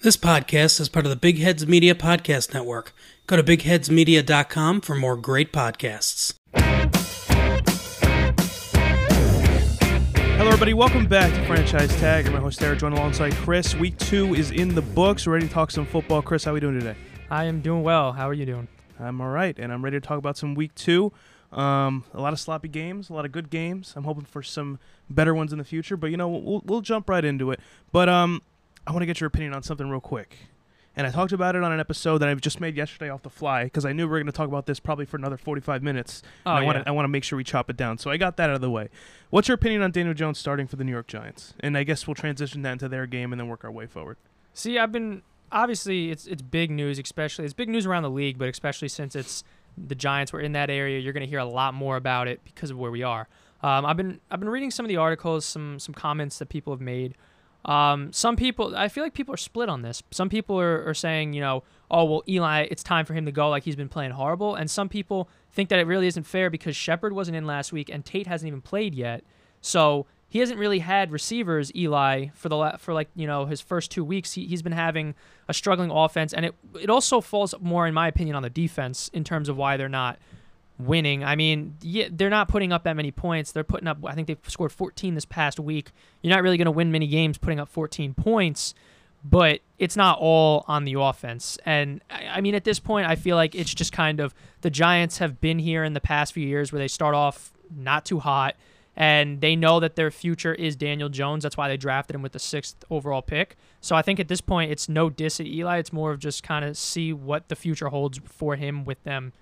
This 0.00 0.16
podcast 0.16 0.78
is 0.78 0.88
part 0.88 1.06
of 1.06 1.10
the 1.10 1.16
Big 1.16 1.40
Heads 1.40 1.66
Media 1.66 1.92
Podcast 1.92 2.54
Network. 2.54 2.94
Go 3.26 3.34
to 3.34 3.42
bigheadsmedia.com 3.42 4.80
for 4.82 4.94
more 4.94 5.16
great 5.16 5.52
podcasts. 5.52 6.34
Hello, 10.36 10.46
everybody. 10.46 10.72
Welcome 10.72 11.08
back 11.08 11.34
to 11.34 11.44
Franchise 11.48 11.90
Tag. 11.96 12.28
I'm 12.28 12.32
my 12.32 12.38
host, 12.38 12.62
Eric, 12.62 12.78
joined 12.78 12.94
alongside 12.94 13.34
Chris. 13.38 13.74
Week 13.74 13.98
two 13.98 14.36
is 14.36 14.52
in 14.52 14.72
the 14.72 14.82
books. 14.82 15.26
We're 15.26 15.32
ready 15.32 15.48
to 15.48 15.52
talk 15.52 15.72
some 15.72 15.84
football. 15.84 16.22
Chris, 16.22 16.44
how 16.44 16.52
are 16.52 16.54
we 16.54 16.60
doing 16.60 16.78
today? 16.78 16.94
I 17.28 17.46
am 17.46 17.60
doing 17.60 17.82
well. 17.82 18.12
How 18.12 18.28
are 18.28 18.34
you 18.34 18.46
doing? 18.46 18.68
I'm 19.00 19.20
all 19.20 19.30
right, 19.30 19.58
and 19.58 19.72
I'm 19.72 19.84
ready 19.84 20.00
to 20.00 20.06
talk 20.06 20.18
about 20.18 20.36
some 20.36 20.54
week 20.54 20.76
two. 20.76 21.12
Um, 21.50 22.04
a 22.14 22.20
lot 22.20 22.32
of 22.32 22.38
sloppy 22.38 22.68
games, 22.68 23.10
a 23.10 23.14
lot 23.14 23.24
of 23.24 23.32
good 23.32 23.50
games. 23.50 23.94
I'm 23.96 24.04
hoping 24.04 24.26
for 24.26 24.44
some 24.44 24.78
better 25.10 25.34
ones 25.34 25.50
in 25.50 25.58
the 25.58 25.64
future, 25.64 25.96
but 25.96 26.12
you 26.12 26.16
know, 26.16 26.28
we'll, 26.28 26.62
we'll 26.64 26.82
jump 26.82 27.08
right 27.10 27.24
into 27.24 27.50
it. 27.50 27.58
But 27.90 28.08
um, 28.08 28.42
I 28.88 28.92
want 28.92 29.02
to 29.02 29.06
get 29.06 29.20
your 29.20 29.28
opinion 29.28 29.52
on 29.52 29.62
something 29.62 29.90
real 29.90 30.00
quick. 30.00 30.34
And 30.96 31.06
I 31.06 31.10
talked 31.10 31.32
about 31.32 31.54
it 31.54 31.62
on 31.62 31.70
an 31.70 31.78
episode 31.78 32.18
that 32.18 32.28
I've 32.30 32.40
just 32.40 32.58
made 32.58 32.74
yesterday 32.74 33.10
off 33.10 33.22
the 33.22 33.28
fly 33.28 33.64
because 33.64 33.84
I 33.84 33.92
knew 33.92 34.04
we 34.04 34.12
were 34.12 34.18
going 34.18 34.26
to 34.26 34.32
talk 34.32 34.48
about 34.48 34.64
this 34.64 34.80
probably 34.80 35.04
for 35.04 35.18
another 35.18 35.36
45 35.36 35.82
minutes. 35.82 36.22
Oh, 36.46 36.52
I 36.52 36.62
want 36.62 36.78
yeah. 36.78 36.84
to 36.84 36.88
I 36.88 36.92
want 36.92 37.04
to 37.04 37.08
make 37.10 37.22
sure 37.22 37.36
we 37.36 37.44
chop 37.44 37.68
it 37.68 37.76
down. 37.76 37.98
So 37.98 38.10
I 38.10 38.16
got 38.16 38.38
that 38.38 38.48
out 38.48 38.56
of 38.56 38.62
the 38.62 38.70
way. 38.70 38.88
What's 39.28 39.46
your 39.46 39.56
opinion 39.56 39.82
on 39.82 39.90
Daniel 39.90 40.14
Jones 40.14 40.38
starting 40.38 40.66
for 40.66 40.76
the 40.76 40.84
New 40.84 40.90
York 40.90 41.06
Giants? 41.06 41.52
And 41.60 41.76
I 41.76 41.84
guess 41.84 42.06
we'll 42.06 42.14
transition 42.14 42.62
that 42.62 42.72
into 42.72 42.88
their 42.88 43.06
game 43.06 43.30
and 43.30 43.38
then 43.38 43.46
work 43.46 43.62
our 43.62 43.70
way 43.70 43.84
forward. 43.84 44.16
See, 44.54 44.78
I've 44.78 44.90
been 44.90 45.20
obviously 45.52 46.10
it's 46.10 46.26
it's 46.26 46.40
big 46.40 46.70
news, 46.70 46.98
especially 46.98 47.44
it's 47.44 47.54
big 47.54 47.68
news 47.68 47.84
around 47.84 48.04
the 48.04 48.10
league, 48.10 48.38
but 48.38 48.48
especially 48.48 48.88
since 48.88 49.14
it's 49.14 49.44
the 49.76 49.94
Giants 49.94 50.32
were 50.32 50.40
in 50.40 50.52
that 50.52 50.70
area, 50.70 50.98
you're 50.98 51.12
going 51.12 51.24
to 51.24 51.30
hear 51.30 51.40
a 51.40 51.44
lot 51.44 51.74
more 51.74 51.96
about 51.98 52.26
it 52.26 52.40
because 52.42 52.70
of 52.70 52.78
where 52.78 52.90
we 52.90 53.02
are. 53.02 53.28
Um, 53.62 53.84
I've 53.84 53.98
been 53.98 54.18
I've 54.30 54.40
been 54.40 54.48
reading 54.48 54.70
some 54.70 54.86
of 54.86 54.88
the 54.88 54.96
articles, 54.96 55.44
some 55.44 55.78
some 55.78 55.94
comments 55.94 56.38
that 56.38 56.48
people 56.48 56.72
have 56.72 56.80
made. 56.80 57.14
Um, 57.68 58.14
some 58.14 58.34
people, 58.34 58.74
I 58.74 58.88
feel 58.88 59.04
like 59.04 59.12
people 59.12 59.34
are 59.34 59.38
split 59.38 59.68
on 59.68 59.82
this. 59.82 60.02
Some 60.10 60.30
people 60.30 60.58
are, 60.58 60.88
are 60.88 60.94
saying, 60.94 61.34
you 61.34 61.42
know, 61.42 61.64
oh 61.90 62.04
well, 62.04 62.22
Eli, 62.26 62.66
it's 62.70 62.82
time 62.82 63.04
for 63.04 63.12
him 63.12 63.26
to 63.26 63.32
go, 63.32 63.50
like 63.50 63.64
he's 63.64 63.76
been 63.76 63.90
playing 63.90 64.12
horrible, 64.12 64.54
and 64.54 64.70
some 64.70 64.88
people 64.88 65.28
think 65.52 65.68
that 65.68 65.78
it 65.78 65.86
really 65.86 66.06
isn't 66.06 66.24
fair 66.24 66.48
because 66.48 66.74
Shepard 66.74 67.12
wasn't 67.12 67.36
in 67.36 67.46
last 67.46 67.70
week 67.70 67.90
and 67.90 68.04
Tate 68.06 68.26
hasn't 68.26 68.48
even 68.48 68.62
played 68.62 68.94
yet, 68.94 69.22
so 69.60 70.06
he 70.30 70.38
hasn't 70.38 70.58
really 70.58 70.78
had 70.78 71.12
receivers. 71.12 71.70
Eli 71.74 72.28
for 72.34 72.48
the 72.48 72.56
la- 72.56 72.78
for 72.78 72.94
like 72.94 73.08
you 73.14 73.26
know 73.26 73.44
his 73.44 73.60
first 73.60 73.90
two 73.90 74.02
weeks, 74.04 74.32
he, 74.32 74.46
he's 74.46 74.62
been 74.62 74.72
having 74.72 75.14
a 75.46 75.52
struggling 75.52 75.90
offense, 75.90 76.32
and 76.32 76.46
it 76.46 76.54
it 76.80 76.88
also 76.88 77.20
falls 77.20 77.54
more, 77.60 77.86
in 77.86 77.92
my 77.92 78.08
opinion, 78.08 78.34
on 78.34 78.42
the 78.42 78.50
defense 78.50 79.10
in 79.12 79.24
terms 79.24 79.46
of 79.50 79.58
why 79.58 79.76
they're 79.76 79.90
not 79.90 80.18
winning. 80.78 81.24
I 81.24 81.36
mean, 81.36 81.76
yeah, 81.80 82.08
they're 82.10 82.30
not 82.30 82.48
putting 82.48 82.72
up 82.72 82.84
that 82.84 82.94
many 82.94 83.10
points. 83.10 83.52
They're 83.52 83.64
putting 83.64 83.88
up, 83.88 83.98
I 84.04 84.14
think 84.14 84.28
they've 84.28 84.38
scored 84.46 84.72
14 84.72 85.14
this 85.14 85.24
past 85.24 85.58
week. 85.58 85.90
You're 86.22 86.34
not 86.34 86.42
really 86.42 86.56
going 86.56 86.66
to 86.66 86.72
win 86.72 86.92
many 86.92 87.06
games 87.06 87.38
putting 87.38 87.58
up 87.58 87.68
14 87.68 88.14
points, 88.14 88.74
but 89.24 89.60
it's 89.78 89.96
not 89.96 90.18
all 90.20 90.64
on 90.68 90.84
the 90.84 90.94
offense. 90.94 91.58
And 91.66 92.02
I 92.10 92.40
mean, 92.40 92.54
at 92.54 92.64
this 92.64 92.78
point, 92.78 93.08
I 93.08 93.16
feel 93.16 93.36
like 93.36 93.54
it's 93.54 93.74
just 93.74 93.92
kind 93.92 94.20
of 94.20 94.34
the 94.60 94.70
Giants 94.70 95.18
have 95.18 95.40
been 95.40 95.58
here 95.58 95.84
in 95.84 95.94
the 95.94 96.00
past 96.00 96.32
few 96.32 96.46
years 96.46 96.72
where 96.72 96.78
they 96.78 96.88
start 96.88 97.14
off 97.14 97.52
not 97.74 98.04
too 98.04 98.20
hot. 98.20 98.54
And 99.00 99.40
they 99.40 99.54
know 99.54 99.78
that 99.78 99.94
their 99.94 100.10
future 100.10 100.52
is 100.52 100.74
Daniel 100.74 101.08
Jones. 101.08 101.44
That's 101.44 101.56
why 101.56 101.68
they 101.68 101.76
drafted 101.76 102.16
him 102.16 102.22
with 102.22 102.32
the 102.32 102.40
sixth 102.40 102.84
overall 102.90 103.22
pick. 103.22 103.56
So 103.80 103.94
I 103.94 104.02
think 104.02 104.18
at 104.18 104.26
this 104.26 104.40
point, 104.40 104.72
it's 104.72 104.88
no 104.88 105.08
diss 105.08 105.38
at 105.38 105.46
Eli. 105.46 105.78
It's 105.78 105.92
more 105.92 106.10
of 106.10 106.18
just 106.18 106.42
kind 106.42 106.64
of 106.64 106.76
see 106.76 107.12
what 107.12 107.48
the 107.48 107.54
future 107.54 107.90
holds 107.90 108.20
for 108.26 108.56
him 108.56 108.84
with 108.84 109.00
them 109.04 109.32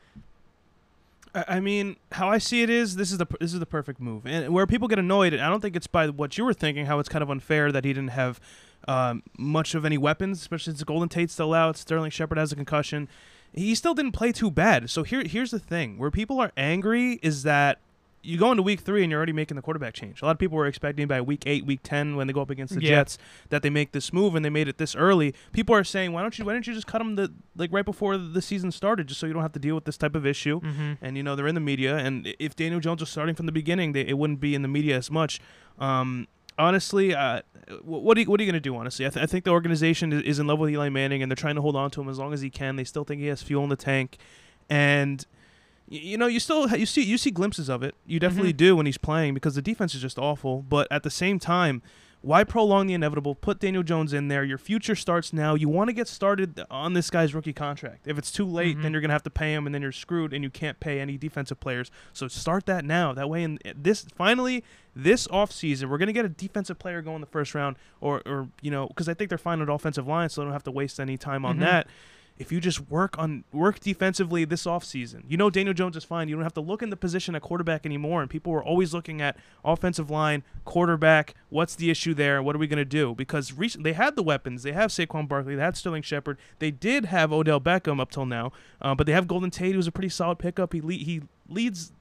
I 1.35 1.61
mean, 1.61 1.97
how 2.13 2.29
I 2.29 2.39
see 2.39 2.63
it 2.63 2.71
is 2.71 2.97
this 2.97 3.13
is 3.13 3.19
the 3.19 3.27
this 3.41 3.53
is 3.53 3.61
the 3.61 3.67
perfect 3.67 4.01
move, 4.01 4.27
and 4.27 4.53
where 4.53 4.67
people 4.67 4.89
get 4.89 4.99
annoyed, 4.99 5.35
I 5.35 5.49
don't 5.49 5.61
think 5.61 5.77
it's 5.77 5.87
by 5.87 6.09
what 6.09 6.39
you 6.39 6.45
were 6.45 6.55
thinking, 6.55 6.87
how 6.87 6.99
it's 6.99 7.09
kind 7.09 7.23
of 7.23 7.31
unfair 7.31 7.71
that 7.73 7.85
he 7.85 7.93
didn't 7.93 8.11
have 8.11 8.41
um, 8.89 9.23
much 9.37 9.75
of 9.75 9.85
any 9.85 9.99
weapons, 9.99 10.41
especially 10.41 10.73
since 10.73 10.85
Golden 10.85 11.09
Tate's 11.09 11.33
still 11.33 11.53
out, 11.53 11.77
Sterling 11.77 12.11
Shepard 12.11 12.39
has 12.39 12.53
a 12.53 12.57
concussion. 12.57 13.09
He 13.53 13.75
still 13.75 13.95
didn't 13.95 14.13
play 14.13 14.33
too 14.33 14.51
bad. 14.51 14.91
So 14.91 15.03
here 15.03 15.25
here's 15.25 15.51
the 15.51 15.59
thing: 15.59 15.99
where 15.99 16.11
people 16.11 16.41
are 16.41 16.53
angry 16.57 17.19
is 17.23 17.43
that 17.43 17.81
you 18.27 18.37
go 18.39 18.51
into 18.51 18.63
week 18.63 18.81
three 18.81 19.03
and 19.03 19.11
you're 19.11 19.19
already 19.19 19.33
making 19.33 19.55
the 19.57 19.63
quarterback 19.63 19.95
change. 19.95 20.21
A 20.21 20.25
lot 20.25 20.33
of 20.33 20.39
people 20.39 20.57
were 20.57 20.67
expecting 20.67 21.07
by 21.07 21.21
week 21.21 21.45
eight, 21.47 21.65
week 21.65 21.81
ten, 21.83 22.17
when 22.17 22.27
they 22.27 22.33
go 22.33 22.43
up 22.43 22.51
against 22.51 22.75
the 22.75 22.83
Yeah. 22.83 22.91
Jets, 22.91 23.19
that 23.51 23.63
they 23.63 23.71
make 23.71 23.93
this 23.93 24.13
move, 24.13 24.35
and 24.35 24.45
they 24.45 24.51
made 24.51 24.69
it 24.69 24.79
this 24.79 24.95
early. 24.97 25.35
People 25.53 25.75
are 25.75 25.85
saying, 25.85 26.13
why 26.13 26.23
don't 26.23 26.39
you 26.39 26.45
why 26.45 26.53
don't 26.53 26.67
you 26.67 26.75
just 26.75 26.87
cut 26.87 27.01
him 27.01 27.15
the 27.17 27.33
like 27.57 27.73
right 27.73 27.85
before 27.85 28.19
the 28.19 28.43
season 28.43 28.73
started, 28.73 29.07
just 29.07 29.21
so 29.21 29.27
you 29.27 29.33
don't 29.33 29.43
have 29.43 29.53
to 29.53 29.59
deal 29.59 29.75
with 29.75 29.85
this 29.85 29.97
type 29.97 30.15
of 30.15 30.27
issue 30.27 30.61
Mm-hmm. 30.61 30.93
and 31.05 31.17
you 31.17 31.23
know 31.23 31.37
they're 31.37 31.47
in 31.47 31.55
the 31.55 31.61
media. 31.61 31.97
And 31.97 32.35
if 32.39 32.57
Daniel 32.57 32.81
Jones 32.81 33.01
was 33.01 33.09
starting 33.11 33.35
from 33.35 33.47
the 33.47 33.53
beginning, 33.53 33.93
they, 33.93 34.03
it 34.03 34.19
wouldn't 34.19 34.41
be 34.41 34.55
in 34.55 34.63
the 34.63 34.69
media 34.69 34.97
as 34.97 35.11
much. 35.11 35.41
Um, 35.79 36.27
honestly, 36.59 37.15
uh, 37.15 37.43
what 37.83 38.17
are 38.17 38.21
you, 38.23 38.27
what 38.31 38.41
are 38.41 38.43
you 38.45 38.51
going 38.51 38.55
to 38.63 38.69
do? 38.71 38.77
Honestly, 38.77 39.07
I, 39.07 39.11
th- 39.11 39.23
I 39.23 39.27
think 39.27 39.45
the 39.45 39.51
organization 39.51 40.13
is, 40.13 40.39
in 40.39 40.47
love 40.47 40.59
with 40.59 40.71
Eli 40.71 40.89
Manning, 40.89 41.23
and 41.23 41.31
they're 41.31 41.37
trying 41.37 41.57
to 41.57 41.61
hold 41.63 41.77
on 41.77 41.91
to 41.93 42.01
him 42.01 42.09
as 42.09 42.19
long 42.19 42.33
as 42.33 42.41
he 42.41 42.51
can. 42.51 42.77
They 42.77 42.85
still 42.85 43.05
think 43.05 43.21
he 43.21 43.27
has 43.29 43.43
fuel 43.43 43.63
in 43.65 43.69
the 43.71 43.77
tank, 43.77 44.17
and 44.71 45.25
you 45.89 46.17
know 46.19 46.27
you 46.27 46.41
still 46.41 46.69
you 46.77 46.87
see 46.87 47.03
you 47.03 47.19
see 47.19 47.31
glimpses 47.31 47.69
of 47.69 47.83
it. 47.83 47.95
You 48.07 48.19
definitely 48.21 48.53
Mhm. 48.53 48.57
do 48.59 48.77
when 48.77 48.87
he's 48.87 48.99
playing 48.99 49.35
because 49.35 49.55
the 49.55 49.63
defense 49.63 49.95
is 49.95 50.03
just 50.03 50.19
awful. 50.19 50.63
But 50.69 50.89
at 50.91 51.03
the 51.03 51.11
same 51.11 51.39
time. 51.39 51.83
Why 52.23 52.43
prolong 52.43 52.89
the 52.89 52.95
inevitable? 52.95 53.37
Put 53.37 53.61
Daniel 53.61 53.85
Jones 53.85 54.13
in 54.13 54.27
there. 54.27 54.43
Your 54.43 54.59
future 54.59 54.97
starts 54.97 55.33
now. 55.33 55.55
You 55.55 55.69
want 55.69 55.91
to 55.91 55.93
get 55.93 56.09
started 56.09 56.61
on 56.73 56.95
this 56.95 57.09
guy's 57.09 57.35
rookie 57.35 57.53
contract. 57.53 58.09
If 58.09 58.19
it's 58.19 58.33
too 58.33 58.47
late, 58.47 58.79
Mhm. 58.79 58.83
then 58.83 58.93
you're 58.93 59.01
going 59.01 59.11
to 59.11 59.15
have 59.15 59.23
to 59.25 59.31
pay 59.31 59.55
him, 59.55 59.65
and 59.65 59.73
then 59.73 59.81
you're 59.81 59.93
screwed, 59.93 60.33
and 60.33 60.43
you 60.43 60.51
can't 60.51 60.81
pay 60.81 60.99
any 60.99 61.17
defensive 61.19 61.61
players. 61.61 61.89
So 62.13 62.27
start 62.27 62.67
that 62.67 62.85
now. 62.85 63.13
That 63.13 63.31
way, 63.31 63.45
in 63.45 63.61
this 63.77 64.07
finally 64.17 64.65
this 64.97 65.29
offseason, 65.29 65.85
we're 65.89 65.99
going 65.99 66.09
to 66.09 66.13
get 66.13 66.25
a 66.25 66.29
defensive 66.31 66.81
player 66.81 67.01
going 67.01 67.21
the 67.21 67.29
first 67.29 67.55
round, 67.55 67.77
or 68.01 68.23
or 68.27 68.49
you 68.61 68.73
know, 68.73 68.89
because 68.89 69.09
I 69.09 69.15
think 69.15 69.29
they're 69.29 69.39
fine 69.39 69.61
with 69.61 69.69
offensive 69.69 70.09
line, 70.09 70.29
so 70.29 70.41
they 70.41 70.47
don't 70.47 70.53
have 70.53 70.65
to 70.65 70.73
waste 70.73 70.99
any 70.99 71.17
time 71.17 71.45
on 71.45 71.59
Mhm. 71.59 71.61
that. 71.61 71.87
If 72.39 72.53
you 72.53 72.61
just 72.61 72.91
work 72.91 73.19
on 73.19 73.45
work 73.51 73.81
defensively 73.81 74.45
this 74.45 74.65
offseason, 74.65 75.23
you 75.27 75.37
know 75.39 75.49
Daniel 75.49 75.73
Jones 75.73 75.97
is 75.97 76.05
fine. 76.05 76.29
You 76.29 76.35
don't 76.35 76.43
have 76.43 76.53
to 76.55 76.61
look 76.61 76.83
in 76.83 76.91
the 76.91 76.97
position 76.97 77.35
at 77.35 77.41
quarterback 77.43 77.87
anymore. 77.87 78.21
And 78.21 78.31
people 78.31 78.53
were 78.53 78.63
always 78.63 78.93
looking 78.93 79.23
at 79.23 79.39
offensive 79.65 80.11
line, 80.11 80.43
quarterback. 80.67 81.35
What's 81.49 81.75
the 81.75 81.91
issue 81.91 82.13
there? 82.13 82.43
What 82.43 82.55
are 82.55 82.59
we 82.59 82.67
going 82.67 82.77
to 82.79 82.85
do? 82.85 83.15
Because 83.15 83.53
recent 83.55 83.85
they 83.85 83.95
had 83.95 84.17
the 84.17 84.23
weapons. 84.23 84.63
They 84.65 84.73
have 84.73 84.91
Saquon 84.91 85.27
Barkley. 85.27 85.55
They 85.55 85.63
had 85.63 85.77
Sterling 85.77 86.03
Shepard. 86.03 86.37
They 86.59 86.71
did 86.71 87.07
have 87.07 87.33
Odell 87.33 87.61
Beckham 87.61 88.01
up 88.01 88.11
till 88.11 88.27
now, 88.27 88.53
uh, 88.83 88.95
but 88.95 89.07
they 89.07 89.13
have 89.13 89.27
Golden 89.27 89.51
Tate, 89.51 89.75
who's 89.75 89.87
a 89.87 89.93
pretty 89.93 90.11
solid 90.11 90.39
pickup. 90.39 90.75
He 90.75 90.83
le- 90.83 90.93
he 90.93 91.23
leads 91.49 91.93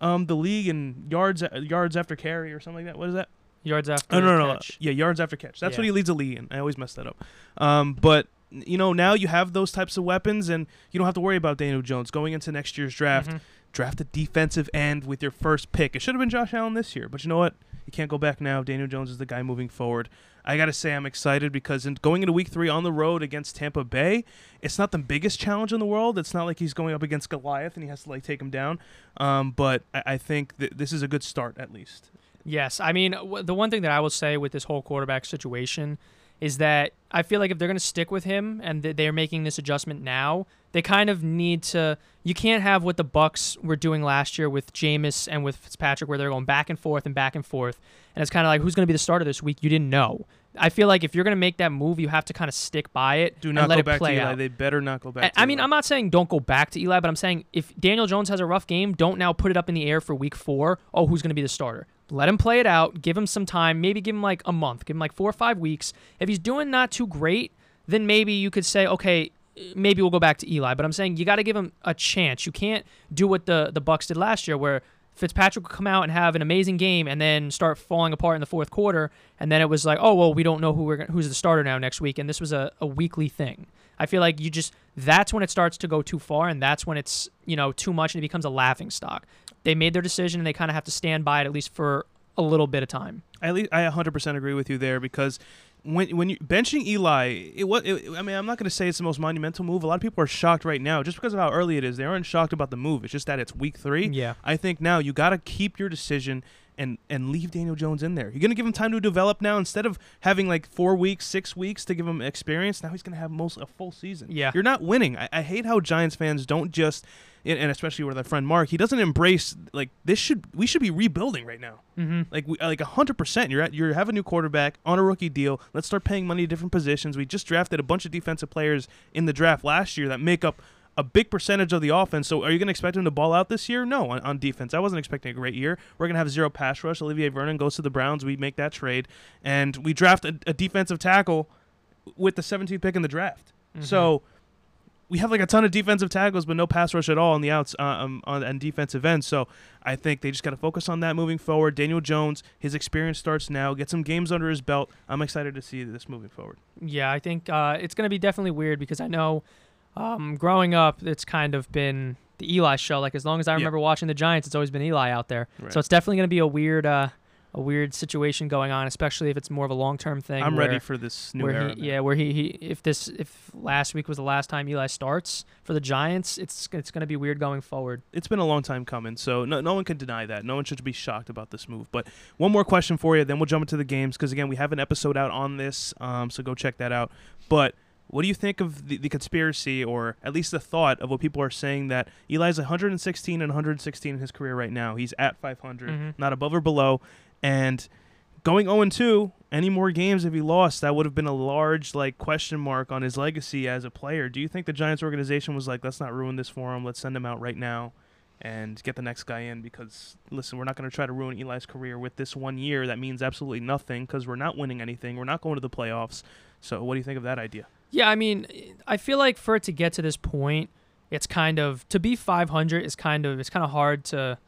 um, 0.00 0.26
the 0.26 0.34
league 0.36 0.66
in 0.66 1.06
yards 1.08 1.44
yards 1.54 1.96
after 1.96 2.16
carry 2.16 2.52
or 2.52 2.58
something 2.58 2.84
like 2.84 2.94
that. 2.94 2.98
What 2.98 3.08
is 3.10 3.14
that? 3.14 3.28
yards 3.62 3.88
after 3.88 4.14
Oh 4.16 4.20
no, 4.20 4.38
no, 4.38 4.46
no, 4.46 4.52
catch. 4.54 4.76
yeah, 4.80 4.92
yards 4.92 5.18
after 5.20 5.36
catch. 5.36 5.58
That's 5.60 5.76
what 5.76 5.84
he 5.84 5.90
leads 5.90 6.06
the 6.06 6.14
league 6.14 6.38
in. 6.38 6.48
I 6.50 6.58
always 6.58 6.78
mess 6.78 6.94
that 6.94 7.06
up. 7.06 7.24
Um, 7.56 7.94
but 7.94 8.28
you 8.50 8.78
know 8.78 8.92
now 8.92 9.14
you 9.14 9.28
have 9.28 9.52
those 9.52 9.72
types 9.72 9.96
of 9.96 10.04
weapons, 10.04 10.48
and 10.48 10.66
you 10.90 10.98
don't 10.98 11.06
have 11.06 11.14
to 11.14 11.20
worry 11.20 11.36
about 11.36 11.56
Daniel 11.58 11.82
Jones 11.82 12.10
going 12.10 12.32
into 12.32 12.52
next 12.52 12.76
year's 12.78 12.94
draft. 12.94 13.30
Mhm. 13.30 13.40
Draft 13.72 14.00
a 14.00 14.04
defensive 14.04 14.70
end 14.72 15.04
with 15.04 15.20
your 15.20 15.30
first 15.32 15.70
pick. 15.72 15.94
It 15.94 16.00
should 16.00 16.14
have 16.14 16.20
been 16.20 16.30
Josh 16.30 16.54
Allen 16.54 16.72
this 16.74 16.96
year, 16.96 17.08
but 17.10 17.22
you 17.24 17.28
know 17.28 17.36
what? 17.36 17.54
You 17.84 17.92
can't 17.92 18.08
go 18.10 18.16
back 18.16 18.40
now. 18.40 18.62
Daniel 18.62 18.88
Jones 18.88 19.10
is 19.10 19.18
the 19.18 19.26
guy 19.26 19.42
moving 19.42 19.68
forward. 19.68 20.08
I 20.46 20.56
gotta 20.56 20.72
say, 20.72 20.94
I'm 20.94 21.04
excited 21.04 21.52
because 21.52 21.84
in 21.86 21.94
going 22.00 22.22
into 22.22 22.32
Week 22.32 22.48
Three 22.48 22.68
on 22.68 22.84
the 22.84 22.92
road 22.92 23.22
against 23.22 23.56
Tampa 23.56 23.84
Bay, 23.84 24.24
it's 24.62 24.78
not 24.78 24.92
the 24.92 24.98
biggest 24.98 25.38
challenge 25.40 25.72
in 25.72 25.80
the 25.80 25.86
world. 25.86 26.18
It's 26.18 26.32
not 26.32 26.44
like 26.46 26.58
he's 26.58 26.72
going 26.72 26.94
up 26.94 27.02
against 27.02 27.28
Goliath 27.28 27.74
and 27.74 27.82
he 27.82 27.88
has 27.90 28.04
to 28.04 28.08
like 28.10 28.22
take 28.22 28.40
him 28.40 28.48
down. 28.50 28.78
Um, 29.18 29.50
but 29.50 29.82
I, 29.92 30.02
I 30.06 30.18
think 30.18 30.56
th- 30.58 30.72
this 30.74 30.92
is 30.92 31.02
a 31.02 31.08
good 31.08 31.22
start 31.24 31.58
at 31.58 31.72
least. 31.72 32.10
Yes, 32.44 32.78
I 32.80 32.92
mean 32.92 33.10
w- 33.12 33.42
the 33.42 33.54
one 33.54 33.70
thing 33.70 33.82
that 33.82 33.90
I 33.90 33.98
will 34.00 34.08
say 34.08 34.36
with 34.36 34.52
this 34.52 34.64
whole 34.64 34.80
quarterback 34.82 35.24
situation 35.24 35.98
is 36.40 36.58
that 36.58 36.92
I 37.10 37.22
feel 37.22 37.40
like 37.40 37.50
if 37.50 37.58
they're 37.58 37.68
going 37.68 37.76
to 37.78 37.84
stick 37.84 38.10
with 38.10 38.24
him 38.24 38.60
and 38.62 38.82
th- 38.82 38.96
they're 38.96 39.12
making 39.12 39.44
this 39.44 39.58
adjustment 39.58 40.02
now, 40.02 40.46
they 40.72 40.82
kind 40.82 41.08
of 41.08 41.22
need 41.22 41.62
to. 41.64 41.96
You 42.24 42.34
can't 42.34 42.62
have 42.62 42.82
what 42.82 42.96
the 42.96 43.04
Bucks 43.04 43.56
were 43.62 43.76
doing 43.76 44.02
last 44.02 44.36
year 44.36 44.50
with 44.50 44.72
Jameis 44.72 45.28
and 45.30 45.44
with 45.44 45.56
Fitzpatrick, 45.56 46.08
where 46.08 46.18
they're 46.18 46.28
going 46.30 46.44
back 46.44 46.68
and 46.68 46.78
forth 46.78 47.06
and 47.06 47.14
back 47.14 47.34
and 47.36 47.46
forth, 47.46 47.80
and 48.14 48.20
it's 48.22 48.30
kind 48.30 48.44
of 48.46 48.48
like 48.48 48.60
who's 48.60 48.74
going 48.74 48.82
to 48.82 48.86
be 48.86 48.92
the 48.92 48.98
starter 48.98 49.24
this 49.24 49.42
week? 49.42 49.58
You 49.62 49.70
didn't 49.70 49.88
know. 49.88 50.26
I 50.58 50.70
feel 50.70 50.88
like 50.88 51.04
if 51.04 51.14
you're 51.14 51.22
going 51.24 51.32
to 51.32 51.36
make 51.40 51.58
that 51.58 51.70
move, 51.70 52.00
you 52.00 52.08
have 52.08 52.24
to 52.26 52.32
kind 52.32 52.48
of 52.48 52.54
stick 52.54 52.90
by 52.94 53.16
it 53.16 53.40
Do 53.42 53.50
and 53.50 53.56
not 53.56 53.68
let 53.68 53.76
go 53.76 53.80
it 53.80 53.84
back 53.84 54.00
to 54.00 54.06
Eli. 54.10 54.18
out. 54.22 54.38
They 54.38 54.48
better 54.48 54.80
not 54.80 55.00
go 55.02 55.12
back. 55.12 55.24
And- 55.24 55.32
I 55.36 55.44
mean, 55.44 55.58
Eli. 55.58 55.64
I'm 55.64 55.70
not 55.70 55.84
saying 55.84 56.08
don't 56.10 56.28
go 56.30 56.40
back 56.40 56.70
to 56.70 56.80
Eli, 56.80 56.98
but 57.00 57.08
I'm 57.08 57.16
saying 57.16 57.44
if 57.52 57.74
Daniel 57.78 58.06
Jones 58.06 58.30
has 58.30 58.40
a 58.40 58.46
rough 58.46 58.66
game, 58.66 58.94
don't 58.94 59.18
now 59.18 59.34
put 59.34 59.50
it 59.50 59.56
up 59.58 59.68
in 59.68 59.74
the 59.74 59.84
air 59.84 60.00
for 60.00 60.14
week 60.14 60.34
four. 60.34 60.78
Oh, 60.94 61.06
who's 61.06 61.20
going 61.22 61.28
to 61.28 61.34
be 61.34 61.42
the 61.42 61.48
starter? 61.48 61.86
Let 62.10 62.28
him 62.28 62.38
play 62.38 62.60
it 62.60 62.66
out. 62.66 63.02
Give 63.02 63.16
him 63.16 63.26
some 63.26 63.46
time. 63.46 63.80
Maybe 63.80 64.00
give 64.00 64.14
him 64.14 64.22
like 64.22 64.42
a 64.44 64.52
month. 64.52 64.84
Give 64.84 64.94
him 64.94 65.00
like 65.00 65.12
four 65.12 65.28
or 65.28 65.32
five 65.32 65.58
weeks. 65.58 65.92
If 66.20 66.28
he's 66.28 66.38
doing 66.38 66.70
not 66.70 66.90
too 66.90 67.06
great, 67.06 67.52
then 67.88 68.06
maybe 68.06 68.32
you 68.32 68.50
could 68.50 68.64
say, 68.64 68.86
okay, 68.86 69.30
maybe 69.74 70.02
we'll 70.02 70.10
go 70.10 70.20
back 70.20 70.38
to 70.38 70.52
Eli. 70.52 70.74
But 70.74 70.84
I'm 70.84 70.92
saying 70.92 71.16
you 71.16 71.24
got 71.24 71.36
to 71.36 71.42
give 71.42 71.56
him 71.56 71.72
a 71.82 71.94
chance. 71.94 72.46
You 72.46 72.52
can't 72.52 72.84
do 73.12 73.26
what 73.26 73.46
the 73.46 73.70
the 73.72 73.80
Bucks 73.80 74.06
did 74.06 74.16
last 74.16 74.46
year, 74.46 74.56
where 74.56 74.82
Fitzpatrick 75.14 75.66
would 75.66 75.74
come 75.74 75.86
out 75.86 76.02
and 76.02 76.12
have 76.12 76.36
an 76.36 76.42
amazing 76.42 76.76
game 76.76 77.08
and 77.08 77.20
then 77.20 77.50
start 77.50 77.78
falling 77.78 78.12
apart 78.12 78.36
in 78.36 78.40
the 78.40 78.46
fourth 78.46 78.70
quarter, 78.70 79.10
and 79.40 79.50
then 79.50 79.60
it 79.60 79.68
was 79.68 79.84
like, 79.84 79.98
oh 80.00 80.14
well, 80.14 80.34
we 80.34 80.42
don't 80.42 80.60
know 80.60 80.74
who 80.74 80.82
we're 80.84 81.06
who's 81.06 81.28
the 81.28 81.34
starter 81.34 81.64
now 81.64 81.78
next 81.78 82.00
week, 82.00 82.18
and 82.18 82.28
this 82.28 82.40
was 82.40 82.52
a, 82.52 82.70
a 82.80 82.86
weekly 82.86 83.28
thing. 83.28 83.66
I 83.98 84.06
feel 84.06 84.20
like 84.20 84.40
you 84.40 84.50
just 84.50 84.74
that's 84.96 85.32
when 85.32 85.42
it 85.42 85.50
starts 85.50 85.78
to 85.78 85.88
go 85.88 86.02
too 86.02 86.18
far, 86.18 86.48
and 86.48 86.62
that's 86.62 86.86
when 86.86 86.98
it's 86.98 87.30
you 87.46 87.56
know 87.56 87.72
too 87.72 87.92
much 87.92 88.14
and 88.14 88.20
it 88.20 88.26
becomes 88.26 88.44
a 88.44 88.50
laughing 88.50 88.90
stock. 88.90 89.26
They 89.66 89.74
made 89.74 89.94
their 89.94 90.02
decision, 90.02 90.38
and 90.38 90.46
they 90.46 90.52
kind 90.52 90.70
of 90.70 90.76
have 90.76 90.84
to 90.84 90.92
stand 90.92 91.24
by 91.24 91.40
it 91.40 91.44
at 91.44 91.52
least 91.52 91.74
for 91.74 92.06
a 92.38 92.42
little 92.42 92.68
bit 92.68 92.84
of 92.84 92.88
time. 92.88 93.24
I, 93.42 93.50
I 93.50 93.90
100% 93.90 94.36
agree 94.36 94.54
with 94.54 94.70
you 94.70 94.78
there 94.78 95.00
because 95.00 95.40
when 95.82 96.16
when 96.16 96.28
you 96.28 96.36
benching 96.38 96.86
Eli, 96.86 97.50
it 97.52 97.64
was. 97.64 97.82
It, 97.84 98.10
I 98.16 98.22
mean, 98.22 98.36
I'm 98.36 98.46
not 98.46 98.58
going 98.58 98.64
to 98.66 98.70
say 98.70 98.86
it's 98.86 98.98
the 98.98 99.04
most 99.04 99.18
monumental 99.18 99.64
move. 99.64 99.82
A 99.82 99.88
lot 99.88 99.96
of 99.96 100.00
people 100.00 100.22
are 100.22 100.28
shocked 100.28 100.64
right 100.64 100.80
now 100.80 101.02
just 101.02 101.16
because 101.16 101.34
of 101.34 101.40
how 101.40 101.50
early 101.50 101.78
it 101.78 101.82
is. 101.82 101.96
They 101.96 102.04
aren't 102.04 102.26
shocked 102.26 102.52
about 102.52 102.70
the 102.70 102.76
move. 102.76 103.02
It's 103.02 103.10
just 103.10 103.26
that 103.26 103.40
it's 103.40 103.56
week 103.56 103.76
three. 103.76 104.06
Yeah. 104.06 104.34
I 104.44 104.56
think 104.56 104.80
now 104.80 105.00
you 105.00 105.12
got 105.12 105.30
to 105.30 105.38
keep 105.38 105.80
your 105.80 105.88
decision 105.88 106.44
and 106.78 106.98
and 107.08 107.30
leave 107.30 107.50
Daniel 107.50 107.74
Jones 107.74 108.02
in 108.02 108.14
there. 108.14 108.30
You're 108.30 108.40
going 108.40 108.50
to 108.50 108.56
give 108.56 108.66
him 108.66 108.72
time 108.72 108.92
to 108.92 109.00
develop 109.00 109.40
now 109.40 109.58
instead 109.58 109.86
of 109.86 109.98
having 110.20 110.48
like 110.48 110.68
four 110.68 110.94
weeks, 110.96 111.26
six 111.26 111.56
weeks 111.56 111.84
to 111.86 111.94
give 111.94 112.06
him 112.06 112.20
experience. 112.20 112.82
Now 112.82 112.90
he's 112.90 113.02
going 113.02 113.14
to 113.14 113.20
have 113.20 113.30
most 113.30 113.56
a 113.56 113.66
full 113.66 113.92
season. 113.92 114.28
Yeah. 114.30 114.50
You're 114.54 114.62
not 114.62 114.82
winning. 114.82 115.16
I, 115.16 115.28
I 115.32 115.42
hate 115.42 115.66
how 115.66 115.80
Giants 115.80 116.16
fans 116.16 116.46
don't 116.46 116.70
just. 116.70 117.06
And 117.44 117.70
especially 117.70 118.04
with 118.04 118.18
our 118.18 118.24
friend 118.24 118.44
Mark, 118.44 118.70
he 118.70 118.76
doesn't 118.76 118.98
embrace 118.98 119.54
like 119.72 119.90
this. 120.04 120.18
Should 120.18 120.52
we 120.52 120.66
should 120.66 120.82
be 120.82 120.90
rebuilding 120.90 121.46
right 121.46 121.60
now? 121.60 121.78
Mm-hmm. 121.96 122.22
Like 122.28 122.48
we, 122.48 122.56
like 122.60 122.80
hundred 122.80 123.16
percent. 123.16 123.52
You're 123.52 123.62
at 123.62 123.72
you 123.72 123.92
have 123.92 124.08
a 124.08 124.12
new 124.12 124.24
quarterback 124.24 124.80
on 124.84 124.98
a 124.98 125.02
rookie 125.04 125.28
deal. 125.28 125.60
Let's 125.72 125.86
start 125.86 126.02
paying 126.02 126.26
money 126.26 126.42
to 126.42 126.48
different 126.48 126.72
positions. 126.72 127.16
We 127.16 127.24
just 127.24 127.46
drafted 127.46 127.78
a 127.78 127.84
bunch 127.84 128.04
of 128.04 128.10
defensive 128.10 128.50
players 128.50 128.88
in 129.14 129.26
the 129.26 129.32
draft 129.32 129.62
last 129.62 129.96
year 129.96 130.08
that 130.08 130.18
make 130.18 130.44
up 130.44 130.60
a 130.96 131.02
big 131.02 131.30
percentage 131.30 131.72
of 131.72 131.82
the 131.82 131.90
offense. 131.90 132.28
So 132.28 132.42
are 132.42 132.50
you 132.50 132.58
going 132.58 132.68
to 132.68 132.70
expect 132.70 132.96
him 132.96 133.04
to 133.04 133.10
ball 133.10 133.32
out 133.32 133.48
this 133.48 133.68
year? 133.68 133.84
No, 133.84 134.10
on, 134.10 134.20
on 134.20 134.38
defense. 134.38 134.72
I 134.74 134.78
wasn't 134.78 134.98
expecting 134.98 135.30
a 135.30 135.34
great 135.34 135.54
year. 135.54 135.78
We're 135.98 136.06
going 136.06 136.14
to 136.14 136.18
have 136.18 136.30
zero 136.30 136.48
pass 136.48 136.82
rush. 136.82 137.02
Olivier 137.02 137.28
Vernon 137.28 137.56
goes 137.56 137.76
to 137.76 137.82
the 137.82 137.90
Browns. 137.90 138.24
We 138.24 138.36
make 138.36 138.56
that 138.56 138.72
trade, 138.72 139.08
and 139.44 139.76
we 139.78 139.92
draft 139.92 140.24
a, 140.24 140.38
a 140.46 140.54
defensive 140.54 140.98
tackle 140.98 141.48
with 142.16 142.36
the 142.36 142.42
17th 142.42 142.80
pick 142.80 142.96
in 142.96 143.02
the 143.02 143.08
draft. 143.08 143.52
Mm-hmm. 143.74 143.84
So 143.84 144.22
we 145.08 145.18
have 145.18 145.30
like 145.30 145.40
a 145.40 145.46
ton 145.46 145.64
of 145.64 145.70
defensive 145.70 146.10
tackles, 146.10 146.44
but 146.44 146.56
no 146.56 146.66
pass 146.66 146.92
rush 146.94 147.08
at 147.08 147.18
all 147.18 147.34
on 147.34 147.40
the 147.40 147.50
outs 147.50 147.76
uh, 147.78 147.82
um, 147.82 148.22
on 148.24 148.42
and 148.42 148.58
defensive 148.58 149.04
end. 149.04 149.24
So 149.24 149.46
I 149.82 149.96
think 149.96 150.20
they 150.20 150.30
just 150.30 150.42
got 150.42 150.50
to 150.50 150.56
focus 150.56 150.88
on 150.88 151.00
that 151.00 151.14
moving 151.14 151.38
forward. 151.38 151.74
Daniel 151.74 152.00
Jones, 152.00 152.42
his 152.58 152.74
experience 152.74 153.18
starts 153.18 153.48
now. 153.48 153.74
Get 153.74 153.90
some 153.90 154.02
games 154.02 154.32
under 154.32 154.48
his 154.50 154.60
belt. 154.60 154.90
I'm 155.08 155.22
excited 155.22 155.54
to 155.54 155.62
see 155.62 155.84
this 155.84 156.08
moving 156.08 156.30
forward. 156.30 156.58
Yeah, 156.80 157.10
I 157.10 157.18
think 157.18 157.48
uh, 157.48 157.78
it's 157.80 157.94
going 157.94 158.04
to 158.04 158.10
be 158.10 158.18
definitely 158.18 158.50
weird 158.50 158.78
because 158.78 159.00
I 159.00 159.06
know 159.06 159.44
um, 159.96 160.36
growing 160.36 160.74
up, 160.74 161.02
it's 161.02 161.24
kind 161.24 161.54
of 161.54 161.70
been 161.72 162.16
the 162.38 162.54
Eli 162.54 162.76
show. 162.76 163.00
Like 163.00 163.14
as 163.14 163.24
long 163.24 163.40
as 163.40 163.48
I 163.48 163.52
Yeah. 163.52 163.56
remember 163.56 163.78
watching 163.78 164.08
the 164.08 164.14
Giants, 164.14 164.46
it's 164.46 164.54
always 164.54 164.70
been 164.70 164.82
Eli 164.82 165.10
out 165.10 165.28
there. 165.28 165.48
Right. 165.60 165.72
So 165.72 165.78
it's 165.80 165.88
definitely 165.88 166.16
going 166.18 166.28
to 166.28 166.34
be 166.34 166.38
a 166.38 166.46
weird, 166.46 166.84
uh, 166.84 167.08
a 167.54 167.60
weird 167.62 167.94
situation 167.94 168.48
going 168.48 168.70
on, 168.70 168.86
especially 168.86 169.30
if 169.30 169.36
it's 169.38 169.48
more 169.48 169.64
of 169.64 169.70
a 169.70 169.74
long 169.74 169.96
term 169.96 170.20
thing. 170.20 170.42
I'm 170.42 170.54
where, 170.56 170.66
ready 170.68 170.78
for 170.78 170.98
this 170.98 171.32
new 171.32 171.48
era. 171.48 171.74
he, 171.74 171.88
yeah, 171.88 172.00
where 172.00 172.14
he, 172.14 172.34
he, 172.34 172.46
if 172.60 172.82
this, 172.82 173.08
if 173.08 173.50
last 173.54 173.94
week 173.94 174.08
was 174.08 174.18
the 174.18 174.22
last 174.22 174.50
time 174.50 174.68
Eli 174.68 174.86
starts 174.88 175.46
for 175.64 175.72
the 175.72 175.80
Giants, 175.80 176.36
it's 176.36 176.68
it's 176.72 176.90
going 176.90 177.00
to 177.00 177.06
be 177.06 177.16
weird 177.16 177.40
going 177.40 177.62
forward. 177.62 178.02
it's 178.12 178.28
been 178.28 178.40
a 178.40 178.44
long 178.44 178.62
time 178.62 178.84
coming, 178.84 179.16
so 179.16 179.46
no, 179.46 179.62
no 179.62 179.72
one 179.72 179.84
can 179.84 179.96
deny 179.96 180.26
that. 180.26 180.44
No 180.44 180.54
one 180.56 180.64
should 180.64 180.84
be 180.84 180.92
shocked 180.92 181.30
about 181.30 181.48
this 181.50 181.66
move. 181.66 181.90
But 181.90 182.06
one 182.36 182.52
more 182.52 182.64
question 182.64 182.98
for 182.98 183.16
you, 183.16 183.24
then 183.24 183.38
we'll 183.38 183.46
jump 183.46 183.62
into 183.62 183.78
the 183.78 183.84
games 183.84 184.18
because 184.18 184.32
again, 184.32 184.48
we 184.48 184.56
have 184.56 184.72
an 184.72 184.78
episode 184.78 185.16
out 185.16 185.30
on 185.30 185.56
this, 185.56 185.94
um, 185.98 186.28
so 186.28 186.42
go 186.42 186.54
check 186.54 186.76
that 186.76 186.92
out. 186.92 187.10
But 187.48 187.74
what 188.08 188.22
do 188.22 188.28
you 188.28 188.34
think 188.34 188.60
of 188.60 188.88
the, 188.88 188.96
the 188.98 189.08
conspiracy, 189.08 189.84
or 189.84 190.16
at 190.22 190.32
least 190.32 190.50
the 190.52 190.60
thought 190.60 191.00
of 191.00 191.10
what 191.10 191.20
people 191.20 191.42
are 191.42 191.50
saying 191.50 191.88
that 191.88 192.08
Eli's 192.30 192.58
116 192.58 193.42
and 193.42 193.50
116 193.50 194.14
in 194.14 194.20
his 194.20 194.30
career 194.30 194.54
right 194.54 194.70
now? 194.72 194.96
He's 194.96 195.12
at 195.18 195.36
500, 195.38 195.88
Mhm. 195.90 196.14
not 196.18 196.32
above 196.32 196.54
or 196.54 196.60
below, 196.60 197.00
and 197.42 197.88
going 198.44 198.66
0 198.66 198.84
2. 198.90 199.32
Any 199.52 199.70
more 199.70 199.90
games 199.92 200.24
if 200.24 200.32
he 200.34 200.40
lost, 200.40 200.80
that 200.80 200.94
would 200.96 201.06
have 201.06 201.14
been 201.14 201.26
a 201.26 201.32
large 201.34 201.94
like 201.94 202.18
question 202.18 202.58
mark 202.60 202.90
on 202.92 203.02
his 203.02 203.16
legacy 203.16 203.68
as 203.68 203.84
a 203.84 203.90
player. 203.90 204.28
Do 204.28 204.40
you 204.40 204.48
think 204.48 204.66
the 204.66 204.72
Giants 204.72 205.02
organization 205.02 205.54
was 205.54 205.66
like, 205.68 205.84
let's 205.84 206.00
not 206.00 206.12
ruin 206.12 206.34
this 206.36 206.48
for 206.48 206.74
him, 206.74 206.84
let's 206.84 206.98
send 207.00 207.16
him 207.16 207.26
out 207.26 207.40
right 207.40 207.56
now? 207.56 207.92
and 208.42 208.82
get 208.82 208.96
the 208.96 209.00
next 209.02 209.22
guy 209.22 209.40
in 209.40 209.62
because 209.62 210.14
listen, 210.30 210.58
we're 210.58 210.64
not 210.64 210.76
going 210.76 210.88
to 210.88 210.94
try 210.94 211.06
to 211.06 211.12
ruin 211.12 211.38
Eli's 211.40 211.64
career 211.64 211.98
with 211.98 212.16
this 212.16 212.36
one 212.36 212.58
year 212.58 212.86
that 212.86 212.98
means 212.98 213.22
absolutely 213.22 213.60
nothing 213.60 214.04
because 214.04 214.26
we're 214.26 214.36
not 214.36 214.58
winning 214.58 214.82
anything. 214.82 215.16
We're 215.16 215.24
not 215.24 215.40
going 215.40 215.54
to 215.54 215.60
the 215.62 215.70
playoffs. 215.70 216.22
So, 216.60 216.84
what 216.84 216.92
do 216.92 216.98
you 216.98 217.02
think 217.02 217.16
of 217.16 217.22
that 217.22 217.38
idea? 217.38 217.66
Yeah, 217.90 218.08
I 218.08 218.14
mean, 218.14 218.46
I 218.86 218.96
feel 218.96 219.18
like 219.18 219.38
for 219.38 219.56
it 219.56 219.62
to 219.64 219.72
get 219.72 219.92
to 219.94 220.02
this 220.02 220.16
point, 220.16 220.70
it's 221.10 221.26
kind 221.26 221.58
of 221.58 221.88
to 221.88 222.00
be 222.00 222.16
500 222.16 222.84
is 222.84 222.96
kind 222.96 223.26
of 223.26 223.38
it's 223.38 223.50
kind 223.50 223.64
of 223.64 223.70
hard 223.70 224.04
to 224.06 224.38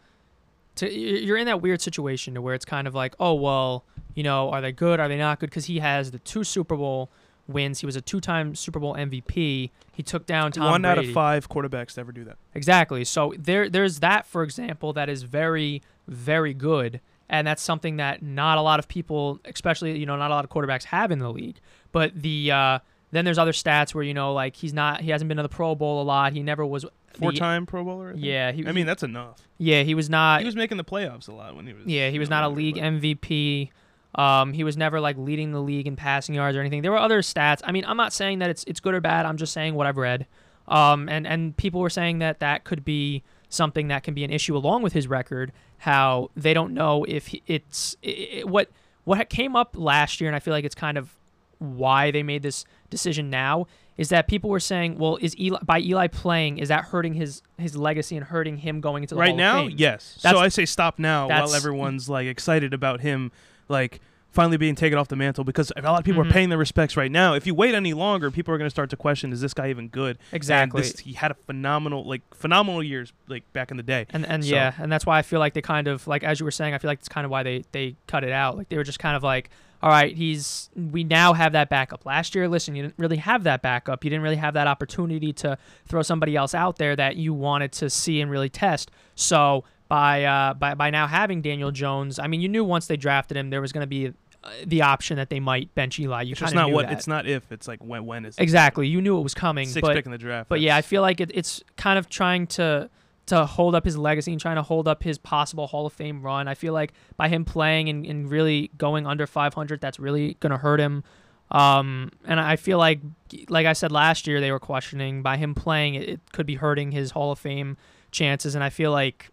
to 0.77 0.93
you're 0.93 1.37
in 1.37 1.47
that 1.47 1.63
weird 1.63 1.81
situation 1.81 2.35
to 2.35 2.43
where 2.43 2.55
it's 2.55 2.65
kind 2.65 2.87
of 2.87 2.95
like, 2.95 3.15
oh 3.21 3.35
well, 3.35 3.85
you 4.15 4.23
know, 4.23 4.51
are 4.51 4.61
they 4.61 4.73
good? 4.73 5.01
Are 5.01 5.09
they 5.09 5.19
not 5.19 5.41
good? 5.41 5.51
Because 5.51 5.67
he 5.67 5.79
has 5.79 6.11
the 6.11 6.19
two 6.19 6.45
Super 6.45 6.77
Bowl 6.77 7.11
wins. 7.47 7.81
He 7.81 7.87
was 7.87 7.97
a 7.97 8.01
two-time 8.01 8.55
Super 8.55 8.79
Bowl 8.79 8.95
MVP. 8.95 9.71
He 9.93 10.03
took 10.03 10.27
down 10.27 10.53
Tom 10.53 10.71
one 10.71 10.85
out 10.85 10.99
of 10.99 11.11
five 11.13 11.49
quarterbacks 11.49 11.95
to 11.95 12.01
ever 12.01 12.13
do 12.13 12.25
that. 12.25 12.37
Exactly. 12.55 13.05
So 13.05 13.35
there 13.39 13.69
there's 13.69 14.01
that 14.01 14.27
for 14.27 14.43
example 14.43 14.93
that 14.93 15.09
is 15.09 15.23
very 15.23 15.83
very 16.07 16.55
good 16.55 17.01
and 17.29 17.47
that's 17.47 17.63
something 17.63 17.97
that 17.99 18.23
not 18.23 18.59
a 18.59 18.63
lot 18.63 18.79
of 18.79 18.89
people 18.89 19.41
especially 19.45 19.99
you 19.99 20.07
know 20.07 20.17
not 20.17 20.31
a 20.31 20.35
lot 20.35 20.45
of 20.45 20.51
quarterbacks 20.51 20.85
have 20.85 21.11
in 21.11 21.19
the 21.19 21.33
league. 21.33 21.59
But 21.93 22.21
the 22.21 22.53
uh 22.53 22.79
then 23.11 23.25
there's 23.25 23.39
other 23.39 23.53
stats 23.53 23.95
where 23.95 24.05
you 24.05 24.15
know 24.15 24.33
like 24.35 24.57
he's 24.57 24.73
not 24.73 25.01
he 25.01 25.11
hasn't 25.11 25.29
been 25.29 25.37
to 25.37 25.43
the 25.43 25.49
Pro 25.49 25.75
Bowl 25.75 26.03
a 26.03 26.05
lot. 26.05 26.33
He 26.33 26.43
never 26.43 26.65
was 26.65 26.83
the- 26.83 26.91
Four-time 27.19 27.67
Pro 27.67 27.83
Bowler. 27.85 28.11
I? 28.11 28.19
Yeah, 28.19 28.53
he, 28.53 28.67
I 28.67 28.73
mean 28.73 28.87
that's 28.87 29.03
enough. 29.03 29.41
yeah, 29.59 29.83
he 29.83 29.95
was 29.95 30.09
not 30.09 30.41
he 30.41 30.47
was 30.47 30.55
making 30.57 30.77
the 30.77 30.85
playoffs 30.85 31.29
a 31.29 31.33
lot 31.33 31.57
when 31.57 31.67
he 31.67 31.73
was. 31.73 31.87
yeah, 31.87 32.11
he 32.11 32.19
was 32.19 32.31
not 32.31 32.45
a 32.45 32.49
league 32.49 32.77
but- 32.77 32.85
MVP. 32.85 33.71
Um, 34.15 34.53
he 34.53 34.65
was 34.65 34.77
never 34.77 35.01
like 35.01 35.17
leading 35.19 35.53
the 35.53 35.61
league 35.61 35.87
in 35.87 35.95
passing 35.95 36.35
yards 36.35 36.57
or 36.57 36.61
anything. 36.61 36.83
There 36.83 36.91
were 36.93 36.99
other 36.99 37.21
stats. 37.21 37.61
I 37.65 37.73
mean, 37.73 37.85
I'm 37.87 37.97
not 37.97 38.13
saying 38.13 38.39
that 38.39 38.51
it's 38.51 38.65
it's 38.65 38.81
good 38.81 38.95
or 38.95 39.01
bad. 39.01 39.27
I'm 39.27 39.37
just 39.37 39.53
saying 39.53 39.75
what 39.75 39.87
I've 39.87 39.97
read. 39.99 40.27
Um, 40.67 41.09
and 41.09 41.27
and 41.27 41.57
people 41.57 41.81
were 41.81 41.91
saying 41.91 42.19
that 42.21 42.41
that 42.41 42.65
could 42.65 42.85
be 42.85 43.23
something 43.49 43.89
that 43.89 44.03
can 44.03 44.15
be 44.15 44.25
an 44.25 44.31
issue 44.31 44.57
along 44.57 44.83
with 44.83 44.93
his 44.93 45.09
record. 45.09 45.53
How 45.79 46.31
they 46.37 46.55
don't 46.55 46.75
know 46.75 47.05
if 47.05 47.29
he, 47.29 47.43
it's 47.47 47.97
i 48.05 48.41
i 48.41 48.45
what 48.45 48.71
what 49.05 49.29
came 49.29 49.55
up 49.57 49.75
last 49.77 50.21
year, 50.21 50.29
and 50.29 50.37
I 50.37 50.41
feel 50.41 50.53
like 50.53 50.65
it's 50.65 50.75
kind 50.75 50.99
of 50.99 51.15
why 51.59 52.11
they 52.11 52.23
made 52.23 52.43
this 52.43 52.65
decision 52.91 53.31
now 53.31 53.67
is 53.97 54.11
that 54.11 54.29
people 54.29 54.49
were 54.51 54.61
saying, 54.61 54.97
well, 54.99 55.19
is 55.21 55.37
Eli 55.39 55.59
by 55.63 55.81
Eli 55.81 56.07
playing 56.07 56.59
is 56.59 56.69
that 56.69 56.85
hurting 56.85 57.15
his 57.15 57.43
his 57.59 57.77
legacy 57.77 58.17
and 58.17 58.27
hurting 58.27 58.59
him 58.59 58.81
going 58.81 59.03
into 59.03 59.15
the 59.15 59.21
right 59.21 59.31
Hall 59.31 59.37
now, 59.37 59.63
yes. 59.67 60.19
That's- 60.23 60.39
so 60.39 60.43
I 60.45 60.49
say 60.49 60.65
stop 60.67 60.99
now 60.99 61.29
while 61.29 61.55
everyone's 61.55 62.09
like 62.09 62.27
excited 62.27 62.73
about 62.73 63.01
him, 63.01 63.33
like 63.69 64.01
finally 64.31 64.59
being 64.59 64.75
taken 64.77 64.99
off 64.99 65.09
the 65.09 65.17
mantle 65.17 65.43
because 65.43 65.73
a 65.75 65.81
lot 65.83 65.99
of 65.99 66.05
people 66.05 66.23
Mhm. 66.23 66.29
are 66.29 66.33
paying 66.33 66.49
their 66.51 66.59
respects 66.59 66.97
right 66.99 67.11
now. 67.11 67.33
If 67.35 67.47
you 67.47 67.55
wait 67.55 67.75
any 67.75 67.95
longer, 67.95 68.31
people 68.31 68.55
are 68.55 68.59
going 68.59 68.67
to 68.67 68.71
start 68.71 68.89
to 68.91 68.97
question: 68.97 69.33
Is 69.33 69.41
this 69.41 69.53
guy 69.55 69.69
even 69.71 69.89
good? 69.89 70.19
Exactly. 70.33 70.83
this- 70.83 71.01
he 71.01 71.15
had 71.15 71.31
a 71.33 71.35
phenomenal, 71.35 72.05
like 72.05 72.23
phenomenal 72.35 72.83
years, 72.83 73.13
like 73.27 73.51
back 73.53 73.71
in 73.73 73.77
the 73.79 73.83
day. 73.83 74.07
And 74.11 74.25
and 74.27 74.45
So- 74.45 74.55
yeah, 74.55 74.75
and 74.79 74.93
that's 74.93 75.07
why 75.07 75.19
I 75.19 75.23
feel 75.23 75.41
like 75.41 75.55
they 75.55 75.63
kind 75.63 75.89
of 75.89 76.07
like 76.07 76.23
as 76.23 76.39
you 76.39 76.45
were 76.45 76.51
saying, 76.53 76.73
I 76.75 76.79
feel 76.79 76.89
like 76.91 77.01
it's 77.01 77.09
kind 77.09 77.25
of 77.25 77.31
why 77.33 77.43
they 77.43 77.65
they 77.73 77.97
cut 78.07 78.23
it 78.23 78.31
out. 78.33 78.57
Like 78.57 78.69
they 78.69 78.77
were 78.77 78.85
just 78.85 79.01
kind 79.01 79.17
of 79.17 79.25
like, 79.25 79.51
all 79.83 79.91
right, 79.91 80.15
he's 80.17 80.71
we 80.75 81.05
now 81.05 81.33
have 81.35 81.53
that 81.53 81.69
backup. 81.69 82.05
Last 82.05 82.35
year, 82.35 82.49
listen, 82.49 82.75
you 82.75 82.83
didn't 82.83 82.95
really 82.99 83.19
have 83.19 83.45
that 83.45 83.63
backup. 83.63 84.03
You 84.05 84.11
didn't 84.11 84.23
really 84.23 84.37
have 84.37 84.55
that 84.55 84.67
opportunity 84.67 85.33
to 85.35 85.57
throw 85.87 86.03
somebody 86.03 86.35
else 86.35 86.55
out 86.55 86.79
there 86.79 86.97
that 86.97 87.17
you 87.17 87.33
wanted 87.33 87.73
to 87.73 87.89
see 87.91 88.21
and 88.21 88.31
really 88.31 88.49
test. 88.49 88.91
So 89.15 89.65
by 89.89 90.25
uh 90.25 90.55
by 90.55 90.75
by 90.75 90.91
now 90.91 91.07
having 91.07 91.43
Daniel 91.43 91.71
Jones, 91.71 92.19
I 92.19 92.27
mean, 92.27 92.41
you 92.41 92.49
knew 92.49 92.65
once 92.65 92.87
they 92.87 92.97
drafted 92.97 93.37
him 93.37 93.51
there 93.51 93.61
was 93.61 93.73
going 93.73 93.83
to 93.83 93.87
be 93.87 94.09
uh, 94.45 94.51
the 94.67 94.83
option 94.83 95.17
that 95.17 95.31
they 95.31 95.41
might 95.41 95.75
bench 95.75 95.99
Eli. 95.99 96.23
You 96.23 96.33
It's 96.33 96.41
just 96.41 96.55
not 96.55 96.71
what. 96.73 96.87
that. 96.87 96.93
It's 96.93 97.07
not 97.07 97.27
if. 97.27 97.51
It's 97.53 97.69
like 97.69 97.81
when. 97.83 98.05
When 98.05 98.25
is 98.25 98.37
it? 98.37 98.43
exactly. 98.43 98.89
You 98.89 99.01
knew 99.01 99.19
it 99.19 99.23
was 99.23 99.35
coming, 99.35 99.69
Six 99.69 99.81
but 99.81 99.95
pick 99.95 100.07
in 100.07 100.13
the 100.13 100.19
draft. 100.19 100.49
but 100.49 100.61
yeah, 100.61 100.77
I 100.77 100.83
feel 100.83 101.03
like 101.03 101.21
it, 101.21 101.31
it's 101.35 101.63
kind 101.77 101.99
of 101.99 102.09
trying 102.09 102.47
to 102.49 102.91
to 103.29 103.47
hold 103.47 103.75
up 103.75 103.85
his 103.85 103.97
legacy 103.97 104.33
and 104.33 104.41
trying 104.41 104.57
to 104.57 104.63
hold 104.63 104.89
up 104.89 105.03
his 105.03 105.19
possible 105.19 105.67
Hall 105.67 105.87
of 105.87 105.93
Fame 105.93 106.23
run. 106.23 106.49
I 106.49 106.55
feel 106.55 106.73
like 106.73 106.93
by 107.17 107.29
him 107.29 107.45
playing 107.45 107.89
and, 107.89 108.05
and 108.05 108.31
really 108.31 108.71
going 108.77 109.07
under 109.07 109.27
500, 109.27 109.81
that's 109.81 109.99
really 109.99 110.37
going 110.41 110.51
to 110.51 110.59
hurt 110.59 110.81
him. 110.81 111.05
Um, 111.51 112.11
and 112.27 112.41
I 112.41 112.57
feel 112.57 112.79
like, 112.79 113.01
like 113.49 113.67
I 113.67 113.73
said 113.73 113.91
last 113.91 114.27
year, 114.27 114.41
they 114.41 114.53
were 114.53 114.59
questioning 114.59 115.23
by 115.23 115.37
him 115.37 115.55
playing, 115.55 115.95
it, 115.95 116.09
it 116.09 116.21
could 116.33 116.47
be 116.47 116.57
hurting 116.57 116.93
his 116.93 117.13
Hall 117.13 117.33
of 117.33 117.39
Fame 117.39 117.77
chances. 118.11 118.55
And 118.55 118.63
I 118.63 118.71
feel 118.71 118.91
like 118.91 119.31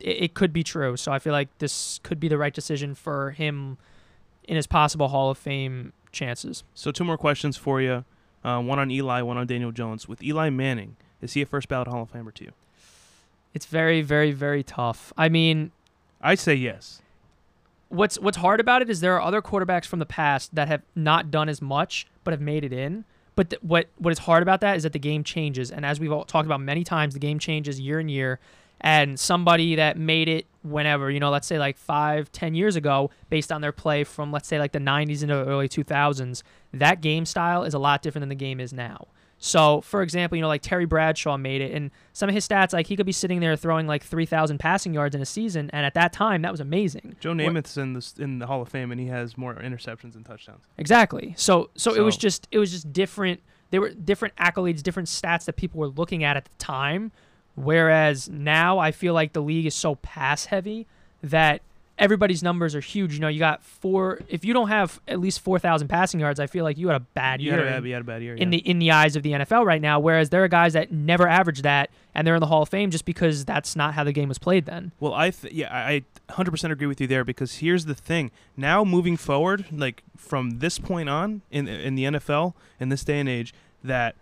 it, 0.00 0.22
it 0.22 0.34
could 0.34 0.52
be 0.52 0.64
true. 0.64 0.96
So 0.96 1.12
I 1.12 1.18
feel 1.18 1.32
like 1.32 1.56
this 1.58 2.00
could 2.02 2.18
be 2.18 2.28
the 2.28 2.38
right 2.38 2.54
decision 2.54 2.94
for 2.94 3.32
him 3.32 3.78
in 4.44 4.56
his 4.56 4.66
possible 4.66 5.08
Hall 5.08 5.30
of 5.30 5.38
Fame 5.38 5.92
chances. 6.12 6.64
So 6.74 6.90
two 6.90 7.04
more 7.04 7.18
questions 7.18 7.56
for 7.56 7.80
you. 7.80 8.04
Uh, 8.44 8.60
one 8.60 8.78
on 8.78 8.90
Eli, 8.90 9.22
one 9.22 9.36
on 9.36 9.46
Daniel 9.46 9.72
Jones. 9.72 10.08
With 10.08 10.22
Eli 10.22 10.50
Manning, 10.50 10.96
is 11.20 11.32
he 11.32 11.42
a 11.42 11.46
first 11.46 11.68
ballot 11.68 11.88
Hall 11.88 12.02
of 12.02 12.12
Famer 12.12 12.32
to 12.34 12.44
you? 12.44 12.52
It's 13.56 13.64
very, 13.64 14.02
very, 14.02 14.32
very 14.32 14.62
tough. 14.62 15.14
I 15.16 15.30
mean, 15.30 15.70
I 16.20 16.34
say 16.34 16.54
yes. 16.54 17.00
what's 17.88 18.18
what's 18.20 18.36
hard 18.36 18.60
about 18.60 18.82
it 18.82 18.90
is 18.90 19.00
there 19.00 19.14
are 19.14 19.22
other 19.22 19.40
quarterbacks 19.40 19.86
from 19.86 19.98
the 19.98 20.04
past 20.04 20.54
that 20.54 20.68
have 20.68 20.82
not 20.94 21.30
done 21.30 21.48
as 21.48 21.62
much 21.62 22.06
but 22.22 22.32
have 22.32 22.40
made 22.42 22.64
it 22.64 22.72
in. 22.74 23.06
But 23.34 23.48
th- 23.48 23.62
what 23.62 23.86
what 23.96 24.12
is 24.12 24.18
hard 24.18 24.42
about 24.42 24.60
that 24.60 24.76
is 24.76 24.82
that 24.82 24.92
the 24.92 24.98
game 24.98 25.24
changes, 25.24 25.70
and 25.70 25.86
as 25.86 25.98
we've 25.98 26.12
all 26.12 26.26
talked 26.26 26.44
about 26.44 26.60
many 26.60 26.84
times, 26.84 27.14
the 27.14 27.18
game 27.18 27.38
changes 27.38 27.80
year 27.80 27.98
and 27.98 28.10
year. 28.10 28.40
And 28.78 29.18
somebody 29.18 29.76
that 29.76 29.96
made 29.96 30.28
it 30.28 30.44
whenever, 30.62 31.10
you 31.10 31.18
know, 31.18 31.30
let's 31.30 31.46
say 31.46 31.58
like 31.58 31.78
five, 31.78 32.30
ten 32.32 32.54
years 32.54 32.76
ago, 32.76 33.10
based 33.30 33.50
on 33.50 33.62
their 33.62 33.72
play 33.72 34.04
from 34.04 34.32
let's 34.32 34.48
say 34.48 34.58
like 34.58 34.72
the 34.72 34.80
'90s 34.80 35.22
into 35.22 35.34
the 35.34 35.46
early 35.46 35.66
2000s, 35.66 36.42
that 36.74 37.00
game 37.00 37.24
style 37.24 37.64
is 37.64 37.72
a 37.72 37.78
lot 37.78 38.02
different 38.02 38.20
than 38.20 38.28
the 38.28 38.34
game 38.34 38.60
is 38.60 38.74
now. 38.74 39.06
So, 39.38 39.82
for 39.82 40.02
example, 40.02 40.36
you 40.36 40.42
know, 40.42 40.48
like 40.48 40.62
Terry 40.62 40.86
Bradshaw 40.86 41.36
made 41.36 41.60
it, 41.60 41.72
and 41.72 41.90
some 42.12 42.28
of 42.28 42.34
his 42.34 42.48
stats, 42.48 42.72
like 42.72 42.86
he 42.86 42.96
could 42.96 43.06
be 43.06 43.12
sitting 43.12 43.40
there 43.40 43.54
throwing 43.54 43.86
like 43.86 44.02
3,000 44.02 44.58
passing 44.58 44.94
yards 44.94 45.14
in 45.14 45.20
a 45.20 45.26
season, 45.26 45.68
and 45.72 45.84
at 45.84 45.94
that 45.94 46.12
time, 46.12 46.42
that 46.42 46.50
was 46.50 46.60
amazing. 46.60 47.16
Joe 47.20 47.32
Namath's 47.32 47.76
in 47.76 47.92
the 47.92 48.12
in 48.18 48.38
the 48.38 48.46
Hall 48.46 48.62
of 48.62 48.68
Fame, 48.68 48.92
and 48.92 49.00
he 49.00 49.08
has 49.08 49.36
more 49.36 49.54
interceptions 49.54 50.14
and 50.14 50.24
touchdowns. 50.24 50.64
Exactly. 50.78 51.34
So, 51.36 51.70
so, 51.74 51.94
it 51.94 52.00
was 52.00 52.16
just 52.16 52.48
it 52.50 52.58
was 52.58 52.70
just 52.70 52.92
different. 52.92 53.40
There 53.70 53.80
were 53.80 53.90
different 53.90 54.34
accolades, 54.36 54.82
different 54.82 55.08
stats 55.08 55.44
that 55.44 55.56
people 55.56 55.80
were 55.80 55.88
looking 55.88 56.24
at 56.24 56.36
at 56.36 56.44
the 56.46 56.54
time. 56.58 57.12
Whereas 57.56 58.28
now, 58.28 58.78
I 58.78 58.92
feel 58.92 59.14
like 59.14 59.32
the 59.32 59.42
league 59.42 59.66
is 59.66 59.74
so 59.74 59.96
pass 59.96 60.46
heavy 60.46 60.86
that 61.22 61.62
everybody's 61.98 62.42
numbers 62.42 62.74
are 62.74 62.80
huge. 62.80 63.14
You 63.14 63.20
know, 63.20 63.28
you 63.28 63.38
got 63.38 63.62
four. 63.62 64.20
If 64.28 64.44
you 64.44 64.52
don't 64.52 64.68
have 64.68 65.00
at 65.08 65.18
least 65.20 65.40
4,000 65.40 65.88
passing 65.88 66.20
yards, 66.20 66.38
I 66.40 66.46
feel 66.46 66.64
like 66.64 66.76
you 66.78 66.88
had 66.88 66.96
a 66.96 67.00
bad 67.00 67.40
You 67.40 67.52
year. 67.52 67.64
had, 67.64 67.74
a 67.74 67.76
in- 67.78 67.84
you 67.86 67.92
had 67.94 68.02
a 68.02 68.04
bad 68.04 68.22
year. 68.22 68.34
in 68.34 68.52
yeah. 68.52 68.58
the 68.58 68.68
in 68.68 68.78
the 68.78 68.90
eyes 68.90 69.16
of 69.16 69.22
the 69.22 69.32
NFL 69.32 69.64
right 69.64 69.80
now. 69.80 69.98
Whereas 70.00 70.30
there 70.30 70.44
are 70.44 70.48
guys 70.48 70.74
that 70.74 70.92
never 70.92 71.26
average 71.28 71.62
that, 71.62 71.90
and 72.14 72.26
they're 72.26 72.34
in 72.36 72.40
the 72.40 72.46
Hall 72.46 72.62
of 72.62 72.68
Fame 72.68 72.90
just 72.90 73.04
because 73.04 73.44
that's 73.44 73.76
not 73.76 73.94
how 73.94 74.04
the 74.04 74.12
game 74.12 74.28
was 74.28 74.38
played 74.38 74.66
then. 74.66 74.92
Well, 75.00 75.14
I 75.14 75.30
th- 75.30 75.52
yeah, 75.52 75.72
I 75.72 76.04
I 76.28 76.32
100% 76.32 76.70
agree 76.72 76.86
with 76.86 77.00
you 77.00 77.06
there 77.06 77.24
because 77.24 77.56
here's 77.56 77.84
the 77.84 77.94
thing. 77.94 78.30
Now 78.56 78.84
moving 78.84 79.16
forward, 79.16 79.66
like 79.72 80.02
from 80.16 80.58
this 80.58 80.78
point 80.78 81.08
on 81.08 81.42
in 81.50 81.68
in 81.68 81.94
the 81.94 82.04
NFL 82.04 82.54
in 82.80 82.88
this 82.88 83.04
day 83.04 83.20
and 83.20 83.28
age, 83.28 83.54
that 83.84 84.16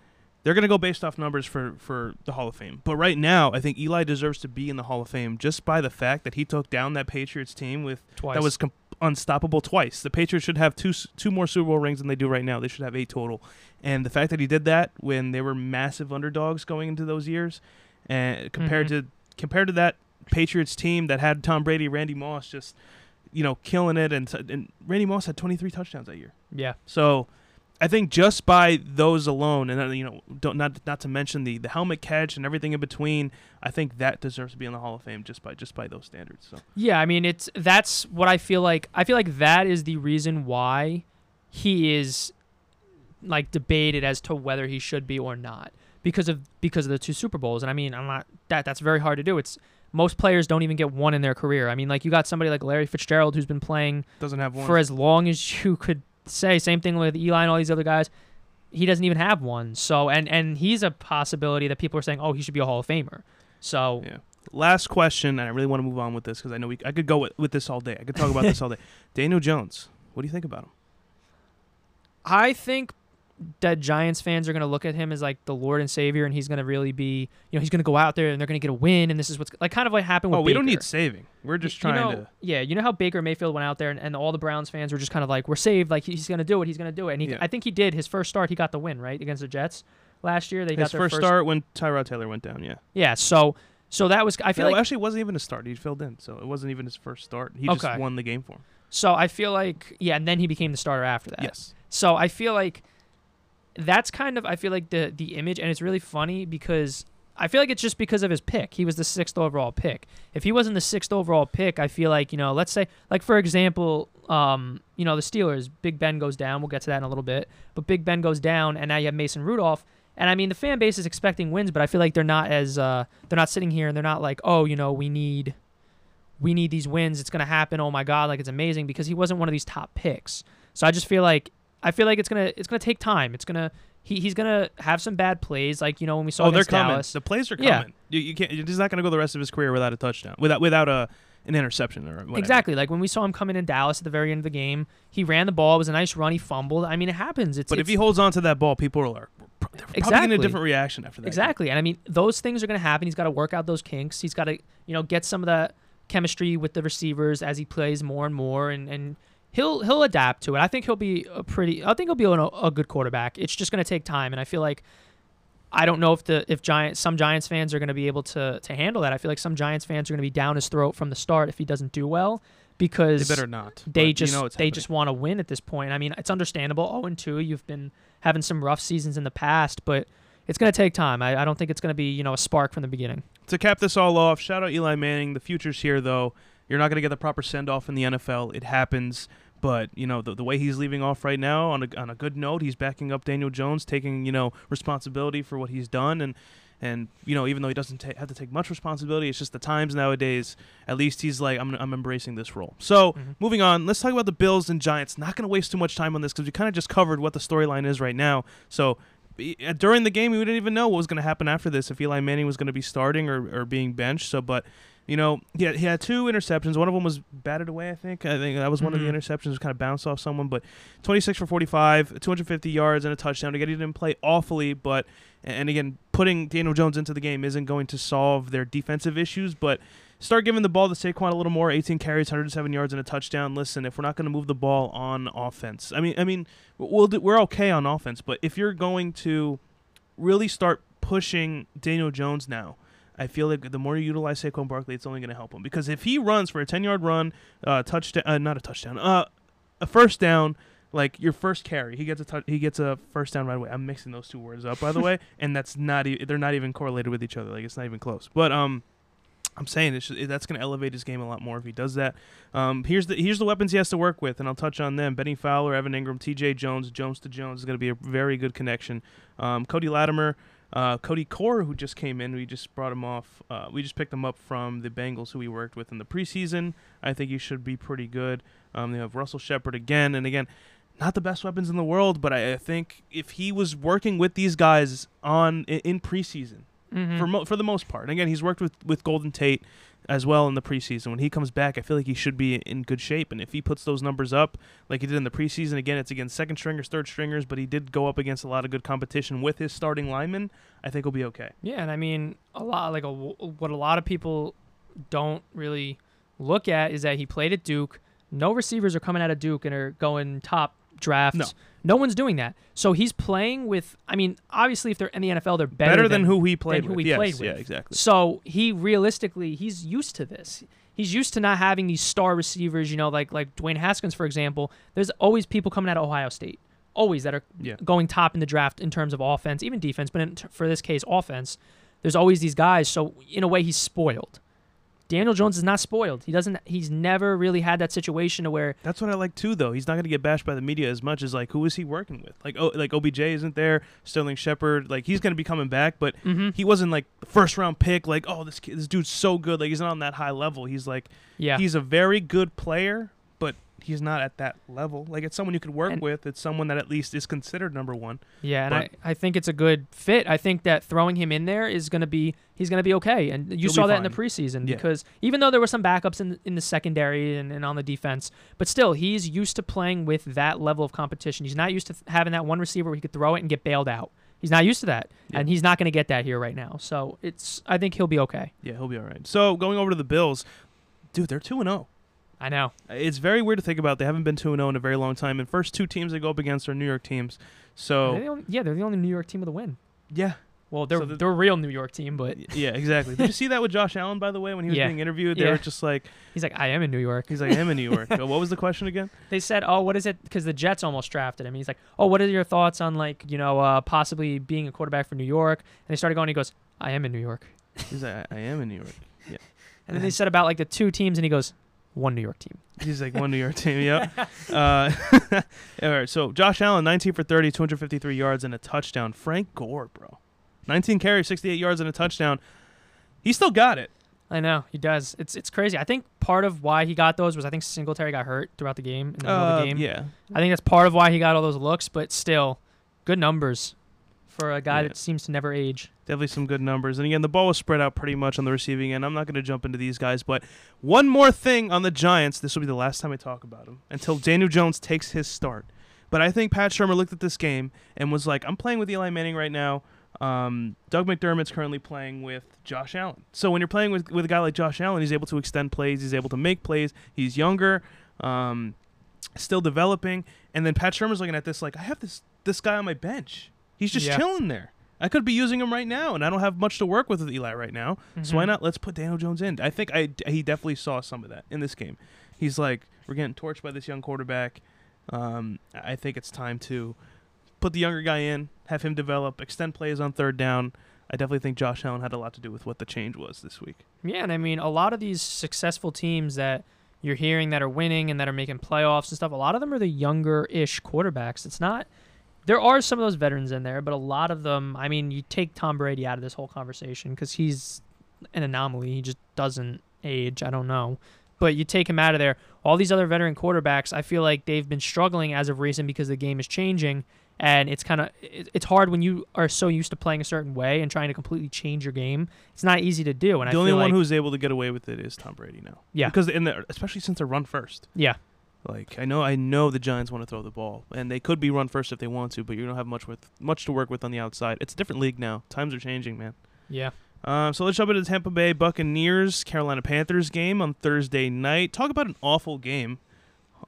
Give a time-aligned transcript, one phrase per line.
[0.45, 2.81] they're going to go based off numbers for for the Hall of Fame.
[2.85, 5.65] But right now, I think Eli deserves to be in the Hall of Fame just
[5.65, 8.35] by the fact that he took down that Patriots team with Twice.
[8.37, 8.73] that was com-
[9.03, 10.03] unstoppable twice.
[10.03, 12.61] The Patriots should have two two more Super Bowl rings than they do right now.
[12.61, 13.43] They should have eight total.
[13.83, 17.27] And the fact that he did that when they were massive underdogs going into those
[17.29, 17.61] years,
[18.07, 18.91] and compared Mhm.
[18.91, 19.97] to compared to that
[20.27, 22.77] Patriots team that had Tom Brady, Randy Moss just
[23.33, 26.33] you know killing it, and and Randy Moss had 23 touchdowns that year.
[26.53, 26.75] yeah.
[26.87, 27.27] So
[27.81, 31.45] I think just by those alone, and uh, you know, don't not not to mention
[31.45, 34.73] the the helmet catch and everything in between, I think that deserves to be in
[34.73, 36.47] the Hall of Fame just by just by those standards.
[36.51, 38.89] So Yeah, I mean it's that's what I feel like.
[38.95, 41.05] I feel like that is the reason why
[41.51, 42.33] he is
[43.23, 46.99] like debated as to whether he should be or not because of because of the
[46.99, 47.63] two Super Bowls.
[47.65, 49.37] And I mean, I'm not that that's very hard to do.
[49.39, 49.59] It's
[49.93, 51.69] most players don't even get one in their career.
[51.69, 54.67] I mean, like you got somebody like Larry Fitzgerald who's been playing doesn't have one.
[54.67, 56.59] for as long as you could say.
[56.59, 58.11] Same thing with Eli and all these other guys.
[58.71, 59.75] He doesn't even have one.
[59.75, 62.67] So and and he's a possibility that people are saying, oh, he should be a
[62.67, 63.23] Hall of Famer.
[63.61, 64.19] So Yeah.
[64.53, 66.79] Last question, and I really want to move on with this because I know we
[66.85, 67.97] I could go with, with this all day.
[67.99, 68.77] I could talk about this all day.
[69.15, 70.71] Daniel Jones, what do you think about him?
[72.27, 72.93] I think
[73.61, 76.25] that Giants fans are going to look at him as like the Lord and Savior,
[76.25, 78.41] and he's going to really be, you know, he's going to go out there and
[78.41, 80.31] they're going to get a win, and this is what's like kind of what happened
[80.33, 80.39] with.
[80.39, 81.27] Oh, we don't need saving.
[81.43, 82.29] We're just You trying know, to.
[82.41, 84.93] Yeah, you know how Baker Mayfield went out there and, and all the Browns fans
[84.93, 85.91] were just kind of like, "We're saved.
[85.91, 86.67] Like he's going to do it.
[86.69, 87.39] He's going to do it." And he, Yeah.
[87.41, 87.93] I think he did.
[87.93, 89.83] His first start, he got the win right against the Jets
[90.23, 90.65] last year.
[90.65, 92.63] They got His their first, start when Tyrod Taylor went down.
[92.63, 92.77] Yeah.
[92.95, 93.57] Yeah, so
[93.91, 94.37] so that was.
[94.45, 95.67] I feel No, like actually, it wasn't even a start.
[95.67, 97.53] He filled in, so it wasn't even his first start.
[97.59, 97.89] He Okay.
[97.89, 98.61] just won the game for him.
[98.91, 99.13] so.
[99.13, 101.43] I feel like yeah, and then he became the starter after that.
[101.43, 101.75] Yes.
[101.91, 102.83] So I feel like
[103.77, 107.05] that's kind of I feel like the the image, and it's really funny because
[107.37, 108.75] I feel like it's just because of his pick.
[108.75, 110.07] He was the sixth overall pick.
[110.35, 113.23] If he wasn't the sixth overall pick, I feel like you know, let's say like
[113.23, 116.61] for example, um, you know, the Steelers, Big Ben goes down.
[116.61, 118.97] We'll get to that in a little bit, but Big Ben goes down, and now
[118.97, 119.85] you have Mason Rudolph.
[120.17, 122.51] And I mean, the fan base is expecting wins, but I feel like they're not
[122.51, 125.55] as uh, they're not sitting here and they're not like, oh, you know, we need
[126.41, 127.21] we need these wins.
[127.21, 127.81] It's gonna happen.
[127.81, 130.45] Oh my god, like it's amazing because he wasn't one of these top picks.
[130.73, 131.51] So I just feel like
[131.85, 133.35] I feel like it's gonna it's gonna take time.
[133.35, 133.71] It's gonna
[134.03, 136.65] he, he's gonna have some bad plays, like you know when we saw Oh, they're
[136.65, 136.93] coming.
[136.95, 137.13] Dallas.
[137.13, 137.79] The plays are Yeah.
[137.81, 137.93] coming.
[138.09, 138.51] You, you can't.
[138.51, 140.89] He's not going to go the rest of his career without a touchdown, without without
[140.89, 141.09] a
[141.47, 142.39] an interception or whatever.
[142.39, 144.51] Exactly, like when we saw him coming in Dallas at the very end of the
[144.51, 145.75] game, he ran the ball.
[145.77, 146.33] It was a nice run.
[146.33, 146.85] He fumbled.
[146.87, 147.59] I mean, it happens.
[147.59, 149.29] It's But if he holds on to that ball, people are they're
[149.61, 150.35] probably getting Exactly.
[150.37, 151.27] a different reaction after that.
[151.27, 151.69] Exactly.
[151.71, 153.07] And I mean, those things are going to happen.
[153.07, 154.21] He's got to work out those kinks.
[154.23, 154.53] He's got to,
[154.87, 155.75] you know, get some of that
[156.09, 159.17] chemistry with the receivers as he plays more and more and and
[159.55, 160.61] he'll he'll adapt to it.
[160.61, 163.39] I think he'll be a pretty I think he'll be a, a good quarterback.
[163.39, 164.83] It's just going to take time and I feel like
[165.73, 168.23] I don't know if the if Giants some Giants fans are going to be able
[168.25, 169.13] to to handle that.
[169.13, 171.17] I feel like some Giants fans are going to be down his throat from the
[171.17, 172.43] start if he doesn't do well
[172.79, 173.83] because They better not.
[173.87, 174.73] they just you know they happening.
[174.73, 175.93] just want to win at this point.
[175.93, 176.89] I mean, it's understandable.
[176.89, 180.07] 0 and 2, you've been having some rough seasons in the past, but
[180.47, 181.23] it's going to take time.
[181.23, 183.23] I, I don't think it's going to be, you know, a spark from the beginning.
[183.47, 185.35] to cap this all off, shout out Eli Manning.
[185.35, 186.35] The future's here, though.
[186.69, 188.55] You're not going to get the proper send off in the NFL.
[188.57, 189.29] It happens.
[189.65, 192.15] But, you know, the, the way he's leaving off right now on a, on a
[192.15, 196.21] good note, he's backing up Daniel Jones, taking, you know, responsibility for what he's done.
[196.21, 196.35] And,
[196.83, 199.55] and you know, even though he doesn't ta- have to take much responsibility, it's just
[199.55, 200.55] the times nowadays.
[200.87, 202.75] At least he's like, I'm, I'm embracing this role.
[202.79, 203.37] So, Mhm.
[203.41, 205.17] moving on, let's talk about the Bills and Giants.
[205.17, 207.19] Not going to waste too much time on this because we kind of just covered
[207.21, 208.45] what the storyline is right now.
[208.69, 208.99] So,
[209.67, 211.91] uh, during the game, we didn't even know what was going to happen after this.
[211.91, 214.29] If Eli Manning was going to be starting or, or being benched.
[214.29, 214.67] So, but
[215.07, 216.77] you know, he had, he had two interceptions.
[216.77, 217.91] One of them was batted away.
[217.91, 218.25] I think.
[218.25, 219.15] I think that was one of the Mhm.
[219.15, 219.47] interceptions.
[219.49, 220.49] Was kind of bounced off someone.
[220.49, 220.63] But
[221.03, 223.55] 26 for 45, 250 yards and a touchdown.
[223.55, 225.07] Again, he didn't play awfully, but
[225.43, 229.55] and again, putting Daniel Jones into the game isn't going to solve their defensive issues,
[229.55, 229.81] but.
[230.21, 231.71] Start giving the ball to Saquon a little more.
[231.71, 233.55] 18 carries, 107 yards, and a touchdown.
[233.55, 236.47] Listen, if we're not going to move the ball on offense, I mean, I mean,
[236.79, 239.59] we'll do, we're okay on offense, but if you're going to
[240.17, 242.77] really start pushing Daniel Jones now,
[243.19, 245.63] I feel like the more you utilize Saquon Barkley, it's only going to help him.
[245.63, 247.33] Because if he runs for a 10 yard run,
[247.65, 249.27] uh, touchdown, uh, not a touchdown, uh,
[249.81, 250.57] a first down,
[250.93, 253.71] like your first carry, he gets a touch, he gets a first down right away.
[253.71, 256.55] I'm mixing those two words up, by the way, and that's not e- they're not
[256.55, 257.51] even correlated with each other.
[257.51, 258.29] Like it's not even close.
[258.33, 258.83] But um,
[259.57, 261.73] I'm saying it's just, that's going to elevate his game a lot more if he
[261.73, 262.15] does that.
[262.53, 264.97] Um, here's the here's the weapons he has to work with, and I'll touch on
[264.97, 265.15] them.
[265.15, 266.55] Bennie Fowler, Evan Engram, T.J.
[266.55, 269.03] Jones, Jones to Jones is going to be a very good connection.
[269.39, 270.37] Um, Cody Latimer.
[270.75, 273.43] Uh, Cody Core, who just came in, we just brought him off.
[273.49, 276.05] Uh, we just picked him up from the Bengals, who we worked with in the
[276.05, 276.75] preseason.
[277.03, 278.43] I think he should be pretty good.
[278.75, 280.49] Um, they have Russell Shepard again, and again,
[281.01, 284.19] not the best weapons in the world, but I, I think if he was working
[284.19, 286.63] with these guys on in, in preseason
[286.93, 287.19] Mhm.
[287.19, 289.63] for mo- for the most part, and again, he's worked with with Golden Tate
[290.09, 291.09] as well in the preseason.
[291.09, 293.53] When he comes back, I feel like he should be in good shape, and if
[293.53, 294.59] he puts those numbers up
[294.89, 297.67] like he did in the preseason, again, it's against second stringers, third stringers, but he
[297.67, 300.51] did go up against a lot of good competition with his starting linemen.
[300.83, 301.51] I think he'll be okay.
[301.63, 304.55] Yeah, and I mean a lot like a, what a lot of people
[305.11, 305.99] don't really
[306.39, 308.01] look at is that he played at Duke.
[308.31, 311.39] No receivers are coming out of Duke and are going top drafts.
[311.39, 311.47] No.
[311.87, 312.55] No one's doing that.
[312.75, 313.97] So he's playing with.
[314.09, 316.85] I mean, obviously, if they're in the NFL, they're better, Better, than, who he played
[316.87, 317.05] who with.
[317.05, 317.95] he yes, played yeah, exactly.
[317.97, 320.65] So he realistically, he's used to this.
[320.95, 322.91] He's used to not having these star receivers.
[322.91, 324.73] You know, like like Dwayne Haskins, for example.
[324.95, 326.59] There's always people coming out of Ohio State,
[326.95, 327.77] always that are Yeah.
[327.85, 330.09] going top in the draft in terms of offense, even defense.
[330.11, 331.59] But in, for this case, offense.
[332.03, 332.89] There's always these guys.
[332.89, 334.39] So in a way, he's spoiled.
[335.15, 336.25] Daniel Jones is not spoiled.
[336.25, 336.59] He doesn't.
[336.65, 339.73] He's never really had that situation to where That's what I like too, though.
[339.73, 341.77] He's not going to get bashed by the media as much as like who is
[341.77, 342.35] he working with?
[342.45, 344.91] Like oh, like OBJ isn't there, Sterling Shepard.
[344.91, 346.55] Like he's going to be coming back, but Mhm.
[346.55, 348.07] he wasn't like the first round pick.
[348.07, 349.61] Like oh, this kid, this dude's so good.
[349.61, 350.65] Like he's not on that high level.
[350.65, 353.11] He's like yeah, he's a very good player,
[353.85, 355.07] he's not at that level.
[355.09, 356.27] Like it's someone you could work And- with.
[356.27, 358.19] It's someone that at least is considered number one.
[358.43, 360.29] Yeah, and I, I think it's a good fit.
[360.29, 362.95] I think that throwing him in there is going to be he's going to be
[362.95, 363.31] okay.
[363.31, 364.75] And you saw that in the preseason Yeah.
[364.77, 367.83] because even though there were some backups in in the secondary and, and on the
[367.83, 371.45] defense, but still he's used to playing with that level of competition.
[371.45, 373.65] He's not used to having that one receiver where he could throw it and get
[373.65, 374.11] bailed out.
[374.41, 375.39] He's not used to that, Yeah.
[375.41, 376.77] and he's not going to get that here right now.
[376.79, 378.53] So it's I think he'll be okay.
[378.63, 379.27] Yeah, he'll be all right.
[379.27, 380.45] So going over to the Bills,
[381.15, 381.87] dude, they're two and zero.
[382.45, 382.73] I know.
[382.91, 383.99] It's very weird to think about.
[383.99, 385.41] They haven't been two and zero in a very long time.
[385.41, 387.39] And first two teams they go up against are New York teams.
[387.39, 387.47] They're
[387.77, 389.77] So the only- yeah, they're the only New York team with a win.
[390.13, 390.35] yeah,
[390.71, 393.15] Well, they're So the- they're a real New York team, but Yeah, exactly.
[393.15, 394.89] Did you see that with Josh Allen, by the way, when he was Yeah.
[394.89, 395.39] being interviewed?
[395.39, 395.53] They Yeah.
[395.53, 396.05] were just like,
[396.35, 397.27] he's like I am in New York.
[397.29, 398.11] he's like, I am in New York.
[398.11, 399.09] What was the question again?
[399.31, 401.55] they said, "Oh, what is it?" Because the Jets almost drafted him.
[401.55, 404.73] He's like, "Oh, what are your thoughts on like you know uh, possibly being a
[404.73, 406.29] quarterback for New York?" And they started going.
[406.29, 407.47] He goes, "I am in New York."
[407.91, 408.95] He's like, I, I am in New York.
[409.31, 409.39] Yeah.
[409.89, 411.53] And then they said about like the two teams, and he goes,
[411.95, 413.81] "One New York team." He's like one New York team.
[413.81, 414.11] Yep.
[414.53, 414.91] Uh,
[415.83, 416.09] all right.
[416.09, 419.13] So Josh Allen, 19 for 30, 253 yards and a touchdown.
[419.13, 420.19] Frank Gore, bro,
[420.67, 422.39] 19 carries, 68 yards and a touchdown.
[423.23, 423.91] He still got it.
[424.31, 425.15] I know he does.
[425.19, 425.79] It's it's crazy.
[425.79, 428.77] I think part of why he got those was I think Singletary got hurt throughout
[428.77, 429.77] the game in the middle of Uh, the game.
[429.79, 430.05] yeah.
[430.35, 431.89] I think that's part of why he got all those looks.
[431.89, 432.59] But still,
[433.05, 433.75] good numbers
[434.35, 434.89] for a guy Yeah.
[434.89, 435.91] that seems to never age.
[436.07, 436.99] Definitely some good numbers.
[436.99, 439.05] And again, the ball was spread out pretty much on the receiving end.
[439.05, 440.43] I'm not going to jump into these guys, but
[440.81, 442.41] one more thing on the Giants.
[442.41, 445.27] This will be the last time I talk about them until Daniel Jones takes his
[445.27, 445.65] start.
[446.11, 448.91] But I think Pat Shurmur looked at this game and was like, I'm playing with
[448.91, 449.83] Eli Manning right now.
[450.21, 453.25] Um, Doug McDermott's currently playing with Josh Allen.
[453.33, 455.73] So when you're playing with, with a guy like Josh Allen, he's able to extend
[455.73, 457.83] plays, he's able to make plays, he's younger,
[458.21, 458.75] um,
[459.35, 460.25] still developing.
[460.55, 462.95] And then Pat Shurmur's looking at this like, I have this this guy on my
[462.95, 463.51] bench.
[463.77, 464.17] He's just Yeah.
[464.17, 464.73] chilling there.
[465.01, 467.21] I could be using him right now, and I don't have much to work with
[467.21, 467.99] with Eli right now.
[468.23, 468.49] So why Mhm.
[468.49, 468.63] not?
[468.63, 469.61] Let's put Daniel Jones in.
[469.61, 471.97] I think I he definitely saw some of that in this game.
[472.39, 474.61] He's like, we're getting torched by this young quarterback.
[475.11, 476.95] Um, I think it's time to
[477.61, 480.73] put the younger guy in, have him develop, extend plays on third down.
[481.11, 483.43] I definitely think Josh Allen had a lot to do with what the change was
[483.43, 483.77] this week.
[484.03, 486.65] Yeah, and I mean, a lot of these successful teams that
[487.03, 489.61] you're hearing that are winning and that are making playoffs and stuff, a lot of
[489.61, 491.45] them are the younger-ish quarterbacks.
[491.45, 491.87] It's not.
[492.47, 494.77] There are some of those veterans in there, but a lot of them.
[494.77, 497.81] I mean, you take Tom Brady out of this whole conversation because he's
[498.35, 498.93] an anomaly.
[498.93, 500.43] He just doesn't age.
[500.43, 500.99] I don't know,
[501.39, 502.37] but you take him out of there.
[502.65, 506.09] All these other veteran quarterbacks, I feel like they've been struggling as of recent because
[506.09, 507.05] the game is changing.
[507.41, 510.55] And it's kind of it's hard when you are so used to playing a certain
[510.55, 512.29] way and trying to completely change your game.
[512.53, 513.41] It's not easy to do.
[513.41, 515.35] And the I only one like, who's able to get away with it is Tom
[515.35, 515.81] Brady now.
[515.93, 516.11] Yeah.
[516.11, 517.89] because in the especially since they're run first.
[517.97, 518.15] Yeah.
[518.67, 521.39] Like I know, I know the Giants want to throw the ball, and they could
[521.39, 523.73] be run first if they want to, but you don't have much with much to
[523.73, 524.57] work with on the outside.
[524.61, 525.43] It's a different league now.
[525.51, 526.35] Times are changing, man.
[526.71, 526.91] Yeah.
[527.25, 531.73] Um, so let's jump into the Tampa Bay Buccaneers Carolina Panthers game on Thursday night.
[531.73, 532.99] Talk about an awful game.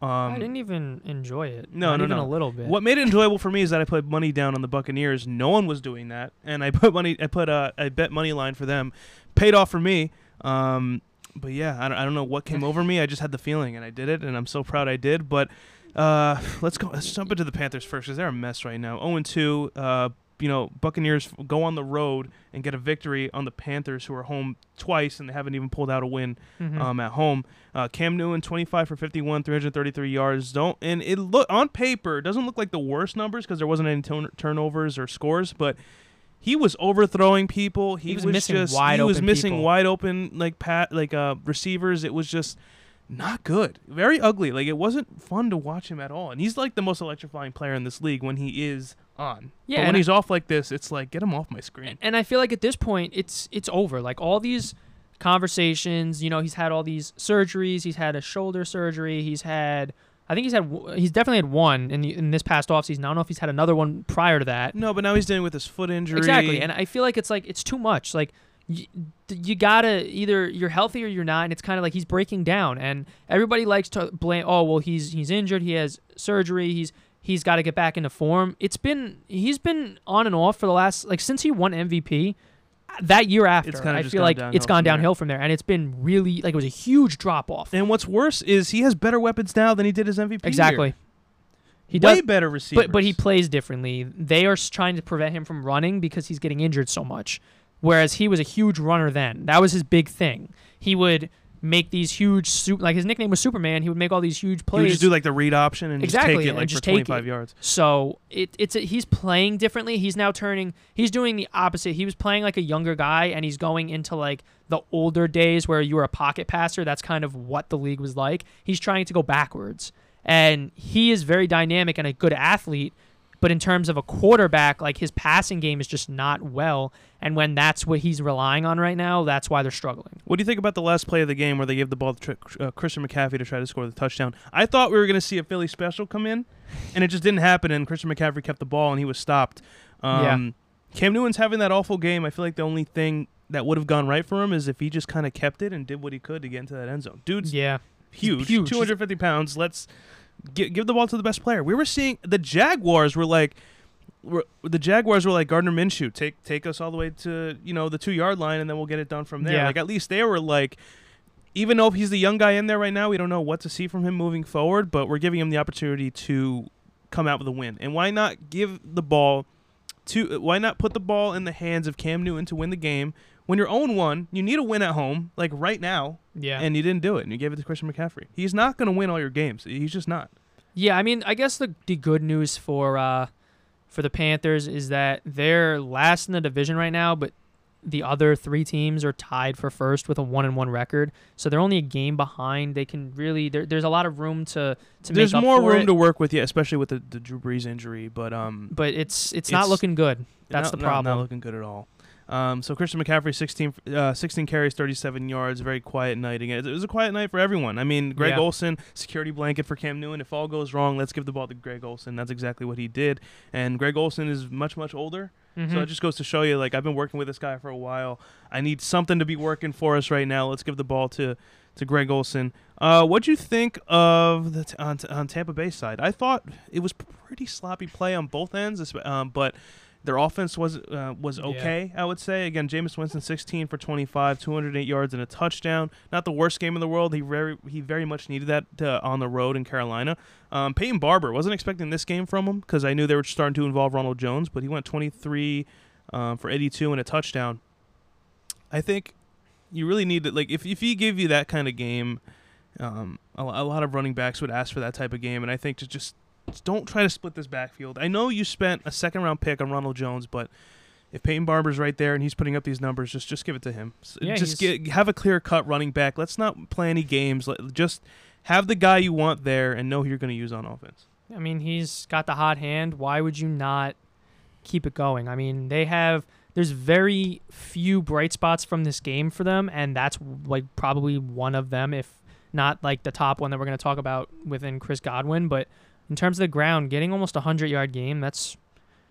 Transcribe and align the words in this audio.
Um, 0.03 0.11
I 0.11 0.35
didn't 0.39 0.57
even 0.57 1.01
enjoy 1.07 1.49
it. 1.49 1.71
no, 1.73 1.91
Not 1.91 1.97
no, 1.99 2.05
even 2.05 2.17
no. 2.19 2.25
a 2.25 2.29
little 2.29 2.53
bit. 2.53 2.67
What 2.67 2.83
made 2.83 2.99
it 2.99 3.03
enjoyable 3.03 3.39
for 3.39 3.51
me 3.51 3.63
is 3.63 3.71
that 3.71 3.81
I 3.81 3.85
put 3.85 4.05
money 4.05 4.31
down 4.31 4.55
on 4.55 4.61
the 4.61 4.69
Buccaneers. 4.69 5.27
No 5.27 5.49
one 5.49 5.67
was 5.67 5.81
doing 5.81 6.09
that, 6.09 6.33
and 6.45 6.63
I 6.63 6.71
put 6.83 6.93
money. 6.93 7.17
I 7.19 7.27
put 7.29 7.49
uh, 7.49 7.73
I 7.79 7.89
bet 7.89 8.13
money 8.13 8.33
line 8.35 8.55
for 8.55 8.67
them. 8.67 8.93
Paid 9.35 9.55
off 9.55 9.71
for 9.71 9.81
me. 9.81 10.11
Um, 10.43 11.01
but 11.41 11.53
yeah, 11.53 11.77
I 11.81 11.89
don't, 11.89 11.99
I 11.99 12.05
don't 12.05 12.15
know 12.15 12.25
what 12.25 12.45
came 12.45 12.63
over 12.65 12.83
me. 12.85 13.01
I 13.01 13.07
just 13.07 13.23
had 13.23 13.33
the 13.33 13.39
feeling, 13.39 13.77
and 13.77 13.85
I 13.85 13.91
did 13.91 14.09
it, 14.09 14.23
and 14.23 14.37
I'm 14.37 14.47
so 14.47 14.63
proud 14.65 14.89
I 14.89 14.97
did. 14.97 15.29
But 15.29 15.49
Uh, 15.95 16.39
let's 16.61 16.77
go. 16.77 16.91
Let's 16.93 17.11
jump 17.13 17.31
into 17.33 17.43
the 17.45 17.53
Panthers 17.53 17.83
first 17.85 18.07
because 18.07 18.17
they're 18.19 18.29
a 18.29 18.33
mess 18.33 18.65
right 18.67 18.79
now. 18.79 18.99
0 18.99 19.21
2. 19.23 19.73
Uh, 19.75 20.09
you 20.39 20.49
know, 20.49 20.71
Buccaneers 20.83 21.31
go 21.47 21.63
on 21.63 21.75
the 21.77 21.83
road 21.85 22.31
and 22.53 22.63
get 22.63 22.75
a 22.75 22.79
victory 22.79 23.33
on 23.33 23.47
the 23.47 23.51
Panthers, 23.51 24.05
who 24.05 24.13
are 24.13 24.25
home 24.25 24.57
twice 24.77 25.19
and 25.19 25.31
they 25.31 25.33
haven't 25.33 25.55
even 25.55 25.71
pulled 25.71 25.91
out 25.91 26.03
a 26.03 26.07
win 26.07 26.37
Mhm. 26.61 26.79
um, 26.79 27.01
at 27.01 27.13
home. 27.13 27.47
Uh, 27.75 27.89
Cam 27.89 28.19
Newton, 28.19 28.43
25 28.43 28.87
for 28.89 28.97
51, 28.97 29.43
333 29.43 30.11
yards. 30.11 30.53
Don't 30.53 30.77
and 30.83 31.01
it 31.03 31.19
look 31.19 31.47
on 31.49 31.71
paper 31.71 32.19
it 32.19 32.23
doesn't 32.23 32.45
look 32.45 32.59
like 32.59 32.71
the 32.71 32.79
worst 32.79 33.17
numbers 33.17 33.47
because 33.47 33.57
there 33.59 33.67
wasn't 33.67 33.89
any 33.89 34.03
turn- 34.03 34.29
turnovers 34.37 34.99
or 34.99 35.07
scores, 35.07 35.55
but 35.55 35.77
he 36.47 36.55
was 36.57 36.77
overthrowing 36.79 37.49
people. 37.49 37.97
He, 37.97 38.11
He 38.11 38.15
was 38.15 38.25
missing 38.27 38.57
just 38.57 38.73
wide 38.75 39.01
he 39.01 39.03
was 39.05 39.21
missing 39.21 39.53
people. 39.55 39.65
wide 39.65 39.85
open 39.85 40.31
like 40.33 40.59
pat 40.59 40.93
like 40.93 41.13
uh 41.13 41.35
receivers. 41.45 42.05
It 42.05 42.15
was 42.15 42.29
just 42.29 42.57
not 43.09 43.43
good. 43.45 43.79
Very 43.89 44.19
ugly. 44.21 44.51
Like 44.53 44.67
it 44.67 44.79
wasn't 44.79 45.23
fun 45.23 45.51
to 45.51 45.57
watch 45.57 45.91
him 45.91 46.01
at 46.01 46.11
all. 46.11 46.31
And 46.31 46.41
he's 46.41 46.57
like 46.57 46.75
the 46.77 46.83
most 46.83 47.01
electrifying 47.01 47.53
player 47.53 47.75
in 47.75 47.85
this 47.85 48.01
league 48.01 48.23
when 48.23 48.37
he 48.37 48.65
is 48.67 48.95
on. 49.19 49.51
Yeah, 49.67 49.79
But 49.79 49.81
when 49.81 49.89
and 49.89 49.97
I- 49.97 49.99
he's 49.99 50.09
off 50.09 50.31
like 50.31 50.47
this, 50.47 50.71
it's 50.73 50.91
like 50.93 51.11
get 51.11 51.23
him 51.23 51.35
off 51.35 51.51
my 51.51 51.61
screen. 51.61 51.99
and 52.01 52.17
I 52.17 52.23
feel 52.23 52.39
like 52.39 52.53
at 52.53 52.61
this 52.61 52.77
point 52.77 53.13
it's 53.15 53.49
it's 53.53 53.69
over. 53.73 54.01
Like 54.01 54.21
all 54.21 54.39
these 54.41 54.75
conversations, 55.19 56.23
you 56.23 56.31
know, 56.31 56.41
he's 56.41 56.55
had 56.55 56.73
all 56.73 56.83
these 56.83 57.13
surgeries. 57.19 57.83
He's 57.85 57.97
had 57.97 58.15
a 58.17 58.21
shoulder 58.21 58.65
surgery. 58.65 59.23
He's 59.23 59.43
had, 59.43 59.93
I 60.29 60.35
think 60.35 60.45
he's 60.45 60.53
had, 60.53 60.69
he's 60.97 61.11
definitely 61.11 61.39
had 61.39 61.51
one 61.51 61.91
in 61.91 62.01
the, 62.01 62.15
in 62.15 62.31
this 62.33 62.43
past 62.43 62.69
offseason. 62.69 63.01
I 63.01 63.03
don't 63.03 63.15
know 63.15 63.21
if 63.21 63.29
he's 63.29 63.39
had 63.39 63.49
another 63.49 63.77
one 63.77 64.05
prior 64.05 64.39
to 64.39 64.45
that. 64.47 64.75
No, 64.75 64.93
but 64.93 65.05
now 65.05 65.15
he's 65.15 65.27
dealing 65.27 65.43
with 65.43 65.53
his 65.53 65.67
foot 65.67 65.91
injury. 65.91 66.19
Exactly, 66.19 66.61
and 66.61 66.73
I 66.73 66.85
feel 66.85 67.03
like 67.03 67.17
it's 67.17 67.31
like 67.31 67.47
it's 67.47 67.63
too 67.63 67.79
much. 67.79 68.15
Like 68.15 68.33
you, 68.69 68.87
you 69.29 69.55
gotta 69.55 70.05
either 70.09 70.49
you're 70.49 70.69
healthy 70.69 71.05
or 71.05 71.07
you're 71.07 71.25
not, 71.25 71.45
and 71.45 71.53
it's 71.53 71.63
kind 71.63 71.79
of 71.79 71.83
like 71.83 71.93
he's 71.93 72.05
breaking 72.05 72.45
down. 72.45 72.79
And 72.79 73.07
everybody 73.29 73.65
likes 73.65 73.89
to 73.91 74.11
blame. 74.13 74.45
Oh 74.47 74.65
well, 74.65 74.79
he's 74.79 75.13
he's 75.13 75.31
injured. 75.31 75.63
He 75.63 75.73
has 75.73 76.01
surgery. 76.17 76.73
He's 76.73 76.93
he's 77.21 77.43
got 77.45 77.57
to 77.57 77.63
get 77.63 77.75
back 77.75 77.97
into 77.97 78.11
form. 78.11 78.57
It's 78.59 78.77
been 78.77 79.19
he's 79.29 79.59
been 79.59 79.99
on 80.07 80.27
and 80.27 80.35
off 80.35 80.57
for 80.57 80.67
the 80.67 80.73
last 80.73 81.05
like 81.07 81.21
since 81.21 81.43
he 81.43 81.51
won 81.51 81.73
MVP. 81.73 82.35
That 83.03 83.29
year 83.29 83.47
after, 83.47 83.87
I 83.89 84.03
feel 84.03 84.23
like 84.23 84.39
it's 84.39 84.67
gone 84.67 84.79
from 84.79 84.85
downhill 84.85 85.15
from 85.15 85.29
there, 85.29 85.41
and 85.41 85.53
it's 85.53 85.63
been 85.63 85.95
really 86.03 86.41
like 86.43 86.55
it 86.55 86.57
was 86.57 86.65
a 86.65 86.69
huge 86.69 87.19
drop 87.19 87.51
off. 87.51 87.73
And 87.75 87.89
what's 87.89 88.07
worse 88.07 88.43
is 88.43 88.71
he 88.71 88.81
has 88.81 88.95
better 88.95 89.21
weapons 89.21 89.55
now 89.55 89.75
than 89.75 89.85
he 89.87 89.93
did 89.93 90.07
his 90.07 90.19
MVP. 90.19 90.31
year. 90.31 90.49
Exactly, 90.49 90.95
he 91.87 91.99
Way 91.99 92.17
does. 92.17 92.23
better 92.23 92.49
receivers. 92.51 92.87
But 92.87 92.93
but 92.93 93.05
he 93.05 93.13
plays 93.13 93.49
differently. 93.49 94.03
They 94.05 94.47
are 94.47 94.53
s- 94.55 94.71
trying 94.71 94.97
to 94.97 95.03
prevent 95.03 95.35
him 95.35 95.45
from 95.45 95.65
running 95.65 96.01
because 96.01 96.29
he's 96.29 96.39
getting 96.39 96.61
injured 96.61 96.89
so 96.89 97.05
much. 97.05 97.41
Whereas 97.81 98.15
he 98.15 98.27
was 98.29 98.41
a 98.41 98.45
huge 98.45 98.79
runner 98.79 99.11
then. 99.11 99.47
That 99.47 99.61
was 99.61 99.73
his 99.73 99.83
big 99.83 100.09
thing. 100.09 100.49
He 100.79 100.95
would 100.95 101.29
make 101.63 101.91
these 101.91 102.11
huge 102.13 102.49
soup 102.51 102.81
like 102.81 102.97
his 102.97 103.05
nickname 103.05 103.31
was 103.31 103.41
Superman. 103.41 103.83
He 103.83 103.89
would 103.89 103.99
make 103.99 104.13
all 104.13 104.21
these 104.21 104.39
huge 104.39 104.65
plays. 104.67 104.81
he 104.81 104.83
would 104.85 104.89
just 104.91 105.01
do 105.01 105.11
like 105.11 105.23
the 105.23 105.33
read 105.33 105.55
option 105.55 105.91
and 105.91 106.03
Exactly, 106.03 106.35
just 106.35 106.43
take 106.45 106.51
it 106.51 106.57
like 106.57 106.69
just 106.69 106.85
for 106.85 106.91
25 106.91 107.25
it. 107.25 107.29
yards. 107.29 107.55
so 107.61 108.19
it, 108.31 108.55
it's 108.59 108.77
a, 108.77 108.81
he's 108.81 109.05
playing 109.05 109.57
differently. 109.59 109.99
He's 109.99 110.17
now 110.17 110.33
turning. 110.33 110.75
He's 110.95 111.11
doing 111.11 111.37
the 111.37 111.49
opposite. 111.53 111.93
He 111.95 112.05
was 112.05 112.15
playing 112.15 112.43
like 112.43 112.57
a 112.57 112.63
younger 112.63 112.95
guy, 112.95 113.27
and 113.27 113.45
he's 113.45 113.57
going 113.57 113.89
into 113.89 114.17
like 114.17 114.43
the 114.69 114.81
older 114.93 115.29
days 115.29 115.69
where 115.69 115.81
you 115.81 115.97
were 115.97 116.05
a 116.05 116.09
pocket 116.09 116.47
passer. 116.49 116.85
That's 116.85 117.03
kind 117.03 117.25
of 117.25 117.35
what 117.35 117.69
the 117.71 117.79
league 117.79 118.01
was 118.01 118.17
like. 118.17 118.45
He's 118.65 118.81
trying 118.81 119.05
to 119.07 119.13
go 119.15 119.23
backwards, 119.23 119.93
and 120.25 120.73
he 120.75 121.11
is 121.11 121.23
very 121.23 121.47
dynamic 121.47 121.99
and 121.99 122.07
a 122.07 122.13
good 122.13 122.33
athlete. 122.33 122.93
But 123.41 123.51
in 123.53 123.59
terms 123.59 123.89
of 123.89 123.97
a 123.97 124.03
quarterback, 124.03 124.81
like 124.81 124.99
his 124.99 125.11
passing 125.11 125.61
game 125.61 125.81
is 125.81 125.87
just 125.87 126.09
not 126.09 126.41
well. 126.43 126.93
And 127.21 127.37
when 127.37 127.55
that's 127.55 127.87
what 127.87 127.99
he's 128.01 128.21
relying 128.23 128.65
on 128.65 128.79
right 128.81 128.97
now, 128.97 129.25
that's 129.25 129.51
why 129.51 129.63
they're 129.63 129.71
struggling. 129.71 130.15
What 130.25 130.37
do 130.37 130.41
you 130.43 130.45
think 130.47 130.59
about 130.59 130.75
the 130.75 130.83
last 130.83 131.07
play 131.07 131.21
of 131.23 131.29
the 131.29 131.35
game 131.35 131.59
where 131.59 131.67
they 131.67 131.77
gave 131.77 131.91
the 131.91 131.97
ball 131.97 132.15
to 132.15 132.37
uh, 132.61 132.71
Christian 132.73 133.07
McCaffrey 133.07 133.39
to 133.39 133.45
try 133.45 133.59
to 133.61 133.67
score 133.67 133.87
the 133.87 133.93
touchdown? 133.93 134.35
I 134.53 134.65
thought 134.67 134.91
we 134.91 134.97
were 134.99 135.07
going 135.07 135.15
to 135.15 135.21
see 135.21 135.39
a 135.39 135.45
Philly 135.45 135.67
special 135.67 136.07
come 136.07 136.27
in, 136.27 136.45
and 136.95 137.05
it 137.05 137.09
just 137.09 137.23
didn't 137.23 137.41
happen. 137.41 137.71
And 137.71 137.87
Christian 137.87 138.11
McCaffrey 138.11 138.43
kept 138.43 138.59
the 138.59 138.67
ball, 138.67 138.91
and 138.91 138.99
he 138.99 139.05
was 139.05 139.19
stopped. 139.19 139.61
Um, 140.03 140.55
Cam 140.95 141.13
Newton's 141.13 141.37
having 141.37 141.59
that 141.59 141.71
awful 141.73 141.99
game. 141.99 142.25
I 142.25 142.31
feel 142.31 142.45
like 142.45 142.57
the 142.57 142.63
only 142.63 142.85
thing 142.85 143.29
that 143.51 143.67
would 143.67 143.77
have 143.79 143.87
gone 143.87 144.07
right 144.09 144.25
for 144.27 144.43
him 144.43 144.53
is 144.53 144.67
if 144.67 144.81
he 144.81 144.89
just 144.91 145.09
kind 145.09 145.27
of 145.27 145.35
kept 145.35 145.63
it 145.63 145.73
and 145.73 145.87
did 145.87 146.03
what 146.03 146.13
he 146.13 146.19
could 146.19 146.43
to 146.43 146.49
get 146.49 146.61
into 146.61 146.75
that 146.75 146.89
end 146.89 147.03
zone. 147.03 147.23
Dude's 147.25 147.53
Yeah. 147.55 147.79
huge, 148.11 148.49
huge. 148.49 148.69
250 148.71 149.15
pounds. 149.17 149.57
Let's 149.57 149.87
gi- 150.55 150.71
give 150.71 150.87
the 150.87 150.95
ball 150.95 151.07
to 151.07 151.17
the 151.17 151.23
best 151.23 151.43
player. 151.43 151.63
We 151.63 151.75
were 151.75 151.85
seeing 151.85 152.19
the 152.23 152.39
Jaguars 152.39 153.17
were 153.17 153.27
like, 153.27 153.55
were, 154.23 154.45
the 154.63 154.79
Jaguars 154.79 155.25
were 155.25 155.33
like 155.33 155.49
Gardner 155.49 155.73
Minshew. 155.73 156.13
Take 156.13 156.43
take 156.43 156.67
us 156.67 156.81
all 156.81 156.91
the 156.91 156.97
way 156.97 157.11
to 157.11 157.57
you 157.65 157.73
know 157.73 157.89
the 157.89 157.99
two 157.99 158.13
yard 158.13 158.39
line, 158.39 158.61
and 158.61 158.69
then 158.69 158.77
we'll 158.77 158.87
get 158.87 158.99
it 158.99 159.09
done 159.09 159.25
from 159.25 159.45
there. 159.45 159.55
Yeah. 159.55 159.67
Like 159.67 159.77
at 159.77 159.87
least 159.87 160.09
they 160.09 160.23
were 160.23 160.41
like. 160.41 160.77
Even 161.55 161.79
though 161.79 161.91
he's 161.91 162.11
the 162.11 162.19
young 162.19 162.37
guy 162.37 162.51
in 162.51 162.67
there 162.67 162.79
right 162.79 162.93
now, 162.93 163.09
we 163.09 163.17
don't 163.17 163.31
know 163.31 163.41
what 163.41 163.61
to 163.61 163.71
see 163.71 163.89
from 163.89 164.05
him 164.05 164.15
moving 164.15 164.45
forward, 164.45 164.91
but 164.91 165.09
we're 165.09 165.17
giving 165.17 165.41
him 165.41 165.49
the 165.49 165.57
opportunity 165.57 166.11
to 166.11 166.67
come 167.11 167.27
out 167.27 167.39
with 167.39 167.49
a 167.49 167.51
win. 167.51 167.79
And 167.81 167.95
why 167.95 168.11
not 168.11 168.51
give 168.51 168.79
the 168.85 169.03
ball 169.03 169.47
to 170.07 170.39
why 170.39 170.59
not 170.59 170.77
put 170.77 170.93
the 170.93 171.01
ball 171.01 171.33
in 171.33 171.45
the 171.45 171.53
hands 171.53 171.87
of 171.87 171.97
Cam 171.97 172.23
Newton 172.23 172.45
to 172.45 172.55
win 172.55 172.69
the 172.69 172.77
game? 172.77 173.15
When 173.47 173.59
you're 173.59 173.69
own 173.69 173.95
one, 173.97 174.27
you 174.33 174.43
need 174.43 174.59
a 174.59 174.63
win 174.63 174.83
at 174.83 174.93
home, 174.93 175.31
like 175.37 175.51
right 175.55 175.81
now, 175.81 176.19
Yeah. 176.35 176.61
and 176.61 176.77
you 176.77 176.83
didn't 176.83 177.03
do 177.03 177.17
it, 177.17 177.23
and 177.23 177.33
you 177.33 177.39
gave 177.39 177.53
it 177.53 177.57
to 177.57 177.63
Christian 177.63 177.91
McCaffrey. 177.93 178.25
He's 178.35 178.53
not 178.53 178.77
going 178.77 178.87
to 178.87 178.93
win 178.93 179.09
all 179.09 179.21
your 179.21 179.31
games. 179.31 179.65
He's 179.65 179.93
just 179.93 180.09
not. 180.09 180.31
Yeah, 180.75 180.97
I 180.99 181.03
mean, 181.03 181.23
I 181.25 181.35
guess 181.35 181.57
the 181.57 181.75
the 181.87 181.97
good 181.97 182.23
news 182.23 182.57
for 182.57 182.99
uh 182.99 183.27
for 183.89 184.03
the 184.03 184.11
Panthers 184.11 184.69
is 184.69 184.89
that 184.91 185.23
they're 185.25 185.81
last 185.81 186.29
in 186.29 186.33
the 186.33 186.41
division 186.41 186.77
right 186.77 186.91
now, 186.91 187.15
but 187.15 187.33
the 187.89 188.03
other 188.03 188.35
three 188.35 188.65
teams 188.65 189.05
are 189.05 189.13
tied 189.13 189.57
for 189.57 189.71
first 189.71 190.09
with 190.09 190.19
a 190.19 190.23
one 190.23 190.45
and 190.45 190.57
one 190.57 190.69
record. 190.69 191.13
So 191.37 191.49
they're 191.49 191.61
only 191.61 191.79
a 191.79 191.83
game 191.83 192.17
behind. 192.17 192.75
They 192.75 192.85
can 192.85 193.13
really 193.15 193.49
there, 193.49 193.65
there's 193.65 193.85
a 193.85 193.89
lot 193.89 194.05
of 194.07 194.19
room 194.19 194.45
to 194.47 194.77
to 195.05 195.13
There's 195.13 195.33
make 195.33 195.39
up 195.39 195.45
more 195.45 195.63
room 195.63 195.83
it, 195.83 195.87
to 195.87 195.95
work 195.95 196.19
with, 196.21 196.35
yeah, 196.35 196.43
especially 196.43 196.79
with 196.79 196.89
the, 196.91 197.01
the 197.09 197.21
Drew 197.21 197.39
Brees 197.39 197.65
injury. 197.65 198.09
But 198.09 198.33
um, 198.35 198.69
but 198.73 198.93
it's, 198.93 199.33
it's 199.33 199.51
not 199.53 199.69
looking 199.69 199.95
good. 199.95 200.27
That's 200.49 200.67
not- 200.67 200.71
the 200.73 200.77
not- 200.79 200.83
Not, 200.83 201.03
problem. 201.05 201.19
looking 201.21 201.41
good 201.41 201.55
at 201.55 201.63
all. 201.63 201.87
Um, 202.29 202.63
so 202.63 202.75
Christian 202.75 203.03
McCaffrey, 203.03 203.35
16, 203.35 203.75
uh, 203.95 204.13
16 204.13 204.47
carries, 204.47 204.75
37 204.75 205.29
yards. 205.29 205.61
Very 205.61 205.81
quiet 205.81 206.19
night 206.19 206.43
again. 206.43 206.59
It 206.67 206.71
was 206.71 206.83
a 206.83 206.89
quiet 206.89 207.13
night 207.13 207.31
for 207.31 207.39
everyone. 207.39 207.79
I 207.79 207.85
mean, 207.85 208.11
Greg 208.11 208.33
Yeah. 208.33 208.41
Olsen, 208.41 208.79
security 208.95 209.31
blanket 209.31 209.65
for 209.65 209.77
Cam 209.77 210.01
Newton. 210.01 210.21
If 210.21 210.33
all 210.33 210.49
goes 210.49 210.75
wrong, 210.75 210.97
let's 210.97 211.13
give 211.13 211.25
the 211.25 211.33
ball 211.33 211.47
to 211.47 211.55
Greg 211.55 211.85
Olsen. 211.85 212.17
That's 212.17 212.31
exactly 212.31 212.67
what 212.67 212.79
he 212.79 212.89
did. 212.89 213.21
And 213.53 213.79
Greg 213.79 213.97
Olsen 213.97 214.29
is 214.29 214.51
much, 214.51 214.77
much 214.77 214.95
older. 214.95 215.31
So 215.55 215.63
Mhm. 215.63 215.83
it 215.85 215.87
just 215.87 216.03
goes 216.03 216.17
to 216.17 216.25
show 216.25 216.43
you, 216.43 216.59
like 216.59 216.75
I've 216.75 216.85
been 216.85 216.95
working 216.95 217.17
with 217.17 217.29
this 217.29 217.39
guy 217.39 217.57
for 217.57 217.71
a 217.71 217.77
while. 217.77 218.21
I 218.53 218.61
need 218.61 218.83
something 218.83 219.19
to 219.19 219.25
be 219.25 219.37
working 219.37 219.73
for 219.73 219.97
us 219.97 220.11
right 220.11 220.29
now. 220.29 220.49
Let's 220.51 220.63
give 220.63 220.77
the 220.77 220.85
ball 220.85 221.09
to 221.11 221.37
to 221.77 221.85
Greg 221.85 222.11
Olsen. 222.11 222.55
Uh, 222.79 223.05
what 223.07 223.23
do 223.23 223.31
you 223.31 223.37
think 223.37 223.79
of 223.87 224.55
the 224.55 224.65
t- 224.65 224.75
on, 224.79 224.97
t- 224.97 225.09
on 225.09 225.27
Tampa 225.27 225.53
Bay 225.53 225.69
side? 225.69 226.01
I 226.01 226.11
thought 226.11 226.43
it 226.73 226.81
was 226.81 226.95
pretty 226.95 227.45
sloppy 227.45 227.87
play 227.87 228.15
on 228.15 228.29
both 228.29 228.55
ends, 228.55 228.95
um, 229.05 229.29
but 229.29 229.55
their 230.07 230.17
offense 230.17 230.57
was 230.57 230.79
uh, 230.79 231.15
was 231.21 231.39
Yeah. 231.39 231.45
okay. 231.47 231.93
I 231.97 232.05
would 232.05 232.19
say 232.19 232.47
again, 232.47 232.69
Jameis 232.69 232.97
Winston, 232.97 233.21
16 233.21 233.67
for 233.67 233.77
25, 233.77 234.39
208 234.39 234.87
yards 234.87 235.13
and 235.13 235.23
a 235.23 235.27
touchdown. 235.27 235.91
Not 236.11 236.25
the 236.25 236.33
worst 236.33 236.59
game 236.59 236.75
in 236.75 236.81
the 236.81 236.89
world. 236.89 237.13
He 237.13 237.21
very 237.21 237.59
he 237.69 237.81
very 237.81 238.05
much 238.05 238.29
needed 238.29 238.49
that 238.49 238.65
uh, 238.81 239.01
on 239.03 239.21
the 239.21 239.29
road 239.29 239.57
in 239.57 239.65
Carolina. 239.65 240.17
Um, 240.51 240.73
Peyton 240.75 240.99
Barber 240.99 241.33
wasn't 241.33 241.53
expecting 241.55 241.91
this 241.91 242.05
game 242.05 242.25
from 242.25 242.47
him 242.47 242.61
because 242.61 242.85
I 242.85 242.95
knew 242.95 243.07
they 243.07 243.17
were 243.17 243.25
starting 243.25 243.55
to 243.55 243.67
involve 243.67 243.93
Ronald 243.95 244.19
Jones, 244.19 244.49
but 244.49 244.63
he 244.63 244.69
went 244.69 244.87
23 244.87 245.67
um, 246.13 246.39
for 246.39 246.49
82 246.49 246.93
and 246.93 247.01
a 247.01 247.05
touchdown. 247.05 247.61
I 248.73 248.81
think 248.81 249.15
you 249.73 249.87
really 249.87 250.05
need 250.05 250.25
to 250.25 250.31
like 250.31 250.51
if 250.51 250.65
if 250.65 250.81
he 250.81 250.95
give 250.95 251.19
you 251.19 251.29
that 251.29 251.49
kind 251.49 251.69
of 251.69 251.77
game, 251.77 252.21
um, 252.81 253.19
a, 253.37 253.43
a 253.43 253.65
lot 253.65 253.83
of 253.83 253.95
running 253.95 254.15
backs 254.15 254.41
would 254.41 254.51
ask 254.51 254.73
for 254.73 254.81
that 254.81 254.95
type 254.95 255.13
of 255.13 255.21
game, 255.21 255.43
and 255.43 255.51
I 255.51 255.57
think 255.57 255.77
to 255.79 255.87
just 255.87 256.15
don't 256.65 256.87
try 256.87 257.03
to 257.03 257.11
split 257.11 257.35
this 257.35 257.47
backfield. 257.47 257.99
I 257.99 258.09
know 258.09 258.29
you 258.29 258.45
spent 258.45 258.83
a 258.85 258.93
second 258.93 259.23
round 259.23 259.41
pick 259.41 259.61
on 259.61 259.71
Ronald 259.71 259.97
Jones, 259.97 260.27
but 260.27 260.49
if 261.13 261.23
Peyton 261.23 261.45
Barber's 261.45 261.79
right 261.79 261.97
there 261.97 262.15
and 262.15 262.23
he's 262.23 262.35
putting 262.35 262.57
up 262.57 262.65
these 262.65 262.81
numbers, 262.81 263.13
just 263.13 263.29
just 263.29 263.45
give 263.45 263.57
it 263.57 263.63
to 263.63 263.73
him. 263.73 263.95
Yeah, 264.21 264.37
just 264.37 264.59
get, 264.59 264.89
have 264.89 265.09
a 265.09 265.13
clear 265.13 265.41
cut 265.41 265.67
running 265.67 265.91
back. 265.91 266.19
Let's 266.19 266.39
not 266.39 266.71
play 266.71 266.91
any 266.91 267.03
games. 267.03 267.49
Let, 267.49 267.73
just 267.73 268.03
have 268.45 268.67
the 268.67 268.75
guy 268.75 268.99
you 268.99 269.13
want 269.13 269.45
there 269.45 269.73
and 269.73 269.89
know 269.89 270.03
who 270.03 270.09
you're 270.09 270.19
going 270.19 270.31
to 270.31 270.35
use 270.35 270.53
on 270.53 270.65
offense. 270.65 271.07
I 271.35 271.39
mean, 271.39 271.61
he's 271.61 272.07
got 272.07 272.27
the 272.27 272.35
hot 272.35 272.59
hand. 272.59 272.95
Why 272.95 273.21
would 273.21 273.39
you 273.39 273.49
not 273.49 273.97
keep 274.63 274.87
it 274.87 274.95
going? 274.95 275.29
I 275.29 275.35
mean, 275.35 275.69
they 275.69 275.85
have 275.87 276.25
there's 276.55 276.71
very 276.71 277.43
few 277.51 278.01
bright 278.01 278.33
spots 278.33 278.65
from 278.65 278.85
this 278.85 279.01
game 279.01 279.31
for 279.31 279.45
them, 279.45 279.71
and 279.73 279.95
that's 279.95 280.19
like 280.47 280.65
probably 280.77 281.19
one 281.19 281.55
of 281.55 281.71
them, 281.71 281.93
if 281.93 282.23
not 282.53 282.83
like 282.83 283.03
the 283.03 283.11
top 283.11 283.41
one 283.41 283.51
that 283.51 283.59
we're 283.59 283.67
going 283.67 283.77
to 283.77 283.83
talk 283.83 283.99
about 283.99 284.31
within 284.45 284.81
Chris 284.81 285.01
Godwin. 285.01 285.49
But 285.49 285.69
in 286.11 286.17
terms 286.17 286.39
of 286.39 286.41
the 286.45 286.49
ground, 286.49 286.91
getting 286.91 287.13
almost 287.13 287.37
a 287.37 287.41
hundred 287.41 287.71
yard 287.71 287.93
game, 287.93 288.21
that's 288.21 288.57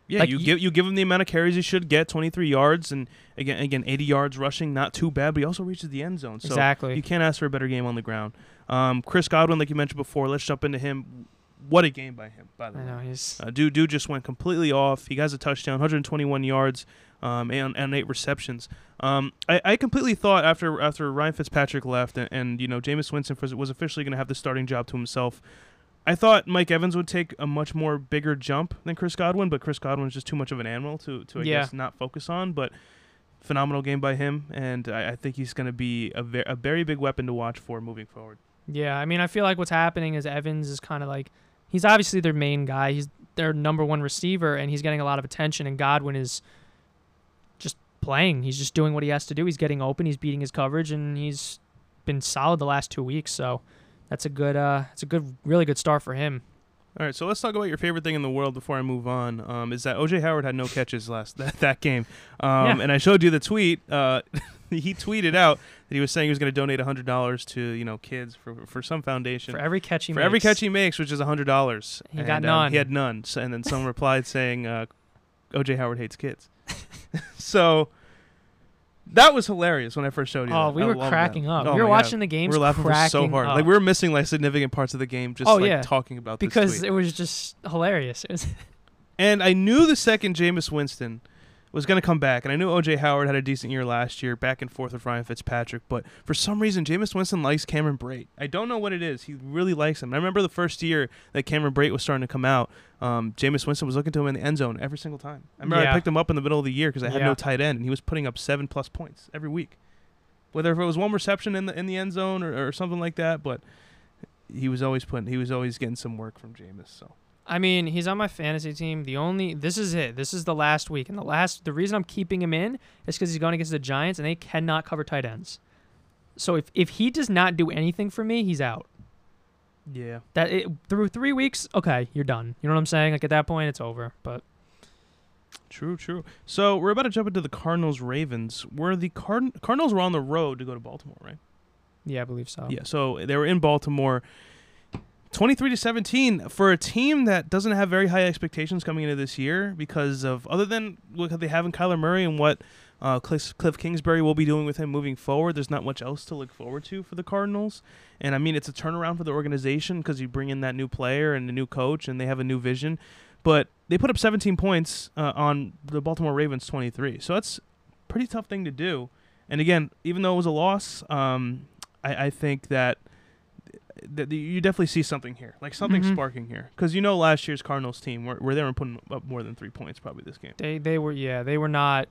Yeah, 0.08 0.20
Like, 0.20 0.30
you 0.30 0.38
you- 0.38 0.46
give 0.46 0.60
you 0.60 0.72
give 0.72 0.86
him 0.86 0.94
the 0.96 1.02
amount 1.02 1.24
of 1.24 1.28
carries 1.28 1.56
he 1.56 1.62
should 1.64 1.90
get, 1.90 2.08
23 2.08 2.48
yards, 2.48 2.92
and 2.92 3.10
again 3.38 3.60
again 3.60 3.84
80 3.88 4.04
yards 4.04 4.38
rushing, 4.38 4.74
not 4.74 4.94
too 4.94 5.10
bad. 5.10 5.34
But 5.34 5.40
he 5.42 5.46
also 5.46 5.64
reaches 5.64 5.90
the 5.90 6.04
end 6.04 6.20
zone, 6.20 6.40
so 6.40 6.48
exactly 6.48 6.96
you 6.96 7.02
can't 7.02 7.24
ask 7.24 7.40
for 7.40 7.46
a 7.48 7.50
better 7.50 7.68
game 7.68 7.86
on 7.88 7.96
the 7.96 8.04
ground. 8.04 8.34
Um, 8.70 9.02
Chris 9.02 9.28
Godwin, 9.28 9.58
like 9.60 9.70
you 9.70 9.76
mentioned 9.76 9.98
before, 9.98 10.28
let's 10.28 10.44
jump 10.46 10.64
into 10.64 10.78
him. 10.78 11.26
What 11.68 11.84
a 11.86 11.90
game 11.90 12.14
by 12.14 12.30
him, 12.30 12.50
by 12.58 12.70
the 12.70 12.78
I 12.78 12.82
way. 12.82 12.88
know 12.92 12.98
he's 13.00 13.42
Uh, 13.44 13.50
dude, 13.50 13.74
dude 13.74 13.90
just 13.90 14.08
went 14.08 14.24
completely 14.24 14.72
off. 14.72 15.08
He 15.08 15.16
has 15.16 15.34
a 15.34 15.38
touchdown, 15.40 15.80
121 15.80 16.44
yards, 16.44 16.86
um, 17.24 17.50
and, 17.50 17.76
and 17.76 17.96
eight 17.96 18.08
receptions. 18.08 18.70
Um, 19.00 19.34
I, 19.50 19.60
I 19.66 19.76
completely 19.76 20.14
thought 20.14 20.46
after 20.46 20.80
after 20.80 21.12
Ryan 21.12 21.34
Fitzpatrick 21.34 21.84
left, 21.84 22.16
and, 22.20 22.30
and 22.32 22.62
you 22.62 22.68
know 22.68 22.80
Jameis 22.80 23.12
Winston 23.12 23.36
was 23.58 23.70
officially 23.72 24.04
going 24.04 24.12
to 24.12 24.18
have 24.18 24.28
the 24.28 24.36
starting 24.36 24.68
job 24.68 24.86
to 24.88 24.98
himself. 24.98 25.42
I 26.08 26.14
thought 26.16 26.48
Mike 26.48 26.70
Evans 26.70 26.96
would 26.96 27.08
take 27.08 27.34
a 27.40 27.48
much 27.48 27.74
more 27.74 27.98
bigger 27.98 28.36
jump 28.36 28.76
than 28.84 28.96
Chris 28.96 29.16
Godwin, 29.16 29.50
but 29.50 29.60
Chris 29.62 29.80
Godwin's 29.80 30.14
just 30.14 30.28
too 30.28 30.36
much 30.36 30.52
of 30.52 30.60
an 30.60 30.68
animal 30.68 30.98
to 31.00 31.24
to 31.26 31.40
I 31.40 31.44
Yeah. 31.44 31.62
guess 31.62 31.74
not 31.74 31.96
focus 31.98 32.30
on. 32.30 32.54
But 32.54 32.72
phenomenal 33.42 33.82
game 33.82 34.00
by 34.00 34.16
him, 34.16 34.46
and 34.52 34.88
I, 34.90 35.10
I 35.12 35.16
think 35.16 35.36
he's 35.36 35.54
going 35.54 35.68
to 35.68 35.74
be 35.74 36.12
a, 36.16 36.24
ve- 36.24 36.44
a 36.48 36.56
very 36.56 36.84
big 36.84 36.98
weapon 36.98 37.26
to 37.28 37.34
watch 37.34 37.60
for 37.60 37.80
moving 37.82 38.06
forward. 38.08 38.38
Yeah, 38.68 38.98
I 38.98 39.06
mean, 39.06 39.20
I 39.20 39.28
feel 39.28 39.44
like 39.44 39.58
what's 39.60 39.70
happening 39.70 40.16
is 40.16 40.26
Evans 40.26 40.68
is 40.70 40.80
kind 40.80 41.04
of 41.04 41.10
like 41.10 41.30
he's 41.70 41.86
obviously 41.86 42.20
their 42.22 42.34
main 42.34 42.66
guy. 42.66 42.92
He's 42.94 43.08
their 43.36 43.54
number 43.54 43.84
one 43.86 44.02
receiver, 44.02 44.56
and 44.56 44.70
he's 44.72 44.82
getting 44.82 45.00
a 45.02 45.06
lot 45.06 45.20
of 45.20 45.26
attention. 45.26 45.68
And 45.68 45.78
Godwin 45.78 46.16
is 46.16 46.42
just 47.60 47.78
playing. 48.02 48.44
He's 48.44 48.58
just 48.58 48.74
doing 48.74 48.94
what 48.94 49.04
he 49.04 49.10
has 49.10 49.26
to 49.28 49.34
do. 49.36 49.46
He's 49.46 49.58
getting 49.58 49.82
open. 49.82 50.06
He's 50.06 50.18
beating 50.18 50.42
his 50.42 50.52
coverage, 50.52 50.92
and 50.92 51.18
he's 51.18 51.60
been 52.06 52.22
solid 52.22 52.60
the 52.60 52.66
last 52.66 52.90
two 52.92 53.04
weeks. 53.04 53.32
So 53.32 53.62
that's 54.16 54.26
a 54.26 54.30
good, 54.30 54.56
uh, 54.56 54.86
it's 54.94 55.04
a 55.04 55.06
good, 55.06 55.36
really 55.44 55.66
good 55.66 55.78
start 55.78 56.02
for 56.02 56.14
him. 56.14 56.42
All 56.98 57.06
right, 57.06 57.14
so 57.14 57.28
let's 57.28 57.42
talk 57.42 57.54
about 57.54 57.64
your 57.66 57.76
favorite 57.78 58.06
thing 58.06 58.16
in 58.16 58.22
the 58.22 58.30
world 58.30 58.54
before 58.54 58.78
I 58.78 58.82
move 58.82 59.06
on. 59.10 59.42
Um, 59.42 59.74
is 59.74 59.84
that 59.84 59.98
OJ 59.98 60.22
Howard 60.22 60.46
had 60.46 60.56
no 60.56 60.68
catches 60.68 61.10
last 61.10 61.36
that, 61.40 61.60
that 61.60 61.82
game, 61.82 62.06
um, 62.40 62.50
Yeah. 62.78 62.84
and 62.84 62.92
I 62.94 62.98
showed 62.98 63.24
you 63.24 63.30
the 63.30 63.42
tweet. 63.42 63.82
Uh, 63.92 64.22
he 64.70 64.94
tweeted 64.94 65.36
out 65.36 65.60
that 65.90 65.96
he 65.96 66.00
was 66.00 66.12
saying 66.12 66.28
he 66.28 66.30
was 66.30 66.40
going 66.40 66.48
to 66.48 66.56
donate 66.56 66.80
hundred 66.80 67.06
dollars 67.06 67.44
to 67.48 67.60
you 67.62 67.84
know 67.84 67.98
kids 67.98 68.36
for 68.36 68.66
for 68.66 68.82
some 68.82 69.02
foundation 69.02 69.52
For 69.54 69.60
every 69.60 69.82
catch 69.82 70.06
he 70.06 70.14
for 70.14 70.20
makes. 70.20 70.26
every 70.26 70.40
catch 70.40 70.62
he 70.62 70.70
makes, 70.70 70.98
which 70.98 71.12
is 71.12 71.20
hundred 71.20 71.44
dollars. 71.48 72.02
He 72.12 72.24
got 72.24 72.38
um, 72.38 72.44
none. 72.44 72.72
he 72.72 72.78
had 72.78 72.90
none, 72.90 73.26
so, 73.26 73.42
and 73.42 73.54
then 73.54 73.66
someone 73.66 73.88
replied 73.88 74.26
saying, 74.26 74.66
uh, 74.66 74.86
"OJ 75.54 75.76
Howard 75.76 75.98
hates 75.98 76.16
kids." 76.16 76.50
so 77.38 77.90
that 79.14 79.34
was 79.34 79.48
hilarious 79.48 79.96
when 79.96 80.06
I 80.06 80.10
first 80.10 80.32
showed 80.32 80.50
you. 80.50 80.56
Oh, 80.56 80.68
that. 80.68 80.76
we 80.76 80.84
I 80.84 80.88
were 80.88 80.96
cracking 80.96 81.44
that. 81.44 81.50
up. 81.52 81.68
Oh 81.68 81.76
we 81.76 81.82
were 81.82 81.88
my 81.88 81.96
God. 81.98 82.04
watching 82.04 82.20
the 82.20 82.28
games. 82.28 82.52
We 82.52 82.58
were 82.58 82.64
laughing 82.64 82.84
cracking 82.84 83.10
so 83.10 83.28
hard. 83.30 83.48
up. 83.48 83.56
Like 83.56 83.66
we 83.66 83.74
were 83.74 83.80
missing 83.80 84.12
like 84.12 84.26
significant 84.28 84.72
parts 84.72 84.94
of 84.94 85.00
the 85.00 85.06
game 85.06 85.36
just 85.36 85.50
Oh, 85.50 85.56
like 85.56 85.66
yeah. 85.68 85.82
talking 85.82 86.18
about 86.18 86.40
this 86.40 86.48
because 86.48 86.84
it 86.84 86.90
was 86.92 87.14
just 87.14 87.56
hilarious. 87.70 88.24
It 88.26 88.32
was 88.32 88.48
And 89.18 89.42
I 89.42 89.54
knew 89.54 89.86
the 89.88 89.96
second 89.96 90.36
Jameis 90.36 90.72
Winston 90.72 91.22
was 91.76 91.86
going 91.86 92.02
to 92.02 92.06
come 92.06 92.20
back, 92.20 92.46
and 92.46 92.52
I 92.52 92.56
knew 92.56 92.70
OJ 92.70 92.98
Howard 93.00 93.28
had 93.28 93.36
a 93.36 93.42
decent 93.42 93.70
year 93.72 93.84
last 93.86 94.24
year, 94.24 94.36
back 94.36 94.62
and 94.62 94.72
forth 94.72 94.94
with 94.94 95.06
Ryan 95.06 95.24
Fitzpatrick. 95.26 95.84
But 95.90 96.06
for 96.24 96.34
some 96.34 96.62
reason, 96.62 96.86
Jameis 96.86 97.14
Winston 97.14 97.44
likes 97.44 97.66
Cameron 97.66 97.98
Brate. 97.98 98.28
I 98.38 98.48
don't 98.48 98.68
know 98.70 98.78
what 98.78 98.94
it 98.94 99.04
is. 99.04 99.24
He 99.24 99.34
really 99.34 99.74
likes 99.74 100.02
him. 100.02 100.14
I 100.14 100.18
remember 100.18 100.42
the 100.42 100.50
first 100.50 100.82
year 100.82 101.10
that 101.34 101.44
Cameron 101.44 101.74
Brate 101.74 101.92
was 101.92 102.02
starting 102.02 102.22
to 102.26 102.32
come 102.32 102.46
out. 102.46 102.72
Um, 103.02 103.34
Jameis 103.34 103.68
Winston 103.68 103.86
was 103.86 103.96
looking 103.96 104.14
to 104.14 104.22
him 104.22 104.28
in 104.28 104.36
the 104.36 104.42
end 104.42 104.58
zone 104.58 104.80
every 104.82 104.98
single 104.98 105.20
time. 105.20 105.44
I 105.60 105.64
remember 105.64 105.88
I 105.88 105.94
picked 105.94 106.08
him 106.08 106.18
up 106.18 106.30
in 106.30 106.36
the 106.38 106.42
middle 106.42 106.58
of 106.60 106.66
the 106.66 106.72
year 106.74 106.90
because 106.90 107.04
I 107.04 107.10
had 107.10 107.20
Yeah. 107.22 107.28
no 107.28 107.36
tight 107.36 107.60
end, 107.62 107.78
and 107.78 107.84
he 107.86 107.90
was 107.90 108.00
putting 108.02 108.26
up 108.26 108.38
seven 108.38 108.68
plus 108.68 108.88
points 108.90 109.30
every 109.34 109.50
week. 109.50 109.78
Whether 110.54 110.72
if 110.72 110.80
it 110.80 110.86
was 110.86 110.98
one 110.98 111.12
reception 111.12 111.56
in 111.58 111.66
the 111.66 111.78
in 111.78 111.86
the 111.86 111.98
end 111.98 112.14
zone 112.14 112.42
or, 112.42 112.68
or 112.68 112.72
something 112.72 113.02
like 113.02 113.16
that, 113.16 113.44
but 113.44 113.60
he 114.54 114.70
was 114.70 114.82
always 114.82 115.04
putting 115.04 115.28
he 115.28 115.36
was 115.36 115.52
always 115.52 115.78
getting 115.78 115.98
some 115.98 116.18
work 116.18 116.40
from 116.40 116.54
Jameis. 116.54 116.88
So 116.88 117.12
I 117.48 117.60
mean, 117.60 117.88
he's 117.88 118.08
on 118.08 118.18
my 118.18 118.28
fantasy 118.28 118.74
team. 118.74 119.04
The 119.04 119.18
only 119.18 119.54
this 119.54 119.78
is 119.78 119.94
it. 119.94 120.16
This 120.16 120.34
is 120.34 120.46
the 120.46 120.56
last 120.56 120.90
week, 120.90 121.10
and 121.10 121.18
the 121.18 121.24
last 121.24 121.64
the 121.66 121.74
reason 121.74 121.96
I'm 121.96 122.04
keeping 122.04 122.42
him 122.42 122.54
in 122.54 122.80
is 123.06 123.16
because 123.16 123.30
he's 123.30 123.40
going 123.40 123.54
against 123.54 123.72
the 123.72 123.80
Giants, 123.80 124.18
and 124.20 124.26
they 124.26 124.36
cannot 124.36 124.86
cover 124.86 125.04
tight 125.04 125.26
ends. 125.26 125.60
So 126.38 126.56
if 126.56 126.72
if 126.74 126.90
he 126.90 127.12
does 127.12 127.30
not 127.30 127.56
do 127.56 127.70
anything 127.70 128.10
for 128.10 128.24
me, 128.24 128.44
he's 128.44 128.62
out. 128.62 128.88
yeah. 129.92 130.20
That 130.34 130.52
it, 130.52 130.68
through 130.90 131.10
three 131.10 131.34
weeks, 131.34 131.68
okay, 131.76 132.10
you're 132.14 132.24
done. 132.24 132.56
You 132.62 132.68
know 132.70 132.74
what 132.76 132.80
I'm 132.80 132.86
saying? 132.88 133.14
Like 133.14 133.24
at 133.24 133.30
that 133.30 133.46
point, 133.48 133.70
it's 133.70 133.80
over. 133.82 134.14
But 134.24 134.42
True, 135.70 135.98
true. 135.98 136.24
So 136.46 136.78
we're 136.78 136.92
about 136.92 137.04
to 137.04 137.10
jump 137.10 137.28
into 137.28 137.42
the 137.42 137.50
Cardinals 137.50 138.00
Ravens. 138.02 138.62
Where 138.64 138.96
the 138.96 139.10
Card- 139.10 139.62
Cardinals 139.62 139.94
were 139.94 140.00
on 140.00 140.12
the 140.14 140.22
road 140.22 140.60
to 140.60 140.66
go 140.66 140.74
to 140.74 140.80
Baltimore, 140.80 141.18
right? 141.22 141.38
yeah, 142.06 142.22
I 142.22 142.26
believe 142.26 142.50
so. 142.50 142.68
Yeah. 142.70 142.82
So 142.84 143.26
they 143.26 143.36
were 143.36 143.46
in 143.48 143.60
Baltimore, 143.60 144.22
twenty-three 145.32 145.70
to 145.70 145.78
seventeen 145.78 146.48
for 146.50 146.72
a 146.72 146.78
team 146.78 147.26
that 147.26 147.50
doesn't 147.50 147.74
have 147.74 147.90
very 147.90 148.08
high 148.08 148.26
expectations 148.26 148.84
coming 148.84 149.04
into 149.04 149.16
this 149.16 149.38
year 149.38 149.74
because 149.78 150.24
of 150.24 150.48
other 150.48 150.66
than 150.66 150.98
what 151.14 151.40
they 151.40 151.48
have 151.48 151.66
in 151.66 151.72
Kyler 151.72 152.00
Murray 152.00 152.24
and 152.24 152.40
what 152.40 152.62
uh, 153.02 153.20
Cliff, 153.20 153.56
Cliff 153.58 153.78
Kingsbury 153.78 154.22
will 154.22 154.36
be 154.36 154.46
doing 154.46 154.66
with 154.66 154.78
him 154.78 154.90
moving 154.90 155.16
forward. 155.16 155.56
There's 155.56 155.70
not 155.70 155.84
much 155.84 156.02
else 156.02 156.26
to 156.26 156.36
look 156.36 156.52
forward 156.52 156.84
to 156.86 157.04
for 157.04 157.16
the 157.16 157.24
Cardinals. 157.24 157.82
And 158.22 158.34
I 158.34 158.38
mean, 158.38 158.56
it's 158.56 158.70
a 158.70 158.74
turnaround 158.74 159.18
for 159.18 159.24
the 159.24 159.32
organization 159.32 160.00
because 160.00 160.22
you 160.22 160.28
bring 160.28 160.50
in 160.50 160.62
that 160.62 160.76
new 160.76 160.88
player 160.88 161.34
and 161.34 161.50
a 161.50 161.54
new 161.54 161.68
coach, 161.68 162.08
and 162.08 162.20
they 162.20 162.26
have 162.26 162.40
a 162.40 162.44
new 162.44 162.60
vision. 162.60 162.98
But 163.44 163.68
they 163.90 163.98
put 163.98 164.10
up 164.10 164.18
17 164.18 164.58
points 164.58 165.12
uh, 165.16 165.34
on 165.36 165.74
the 165.84 166.02
Baltimore 166.02 166.34
Ravens 166.34 166.66
23. 166.66 167.20
So 167.20 167.34
that's 167.36 167.60
pretty 168.08 168.28
tough 168.28 168.48
thing 168.48 168.66
to 168.66 168.72
do. 168.72 169.10
And 169.48 169.62
again, 169.62 169.92
even 170.04 170.24
though 170.24 170.34
it 170.34 170.38
was 170.38 170.48
a 170.48 170.52
loss, 170.52 171.04
um, 171.10 171.68
I, 172.04 172.26
I 172.26 172.30
think 172.32 172.70
that 172.70 172.98
that 174.14 174.32
you 174.32 174.62
definitely 174.62 174.86
see 174.88 175.04
something 175.04 175.36
here, 175.36 175.56
like 175.62 175.74
something 175.74 176.02
Mhm. 176.02 176.14
sparking 176.14 176.46
here, 176.48 176.70
because 176.76 176.94
you 176.96 177.02
know 177.02 177.18
last 177.18 177.48
year's 177.48 177.62
Cardinals 177.62 178.00
team 178.02 178.26
were, 178.26 178.38
were 178.42 178.54
they 178.56 178.64
were 178.64 178.74
putting 178.74 179.00
up 179.12 179.24
more 179.26 179.44
than 179.44 179.56
three 179.56 179.70
points 179.70 180.00
probably 180.00 180.24
this 180.26 180.38
game. 180.38 180.54
They 180.58 180.78
they 180.78 180.98
were 180.98 181.12
yeah 181.12 181.44
they 181.44 181.58
were 181.58 181.68
not 181.70 182.08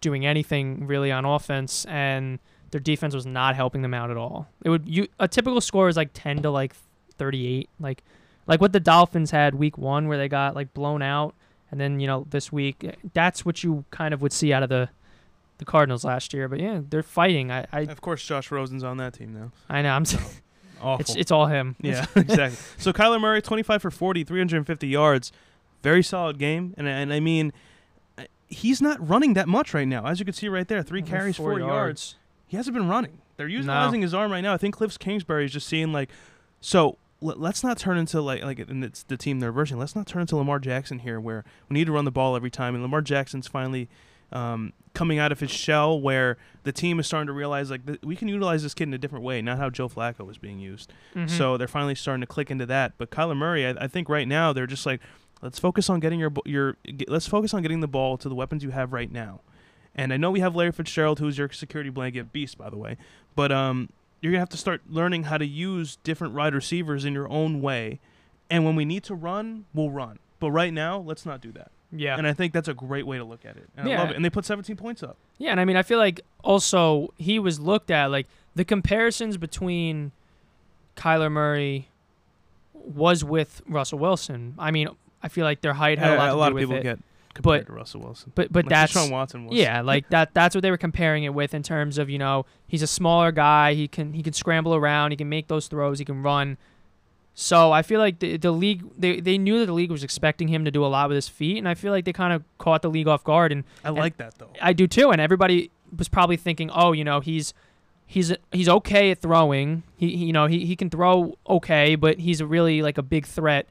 doing 0.00 0.24
anything 0.26 0.86
really 0.86 1.10
on 1.10 1.24
offense, 1.24 1.84
and 1.86 2.38
their 2.70 2.80
defense 2.80 3.14
was 3.14 3.26
not 3.26 3.56
helping 3.56 3.82
them 3.82 3.94
out 3.94 4.10
at 4.10 4.16
all. 4.16 4.48
It 4.64 4.70
would 4.70 4.88
you 4.88 5.08
a 5.18 5.26
typical 5.28 5.60
score 5.60 5.88
is 5.88 5.96
like 5.96 6.10
ten 6.14 6.42
to 6.42 6.50
like 6.50 6.74
thirty 7.16 7.46
eight, 7.46 7.68
like 7.80 8.02
like 8.46 8.60
what 8.60 8.72
the 8.72 8.80
Dolphins 8.80 9.30
had 9.30 9.54
week 9.54 9.76
one 9.78 10.08
where 10.08 10.16
they 10.18 10.28
got 10.28 10.54
like 10.54 10.72
blown 10.74 11.02
out, 11.02 11.34
and 11.70 11.80
then 11.80 12.00
you 12.00 12.06
know 12.06 12.26
this 12.30 12.52
week 12.52 12.84
eh, 12.84 12.92
that's 13.12 13.44
what 13.44 13.62
you 13.64 13.84
kind 13.90 14.14
of 14.14 14.22
would 14.22 14.32
see 14.32 14.52
out 14.52 14.62
of 14.62 14.68
the 14.68 14.88
the 15.58 15.64
Cardinals 15.64 16.04
last 16.04 16.32
year. 16.32 16.46
But 16.48 16.60
yeah, 16.60 16.80
they're 16.88 17.02
fighting. 17.02 17.50
I 17.50 17.66
I, 17.72 17.80
Of 17.80 18.00
course, 18.00 18.22
Josh 18.24 18.50
Rosen's 18.52 18.84
on 18.84 18.96
that 18.98 19.14
team 19.14 19.32
now. 19.34 19.50
I 19.68 19.82
know 19.82 19.90
I'm 19.90 20.04
Awful. 20.80 21.00
it's 21.00 21.14
it's 21.16 21.30
all 21.30 21.46
him. 21.46 21.76
yeah, 21.80 22.06
exactly. 22.16 22.58
So 22.76 22.92
Kyler 22.92 23.20
Murray, 23.20 23.42
25 23.42 23.82
for 23.82 23.90
40, 23.90 24.24
350 24.24 24.86
yards, 24.86 25.32
very 25.82 26.02
solid 26.02 26.38
game, 26.38 26.74
and 26.76 26.88
and 26.88 27.12
I 27.12 27.20
mean, 27.20 27.52
uh, 28.16 28.24
he's 28.48 28.80
not 28.80 29.06
running 29.06 29.34
that 29.34 29.48
much 29.48 29.74
right 29.74 29.88
now, 29.88 30.06
as 30.06 30.18
you 30.18 30.24
can 30.24 30.34
see 30.34 30.48
right 30.48 30.66
there, 30.66 30.82
three 30.82 31.02
carries, 31.02 31.36
four, 31.36 31.58
yards. 31.58 32.16
He 32.46 32.56
hasn't 32.56 32.74
been 32.74 32.88
running. 32.88 33.18
They're 33.36 33.48
utilizing 33.48 34.02
his 34.02 34.14
arm 34.14 34.32
right 34.32 34.40
now. 34.40 34.52
I 34.52 34.56
think 34.56 34.74
Cliff 34.76 34.98
Kingsbury 34.98 35.44
is 35.44 35.52
just 35.52 35.68
seeing 35.68 35.92
like, 35.92 36.10
so 36.60 36.98
let, 37.20 37.38
let's 37.38 37.62
not 37.62 37.78
turn 37.78 37.96
into 37.98 38.20
like 38.20 38.42
like 38.42 38.58
and 38.58 38.84
it's 38.84 39.02
the 39.04 39.16
team 39.16 39.40
they're 39.40 39.52
version. 39.52 39.78
Let's 39.78 39.94
not 39.94 40.06
turn 40.06 40.22
into 40.22 40.36
Lamar 40.36 40.58
Jackson 40.58 41.00
here, 41.00 41.20
where 41.20 41.44
we 41.68 41.74
need 41.74 41.86
to 41.86 41.92
run 41.92 42.04
the 42.04 42.10
ball 42.10 42.36
every 42.36 42.50
time. 42.50 42.74
And 42.74 42.82
Lamar 42.82 43.00
Jackson's 43.00 43.46
finally 43.46 43.88
um, 44.32 44.72
coming 44.94 45.18
out 45.18 45.32
of 45.32 45.40
his 45.40 45.50
shell, 45.50 46.00
where 46.00 46.36
the 46.64 46.72
team 46.72 46.98
is 47.00 47.06
starting 47.06 47.26
to 47.28 47.32
realize 47.32 47.70
like 47.70 47.86
th- 47.86 48.00
we 48.02 48.16
can 48.16 48.28
utilize 48.28 48.62
this 48.62 48.74
kid 48.74 48.84
in 48.88 48.94
a 48.94 48.98
different 48.98 49.24
way, 49.24 49.40
not 49.40 49.58
how 49.58 49.70
Joe 49.70 49.88
Flacco 49.88 50.26
was 50.26 50.38
being 50.38 50.58
used. 50.58 50.92
Mhm. 51.14 51.30
So 51.30 51.56
they're 51.56 51.68
finally 51.68 51.94
starting 51.94 52.20
to 52.20 52.26
click 52.26 52.50
into 52.50 52.66
that. 52.66 52.92
But 52.98 53.10
Kyler 53.10 53.36
Murray, 53.36 53.66
I, 53.66 53.70
I 53.80 53.86
think 53.86 54.08
right 54.08 54.26
now 54.28 54.52
they're 54.52 54.66
just 54.66 54.84
like, 54.86 55.00
let's 55.40 55.58
focus 55.58 55.88
on 55.88 56.00
getting 56.00 56.18
your 56.20 56.32
your 56.44 56.76
get, 56.84 57.08
let's 57.08 57.26
focus 57.26 57.54
on 57.54 57.62
getting 57.62 57.80
the 57.80 57.88
ball 57.88 58.18
to 58.18 58.28
the 58.28 58.34
weapons 58.34 58.62
you 58.62 58.70
have 58.70 58.92
right 58.92 59.10
now. 59.10 59.40
And 59.94 60.12
I 60.12 60.16
know 60.16 60.30
we 60.30 60.40
have 60.40 60.54
Larry 60.54 60.72
Fitzgerald, 60.72 61.18
who's 61.18 61.38
your 61.38 61.50
security 61.50 61.90
blanket 61.90 62.30
beast, 62.32 62.56
by 62.58 62.68
the 62.70 62.76
way. 62.76 62.96
But 63.34 63.50
um, 63.50 63.88
you're 64.20 64.32
gonna 64.32 64.40
have 64.40 64.48
to 64.50 64.56
start 64.56 64.82
learning 64.88 65.24
how 65.24 65.38
to 65.38 65.46
use 65.46 65.96
different 66.04 66.34
wide 66.34 66.54
receivers 66.54 67.04
in 67.04 67.14
your 67.14 67.28
own 67.28 67.60
way. 67.62 68.00
And 68.50 68.64
when 68.64 68.76
we 68.76 68.84
need 68.84 69.04
to 69.04 69.14
run, 69.14 69.64
we'll 69.74 69.90
run. 69.90 70.18
But 70.40 70.50
right 70.52 70.72
now, 70.72 70.98
let's 70.98 71.24
not 71.26 71.40
do 71.40 71.52
that. 71.52 71.70
Yeah. 71.92 72.16
And 72.18 72.26
I 72.26 72.32
think 72.32 72.52
that's 72.52 72.68
a 72.68 72.74
great 72.74 73.06
way 73.06 73.18
to 73.18 73.24
look 73.24 73.44
at 73.44 73.56
it. 73.56 73.68
And 73.76 73.88
I 73.88 73.90
Yeah. 73.92 74.00
love 74.00 74.10
it. 74.10 74.16
And 74.16 74.24
they 74.24 74.30
put 74.30 74.44
17 74.44 74.76
points 74.76 75.02
up. 75.02 75.16
Yeah, 75.38 75.50
and 75.52 75.60
I 75.60 75.64
mean, 75.64 75.76
I 75.76 75.82
feel 75.82 75.98
like 75.98 76.20
also 76.44 77.12
he 77.16 77.38
was 77.38 77.58
looked 77.60 77.90
at 77.90 78.10
like 78.10 78.26
the 78.54 78.64
comparisons 78.64 79.36
between 79.36 80.12
Kyler 80.96 81.30
Murray 81.30 81.88
was 82.74 83.24
with 83.24 83.62
Russell 83.68 83.98
Wilson. 83.98 84.54
I 84.58 84.70
mean, 84.70 84.88
I 85.22 85.28
feel 85.28 85.44
like 85.44 85.60
their 85.60 85.74
height 85.74 85.98
had 85.98 86.12
a 86.12 86.16
lot, 86.16 86.28
a 86.30 86.34
lot 86.34 86.52
of 86.52 86.58
people 86.58 86.76
it. 86.76 86.82
get 86.82 86.98
compared 87.34 87.66
to 87.66 87.72
Russell 87.72 88.00
Wilson. 88.00 88.32
but 88.34 88.52
but 88.52 88.64
Like 88.64 88.70
that's 88.70 88.94
Deshaun 88.94 89.10
Watson 89.10 89.46
was. 89.46 89.56
yeah, 89.56 89.80
like 89.80 90.08
that. 90.10 90.34
That's 90.34 90.54
what 90.54 90.62
they 90.62 90.70
were 90.70 90.76
comparing 90.76 91.24
it 91.24 91.34
with 91.34 91.54
in 91.54 91.62
terms 91.62 91.98
of 91.98 92.08
you 92.10 92.18
know 92.18 92.46
he's 92.66 92.82
a 92.82 92.86
smaller 92.86 93.32
guy. 93.32 93.74
He 93.74 93.86
can 93.88 94.12
he 94.12 94.22
can 94.22 94.32
scramble 94.32 94.74
around. 94.74 95.10
He 95.12 95.16
can 95.16 95.28
make 95.28 95.48
those 95.48 95.68
throws. 95.68 95.98
He 95.98 96.04
can 96.04 96.22
run. 96.22 96.56
So 97.40 97.70
I 97.70 97.82
feel 97.82 98.00
like 98.00 98.18
the 98.18 98.36
the 98.36 98.50
league 98.50 98.82
they, 98.98 99.20
they 99.20 99.38
knew 99.38 99.60
that 99.60 99.66
the 99.66 99.72
league 99.72 99.92
was 99.92 100.02
expecting 100.02 100.48
him 100.48 100.64
to 100.64 100.72
do 100.72 100.84
a 100.84 100.88
lot 100.88 101.08
with 101.08 101.14
his 101.14 101.28
feet, 101.28 101.56
and 101.58 101.68
I 101.68 101.74
feel 101.74 101.92
like 101.92 102.04
they 102.04 102.12
kind 102.12 102.32
of 102.32 102.42
caught 102.58 102.82
the 102.82 102.90
league 102.90 103.06
off 103.06 103.22
guard. 103.22 103.52
And 103.52 103.62
I 103.84 103.90
like 103.90 104.16
that 104.16 104.36
though. 104.38 104.50
I 104.60 104.72
do 104.72 104.88
too, 104.88 105.10
and 105.10 105.20
everybody 105.20 105.70
was 105.96 106.08
probably 106.08 106.36
thinking, 106.36 106.68
oh, 106.74 106.90
you 106.90 107.04
know, 107.04 107.20
he's 107.20 107.54
he's 108.06 108.34
he's 108.50 108.68
okay 108.68 109.12
at 109.12 109.22
throwing. 109.22 109.84
He, 109.96 110.16
he 110.16 110.24
you 110.24 110.32
know 110.32 110.46
he, 110.46 110.66
he 110.66 110.74
can 110.74 110.90
throw 110.90 111.38
okay, 111.48 111.94
but 111.94 112.18
he's 112.18 112.42
really 112.42 112.82
like 112.82 112.98
a 112.98 113.04
big 113.04 113.24
threat 113.24 113.68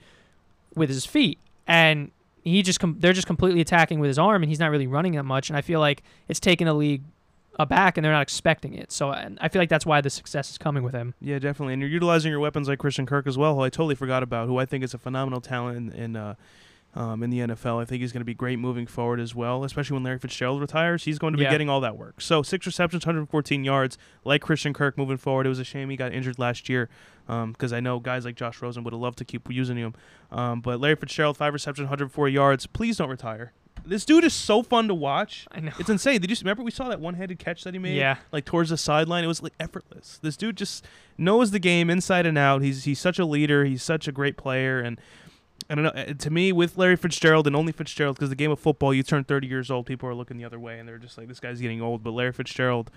with 0.73 0.87
his 0.87 1.05
feet, 1.05 1.37
and 1.67 2.11
he 2.45 2.61
just 2.61 2.79
com- 2.79 2.95
they're 2.99 3.11
just 3.11 3.27
completely 3.27 3.59
attacking 3.59 3.99
with 3.99 4.07
his 4.07 4.17
arm, 4.17 4.43
and 4.43 4.49
he's 4.49 4.59
not 4.59 4.71
really 4.71 4.87
running 4.87 5.11
that 5.15 5.23
much. 5.23 5.49
And 5.49 5.57
I 5.57 5.61
feel 5.61 5.81
like 5.81 6.03
it's 6.29 6.39
taken 6.39 6.67
the 6.67 6.73
league 6.73 7.03
aback, 7.59 7.97
and 7.97 8.05
they're 8.05 8.11
not 8.13 8.21
expecting 8.21 8.73
it. 8.73 8.91
So 8.91 9.09
I 9.09 9.47
feel 9.49 9.61
like 9.61 9.69
that's 9.69 9.85
why 9.85 10.01
the 10.01 10.09
success 10.09 10.49
is 10.51 10.57
coming 10.57 10.83
with 10.83 10.93
him. 10.93 11.13
Yeah, 11.19 11.39
definitely. 11.39 11.73
And 11.73 11.81
you're 11.81 11.91
utilizing 11.91 12.31
your 12.31 12.39
weapons 12.39 12.67
like 12.67 12.79
Christian 12.79 13.05
Kirk 13.05 13.27
as 13.27 13.37
well, 13.37 13.55
who 13.55 13.61
I 13.61 13.69
totally 13.69 13.95
forgot 13.95 14.23
about, 14.23 14.47
who 14.47 14.57
I 14.57 14.65
think 14.65 14.83
is 14.83 14.93
a 14.93 14.97
phenomenal 14.97 15.41
talent 15.41 15.93
in, 15.93 15.99
in 15.99 16.15
uh, 16.15 16.35
um, 16.95 17.21
in 17.21 17.29
the 17.29 17.39
NFL. 17.39 17.79
I 17.79 17.85
think 17.85 18.01
he's 18.01 18.11
going 18.11 18.21
to 18.21 18.25
be 18.25 18.33
great 18.33 18.57
moving 18.57 18.87
forward 18.87 19.19
as 19.19 19.35
well, 19.35 19.63
especially 19.63 19.95
when 19.95 20.03
Larry 20.03 20.17
Fitzgerald 20.17 20.61
retires. 20.61 21.03
He's 21.03 21.19
going 21.19 21.33
to 21.33 21.37
be 21.37 21.43
Yeah. 21.43 21.51
getting 21.51 21.69
all 21.69 21.81
that 21.81 21.95
work. 21.95 22.21
So 22.21 22.41
six 22.41 22.65
receptions, 22.65 23.05
114 23.05 23.63
yards, 23.63 23.97
like 24.23 24.41
Christian 24.41 24.73
Kirk 24.73 24.97
moving 24.97 25.17
forward. 25.17 25.45
It 25.45 25.49
was 25.49 25.59
a 25.59 25.63
shame 25.63 25.89
he 25.91 25.95
got 25.97 26.11
injured 26.11 26.39
last 26.39 26.69
year 26.69 26.89
because 27.27 27.71
I 27.71 27.81
know 27.81 27.99
guys 27.99 28.25
like 28.25 28.35
Josh 28.35 28.61
Rosen 28.63 28.83
would 28.83 28.93
have 28.93 29.01
loved 29.01 29.17
to 29.19 29.25
keep 29.25 29.47
using 29.51 29.77
him. 29.77 29.93
Um, 30.31 30.61
but 30.61 30.79
Larry 30.79 30.95
Fitzgerald, 30.95 31.37
five 31.37 31.53
receptions, 31.53 31.83
104 31.85 32.29
yards. 32.29 32.65
Please 32.65 32.97
don't 32.97 33.09
retire. 33.09 33.51
This 33.85 34.05
dude 34.05 34.23
is 34.23 34.33
so 34.33 34.63
fun 34.63 34.87
to 34.87 34.93
watch. 34.93 35.47
I 35.51 35.59
know. 35.59 35.71
It's 35.79 35.89
insane. 35.89 36.19
Did 36.21 36.29
you 36.29 36.35
remember 36.41 36.63
we 36.63 36.71
saw 36.71 36.89
that 36.89 36.99
one-handed 36.99 37.39
catch 37.39 37.63
that 37.63 37.73
he 37.73 37.79
made? 37.79 37.95
Yeah. 37.97 38.17
Like 38.31 38.45
towards 38.45 38.69
the 38.69 38.77
sideline, 38.77 39.23
it 39.23 39.27
was 39.27 39.41
like 39.43 39.53
effortless. 39.59 40.19
This 40.21 40.35
dude 40.37 40.57
just 40.57 40.85
knows 41.17 41.51
the 41.51 41.59
game 41.59 41.89
inside 41.89 42.25
and 42.25 42.37
out. 42.37 42.61
He's 42.61 42.83
he's 42.85 42.99
such 42.99 43.19
a 43.19 43.25
leader. 43.25 43.65
He's 43.65 43.83
such 43.83 44.07
a 44.07 44.11
great 44.11 44.37
player. 44.37 44.79
And 44.79 44.99
I 45.69 45.75
don't 45.75 45.83
know. 45.83 45.89
uh, 45.91 46.13
To 46.13 46.29
me, 46.29 46.51
with 46.51 46.77
Larry 46.77 46.95
Fitzgerald 46.95 47.47
and 47.47 47.55
only 47.55 47.71
Fitzgerald, 47.71 48.15
because 48.17 48.29
the 48.29 48.35
game 48.35 48.51
of 48.51 48.59
football, 48.59 48.93
you 48.93 49.03
turn 49.03 49.23
30 49.23 49.47
years 49.47 49.69
old, 49.71 49.85
people 49.85 50.07
are 50.09 50.13
looking 50.15 50.37
the 50.37 50.45
other 50.45 50.59
way, 50.59 50.79
and 50.79 50.87
they're 50.87 50.97
just 50.97 51.17
like, 51.17 51.27
this 51.27 51.39
guy's 51.39 51.59
getting 51.59 51.81
old. 51.81 52.03
But 52.03 52.11
Larry 52.11 52.31
Fitzgerald, 52.31 52.89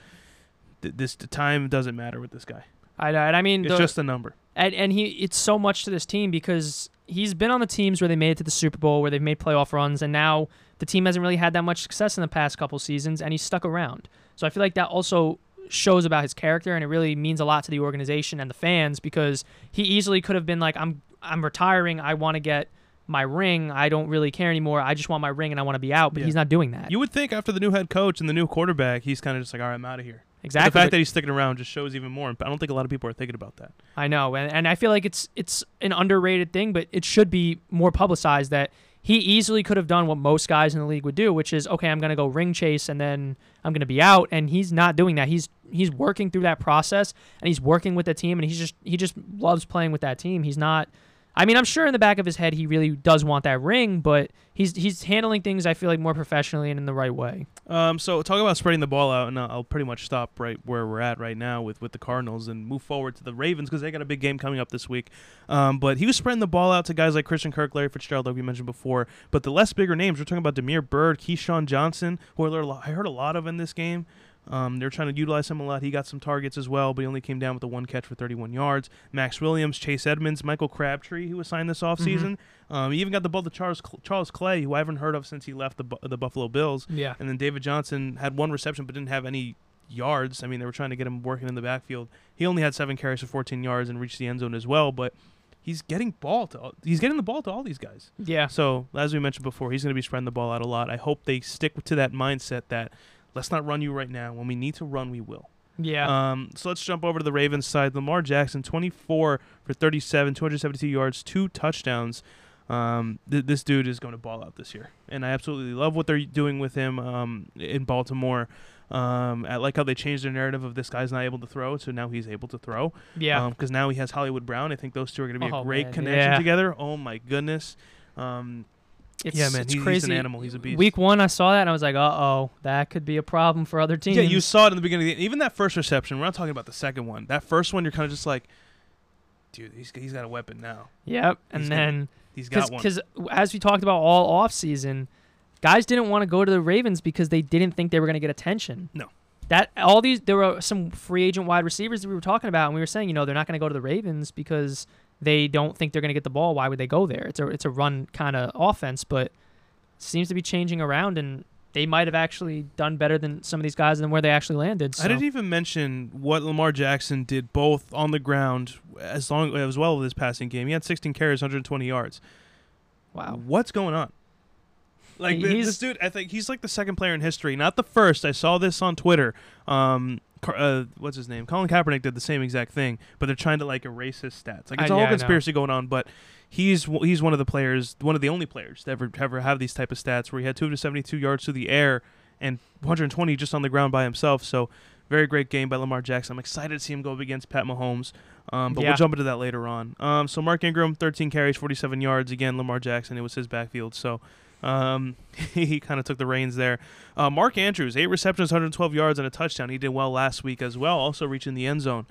th- 0.83 0.95
this 0.97 1.15
the 1.15 1.27
time 1.27 1.69
doesn't 1.69 1.97
matter 1.97 2.21
with 2.21 2.31
this 2.31 2.45
guy. 2.45 2.65
I 2.99 3.13
know. 3.13 3.19
And 3.21 3.35
I 3.37 3.43
mean, 3.43 3.65
It's 3.65 3.73
the- 3.73 3.79
just 3.79 3.99
a 3.99 4.03
number. 4.03 4.35
and 4.57 4.75
and 4.75 4.93
he 4.93 5.07
it's 5.07 5.37
so 5.37 5.59
much 5.59 5.85
to 5.85 5.91
this 5.91 6.05
team 6.05 6.31
because 6.31 6.91
he's 7.07 7.35
been 7.35 7.51
on 7.51 7.61
the 7.61 7.67
teams 7.67 8.01
where 8.01 8.09
they 8.09 8.15
made 8.17 8.33
it 8.33 8.39
to 8.39 8.45
the 8.45 8.51
Super 8.51 8.79
Bowl, 8.79 9.01
where 9.03 9.11
they've 9.11 9.23
made 9.23 9.39
playoff 9.39 9.73
runs, 9.73 10.03
and 10.03 10.13
now 10.13 10.49
the 10.81 10.87
team 10.87 11.07
hasn't 11.07 11.23
really 11.23 11.37
had 11.37 11.53
that 11.53 11.63
much 11.63 11.81
success 11.83 12.19
in 12.19 12.23
the 12.23 12.29
past 12.29 12.59
couple 12.59 12.79
seasons, 12.81 13.23
and 13.23 13.33
he's 13.33 13.43
stuck 13.43 13.65
around. 13.65 14.09
So 14.37 14.47
I 14.47 14.51
feel 14.51 14.61
like 14.63 14.75
that 14.75 14.89
also 14.89 15.39
shows 15.69 16.05
about 16.05 16.23
his 16.23 16.35
character, 16.35 16.75
and 16.75 16.83
it 16.83 16.89
really 16.89 17.15
means 17.15 17.39
a 17.41 17.45
lot 17.45 17.63
to 17.65 17.71
the 17.71 17.79
organization 17.81 18.41
and 18.41 18.51
the 18.51 18.55
fans 18.55 18.99
because 18.99 19.45
he 19.71 19.83
easily 19.85 20.21
could 20.21 20.35
have 20.35 20.45
been 20.47 20.59
like, 20.59 20.77
I'm 20.77 21.01
I'm 21.23 21.45
retiring, 21.45 22.01
I 22.01 22.15
want 22.15 22.35
to 22.37 22.41
get 22.41 22.69
my 23.07 23.23
ring, 23.23 23.71
I 23.71 23.89
don't 23.89 24.09
really 24.09 24.31
care 24.31 24.51
anymore, 24.51 24.81
I 24.81 24.95
just 24.95 25.09
want 25.09 25.21
my 25.21 25.29
ring 25.29 25.53
and 25.53 25.61
I 25.61 25.65
want 25.65 25.75
to 25.75 25.81
be 25.81 25.93
out, 25.93 26.15
but 26.15 26.21
Yeah. 26.21 26.27
he's 26.27 26.35
not 26.35 26.49
doing 26.49 26.71
that. 26.71 26.91
You 26.91 26.99
would 26.99 27.11
think 27.13 27.33
after 27.33 27.53
the 27.53 27.61
new 27.61 27.73
head 27.73 27.91
coach 27.91 28.21
and 28.21 28.29
the 28.29 28.33
new 28.33 28.47
quarterback, 28.47 29.03
he's 29.03 29.21
kind 29.21 29.37
of 29.37 29.43
just 29.43 29.53
like, 29.53 29.61
all 29.61 29.69
right, 29.69 29.75
I'm 29.75 29.85
out 29.85 29.99
of 30.01 30.07
here. 30.07 30.23
exactly. 30.43 30.71
The 30.71 30.73
fact 30.73 30.87
but- 30.87 30.91
that 30.93 30.97
he's 30.99 31.09
sticking 31.11 31.29
around 31.29 31.59
just 31.59 31.71
shows 31.71 31.95
even 31.95 32.11
more. 32.11 32.31
I 32.31 32.45
don't 32.49 32.59
think 32.59 32.71
a 32.71 32.75
lot 32.75 32.85
of 32.87 32.91
people 32.91 33.11
are 33.11 33.13
thinking 33.13 33.35
about 33.35 33.57
that. 33.57 33.73
I 33.97 34.09
know, 34.09 34.35
and, 34.37 34.51
and 34.51 34.67
I 34.67 34.75
feel 34.77 34.91
like 34.91 35.05
it's 35.05 35.29
it's 35.37 35.63
an 35.83 35.93
underrated 35.93 36.53
thing, 36.53 36.73
but 36.73 36.87
it 36.93 37.05
should 37.05 37.31
be 37.31 37.59
more 37.71 37.93
publicized 37.93 38.51
that 38.53 38.71
he 39.03 39.17
easily 39.17 39.63
could 39.63 39.77
have 39.77 39.87
done 39.87 40.07
what 40.07 40.19
most 40.19 40.49
guys 40.49 40.75
in 40.75 40.81
the 40.81 40.87
league 40.87 41.05
would 41.05 41.15
do, 41.15 41.33
which 41.33 41.53
is 41.53 41.67
okay, 41.69 41.89
I'm 41.89 41.99
going 41.99 42.11
to 42.11 42.17
go 42.17 42.27
ring 42.27 42.53
chase 42.53 42.89
and 42.89 43.01
then 43.01 43.37
I'm 43.65 43.73
going 43.73 43.81
to 43.81 43.87
be 43.87 44.03
out, 44.03 44.29
and 44.31 44.51
he's 44.51 44.73
not 44.73 44.97
doing 44.97 45.17
that. 45.17 45.29
He's 45.29 45.49
he's 45.71 45.91
working 45.91 46.31
through 46.31 46.43
that 46.43 46.61
process 46.61 47.15
and 47.41 47.49
he's 47.49 47.61
working 47.61 47.95
with 47.95 48.07
the 48.07 48.15
team, 48.15 48.39
and 48.39 48.49
he's 48.49 48.59
just 48.59 48.75
he 48.85 48.97
just 48.97 49.15
loves 49.39 49.65
playing 49.65 49.93
with 49.93 50.01
that 50.03 50.19
team. 50.19 50.43
He's 50.43 50.59
not. 50.59 50.89
I 51.37 51.45
mean, 51.45 51.57
I'm 51.57 51.65
sure 51.65 51.87
in 51.87 51.93
the 51.93 51.99
back 51.99 52.19
of 52.19 52.27
his 52.27 52.37
head 52.37 52.55
he 52.55 52.67
really 52.67 52.91
does 52.91 53.25
want 53.25 53.45
that 53.45 53.61
ring, 53.61 54.01
but 54.01 54.31
he's 54.53 54.75
he's 54.77 55.05
handling 55.05 55.43
things 55.43 55.65
I 55.65 55.75
feel 55.75 55.89
like 55.89 56.01
more 56.01 56.15
professionally 56.15 56.71
and 56.71 56.79
in 56.79 56.87
the 56.87 56.93
right 56.93 57.15
way. 57.15 57.47
Um, 57.67 57.99
so 57.99 58.21
talk 58.23 58.41
about 58.41 58.57
spreading 58.57 58.81
the 58.81 58.89
ball 58.89 59.13
out, 59.13 59.29
and 59.29 59.39
I'll 59.39 59.65
pretty 59.65 59.85
much 59.85 60.05
stop 60.05 60.41
right 60.41 60.59
where 60.65 60.87
we're 60.87 61.01
at 61.01 61.21
right 61.21 61.37
now 61.37 61.63
with, 61.63 61.81
with 61.81 61.93
the 61.93 61.99
Cardinals 61.99 62.49
and 62.49 62.67
move 62.67 62.83
forward 62.83 63.15
to 63.17 63.25
the 63.25 63.33
Ravens 63.33 63.71
because 63.71 63.81
they 63.81 63.91
got 63.93 64.03
a 64.03 64.07
big 64.07 64.21
game 64.21 64.39
coming 64.39 64.59
up 64.59 64.71
this 64.71 64.89
week. 64.89 65.11
Um, 65.49 65.79
but 65.79 65.99
he 65.99 66.07
was 66.07 66.17
spreading 66.17 66.41
the 66.41 66.49
ball 66.49 66.73
out 66.73 66.85
to 66.87 66.95
guys 66.95 67.15
like 67.15 67.25
Christian 67.25 67.53
Kirk, 67.53 67.75
Larry 67.75 67.89
Fitzgerald, 67.89 68.27
like 68.27 68.35
we 68.35 68.43
mentioned 68.43 68.67
before. 68.67 69.07
But 69.31 69.45
the 69.45 69.53
less 69.53 69.73
bigger 69.73 69.95
names, 69.95 70.19
we're 70.19 70.25
talking 70.25 70.39
about 70.39 70.57
Damiere 70.57 70.83
Byrd, 70.83 71.21
KeeSean 71.21 71.67
Johnson, 71.67 72.19
who 72.37 72.45
I 72.45 72.91
heard 72.91 73.07
a 73.07 73.11
lot 73.11 73.37
of 73.37 73.47
in 73.47 73.57
this 73.57 73.73
game. 73.73 74.07
Um, 74.49 74.79
they're 74.79 74.91
trying 74.91 75.13
to 75.13 75.19
utilize 75.19 75.51
him 75.51 75.61
a 75.61 75.65
lot. 75.65 75.83
He 75.83 75.91
got 75.91 76.07
some 76.07 76.19
targets 76.19 76.57
as 76.59 76.69
well, 76.69 76.93
but 76.93 77.03
he 77.03 77.07
only 77.07 77.21
came 77.21 77.39
down 77.39 77.55
with 77.55 77.61
the 77.61 77.69
one 77.69 77.87
catch 77.87 78.07
for 78.07 78.15
31 78.15 78.53
yards. 78.53 78.91
Maxx 79.13 79.41
Williams, 79.41 79.79
Chase 79.79 80.07
Edmonds, 80.07 80.43
Michael 80.43 80.69
Crabtree, 80.69 81.29
who 81.29 81.37
was 81.37 81.49
signed 81.49 81.71
this 81.71 81.81
offseason. 81.81 82.37
Um, 82.69 82.93
he 82.93 83.01
even 83.01 83.13
got 83.13 83.23
the 83.23 83.29
ball 83.29 83.43
to 83.43 83.51
Charles 83.51 83.81
Charles 84.03 84.31
Clay, 84.31 84.63
who 84.63 84.75
I 84.75 84.79
haven't 84.79 84.97
heard 84.97 85.15
of 85.15 85.27
since 85.27 85.45
he 85.45 85.53
left 85.53 85.77
the 85.77 85.85
Bu- 85.85 86.09
the 86.09 86.19
Buffalo 86.19 86.49
Bills. 86.49 86.87
Yeah. 86.89 87.15
And 87.19 87.29
then 87.29 87.37
David 87.37 87.63
Johnson 87.63 88.17
had 88.17 88.37
one 88.37 88.51
reception 88.51 88.87
but 88.87 88.95
didn't 88.95 89.09
have 89.09 89.27
any 89.27 89.57
yards. 89.89 90.43
I 90.43 90.47
mean, 90.47 90.61
they 90.61 90.67
were 90.67 90.73
trying 90.73 90.91
to 90.91 90.97
get 90.97 91.07
him 91.07 91.23
working 91.23 91.49
in 91.49 91.55
the 91.55 91.63
backfield. 91.63 92.09
He 92.35 92.47
only 92.47 92.63
had 92.63 92.75
seven 92.75 92.97
carries 92.97 93.21
for 93.21 93.27
14 93.27 93.63
yards 93.63 93.91
and 93.91 94.01
reached 94.01 94.19
the 94.19 94.27
end 94.27 94.41
zone 94.41 94.55
as 94.55 94.67
well. 94.67 94.93
But 94.93 95.15
he's 95.61 95.83
getting 95.83 96.13
ball 96.13 96.47
to 96.49 96.61
all, 96.61 96.73
he's 96.85 97.01
getting 97.01 97.17
the 97.17 97.23
ball 97.23 97.43
to 97.43 97.51
all 97.51 97.63
these 97.63 97.79
guys. 97.79 98.11
Yeah. 98.19 98.47
So 98.47 98.87
as 98.95 99.13
we 99.13 99.21
mentioned 99.21 99.45
before, 99.45 99.73
he's 99.73 99.83
going 99.83 99.91
to 99.91 99.99
be 99.99 100.03
spreading 100.03 100.25
the 100.25 100.31
ball 100.31 100.53
out 100.53 100.63
a 100.63 100.69
lot. 100.69 100.91
I 100.91 100.97
hope 100.97 101.25
they 101.25 101.41
stick 101.41 101.83
to 101.85 101.95
that 101.97 102.13
mindset 102.13 102.63
that 102.69 102.93
let's 103.35 103.51
not 103.51 103.65
run 103.65 103.81
you 103.83 103.93
right 103.93 104.11
now. 104.11 104.33
When 104.33 104.47
we 104.47 104.55
need 104.55 104.75
to 104.77 104.85
run, 104.85 105.11
we 105.11 105.21
will. 105.21 105.49
Yeah. 105.79 106.31
Um, 106.33 106.51
so 106.57 106.69
let's 106.69 106.83
jump 106.85 107.05
over 107.05 107.19
to 107.21 107.25
the 107.25 107.33
Ravens 107.33 107.67
side. 107.67 107.95
Lamar 107.95 108.21
Jackson, 108.23 108.63
24 108.63 109.41
for 109.65 109.73
37, 109.73 110.35
272 110.35 110.87
yards, 110.87 111.23
two 111.23 111.49
touchdowns. 111.49 112.23
Um, 112.69 113.19
th- 113.29 113.47
this 113.47 113.65
dude 113.65 113.89
is 113.89 113.99
going 113.99 114.13
to 114.13 114.19
ball 114.19 114.45
out 114.45 114.55
this 114.57 114.75
year, 114.75 114.91
and 115.09 115.27
I 115.27 115.31
absolutely 115.31 115.73
love 115.73 115.97
what 115.97 116.07
they're 116.07 116.21
doing 116.21 116.61
with 116.61 116.75
him 116.77 116.99
um, 117.01 117.47
in 117.57 117.83
Baltimore. 117.85 118.49
Um, 118.93 119.45
I 119.49 119.57
like 119.57 119.77
how 119.77 119.83
they 119.85 119.95
changed 119.95 120.25
their 120.25 120.31
narrative 120.33 120.63
of 120.65 120.75
this 120.77 120.89
guy's 120.91 121.11
not 121.11 121.23
able 121.25 121.39
to 121.41 121.47
throw, 121.47 121.77
so 121.79 121.91
now 121.91 122.09
he's 122.09 122.29
able 122.29 122.47
to 122.49 122.59
throw. 122.59 122.93
yeah. 123.17 123.49
Because 123.49 123.71
now 123.73 123.89
he 123.89 123.97
has 123.99 124.11
Hollywood 124.13 124.47
Brown. 124.47 124.71
I 124.73 124.77
think 124.77 124.95
those 124.95 125.11
two 125.13 125.23
are 125.23 125.27
going 125.29 125.41
to 125.41 125.47
be 125.47 125.51
Oh, 125.53 125.61
a 125.61 125.65
great 125.65 125.87
man, 125.87 125.93
connection 125.95 126.33
yeah. 126.33 126.39
together. 126.39 126.75
Oh 126.79 126.97
my 126.97 127.19
goodness. 127.19 127.77
Um, 128.17 128.67
it's, 129.25 129.37
yeah, 129.37 129.49
man, 129.51 129.63
it's 129.63 129.73
he's, 129.73 129.81
he's 129.81 129.83
crazy. 129.83 130.13
an 130.13 130.19
animal. 130.19 130.41
He's 130.41 130.55
a 130.55 130.59
beast. 130.59 130.79
Week 130.79 130.97
one, 130.97 131.21
I 131.21 131.27
saw 131.27 131.53
that 131.53 131.61
and 131.61 131.69
I 131.69 131.73
was 131.73 131.83
like, 131.83 131.95
"Uh 131.95 131.99
oh, 132.13 132.51
that 132.63 132.91
could 132.91 133.05
be 133.05 133.17
a 133.17 133.23
problem 133.23 133.65
for 133.65 133.81
other 133.81 133.97
teams." 133.97 134.17
Yeah, 134.17 134.23
you 134.23 134.41
saw 134.41 134.67
it 134.67 134.71
in 134.73 134.77
the 134.77 134.83
beginning. 134.83 135.11
Of 135.11 135.17
the, 135.19 135.25
even 135.25 135.39
that 135.41 135.55
first 135.55 135.77
reception. 135.77 136.19
We're 136.19 136.25
not 136.27 136.35
talking 136.35 136.51
about 136.51 136.67
the 136.67 136.73
second 136.73 137.07
one. 137.07 137.27
That 137.27 137.43
first 137.45 137.73
one, 137.73 137.85
you're 137.85 137.93
kind 137.93 138.05
of 138.05 138.11
just 138.11 138.27
like, 138.27 138.45
dude, 139.53 139.73
he's, 139.77 139.93
he's 139.95 140.13
got 140.13 140.25
a 140.25 140.29
weapon 140.29 140.61
now. 140.61 140.89
Yep. 141.05 141.39
And 141.51 141.63
He's 141.63 141.69
gonna- 141.69 141.81
then 141.81 142.09
He's 142.35 142.49
got 142.49 142.71
one. 142.71 142.79
because 142.79 143.01
as 143.31 143.53
we 143.53 143.59
talked 143.59 143.83
about 143.83 143.99
all 144.01 144.31
off 144.31 144.53
season, 144.53 145.09
guys 145.61 145.85
didn't 145.85 146.09
want 146.09 146.23
to 146.23 146.27
go 146.27 146.45
to 146.45 146.51
the 146.51 146.61
Ravens 146.61 147.01
because 147.01 147.29
they 147.29 147.43
didn't 147.43 147.73
think 147.75 147.91
they 147.91 148.01
were 148.01 148.07
going 148.07 148.15
to 148.15 148.21
get 148.21 148.31
attention. 148.31 148.89
No. 148.95 149.09
That 149.49 149.71
all 149.77 150.01
these 150.01 150.21
there 150.21 150.37
were 150.37 150.61
some 150.61 150.91
free 150.91 151.25
agent 151.25 151.47
wide 151.47 151.65
receivers 151.65 152.03
that 152.03 152.09
we 152.09 152.15
were 152.15 152.21
talking 152.21 152.47
about, 152.49 152.67
and 152.67 152.75
we 152.75 152.81
were 152.81 152.87
saying, 152.87 153.09
you 153.09 153.15
know, 153.15 153.25
they're 153.25 153.35
not 153.35 153.49
going 153.49 153.55
to 153.55 153.59
go 153.59 153.69
to 153.69 153.73
the 153.73 153.81
Ravens 153.81 154.31
because 154.31 154.87
they 155.23 155.49
don't 155.49 155.77
think 155.77 155.93
they're 155.93 156.03
going 156.03 156.11
to 156.11 156.15
get 156.15 156.25
the 156.25 156.31
ball. 156.31 156.55
Why 156.55 156.69
would 156.69 156.79
they 156.79 156.87
go 156.87 157.07
there? 157.07 157.27
It's 157.27 157.41
a 157.41 157.47
it's 157.49 157.65
a 157.65 157.71
run 157.71 158.09
kind 158.13 158.37
of 158.37 158.51
offense, 158.55 159.05
but 159.05 159.33
seems 159.99 160.29
to 160.29 160.35
be 160.35 160.43
changing 160.43 160.81
around, 160.81 161.19
and 161.19 161.45
they 161.73 161.87
might 161.87 162.07
have 162.09 162.15
actually 162.15 162.67
done 162.77 162.97
better 162.97 163.19
than 163.19 163.43
some 163.43 163.61
of 163.61 163.63
these 163.63 163.75
guys 163.75 163.99
than 163.99 164.11
where 164.11 164.23
they 164.23 164.31
actually 164.31 164.57
landed. 164.57 164.95
So. 164.95 165.05
I 165.05 165.09
didn't 165.09 165.25
even 165.25 165.49
mention 165.49 166.11
what 166.13 166.43
Lamar 166.43 166.73
Jackson 166.73 167.25
did 167.25 167.53
both 167.53 167.93
on 167.95 168.11
the 168.11 168.19
ground 168.19 168.77
as 168.99 169.31
long 169.31 169.55
as 169.57 169.79
well 169.79 169.97
with 169.97 170.05
his 170.05 170.15
passing 170.15 170.49
game. 170.49 170.67
He 170.67 170.73
had 170.73 170.85
16 170.85 171.13
carries, 171.13 171.43
120 171.43 171.87
yards. 171.87 172.21
wow. 173.13 173.41
What's 173.45 173.71
going 173.73 173.95
on? 173.95 174.13
Like 175.19 175.37
he's- 175.37 175.67
this 175.67 175.79
dude, 175.79 175.99
I 176.01 176.09
think 176.09 176.31
he's 176.31 176.49
like 176.49 176.63
the 176.63 176.69
second 176.69 176.97
player 176.97 177.13
in 177.15 177.21
history, 177.21 177.55
not 177.55 177.77
the 177.77 177.83
first. 177.83 178.25
I 178.25 178.33
saw 178.33 178.57
this 178.59 178.81
on 178.81 178.97
Twitter. 178.97 179.35
Um, 179.69 180.21
uh, 180.49 180.85
what's 180.99 181.17
his 181.17 181.29
name? 181.29 181.47
Colin 181.47 181.69
Kaepernick 181.69 182.03
did 182.03 182.15
the 182.15 182.21
same 182.21 182.43
exact 182.43 182.73
thing, 182.73 182.99
but 183.19 183.27
they're 183.27 183.37
trying 183.37 183.59
to 183.59 183.65
like 183.65 183.85
erase 183.85 184.21
his 184.21 184.35
stats. 184.35 184.71
Like 184.71 184.81
it's 184.81 184.91
I- 184.91 184.95
a 184.95 184.97
whole 184.97 185.01
yeah, 185.03 185.09
conspiracy 185.11 185.53
going 185.53 185.71
on, 185.71 185.87
but 185.87 186.07
he's 186.49 186.85
he's 186.85 187.23
one 187.23 187.33
of 187.33 187.39
the 187.39 187.45
players, 187.45 187.97
one 188.01 188.15
of 188.15 188.21
the 188.21 188.29
only 188.29 188.47
players 188.47 188.85
to 188.85 188.91
ever 188.93 189.11
ever 189.19 189.41
have 189.41 189.59
these 189.59 189.75
type 189.75 189.93
of 189.93 189.99
stats 189.99 190.33
where 190.33 190.41
he 190.41 190.47
had 190.47 190.57
272 190.57 191.17
yards 191.17 191.45
through 191.45 191.55
the 191.55 191.69
air 191.69 192.03
and 192.41 192.59
120 192.81 193.37
just 193.37 193.55
on 193.55 193.63
the 193.63 193.69
ground 193.69 193.93
by 193.93 194.05
himself. 194.05 194.43
So 194.43 194.69
very 195.11 195.27
great 195.27 195.51
game 195.51 195.69
by 195.69 195.77
Lamar 195.77 196.01
Jackson. 196.03 196.35
I'm 196.35 196.39
excited 196.39 196.75
to 196.75 196.81
see 196.81 196.93
him 196.93 197.03
go 197.03 197.13
up 197.13 197.21
against 197.21 197.49
Pat 197.49 197.65
Mahomes. 197.65 198.13
Um, 198.53 198.75
but 198.75 198.83
Yeah. 198.83 198.91
we'll 198.91 198.97
jump 198.97 199.13
into 199.15 199.25
that 199.25 199.37
later 199.37 199.67
on. 199.69 199.95
Um, 200.01 200.27
so 200.29 200.41
Mark 200.41 200.65
Ingram, 200.65 200.95
13 200.95 201.31
carries, 201.31 201.57
47 201.57 202.01
yards. 202.01 202.31
Again, 202.33 202.57
Lamar 202.57 202.79
Jackson. 202.81 203.19
It 203.19 203.21
was 203.21 203.35
his 203.35 203.47
backfield. 203.47 203.95
So 203.95 204.21
um, 204.63 205.17
he 205.55 205.81
kind 205.81 205.99
of 206.01 206.07
took 206.07 206.19
the 206.19 206.27
reins 206.27 206.57
there. 206.57 206.79
Uh, 207.17 207.31
Mark 207.31 207.57
Andrews, 207.59 207.97
eight 207.97 208.07
receptions, 208.07 208.53
112 208.53 208.95
yards, 208.95 209.19
and 209.19 209.27
a 209.27 209.31
touchdown. 209.31 209.69
He 209.69 209.79
did 209.79 209.89
well 209.91 210.11
last 210.11 210.45
week 210.45 210.63
as 210.63 210.77
well, 210.79 210.99
also 210.99 211.27
reaching 211.27 211.55
the 211.55 211.67
end 211.67 211.83
zone. 211.83 212.07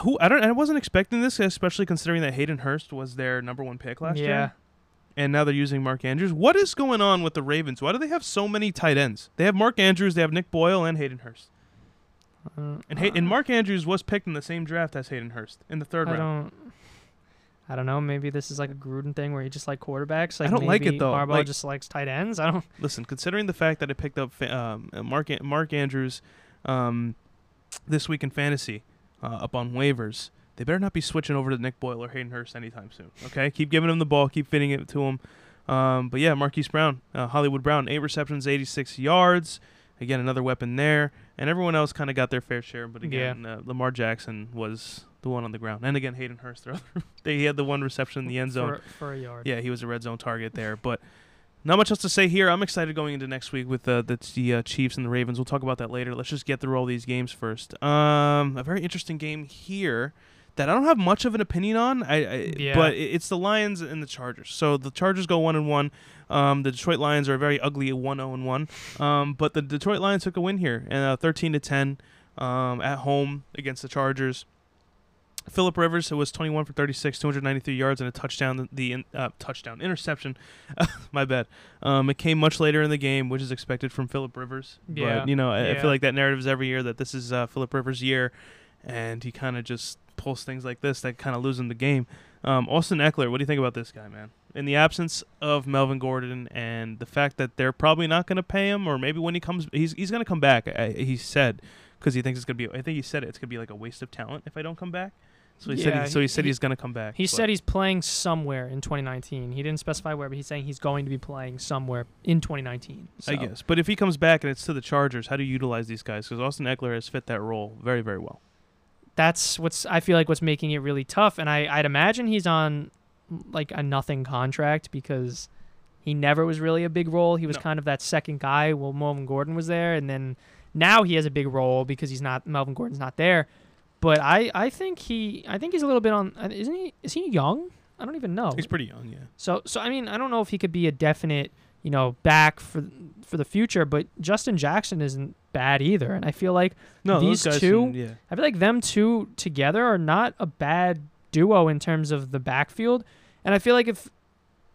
Who 0.00 0.18
I 0.20 0.28
don't, 0.28 0.42
I 0.42 0.50
wasn't 0.50 0.78
expecting 0.78 1.20
this, 1.20 1.38
especially 1.38 1.86
considering 1.86 2.20
that 2.22 2.34
Hayden 2.34 2.58
Hurst 2.58 2.92
was 2.92 3.14
their 3.14 3.40
number 3.40 3.62
one 3.62 3.78
pick 3.78 4.00
last 4.00 4.18
yeah. 4.18 4.26
year, 4.26 4.54
and 5.16 5.32
now 5.32 5.44
they're 5.44 5.54
using 5.54 5.84
Mark 5.84 6.04
Andrews. 6.04 6.32
What 6.32 6.56
is 6.56 6.74
going 6.74 7.00
on 7.00 7.22
with 7.22 7.34
the 7.34 7.42
Ravens? 7.42 7.80
Why 7.80 7.92
do 7.92 7.98
they 7.98 8.08
have 8.08 8.24
so 8.24 8.48
many 8.48 8.72
tight 8.72 8.96
ends? 8.96 9.30
They 9.36 9.44
have 9.44 9.54
Mark 9.54 9.78
Andrews, 9.78 10.16
they 10.16 10.22
have 10.22 10.32
Nick 10.32 10.50
Boyle, 10.50 10.84
and 10.84 10.98
Hayden 10.98 11.18
Hurst. 11.18 11.48
Uh, 12.58 12.78
And, 12.90 12.98
Hay- 12.98 13.12
and 13.14 13.28
Mark 13.28 13.48
Andrews 13.48 13.86
was 13.86 14.02
picked 14.02 14.26
in 14.26 14.32
the 14.32 14.42
same 14.42 14.64
draft 14.64 14.96
as 14.96 15.08
Hayden 15.08 15.30
Hurst 15.30 15.60
in 15.70 15.78
the 15.78 15.84
third 15.84 16.08
I 16.08 16.18
round. 16.18 16.52
I 17.68 17.76
don't 17.76 17.86
know. 17.86 18.00
Maybe 18.00 18.28
this 18.30 18.50
is 18.50 18.58
like 18.58 18.70
a 18.70 18.74
Gruden 18.74 19.16
thing 19.16 19.32
where 19.32 19.42
he 19.42 19.48
just 19.48 19.66
like 19.66 19.80
quarterbacks. 19.80 20.38
Like 20.38 20.50
don't 20.50 20.66
like 20.66 20.84
it, 20.84 20.98
though. 20.98 21.12
Harbaugh 21.12 21.28
Like- 21.28 21.46
just 21.46 21.64
likes 21.64 21.88
tight 21.88 22.08
ends. 22.08 22.38
I 22.38 22.50
don't. 22.50 22.64
Listen, 22.78 23.04
considering 23.04 23.46
the 23.46 23.54
fact 23.54 23.80
that 23.80 23.90
I 23.90 23.94
picked 23.94 24.18
up 24.18 24.40
um, 24.42 24.90
Mark 25.02 25.30
Mark 25.42 25.72
Andrews 25.72 26.20
um, 26.66 27.14
this 27.88 28.08
week 28.08 28.22
in 28.22 28.30
fantasy 28.30 28.82
uh, 29.22 29.26
up 29.26 29.54
on 29.54 29.72
waivers, 29.72 30.30
they 30.56 30.64
better 30.64 30.78
not 30.78 30.92
be 30.92 31.00
switching 31.00 31.36
over 31.36 31.50
to 31.50 31.56
Nick 31.58 31.80
Boyle 31.80 32.02
or 32.04 32.08
Hayden 32.08 32.30
Hurst 32.32 32.54
anytime 32.54 32.90
soon. 32.92 33.10
Okay, 33.26 33.50
keep 33.50 33.70
giving 33.70 33.88
him 33.90 33.98
the 33.98 34.06
ball, 34.06 34.28
keep 34.28 34.46
fitting 34.46 34.70
it 34.70 34.86
to 34.88 35.02
him. 35.02 35.20
Um, 35.66 36.10
but 36.10 36.20
yeah, 36.20 36.34
Marquise 36.34 36.68
Brown, 36.68 37.00
uh, 37.14 37.26
Hollywood 37.28 37.62
Brown, 37.62 37.88
eight 37.88 38.00
receptions, 38.00 38.46
86 38.46 38.98
yards. 38.98 39.60
Again, 40.00 40.20
another 40.20 40.42
weapon 40.42 40.76
there, 40.76 41.12
and 41.38 41.48
everyone 41.48 41.74
else 41.74 41.92
kind 41.92 42.10
of 42.10 42.16
got 42.16 42.28
their 42.28 42.40
fair 42.42 42.60
share. 42.60 42.86
But 42.88 43.02
again, 43.04 43.46
uh, 43.46 43.62
Lamar 43.64 43.90
Jackson 43.92 44.48
was 44.52 45.06
the 45.24 45.28
one 45.30 45.42
on 45.44 45.50
the 45.50 45.58
ground. 45.58 45.84
And 45.84 45.96
again, 45.96 46.14
Hayden 46.14 46.38
Hurst. 46.38 46.66
they 47.24 47.38
he 47.38 47.44
had 47.44 47.56
the 47.56 47.64
one 47.64 47.82
reception 47.82 48.22
in 48.22 48.28
the 48.28 48.38
end 48.38 48.52
zone. 48.52 48.76
for, 48.76 48.82
for 48.98 49.12
a 49.12 49.18
yard. 49.18 49.46
Yeah, 49.46 49.60
he 49.60 49.70
was 49.70 49.82
a 49.82 49.88
red 49.88 50.04
zone 50.04 50.18
target 50.18 50.54
there. 50.54 50.76
But 50.76 51.00
not 51.64 51.76
much 51.78 51.90
else 51.90 52.00
to 52.02 52.08
say 52.08 52.28
here. 52.28 52.48
I'm 52.48 52.62
excited 52.62 52.94
going 52.94 53.14
into 53.14 53.26
next 53.26 53.50
week 53.50 53.68
with 53.68 53.88
uh, 53.88 54.02
the, 54.02 54.18
the 54.34 54.54
uh, 54.54 54.62
Chiefs 54.62 54.96
and 54.96 55.04
the 55.04 55.10
Ravens. 55.10 55.38
We'll 55.38 55.44
talk 55.46 55.62
about 55.62 55.78
that 55.78 55.90
later. 55.90 56.14
Let's 56.14 56.28
just 56.28 56.46
get 56.46 56.60
through 56.60 56.76
all 56.76 56.86
these 56.86 57.04
games 57.04 57.32
first. 57.32 57.74
Um, 57.82 58.56
a 58.56 58.62
very 58.62 58.82
interesting 58.82 59.16
game 59.18 59.44
here 59.46 60.12
that 60.56 60.68
I 60.68 60.74
don't 60.74 60.84
have 60.84 60.98
much 60.98 61.24
of 61.24 61.34
an 61.34 61.40
opinion 61.40 61.76
on. 61.76 62.02
I, 62.04 62.14
I 62.14 62.54
Yeah. 62.56 62.74
but 62.76 62.94
it- 62.94 62.98
it's 63.14 63.28
the 63.28 63.36
Lions 63.38 63.80
and 63.80 64.00
the 64.02 64.06
Chargers. 64.06 64.50
So 64.54 64.76
the 64.76 64.90
Chargers 64.92 65.26
go 65.26 65.38
one 65.38 65.56
and 65.56 65.68
one. 65.68 65.90
Um, 66.30 66.62
the 66.62 66.70
Detroit 66.70 66.98
Lions 67.00 67.28
are 67.28 67.36
very 67.36 67.58
ugly 67.60 67.92
one 67.92 68.18
zero 68.18 68.32
and 68.34 68.46
one. 68.46 68.68
Um, 69.00 69.34
but 69.34 69.52
the 69.54 69.60
Detroit 69.62 70.00
Lions 70.00 70.22
took 70.24 70.36
a 70.36 70.40
win 70.40 70.58
here, 70.58 70.86
and 70.88 71.04
uh, 71.04 71.16
thirteen 71.16 71.52
to 71.54 71.60
ten, 71.60 71.98
um, 72.38 72.80
at 72.80 72.98
home 73.00 73.44
against 73.56 73.82
the 73.82 73.88
Chargers. 73.88 74.44
Philip 75.48 75.76
Rivers 75.76 76.08
who 76.08 76.16
was 76.16 76.32
21 76.32 76.64
for 76.64 76.72
36, 76.72 77.18
293 77.18 77.74
yards 77.74 78.00
and 78.00 78.08
a 78.08 78.10
touchdown. 78.10 78.68
The, 78.72 79.04
uh, 79.14 79.30
touchdown 79.38 79.80
interception, 79.80 80.36
my 81.12 81.24
bad. 81.24 81.46
Um, 81.82 82.08
it 82.10 82.18
came 82.18 82.38
much 82.38 82.60
later 82.60 82.82
in 82.82 82.90
the 82.90 82.96
game, 82.96 83.28
which 83.28 83.42
is 83.42 83.52
expected 83.52 83.92
from 83.92 84.08
Philip 84.08 84.36
Rivers. 84.36 84.78
Yeah, 84.88 85.20
But 85.20 85.28
you 85.28 85.36
know, 85.36 85.50
I, 85.50 85.70
I 85.70 85.74
feel 85.80 85.90
like 85.90 86.00
that 86.00 86.14
narrative 86.14 86.38
is 86.38 86.46
every 86.46 86.66
year 86.66 86.82
that 86.82 86.96
this 86.96 87.14
is 87.14 87.32
uh, 87.32 87.46
Philip 87.46 87.72
Rivers' 87.74 88.02
year, 88.02 88.32
and 88.82 89.22
he 89.22 89.32
kind 89.32 89.56
of 89.56 89.64
just 89.64 89.98
pulls 90.16 90.44
things 90.44 90.64
like 90.64 90.80
this 90.80 91.00
that 91.00 91.18
kind 91.18 91.36
of 91.36 91.42
lose 91.42 91.58
him 91.58 91.68
the 91.68 91.74
game. 91.74 92.06
Um, 92.42 92.68
Austin 92.68 92.98
Ekeler, 92.98 93.30
what 93.30 93.38
do 93.38 93.42
you 93.42 93.46
think 93.46 93.58
about 93.58 93.74
this 93.74 93.90
guy, 93.90 94.08
man? 94.08 94.30
In 94.54 94.66
the 94.66 94.76
absence 94.76 95.24
of 95.40 95.66
Melvin 95.66 95.98
Gordon 95.98 96.48
and 96.52 96.98
the 96.98 97.06
fact 97.06 97.38
that 97.38 97.56
they're 97.56 97.72
probably 97.72 98.06
not 98.06 98.26
going 98.26 98.36
to 98.36 98.42
pay 98.42 98.68
him, 98.68 98.86
or 98.86 98.98
maybe 98.98 99.18
when 99.18 99.34
he 99.34 99.40
comes, 99.40 99.66
he's 99.72 99.94
he's 99.94 100.10
going 100.10 100.20
to 100.20 100.28
come 100.28 100.40
back. 100.40 100.68
I, 100.68 100.90
he 100.90 101.16
said 101.16 101.60
because 101.98 102.14
he 102.14 102.22
thinks 102.22 102.38
it's 102.38 102.44
going 102.44 102.58
to 102.58 102.68
be. 102.68 102.78
I 102.78 102.82
think 102.82 102.96
he 102.96 103.02
said 103.02 103.24
it, 103.24 103.30
it's 103.30 103.38
going 103.38 103.48
to 103.48 103.54
be 103.54 103.58
like 103.58 103.70
a 103.70 103.74
waste 103.74 104.02
of 104.02 104.10
talent 104.10 104.44
if 104.46 104.56
I 104.56 104.62
don't 104.62 104.76
come 104.76 104.90
back. 104.90 105.12
So 105.58 105.70
he 105.70 105.76
said. 105.78 105.94
Yeah, 105.94 106.02
He, 106.04 106.10
so 106.10 106.18
he- 106.18 106.24
he 106.24 106.28
said 106.28 106.44
he's 106.44 106.58
going 106.58 106.70
to 106.70 106.76
come 106.76 106.92
back. 106.92 107.14
He 107.16 107.24
but- 107.24 107.30
said 107.30 107.48
he's 107.48 107.60
playing 107.60 108.02
somewhere 108.02 108.66
in 108.68 108.80
2019. 108.80 109.52
He 109.52 109.62
didn't 109.62 109.80
specify 109.80 110.12
where, 110.14 110.28
but 110.28 110.36
he's 110.36 110.46
saying 110.46 110.64
he's 110.64 110.78
going 110.78 111.04
to 111.06 111.10
be 111.10 111.16
playing 111.18 111.58
somewhere 111.58 112.06
in 112.24 112.40
2019. 112.40 113.08
I 113.28 113.36
guess. 113.36 113.62
But 113.62 113.78
if 113.78 113.86
he 113.86 113.96
comes 113.96 114.16
back 114.16 114.44
and 114.44 114.50
it's 114.50 114.64
to 114.66 114.72
the 114.72 114.80
Chargers, 114.82 115.28
how 115.28 115.36
do 115.36 115.42
you 115.42 115.52
utilize 115.52 115.86
these 115.86 116.02
guys? 116.02 116.28
Because 116.28 116.40
Austin 116.40 116.66
Ekeler 116.66 116.94
has 116.94 117.08
fit 117.08 117.26
that 117.26 117.40
role 117.40 117.76
very, 117.82 118.00
very 118.02 118.18
well. 118.18 118.40
that's 119.16 119.58
what's 119.60 119.86
I 119.86 120.00
feel 120.00 120.16
like 120.16 120.28
what's 120.28 120.42
making 120.42 120.72
it 120.72 120.78
really 120.78 121.04
tough. 121.04 121.38
And 121.38 121.48
I, 121.48 121.68
I'd 121.70 121.84
imagine 121.86 122.26
he's 122.26 122.46
on 122.48 122.90
like 123.52 123.70
a 123.74 123.82
nothing 123.82 124.24
contract 124.24 124.90
because 124.90 125.48
he 126.00 126.12
never 126.14 126.44
was 126.44 126.58
really 126.60 126.84
a 126.84 126.90
big 126.90 127.08
role. 127.08 127.36
He 127.36 127.46
was 127.46 127.56
No. 127.56 127.62
kind 127.62 127.78
of 127.78 127.84
that 127.86 128.02
second 128.02 128.40
guy 128.40 128.72
while 128.74 128.92
Melvin 128.92 129.24
Gordon 129.24 129.54
was 129.54 129.68
there, 129.68 129.94
and 129.94 130.10
then 130.10 130.36
now 130.74 131.04
he 131.04 131.14
has 131.14 131.24
a 131.26 131.30
big 131.30 131.46
role 131.46 131.84
because 131.84 132.10
he's 132.10 132.20
not 132.20 132.46
Melvin 132.46 132.74
Gordon's 132.74 132.98
not 132.98 133.16
there. 133.16 133.46
But 134.04 134.20
I, 134.20 134.50
I 134.54 134.68
think 134.70 134.98
he 134.98 135.44
I 135.48 135.56
think 135.56 135.72
he's 135.72 135.82
a 135.82 135.86
little 135.86 136.02
bit 136.02 136.12
on 136.12 136.34
uh, 136.38 136.48
isn't 136.52 136.74
he 136.74 136.92
is 137.02 137.14
he 137.14 137.30
young? 137.30 137.70
I 137.98 138.04
don't 138.04 138.16
even 138.16 138.34
know. 138.34 138.52
He's 138.54 138.66
pretty 138.66 138.84
young, 138.84 139.08
yeah. 139.08 139.18
So 139.38 139.62
so 139.64 139.80
I 139.80 139.88
mean 139.88 140.08
I 140.08 140.18
don't 140.18 140.30
know 140.30 140.42
if 140.42 140.50
he 140.50 140.58
could 140.58 140.72
be 140.72 140.86
a 140.86 140.92
definite 140.92 141.50
you 141.82 141.90
know 141.90 142.14
back 142.22 142.60
for 142.60 142.84
for 143.24 143.38
the 143.38 143.44
future, 143.46 143.86
but 143.86 144.06
Justin 144.20 144.58
Jackson 144.58 145.00
isn't 145.00 145.34
bad 145.54 145.80
either, 145.80 146.12
and 146.12 146.24
I 146.24 146.32
feel 146.32 146.52
like 146.52 146.74
No, 147.02 147.18
These 147.18 147.44
two- 147.58 147.92
yeah. 147.94 148.10
I 148.30 148.34
feel 148.34 148.44
like 148.44 148.58
them 148.58 148.82
two 148.82 149.30
together 149.36 149.82
are 149.84 149.96
not 149.98 150.34
a 150.38 150.46
bad 150.46 151.00
duo 151.32 151.68
in 151.68 151.78
terms 151.78 152.10
of 152.10 152.30
the 152.30 152.38
backfield. 152.38 153.04
And 153.44 153.54
I 153.54 153.58
feel 153.58 153.74
like 153.74 153.88
if, 153.88 154.08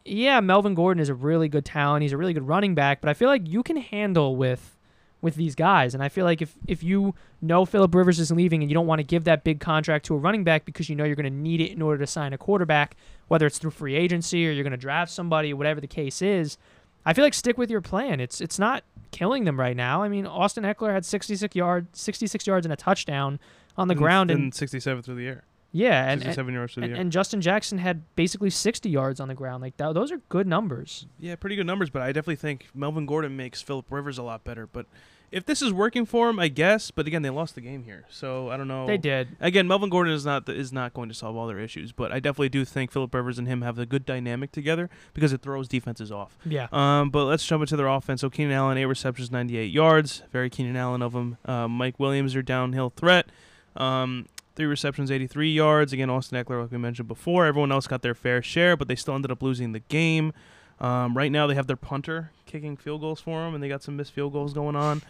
yeah, 0.06 0.40
Melvin 0.40 0.74
Gordon 0.74 1.02
is 1.02 1.10
a 1.10 1.14
really 1.14 1.50
good 1.50 1.66
talent. 1.66 2.02
He's 2.04 2.14
a 2.14 2.18
really 2.18 2.34
good 2.34 2.48
running 2.48 2.76
back, 2.76 3.02
but 3.02 3.10
I 3.10 3.14
feel 3.14 3.30
like 3.30 3.48
you 3.48 3.62
can 3.64 3.78
handle 3.78 4.36
with 4.36 4.76
with 5.22 5.36
these 5.36 5.56
guys. 5.56 5.94
And 5.94 6.04
I 6.04 6.10
feel 6.10 6.26
like 6.26 6.42
if 6.42 6.56
if 6.68 6.84
you 6.84 7.16
know 7.42 7.66
Philip 7.66 7.94
Rivers 7.94 8.20
is 8.20 8.32
leaving 8.32 8.62
and 8.62 8.70
you 8.70 8.74
don't 8.74 8.88
want 8.88 9.00
to 9.00 9.04
give 9.04 9.26
that 9.26 9.44
big 9.44 9.60
contract 9.60 10.06
to 10.06 10.16
a 10.16 10.18
running 10.18 10.44
back 10.44 10.66
because 10.66 10.90
you 10.90 10.96
know 10.96 11.04
you're 11.04 11.16
going 11.16 11.24
to 11.26 11.30
need 11.30 11.62
it 11.62 11.72
in 11.72 11.82
order 11.82 12.00
to 12.00 12.08
sign 12.08 12.34
a 12.34 12.38
quarterback, 12.38 12.96
whether 13.28 13.46
it's 13.46 13.58
through 13.58 13.72
free 13.72 13.96
agency 13.96 14.48
or 14.48 14.52
you're 14.52 14.64
going 14.64 14.72
to 14.72 14.78
draft 14.78 15.12
somebody, 15.12 15.54
whatever 15.54 15.82
the 15.82 15.88
case 15.88 16.22
is, 16.22 16.58
I 17.06 17.14
feel 17.14 17.24
like 17.24 17.34
stick 17.34 17.58
with 17.58 17.70
your 17.72 17.82
plan. 17.82 18.20
It's 18.20 18.42
it's 18.42 18.60
not 18.60 18.84
killing 19.12 19.46
them 19.46 19.60
right 19.60 19.76
now. 19.76 20.04
I 20.04 20.10
mean, 20.10 20.26
Austin 20.26 20.64
Ekeler 20.64 20.94
had 20.94 21.06
66 21.06 21.56
yards, 21.56 22.00
66 22.00 22.46
yards 22.46 22.66
and 22.66 22.74
a 22.74 22.76
touchdown 22.76 23.40
on 23.78 23.88
the 23.88 23.96
ground, 23.96 24.30
and, 24.32 24.44
and 24.44 24.54
67 24.54 25.04
through 25.04 25.16
the 25.16 25.28
air. 25.28 25.44
Yeah, 25.72 26.04
and, 26.04 26.14
and 26.14 26.22
67 26.22 26.54
yards 26.54 26.74
through 26.74 26.84
and, 26.84 26.96
the 26.96 27.00
and 27.00 27.12
Justin 27.12 27.42
Jackson 27.42 27.78
had 27.78 28.04
basically 28.16 28.50
60 28.50 28.90
yards 28.90 29.20
on 29.20 29.28
the 29.28 29.36
ground. 29.36 29.62
Like 29.62 29.78
that, 29.78 29.94
those 29.94 30.12
are 30.12 30.18
good 30.30 30.48
numbers. 30.48 31.06
yeah, 31.20 31.36
pretty 31.36 31.56
good 31.56 31.68
numbers, 31.68 31.90
but 31.90 32.02
I 32.02 32.08
definitely 32.08 32.38
think 32.38 32.68
Melvin 32.74 33.06
Gordon 33.06 33.36
makes 33.38 33.62
Philip 33.62 33.86
Rivers 33.90 34.18
a 34.18 34.24
lot 34.24 34.44
better. 34.44 34.66
But 34.66 34.88
if 35.32 35.46
this 35.46 35.62
is 35.62 35.72
working 35.72 36.06
for 36.06 36.30
him, 36.30 36.40
I 36.40 36.48
guess. 36.48 36.92
But 36.92 37.08
again, 37.08 37.22
they 37.22 37.30
lost 37.30 37.56
the 37.56 37.62
game 37.62 37.84
here, 37.84 38.06
so 38.10 38.50
I 38.50 38.58
don't 38.58 38.68
know. 38.68 38.88
They 38.88 38.98
did. 38.98 39.30
Again, 39.40 39.68
Melvin 39.68 39.90
Gordon 39.90 40.14
is 40.14 40.26
not 40.26 40.48
is 40.50 40.74
not 40.74 40.94
going 40.94 41.10
to 41.10 41.16
solve 41.16 41.36
all 41.36 41.48
their 41.48 41.60
issues, 41.60 41.92
but 41.92 42.12
I 42.12 42.20
definitely 42.20 42.50
do 42.50 42.66
think 42.66 42.92
Philip 42.92 43.14
Rivers 43.14 43.38
and 43.38 43.48
him 43.48 43.62
have 43.62 43.78
a 43.78 43.86
good 43.86 44.06
dynamic 44.06 44.52
together 44.52 44.90
because 45.14 45.34
it 45.34 45.42
throws 45.42 45.68
defenses 45.68 46.12
off. 46.12 46.38
Yeah. 46.46 46.68
Um, 46.72 47.10
but 47.10 47.26
let's 47.26 47.46
jump 47.46 47.62
into 47.62 47.76
their 47.76 47.88
offense. 47.88 48.22
So 48.22 48.30
Keenan 48.30 48.54
Allen, 48.54 48.78
eight 48.78 48.86
receptions, 48.86 49.32
98 49.32 49.72
yards. 49.72 50.24
Very 50.32 50.50
Keenan 50.50 50.76
Allen 50.76 51.02
of 51.02 51.14
them. 51.14 51.38
Uh, 51.46 51.68
Mike 51.68 52.00
Williams, 52.00 52.34
their 52.34 52.42
downhill 52.42 52.90
threat. 52.90 53.28
Um, 53.76 54.26
three 54.60 54.68
receptions, 54.68 55.10
83 55.10 55.54
yards. 55.54 55.94
Again, 55.94 56.10
Austin 56.10 56.44
Ekeler, 56.44 56.62
like 56.62 56.72
we 56.72 56.78
mentioned 56.78 57.08
before. 57.08 57.46
Everyone 57.46 57.72
else 57.72 57.88
got 57.88 58.02
their 58.02 58.14
fair 58.14 58.44
share, 58.44 58.76
but 58.76 58.90
they 58.90 58.96
still 58.96 59.16
ended 59.16 59.32
up 59.32 59.42
losing 59.42 59.72
the 59.72 59.80
game. 59.80 60.34
Um, 60.82 61.16
right 61.16 61.32
now, 61.32 61.48
they 61.48 61.56
have 61.56 61.68
their 61.68 61.78
punter 61.78 62.32
kicking 62.46 62.76
field 62.76 63.00
goals 63.00 63.22
for 63.22 63.40
them, 63.40 63.56
and 63.56 63.64
they 63.64 63.70
got 63.70 63.84
some 63.84 63.96
missed 63.96 64.12
field 64.12 64.34
goals 64.34 64.54
going 64.54 64.76
on. 64.76 65.02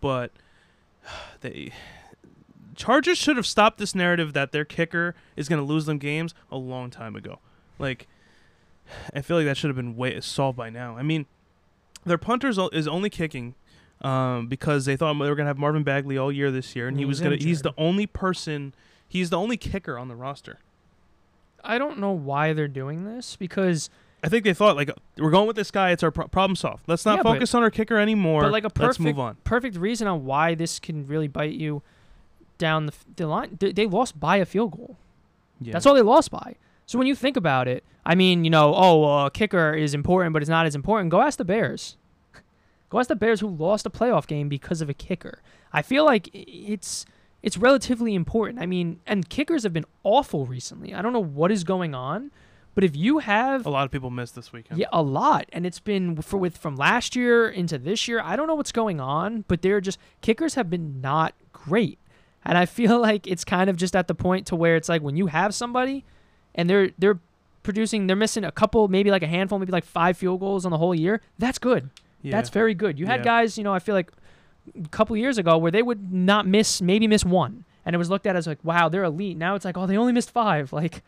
But 0.00 0.32
they 1.40 1.72
Chargers 2.74 3.16
should 3.16 3.36
have 3.36 3.46
stopped 3.46 3.78
this 3.78 3.94
narrative 3.94 4.32
that 4.32 4.50
their 4.50 4.64
kicker 4.64 5.14
is 5.36 5.48
going 5.48 5.60
to 5.60 5.64
lose 5.64 5.86
them 5.86 5.98
games 5.98 6.34
a 6.50 6.56
long 6.56 6.90
time 6.90 7.14
ago. 7.14 7.38
Like, 7.78 8.08
I 9.14 9.20
feel 9.20 9.36
like 9.36 9.46
that 9.46 9.56
should 9.56 9.68
have 9.68 9.76
been 9.76 9.96
way 9.96 10.20
solved 10.20 10.58
by 10.58 10.68
now. 10.68 10.96
I 10.96 11.02
mean, 11.02 11.26
their 12.04 12.18
punter 12.18 12.48
is 12.48 12.88
only 12.88 13.10
kicking 13.10 13.54
um, 14.00 14.48
because 14.48 14.84
they 14.84 14.96
thought 14.96 15.12
they 15.14 15.28
were 15.28 15.36
going 15.36 15.46
to 15.46 15.50
have 15.50 15.58
Marvin 15.58 15.84
Bagley 15.84 16.18
all 16.18 16.32
year 16.32 16.50
this 16.50 16.74
year, 16.74 16.88
and 16.88 16.98
he 16.98 17.04
was 17.04 17.20
going 17.20 17.38
to. 17.38 17.44
He's 17.44 17.62
the 17.62 17.72
only 17.78 18.06
person. 18.06 18.74
He's 19.16 19.30
the 19.30 19.38
only 19.38 19.56
kicker 19.56 19.98
on 19.98 20.08
the 20.08 20.14
roster. 20.16 20.58
I 21.64 21.78
don't 21.78 21.98
know 21.98 22.12
why 22.12 22.52
they're 22.52 22.68
doing 22.68 23.04
this 23.04 23.34
because, 23.36 23.88
I 24.22 24.28
think 24.28 24.44
they 24.44 24.54
thought 24.54 24.76
like 24.76 24.90
we're 25.16 25.30
going 25.30 25.46
with 25.46 25.56
this 25.56 25.70
guy. 25.70 25.90
It's 25.90 26.02
our 26.02 26.10
pro- 26.10 26.28
problem 26.28 26.54
solved. 26.56 26.84
Let's 26.86 27.04
not 27.06 27.18
Yeah, 27.18 27.22
but- 27.22 27.32
focus 27.34 27.54
on 27.54 27.62
our 27.62 27.70
kicker 27.70 27.96
anymore. 27.98 28.42
but 28.42 28.52
like 28.52 28.64
a 28.64 28.66
Let's 28.66 28.74
perfect, 28.98 29.00
move 29.00 29.18
on. 29.18 29.36
perfect 29.44 29.76
reason 29.76 30.06
on 30.06 30.24
why 30.24 30.54
this 30.54 30.78
can 30.78 31.06
really 31.06 31.28
bite 31.28 31.52
you 31.54 31.82
down 32.58 32.86
the, 32.86 32.92
the 33.16 33.26
line. 33.26 33.56
They, 33.58 33.72
they 33.72 33.86
lost 33.86 34.18
by 34.20 34.36
a 34.36 34.44
field 34.44 34.72
goal. 34.72 34.96
Yeah. 35.60 35.72
That's 35.72 35.86
all 35.86 35.94
they 35.94 36.02
lost 36.02 36.30
by. 36.30 36.56
So 36.84 36.98
when 36.98 37.06
you 37.08 37.14
think 37.14 37.36
about 37.36 37.66
it, 37.68 37.82
I 38.04 38.14
mean, 38.14 38.44
you 38.44 38.50
know, 38.50 38.72
oh, 38.76 39.04
uh, 39.04 39.28
kicker 39.30 39.72
is 39.74 39.92
important, 39.94 40.32
but 40.34 40.42
it's 40.42 40.48
not 40.50 40.66
as 40.66 40.74
important. 40.74 41.10
Go 41.10 41.20
ask 41.22 41.38
the 41.38 41.44
Bears. 41.44 41.96
Go 42.90 43.00
ask 43.00 43.08
the 43.08 43.16
Bears 43.16 43.40
who 43.40 43.48
lost 43.48 43.86
a 43.86 43.90
playoff 43.90 44.26
game 44.28 44.48
because 44.48 44.80
of 44.80 44.88
a 44.88 44.94
kicker. 44.94 45.40
I 45.72 45.82
feel 45.82 46.04
like 46.04 46.28
it's 46.32 47.04
it's 47.46 47.56
relatively 47.56 48.14
important. 48.14 48.58
I 48.60 48.66
mean, 48.66 49.00
and 49.06 49.28
kickers 49.28 49.62
have 49.62 49.72
been 49.72 49.86
awful 50.02 50.44
recently. 50.46 50.92
I 50.92 51.00
don't 51.00 51.12
know 51.12 51.22
what 51.40 51.50
is 51.52 51.62
going 51.64 51.94
on, 51.94 52.30
but 52.74 52.82
if 52.84 52.94
you 52.96 53.20
have 53.20 53.64
A 53.64 53.70
lot 53.70 53.84
of 53.86 53.90
people 53.92 54.10
missed 54.10 54.34
this 54.34 54.52
weekend. 54.52 54.78
yeah, 54.80 54.88
a 54.92 55.00
lot, 55.02 55.46
and 55.52 55.64
it's 55.64 55.80
been 55.80 56.20
for 56.20 56.36
with 56.38 56.58
from 56.58 56.76
last 56.76 57.14
year 57.16 57.48
into 57.48 57.78
this 57.78 58.06
year. 58.08 58.20
I 58.20 58.36
don't 58.36 58.46
know 58.48 58.54
what's 58.56 58.72
going 58.72 59.00
on, 59.00 59.44
but 59.48 59.62
they're 59.62 59.80
just 59.80 59.98
kickers 60.20 60.54
have 60.56 60.68
been 60.68 61.00
not 61.00 61.34
great, 61.52 61.98
and 62.44 62.58
I 62.58 62.66
feel 62.66 63.00
like 63.08 63.26
it's 63.26 63.44
kind 63.44 63.70
of 63.70 63.76
just 63.76 63.94
at 63.96 64.08
the 64.08 64.14
point 64.14 64.46
to 64.48 64.56
where 64.56 64.76
it's 64.76 64.88
like 64.88 65.00
when 65.02 65.16
you 65.16 65.28
have 65.28 65.54
somebody, 65.54 66.04
and 66.54 66.68
they're 66.68 66.90
they're 66.98 67.20
producing, 67.62 68.06
they're 68.08 68.16
missing 68.16 68.44
a 68.44 68.52
couple, 68.52 68.86
maybe 68.88 69.10
like 69.10 69.22
a 69.22 69.26
handful, 69.26 69.58
maybe 69.58 69.72
like 69.72 69.84
five 69.84 70.16
field 70.16 70.38
goals 70.40 70.64
on 70.66 70.70
the 70.72 70.78
whole 70.78 70.94
year. 70.94 71.20
That's 71.38 71.58
good. 71.58 71.90
Yeah. 72.22 72.32
That's 72.32 72.50
very 72.50 72.74
good. 72.74 72.98
You 72.98 73.06
had 73.06 73.20
Yeah. 73.20 73.24
guys, 73.24 73.56
you 73.58 73.64
know, 73.64 73.72
I 73.74 73.78
feel 73.80 73.94
like 73.94 74.10
a 74.84 74.88
couple 74.88 75.16
years 75.16 75.38
ago 75.38 75.56
where 75.58 75.70
they 75.72 75.82
would 75.82 76.12
not 76.12 76.46
miss, 76.46 76.80
maybe 76.82 77.06
miss 77.06 77.24
one, 77.24 77.64
and 77.84 77.94
it 77.94 77.98
was 77.98 78.10
looked 78.10 78.26
at 78.26 78.36
as 78.36 78.46
like, 78.46 78.58
wow, 78.64 78.88
they're 78.88 79.04
elite. 79.04 79.36
Now 79.36 79.54
it's 79.54 79.64
like, 79.64 79.76
oh, 79.76 79.86
they 79.86 79.96
only 79.96 80.12
missed 80.12 80.30
five. 80.30 80.72
Like, 80.72 81.02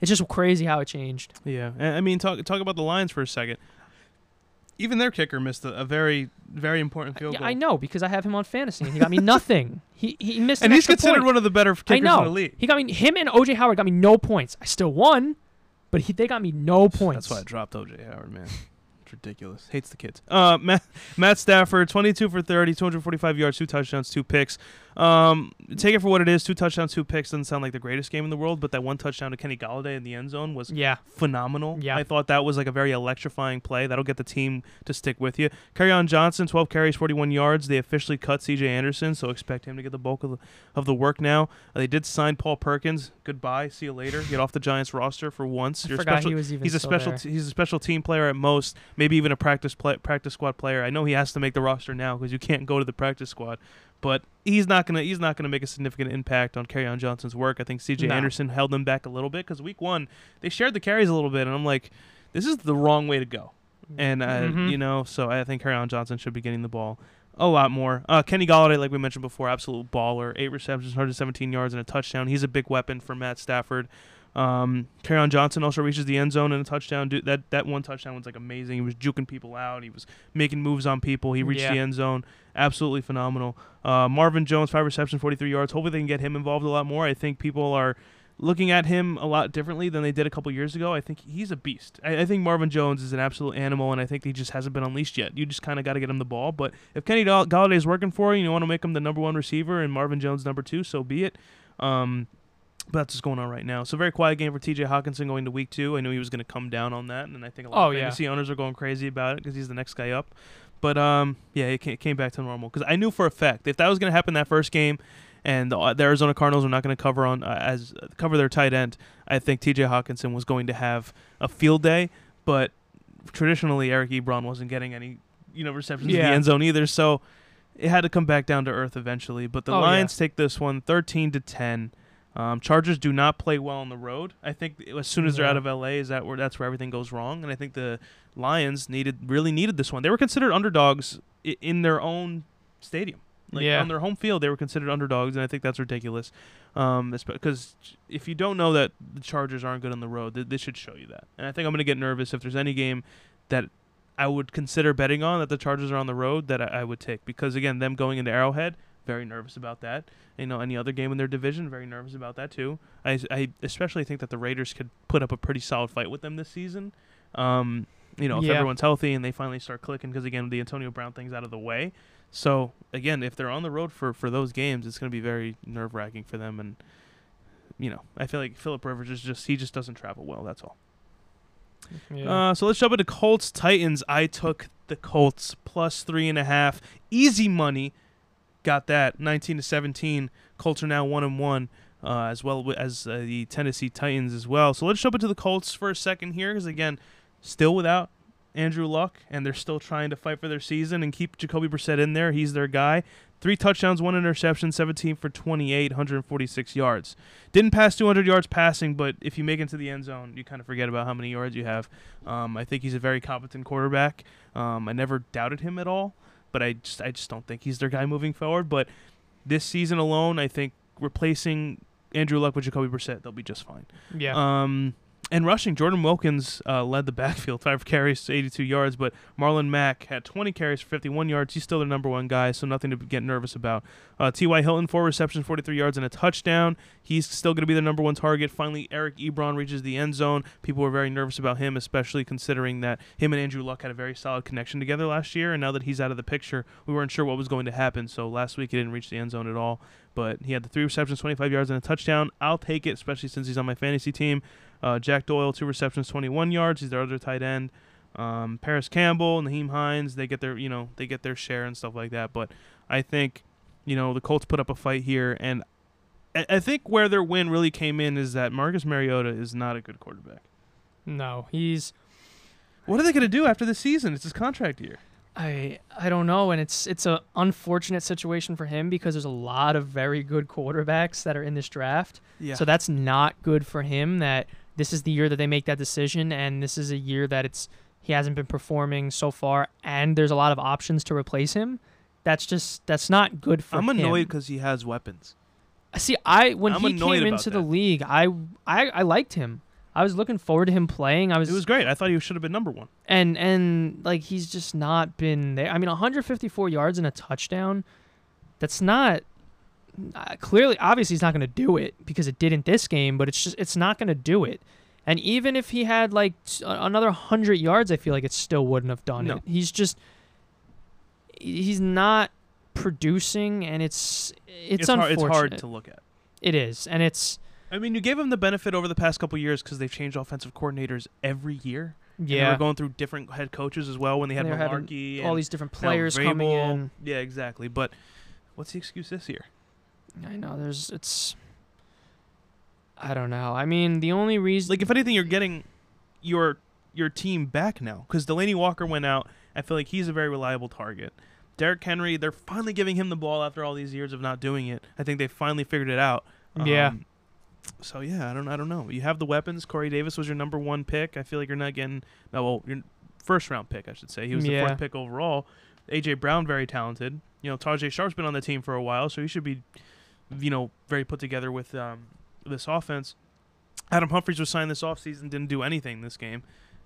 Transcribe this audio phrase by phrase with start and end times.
[0.00, 1.34] it's just crazy how it changed.
[1.44, 3.56] Yeah, I mean, talk talk about the Lions for a second.
[4.78, 8.02] Even their kicker missed a, a very very important field Yeah, goal, I know because
[8.02, 9.80] I have him on fantasy and he got me nothing.
[9.94, 11.26] he he missed and an he's considered point.
[11.26, 12.18] one of the better kickers I know.
[12.18, 12.54] in the league.
[12.58, 14.56] He got me him and OJ Howard got me no points.
[14.60, 15.36] I still won,
[15.92, 17.28] but he, they got me no points.
[17.28, 18.48] That's why I dropped OJ Howard, man.
[19.12, 19.68] Ridiculous.
[19.70, 20.22] Hates the kids.
[20.28, 20.82] Uh, Matt,
[21.16, 24.58] Matt Stafford, 22 for 30, 245 yards, two touchdowns, two picks.
[24.96, 26.44] Um, take it for what it is.
[26.44, 28.82] Two touchdowns, two picks doesn't sound like the greatest game in the world, but that
[28.82, 30.96] one touchdown to Kenny Golladay in the end zone was Yeah.
[31.08, 31.78] phenomenal.
[31.80, 31.96] Yeah.
[31.96, 33.86] I thought that was like a very electrifying play.
[33.86, 35.48] That'll get the team to stick with you.
[35.74, 37.68] Kerryon Johnson, 12 carries, 41 yards.
[37.68, 38.68] They officially cut C.J.
[38.68, 40.38] Anderson, so expect him to get the bulk of the,
[40.74, 41.44] of the work now.
[41.74, 43.12] Uh, they did sign Paul Perkins.
[43.24, 43.68] Goodbye.
[43.70, 44.22] See you later.
[44.24, 45.86] Get off the Giants roster for once.
[45.86, 47.12] I forgot special, he was even he's a special.
[47.12, 47.18] there.
[47.18, 48.76] T- he's a special team player at most.
[48.98, 50.84] Maybe even a practice play, practice squad player.
[50.84, 52.92] I know he has to make the roster now because you can't go to the
[52.92, 53.58] practice squad.
[54.00, 57.58] But he's not gonna he's not gonna make a significant impact on on Johnson's work.
[57.60, 58.06] I think C.J.
[58.08, 58.14] No.
[58.14, 60.08] Anderson held them back a little bit because week one
[60.40, 61.90] they shared the carries a little bit, and I'm like,
[62.32, 63.52] this is the wrong way to go.
[63.98, 64.70] And uh, Mhm.
[64.70, 66.98] you know, so I think on Johnson should be getting the ball
[67.38, 68.02] a lot more.
[68.08, 70.32] Uh, Kenny Golladay, like we mentioned before, absolute baller.
[70.36, 72.26] Eight receptions, 117 yards, and a touchdown.
[72.26, 73.88] He's a big weapon for Matt Stafford.
[74.34, 77.08] Um, on Johnson also reaches the end zone and a touchdown.
[77.10, 78.76] Dude, that that one touchdown was like amazing.
[78.76, 79.82] He was juking people out.
[79.82, 81.34] He was making moves on people.
[81.34, 81.72] He reached Yeah.
[81.72, 82.24] the end zone.
[82.56, 83.56] Absolutely phenomenal.
[83.84, 85.72] Uh, Marvin Jones, five receptions, 43 yards.
[85.72, 87.04] Hopefully they can get him involved a lot more.
[87.04, 87.94] I think people are
[88.38, 90.94] looking at him a lot differently than they did a couple years ago.
[90.94, 92.00] I think he's a beast.
[92.02, 94.72] I, I think Marvin Jones is an absolute animal, and I think he just hasn't
[94.72, 95.36] been unleashed yet.
[95.36, 96.50] You just kind of got to get him the ball.
[96.52, 98.94] But if Kenny Gall- Golladay is working for you, and you want to make him
[98.94, 101.36] the number one receiver and Marvin Jones number two, so be it.
[101.78, 102.26] Um,
[102.90, 103.84] but that's what's going on right now.
[103.84, 104.84] So very quiet game for T.J.
[104.84, 105.96] Hockenson going to week two.
[105.96, 107.86] I knew he was going to come down on that, and I think a lot
[107.86, 108.00] Oh, of yeah.
[108.04, 110.34] fantasy owners are going crazy about it because he's the next guy up.
[110.80, 113.76] But um, yeah, it came back to normal because I knew for a fact if
[113.76, 114.98] that was going to happen that first game,
[115.44, 118.48] and the, the Arizona Cardinals were not going to cover on uh, as cover their
[118.48, 118.96] tight end,
[119.28, 119.84] I think T.J.
[119.84, 122.10] Hockenson was going to have a field day.
[122.44, 122.72] But
[123.32, 125.18] traditionally, Eric Ebron wasn't getting any
[125.54, 127.20] you know receptions in the end zone either, so
[127.76, 129.46] it had to come back down to earth eventually.
[129.46, 129.86] But the Oh, yeah.
[129.86, 131.92] Lions take this one 13 to 10.
[132.34, 134.32] Um, Chargers do not play well on the road.
[134.42, 136.88] I think as soon as they're out of LA, is that where that's where everything
[136.90, 137.42] goes wrong.
[137.42, 137.98] And I think the
[138.34, 140.02] Lions needed really needed this one.
[140.02, 142.44] They were considered underdogs i- in their own
[142.80, 143.20] stadium.
[143.54, 143.82] Like Yeah.
[143.82, 146.32] on their home field, they were considered underdogs, and I think that's ridiculous.
[146.74, 147.76] Um, because
[148.08, 150.78] if you don't know that the Chargers aren't good on the road, th- this should
[150.78, 151.24] show you that.
[151.36, 153.04] And I think I'm going to get nervous if there's any game
[153.50, 153.66] that
[154.16, 156.84] I would consider betting on that the Chargers are on the road that I, I
[156.84, 158.76] would take because again, them going into Arrowhead,
[159.06, 160.04] very nervous about that.
[160.38, 162.78] You know, any other game in their division, very nervous about that too.
[163.04, 166.20] I, I especially think that the Raiders could put up a pretty solid fight with
[166.22, 166.92] them this season.
[167.34, 167.86] Um,
[168.18, 168.54] you know, if Yeah.
[168.54, 171.50] everyone's healthy and they finally start clicking, because again, the Antonio Brown thing's out of
[171.50, 171.92] the way.
[172.30, 175.20] So again, if they're on the road for for those games, it's going to be
[175.20, 176.58] very nerve wracking for them.
[176.60, 176.76] And
[177.78, 180.42] you know, I feel like Philip Rivers is just he just doesn't travel well.
[180.44, 180.76] That's all.
[182.14, 182.50] Yeah.
[182.50, 184.02] Uh, so let's jump into Colts Titans.
[184.08, 186.80] I took the Colts plus three and a half,
[187.10, 187.92] easy money.
[188.62, 190.30] Got that, nineteen to seventeen.
[190.58, 191.68] Colts are now one and one,
[192.02, 194.74] uh, as well as uh, the Tennessee Titans as well.
[194.74, 196.98] So let's jump into the Colts for a second here, because again,
[197.40, 198.10] still without
[198.54, 201.98] Andrew Luck, and they're still trying to fight for their season and keep Jacoby Brissett
[201.98, 202.32] in there.
[202.32, 203.02] He's their guy.
[203.40, 207.16] Three touchdowns, one interception, 17 for 28, 146 yards.
[207.50, 210.44] Didn't pass 200 yards passing, but if you make it into the end zone, you
[210.44, 211.88] kind of forget about how many yards you have.
[212.24, 214.22] Um, I think he's a very competent quarterback.
[214.54, 216.14] Um, I never doubted him at all,
[216.52, 218.68] but I just I just don't think he's their guy moving forward.
[218.68, 218.88] But
[219.44, 221.84] this season alone, I think replacing
[222.14, 223.86] Andrew Luck with Jacoby Brissett, they'll be just fine.
[224.16, 224.34] yeah.
[224.62, 224.94] Um,
[225.32, 229.70] and rushing, Jordan Wilkins uh, led the backfield, five carries to 82 yards, but Marlon
[229.70, 231.54] Mack had 20 carries for 51 yards.
[231.54, 233.82] He's still the number one guy, so nothing to get nervous about.
[234.20, 234.60] Uh, T.Y.
[234.60, 236.76] Hilton, four receptions, 43 yards, and a touchdown.
[237.02, 238.50] He's still going to be the number one target.
[238.50, 240.44] Finally, Eric Ebron reaches the end zone.
[240.60, 243.94] People were very nervous about him, especially considering that him and Andrew Luck had a
[243.94, 246.92] very solid connection together last year, and now that he's out of the picture, we
[246.92, 248.06] weren't sure what was going to happen.
[248.06, 249.80] So last week he didn't reach the end zone at all,
[250.14, 252.28] but he had the three receptions, 25 yards, and a touchdown.
[252.38, 254.42] I'll take it, especially since he's on my fantasy team.
[254.82, 256.80] Uh, Jack Doyle, two receptions, 21 yards.
[256.80, 257.70] He's their other tight end.
[258.16, 261.76] Um, Parris Campbell, Nyheim Hines, they get their you know they get their share and
[261.76, 262.32] stuff like that.
[262.32, 262.50] But
[262.90, 263.42] I think
[263.84, 265.62] you know the Colts put up a fight here, and
[266.34, 269.76] I, I think where their win really came in is that Marcus Mariota is not
[269.76, 270.42] a good quarterback.
[271.06, 271.92] no, he's.
[272.84, 274.12] What are they going to do after the season?
[274.12, 274.98] It's his contract year.
[275.36, 279.30] I I don't know, and it's it's a unfortunate situation for him because there's a
[279.30, 282.20] lot of very good quarterbacks that are in this draft.
[282.40, 282.56] Yeah.
[282.56, 284.18] So that's not good for him.
[284.18, 287.26] That this is the year that they make that decision, and this is a year
[287.26, 287.68] that it's
[288.00, 291.78] he hasn't been performing so far, and there's a lot of options to replace him.
[292.24, 295.34] That's just that's not good for I'm annoyed because he has weapons.
[295.96, 297.68] See, I when I'm he came into the that.
[297.68, 298.26] league, I,
[298.66, 299.60] I I liked him.
[299.94, 301.32] I was looking forward to him playing.
[301.32, 301.86] I was, It was great.
[301.86, 302.88] I thought he should have been number one.
[303.06, 305.68] and and like he's just not been there.
[305.70, 307.84] I mean, 154 yards and a touchdown.
[308.58, 309.22] That's not
[310.14, 310.78] uh, clearly.
[310.78, 313.18] Obviously, he's not going to do it because it didn't this game.
[313.18, 314.60] But it's just it's not going to do it.
[315.06, 318.66] And even if he had like t- another 100 yards, I feel like it still
[318.66, 319.36] wouldn't have done No.
[319.36, 319.42] it.
[319.46, 319.98] He's just
[321.40, 322.30] he's not
[322.74, 325.12] producing and it's it's, it's hard.
[325.12, 325.24] unfortunate.
[325.26, 326.00] It's hard to look at.
[326.40, 326.86] It is.
[326.86, 327.38] And it's
[327.70, 330.16] I mean, you gave him the benefit over the past couple years because they've changed
[330.16, 331.96] offensive coordinators every year.
[332.18, 332.52] And they yeah.
[332.52, 335.48] were going through different head coaches as well when they had having Mularkey all these
[335.48, 336.90] different players coming in.
[337.02, 337.68] Yeah, exactly.
[337.68, 337.92] But
[338.54, 339.46] what's the excuse this year?
[340.26, 341.36] I know there's it's
[342.98, 343.52] I don't know.
[343.54, 345.64] I mean, the only reason Like, if anything, you're getting
[346.20, 346.58] your
[346.94, 349.28] your team back now because Delanie Walker went out.
[349.56, 351.12] I feel like he's a very reliable target.
[351.56, 354.68] Derrick Henry, they're finally giving him the ball after all these years of not doing
[354.68, 354.82] it.
[354.98, 356.24] I think they finally figured it out.
[356.64, 356.88] Yeah.
[356.88, 357.04] Um,
[357.80, 358.88] so yeah, I don't, I don't know.
[358.88, 359.64] You have the weapons.
[359.64, 361.16] Corey Davis was your number one pick.
[361.16, 362.02] I feel like you're not getting
[362.32, 362.82] no, well, your
[363.22, 364.26] first round pick, I should say.
[364.26, 365.46] He was the fourth pick overall.
[365.90, 367.20] AJ Brown, very talented.
[367.40, 369.62] You know, Tajae Sharpe's been on the team for a while, so he should be,
[370.40, 372.06] you know, very put together with um,
[372.46, 373.14] this offense.
[373.90, 376.42] Adam Humphries was signed this offseason, didn't do anything this game.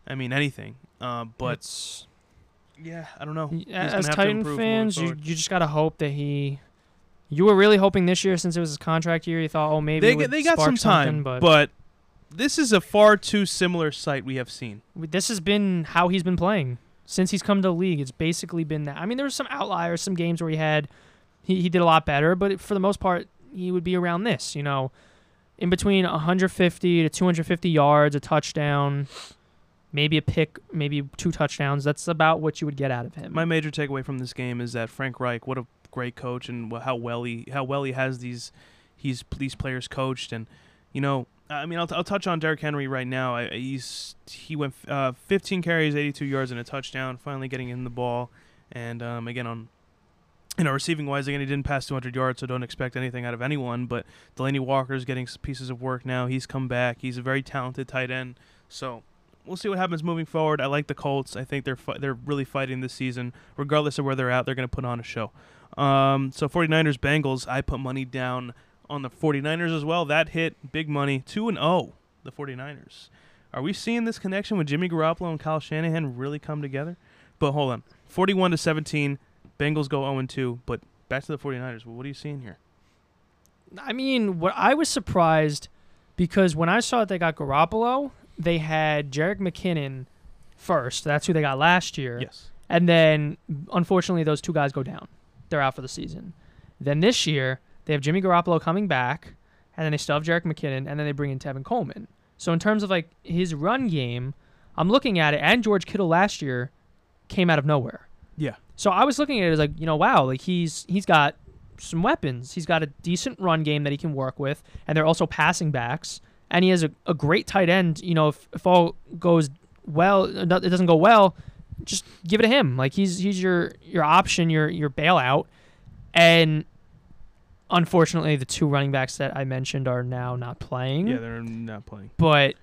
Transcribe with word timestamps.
I 0.06 0.14
mean, 0.14 0.32
anything. 0.32 0.76
Uh, 1.00 1.24
but 1.38 1.54
it's, 1.58 2.06
yeah, 2.82 3.06
I 3.18 3.24
don't 3.24 3.34
know. 3.34 3.46
y- 3.46 3.58
He's 3.58 3.66
gonna 3.66 3.96
as 3.96 4.08
Titan 4.08 4.56
fans, 4.56 4.96
you 4.96 5.08
you 5.22 5.34
just 5.34 5.50
gotta 5.50 5.66
hope 5.66 5.98
that 5.98 6.10
he. 6.10 6.60
You 7.28 7.44
were 7.46 7.56
really 7.56 7.76
hoping 7.76 8.06
this 8.06 8.24
year, 8.24 8.36
since 8.36 8.56
it 8.56 8.60
was 8.60 8.70
his 8.70 8.78
contract 8.78 9.26
year, 9.26 9.40
you 9.40 9.48
thought, 9.48 9.72
oh, 9.72 9.80
maybe 9.80 10.14
they 10.14 10.26
they 10.26 10.42
got 10.44 10.60
some 10.60 10.76
time, 10.76 11.24
but, 11.24 11.40
but 11.40 11.70
this 12.30 12.56
is 12.56 12.72
a 12.72 12.80
far 12.80 13.16
too 13.16 13.46
similar 13.46 13.90
sight 13.90 14.24
we 14.24 14.36
have 14.36 14.50
seen. 14.50 14.82
this 14.94 15.26
has 15.28 15.40
been 15.40 15.84
how 15.84 16.06
he's 16.08 16.22
been 16.22 16.36
playing 16.36 16.78
since 17.04 17.30
he's 17.32 17.42
come 17.42 17.58
to 17.62 17.68
the 17.68 17.74
league. 17.74 18.00
It's 18.00 18.12
basically 18.12 18.62
been 18.62 18.84
that. 18.84 18.96
I 18.96 19.06
mean, 19.06 19.16
there 19.16 19.26
were 19.26 19.30
some 19.30 19.48
outliers, 19.50 20.02
some 20.02 20.14
games 20.14 20.40
where 20.40 20.50
he 20.50 20.56
had 20.56 20.86
he, 21.42 21.62
he 21.62 21.68
did 21.68 21.80
a 21.80 21.84
lot 21.84 22.06
better, 22.06 22.34
but 22.36 22.60
for 22.60 22.74
the 22.74 22.80
most 22.80 23.00
part, 23.00 23.26
he 23.56 23.72
would 23.72 23.84
be 23.84 23.96
around 23.96 24.24
this. 24.24 24.54
You 24.54 24.62
know, 24.62 24.92
in 25.58 25.70
between 25.70 26.04
150 26.04 27.02
to 27.02 27.08
250 27.08 27.68
yards, 27.68 28.14
a 28.14 28.20
touchdown, 28.20 29.08
maybe 29.92 30.16
a 30.16 30.22
pick, 30.22 30.58
maybe 30.72 31.08
two 31.16 31.32
touchdowns. 31.32 31.84
That's 31.84 32.06
about 32.06 32.40
what 32.40 32.60
you 32.60 32.66
would 32.66 32.76
get 32.76 32.90
out 32.90 33.06
of 33.06 33.14
him. 33.14 33.32
My 33.32 33.44
major 33.44 33.70
takeaway 33.70 34.04
from 34.04 34.18
this 34.18 34.32
game 34.32 34.60
is 34.60 34.72
that 34.74 34.90
Frank 34.90 35.18
Reich, 35.18 35.46
what 35.46 35.58
a 35.58 35.66
great 35.90 36.14
coach, 36.16 36.48
and 36.48 36.72
how 36.72 36.94
well 36.94 37.24
he 37.24 37.46
how 37.52 37.64
well 37.64 37.82
he 37.82 37.92
has 37.92 38.18
these 38.18 38.52
he's 38.94 39.24
these 39.36 39.54
players 39.54 39.88
coached, 39.88 40.32
and 40.32 40.46
you 40.92 41.00
know, 41.00 41.26
I 41.48 41.66
mean, 41.66 41.78
I'll, 41.78 41.88
I'll 41.92 42.04
touch 42.04 42.26
on 42.26 42.38
Derrick 42.38 42.60
Henry 42.60 42.86
right 42.86 43.06
now. 43.06 43.36
I, 43.36 43.48
he's 43.48 44.14
he 44.30 44.56
went 44.56 44.74
uh, 44.88 45.12
15 45.12 45.62
carries, 45.62 45.94
82 45.94 46.24
yards, 46.24 46.50
and 46.50 46.60
a 46.60 46.64
touchdown, 46.64 47.16
finally 47.16 47.48
getting 47.48 47.68
in 47.68 47.84
the 47.84 47.90
ball, 47.90 48.30
and 48.72 49.02
um, 49.02 49.28
again 49.28 49.46
on. 49.46 49.68
You 50.58 50.64
know, 50.64 50.72
receiving 50.72 51.04
wise, 51.06 51.28
again, 51.28 51.40
he 51.40 51.46
didn't 51.46 51.66
pass 51.66 51.84
200 51.86 52.16
yards, 52.16 52.40
so 52.40 52.46
don't 52.46 52.62
expect 52.62 52.96
anything 52.96 53.26
out 53.26 53.34
of 53.34 53.42
anyone. 53.42 53.84
But 53.86 54.06
Delanie 54.36 54.58
Walker's 54.60 55.04
getting 55.04 55.24
s- 55.26 55.36
pieces 55.36 55.68
of 55.68 55.82
work 55.82 56.06
now. 56.06 56.26
He's 56.28 56.46
come 56.46 56.66
back. 56.66 56.98
He's 57.00 57.18
a 57.18 57.22
very 57.22 57.42
talented 57.42 57.88
tight 57.88 58.10
end. 58.10 58.36
So 58.68 59.02
we'll 59.44 59.58
see 59.58 59.68
what 59.68 59.76
happens 59.76 60.02
moving 60.02 60.24
forward. 60.24 60.62
I 60.62 60.66
like 60.66 60.86
the 60.86 60.94
Colts. 60.94 61.36
I 61.36 61.44
think 61.44 61.66
they're 61.66 61.76
fi- 61.76 61.98
they're 61.98 62.14
really 62.14 62.44
fighting 62.46 62.80
this 62.80 62.94
season, 62.94 63.34
regardless 63.58 63.98
of 63.98 64.06
where 64.06 64.14
they're 64.14 64.30
at. 64.30 64.46
They're 64.46 64.54
going 64.54 64.66
to 64.68 64.74
put 64.74 64.86
on 64.86 64.98
a 64.98 65.02
show. 65.02 65.30
Um, 65.76 66.32
so 66.32 66.48
49ers 66.48 66.96
Bengals. 66.98 67.46
I 67.46 67.60
put 67.60 67.78
money 67.78 68.06
down 68.06 68.54
on 68.88 69.02
the 69.02 69.10
49ers 69.10 69.76
as 69.76 69.84
well. 69.84 70.06
That 70.06 70.30
hit 70.30 70.72
big 70.72 70.88
money, 70.88 71.22
two 71.26 71.48
and 71.48 71.58
zero. 71.58 71.92
The 72.24 72.32
49ers. 72.32 73.08
Are 73.52 73.60
we 73.60 73.72
seeing 73.74 74.04
this 74.04 74.18
connection 74.18 74.56
with 74.56 74.66
Jimmy 74.68 74.88
Garoppolo 74.88 75.30
and 75.30 75.38
Kyle 75.40 75.60
Shanahan 75.60 76.16
really 76.16 76.38
come 76.38 76.62
together? 76.62 76.96
But 77.38 77.52
hold 77.52 77.72
on, 77.72 77.82
41 78.06 78.52
to 78.52 78.56
17. 78.56 79.18
Bengals 79.58 79.88
go 79.88 80.02
0 80.02 80.18
and 80.18 80.28
2. 80.28 80.60
But 80.66 80.80
back 81.08 81.24
to 81.24 81.32
the 81.32 81.38
49ers. 81.38 81.86
What 81.86 82.04
are 82.04 82.08
you 82.08 82.14
seeing 82.14 82.40
here? 82.40 82.58
I 83.78 83.92
mean, 83.92 84.38
what 84.38 84.52
I 84.56 84.74
was 84.74 84.88
surprised 84.88 85.68
because 86.16 86.56
when 86.56 86.68
I 86.68 86.80
saw 86.80 87.00
that 87.00 87.08
they 87.08 87.18
got 87.18 87.36
Garoppolo, 87.36 88.10
they 88.38 88.58
had 88.58 89.10
Jerick 89.10 89.38
McKinnon 89.38 90.06
first. 90.56 91.04
That's 91.04 91.26
who 91.26 91.32
they 91.32 91.40
got 91.40 91.58
last 91.58 91.98
year. 91.98 92.18
Yes. 92.20 92.50
And 92.68 92.88
then, 92.88 93.36
unfortunately, 93.72 94.24
those 94.24 94.40
two 94.40 94.52
guys 94.52 94.72
go 94.72 94.82
down. 94.82 95.08
They're 95.48 95.60
out 95.60 95.74
for 95.74 95.82
the 95.82 95.88
season. 95.88 96.32
Then 96.80 97.00
this 97.00 97.26
year, 97.26 97.60
they 97.84 97.92
have 97.92 98.02
Jimmy 98.02 98.20
Garoppolo 98.20 98.60
coming 98.60 98.88
back, 98.88 99.34
and 99.76 99.84
then 99.84 99.92
they 99.92 99.98
still 99.98 100.16
have 100.16 100.24
Jerick 100.24 100.42
McKinnon, 100.42 100.88
and 100.88 100.98
then 100.98 101.06
they 101.06 101.12
bring 101.12 101.30
in 101.30 101.38
Tevin 101.38 101.64
Coleman. 101.64 102.08
So 102.36 102.52
in 102.52 102.58
terms 102.58 102.82
of 102.82 102.90
like 102.90 103.10
his 103.22 103.54
run 103.54 103.88
game, 103.88 104.34
I'm 104.76 104.90
looking 104.90 105.18
at 105.18 105.34
it, 105.34 105.40
and 105.42 105.62
George 105.62 105.86
Kittle 105.86 106.08
last 106.08 106.42
year 106.42 106.70
came 107.28 107.48
out 107.48 107.58
of 107.58 107.64
nowhere. 107.64 108.08
Yeah. 108.36 108.56
So 108.76 108.90
I 108.90 109.04
was 109.04 109.18
looking 109.18 109.40
at 109.40 109.48
it 109.48 109.52
as 109.52 109.58
like, 109.58 109.72
you 109.78 109.86
know, 109.86 109.96
wow, 109.96 110.24
like 110.24 110.42
he's 110.42 110.84
he's 110.88 111.06
got 111.06 111.34
some 111.78 112.02
weapons. 112.02 112.52
He's 112.52 112.66
got 112.66 112.82
a 112.82 112.86
decent 113.02 113.40
run 113.40 113.62
game 113.62 113.84
that 113.84 113.90
he 113.90 113.96
can 113.96 114.12
work 114.14 114.38
with, 114.38 114.62
and 114.86 114.96
they're 114.96 115.06
also 115.06 115.26
passing 115.26 115.70
backs, 115.70 116.20
and 116.50 116.64
he 116.64 116.70
has 116.70 116.82
a, 116.82 116.90
a 117.06 117.14
great 117.14 117.46
tight 117.46 117.68
end. 117.68 118.00
You 118.02 118.14
know, 118.14 118.28
if, 118.28 118.48
if 118.52 118.66
all 118.66 118.94
goes 119.18 119.50
well, 119.86 120.24
uh, 120.24 120.42
it 120.56 120.68
doesn't 120.70 120.86
go 120.86 120.96
well, 120.96 121.34
just 121.84 122.04
give 122.26 122.40
it 122.40 122.44
to 122.44 122.48
him. 122.48 122.76
Like 122.76 122.92
he's 122.92 123.18
he's 123.18 123.42
your 123.42 123.72
your 123.82 124.04
option, 124.04 124.50
your 124.50 124.68
your 124.68 124.90
bailout, 124.90 125.46
and 126.14 126.64
unfortunately, 127.70 128.36
the 128.36 128.44
two 128.44 128.66
running 128.66 128.92
backs 128.92 129.16
that 129.16 129.36
I 129.36 129.44
mentioned 129.44 129.88
are 129.88 130.02
now 130.02 130.36
not 130.36 130.58
playing. 130.58 131.08
Yeah, 131.08 131.18
they're 131.18 131.42
not 131.42 131.86
playing. 131.86 132.10
but 132.16 132.54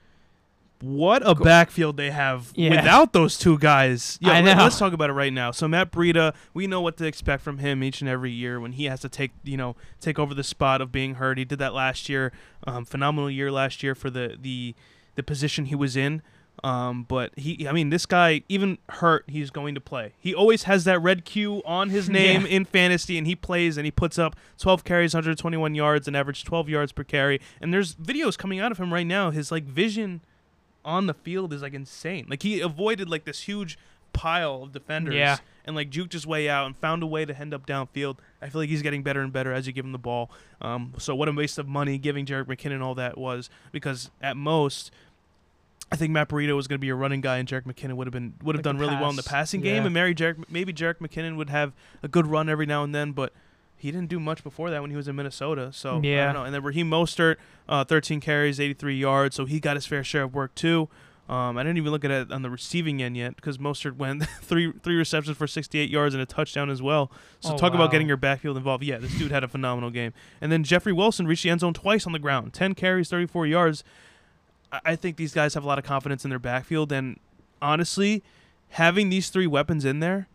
What 0.83 1.25
a 1.25 1.33
backfield 1.33 1.95
they 1.95 2.11
have 2.11 2.51
Yeah. 2.55 2.71
without 2.71 3.13
those 3.13 3.37
two 3.37 3.57
guys. 3.57 4.17
Yeah, 4.21 4.39
let- 4.41 4.57
let's 4.57 4.77
talk 4.77 4.91
about 4.93 5.09
it 5.09 5.13
right 5.13 5.31
now. 5.31 5.51
So 5.51 5.67
Matt 5.67 5.91
Breida, 5.91 6.33
we 6.53 6.67
know 6.67 6.81
what 6.81 6.97
to 6.97 7.05
expect 7.05 7.41
from 7.41 7.59
him 7.59 7.83
each 7.83 8.01
and 8.01 8.09
every 8.09 8.31
year 8.31 8.59
when 8.59 8.73
he 8.73 8.85
has 8.85 8.99
to 9.01 9.09
take, 9.09 9.31
you 9.43 9.55
know, 9.57 9.75
take 10.01 10.19
over 10.19 10.33
the 10.33 10.43
spot 10.43 10.81
of 10.81 10.91
being 10.91 11.15
hurt. 11.15 11.37
He 11.37 11.45
did 11.45 11.59
that 11.59 11.73
last 11.73 12.09
year. 12.09 12.33
Um, 12.67 12.83
phenomenal 12.85 13.29
year 13.31 13.49
last 13.51 13.81
year 13.81 13.95
for 13.95 14.09
the 14.09 14.37
the 14.39 14.75
the 15.15 15.23
position 15.23 15.65
he 15.65 15.75
was 15.75 15.95
in. 15.95 16.21
Um, 16.63 17.03
but 17.03 17.31
he, 17.37 17.67
I 17.67 17.71
mean, 17.71 17.89
this 17.89 18.05
guy, 18.05 18.43
even 18.47 18.77
hurt, 18.87 19.25
he's 19.27 19.49
going 19.49 19.73
to 19.75 19.81
play. 19.81 20.13
He 20.19 20.35
always 20.35 20.63
has 20.63 20.83
that 20.83 21.01
red 21.01 21.25
Q 21.25 21.61
on 21.65 21.89
his 21.89 22.09
name 22.19 22.41
Yeah. 22.43 22.47
in 22.47 22.65
fantasy, 22.65 23.17
and 23.17 23.25
he 23.25 23.35
plays 23.35 23.75
and 23.77 23.85
he 23.85 23.91
puts 23.91 24.19
up 24.19 24.35
12 24.59 24.83
carries, 24.83 25.13
121 25.13 25.75
yards, 25.75 26.07
and 26.07 26.15
average 26.15 26.43
12 26.43 26.69
yards 26.69 26.91
per 26.91 27.03
carry. 27.03 27.39
And 27.59 27.73
there's 27.73 27.95
videos 27.95 28.37
coming 28.37 28.59
out 28.59 28.71
of 28.71 28.77
him 28.77 28.93
right 28.93 29.07
now. 29.07 29.31
His 29.31 29.51
like 29.51 29.63
vision 29.65 30.21
on 30.85 31.07
the 31.07 31.13
field 31.13 31.53
is 31.53 31.61
like 31.61 31.73
insane. 31.73 32.25
Like 32.29 32.43
he 32.43 32.59
avoided 32.61 33.09
like 33.09 33.25
this 33.25 33.41
huge 33.41 33.77
pile 34.13 34.61
of 34.63 34.71
defenders 34.71 35.15
Yeah. 35.15 35.37
and 35.65 35.75
like 35.75 35.89
juked 35.89 36.13
his 36.13 36.27
way 36.27 36.47
out 36.47 36.67
and 36.67 36.77
found 36.77 37.01
a 37.01 37.07
way 37.07 37.25
to 37.25 37.35
end 37.37 37.53
up 37.53 37.65
downfield. 37.65 38.17
I 38.41 38.49
feel 38.49 38.61
like 38.61 38.69
he's 38.69 38.81
getting 38.83 39.01
better 39.01 39.21
and 39.21 39.33
better 39.33 39.51
as 39.53 39.65
you 39.65 39.73
give 39.73 39.85
him 39.85 39.91
the 39.91 39.97
ball. 39.97 40.29
Um, 40.61 40.93
so 40.99 41.15
what 41.15 41.27
a 41.27 41.31
waste 41.31 41.57
of 41.57 41.67
money 41.67 41.97
giving 41.97 42.25
Jerick 42.25 42.45
McKinnon 42.45 42.81
all 42.81 42.95
that 42.95 43.17
was 43.17 43.49
because 43.71 44.11
at 44.21 44.37
most. 44.37 44.91
I 45.91 45.95
think 45.95 46.11
Matt 46.11 46.29
Breida 46.29 46.55
was 46.55 46.67
going 46.67 46.77
to 46.77 46.81
be 46.81 46.89
a 46.89 46.95
running 46.95 47.21
guy, 47.21 47.37
and 47.37 47.47
Jerick 47.47 47.65
McKinnon 47.65 47.93
would 47.97 48.07
have 48.07 48.13
been 48.13 48.33
would 48.41 48.55
have 48.55 48.65
Like 48.65 48.73
done 48.73 48.77
really 48.79 48.95
well 48.95 49.11
in 49.11 49.15
the 49.15 49.21
pass, 49.21 49.31
passing 49.31 49.61
game, 49.61 49.85
and 49.85 49.93
Mary 49.93 50.15
Jerick, 50.15 50.43
maybe 50.49 50.73
Jerick 50.73 50.95
McKinnon 50.99 51.35
would 51.37 51.51
have 51.51 51.71
a 52.01 52.07
good 52.07 52.25
run 52.25 52.49
every 52.49 52.65
now 52.65 52.83
and 52.83 52.95
then, 52.95 53.11
but 53.11 53.31
he 53.83 53.91
didn't 53.91 54.09
do 54.09 54.19
much 54.19 54.43
before 54.43 54.69
that 54.71 54.81
when 54.81 54.89
he 54.89 54.97
was 54.97 55.07
in 55.07 55.15
Minnesota. 55.15 55.71
So 55.73 55.97
I 55.97 56.01
Yeah. 56.01 56.25
don't 56.25 56.33
know. 56.33 56.43
And 56.45 56.55
then 56.55 56.63
Raheem 56.63 56.89
Mostert, 56.89 57.35
uh, 57.69 57.83
13 57.83 58.19
carries, 58.19 58.59
83 58.59 58.97
yards, 58.97 59.35
so 59.35 59.45
he 59.45 59.59
got 59.59 59.75
his 59.77 59.85
fair 59.85 60.03
share 60.03 60.23
of 60.23 60.33
work 60.33 60.55
too. 60.55 60.89
Um, 61.29 61.57
I 61.57 61.63
didn't 61.63 61.77
even 61.77 61.91
look 61.91 62.03
at 62.03 62.11
it 62.11 62.31
on 62.33 62.41
the 62.41 62.49
receiving 62.49 63.01
end 63.01 63.15
yet 63.15 63.37
because 63.37 63.57
Mostert 63.57 63.95
went 63.95 64.23
three 64.41 64.73
three 64.83 64.95
receptions 64.95 65.37
for 65.37 65.47
68 65.47 65.89
yards 65.89 66.13
and 66.13 66.21
a 66.21 66.25
touchdown 66.25 66.69
as 66.69 66.81
well. 66.81 67.09
So 67.39 67.53
Oh, 67.53 67.57
talk 67.57 67.71
wow. 67.73 67.79
about 67.79 67.91
getting 67.91 68.07
your 68.07 68.17
backfield 68.17 68.57
involved. 68.57 68.83
Yeah, 68.83 68.97
this 68.97 69.17
dude 69.17 69.31
had 69.31 69.43
a 69.43 69.47
phenomenal 69.47 69.89
game. 69.89 70.11
And 70.41 70.51
then 70.51 70.63
Jeffrey 70.65 70.91
Wilson 70.91 71.25
reached 71.25 71.43
the 71.43 71.49
end 71.49 71.61
zone 71.61 71.73
twice 71.73 72.05
on 72.05 72.11
the 72.11 72.19
ground, 72.19 72.51
10 72.53 72.75
carries, 72.75 73.09
34 73.09 73.47
yards. 73.47 73.83
I- 74.71 74.81
I 74.85 74.95
think 74.97 75.15
these 75.17 75.33
guys 75.33 75.53
have 75.53 75.63
a 75.63 75.67
lot 75.67 75.77
of 75.79 75.85
confidence 75.85 76.25
in 76.25 76.29
their 76.29 76.39
backfield, 76.39 76.91
and 76.91 77.17
honestly, 77.61 78.21
having 78.71 79.09
these 79.09 79.29
three 79.29 79.47
weapons 79.47 79.85
in 79.85 79.99
there, 80.01 80.27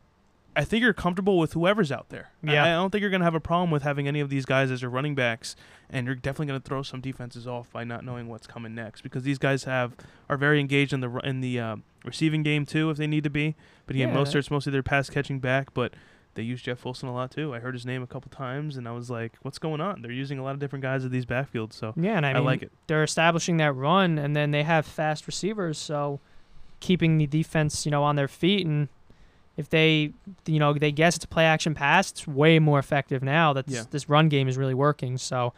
I 0.57 0.65
think 0.65 0.83
you're 0.83 0.93
comfortable 0.93 1.39
with 1.39 1.53
whoever's 1.53 1.93
out 1.93 2.09
there. 2.09 2.31
Yeah. 2.43 2.65
I, 2.65 2.69
don't 2.71 2.91
think 2.91 3.01
you're 3.01 3.11
going 3.11 3.21
to 3.21 3.25
have 3.25 3.35
a 3.35 3.41
problem 3.41 3.71
with 3.71 3.83
having 3.83 4.09
any 4.09 4.19
of 4.21 4.29
these 4.29 4.45
guys 4.45 4.71
as 4.71 4.83
your 4.83 4.91
running 4.91 5.15
backs, 5.15 5.55
and 5.89 6.07
you're 6.07 6.17
definitely 6.17 6.47
going 6.47 6.61
to 6.61 6.69
throw 6.69 6.83
some 6.83 7.01
defenses 7.01 7.47
off 7.47 7.71
by 7.71 7.85
not 7.85 8.05
knowing 8.05 8.29
what's 8.29 8.47
coming 8.47 8.75
next 8.75 9.03
because 9.03 9.23
these 9.23 9.39
guys 9.39 9.65
have 9.65 9.95
are 10.29 10.37
very 10.37 10.59
engaged 10.59 10.93
in 10.93 11.01
the 11.01 11.11
in 11.19 11.41
the 11.41 11.61
um, 11.61 11.85
receiving 12.05 12.43
game 12.43 12.67
too 12.67 12.91
if 12.91 12.97
they 12.97 13.07
need 13.07 13.25
to 13.25 13.31
be. 13.31 13.55
But 13.87 13.97
again, 13.97 14.09
Yeah. 14.09 14.17
Mostert's 14.17 14.51
mostly 14.51 14.73
their 14.73 14.83
pass 14.83 15.09
catching 15.09 15.39
back, 15.39 15.73
but 15.75 15.95
they 16.35 16.43
use 16.43 16.63
Jeff 16.63 16.85
Wilson 16.85 17.09
a 17.09 17.15
lot 17.15 17.31
too. 17.31 17.55
I 17.55 17.59
heard 17.61 17.75
his 17.75 17.87
name 17.87 18.03
a 18.03 18.07
couple 18.07 18.31
times, 18.31 18.77
and 18.77 18.87
I 18.89 18.93
was 18.93 19.11
like, 19.11 19.33
"What's 19.43 19.59
going 19.59 19.81
on?" 19.81 20.03
They're 20.03 20.13
using 20.13 20.39
a 20.39 20.43
lot 20.45 20.53
of 20.55 20.61
different 20.61 20.83
guys 20.83 21.05
at 21.05 21.11
these 21.11 21.27
backfields, 21.27 21.73
so 21.73 21.95
Yeah, 21.97 22.17
and 22.17 22.25
I, 22.25 22.31
I, 22.31 22.35
mean, 22.35 22.45
like 22.45 22.63
it. 22.63 22.73
they're 22.87 23.03
establishing 23.05 23.57
that 23.59 23.73
run, 23.73 24.19
and 24.19 24.35
then 24.37 24.51
they 24.51 24.63
have 24.63 24.87
fast 24.87 25.27
receivers, 25.27 25.79
so 25.79 26.21
keeping 26.81 27.19
the 27.19 27.27
defense, 27.27 27.85
you 27.85 27.91
know, 27.91 28.03
on 28.05 28.17
their 28.17 28.29
feet. 28.29 28.67
And 28.67 28.89
if 29.59 29.69
they, 29.69 30.13
you 30.47 30.59
know, 30.59 30.73
they 30.73 30.93
guess 30.93 31.17
it's 31.17 31.25
a 31.27 31.29
play 31.29 31.45
action 31.45 31.75
pass, 31.75 32.11
it's 32.13 32.27
way 32.27 32.59
more 32.59 32.79
effective 32.79 33.23
now. 33.23 33.53
That 33.53 33.69
Yeah. 33.69 33.83
this 33.91 34.09
run 34.09 34.31
game 34.31 34.49
is 34.49 34.57
really 34.57 34.73
working. 34.73 35.19
So 35.19 35.53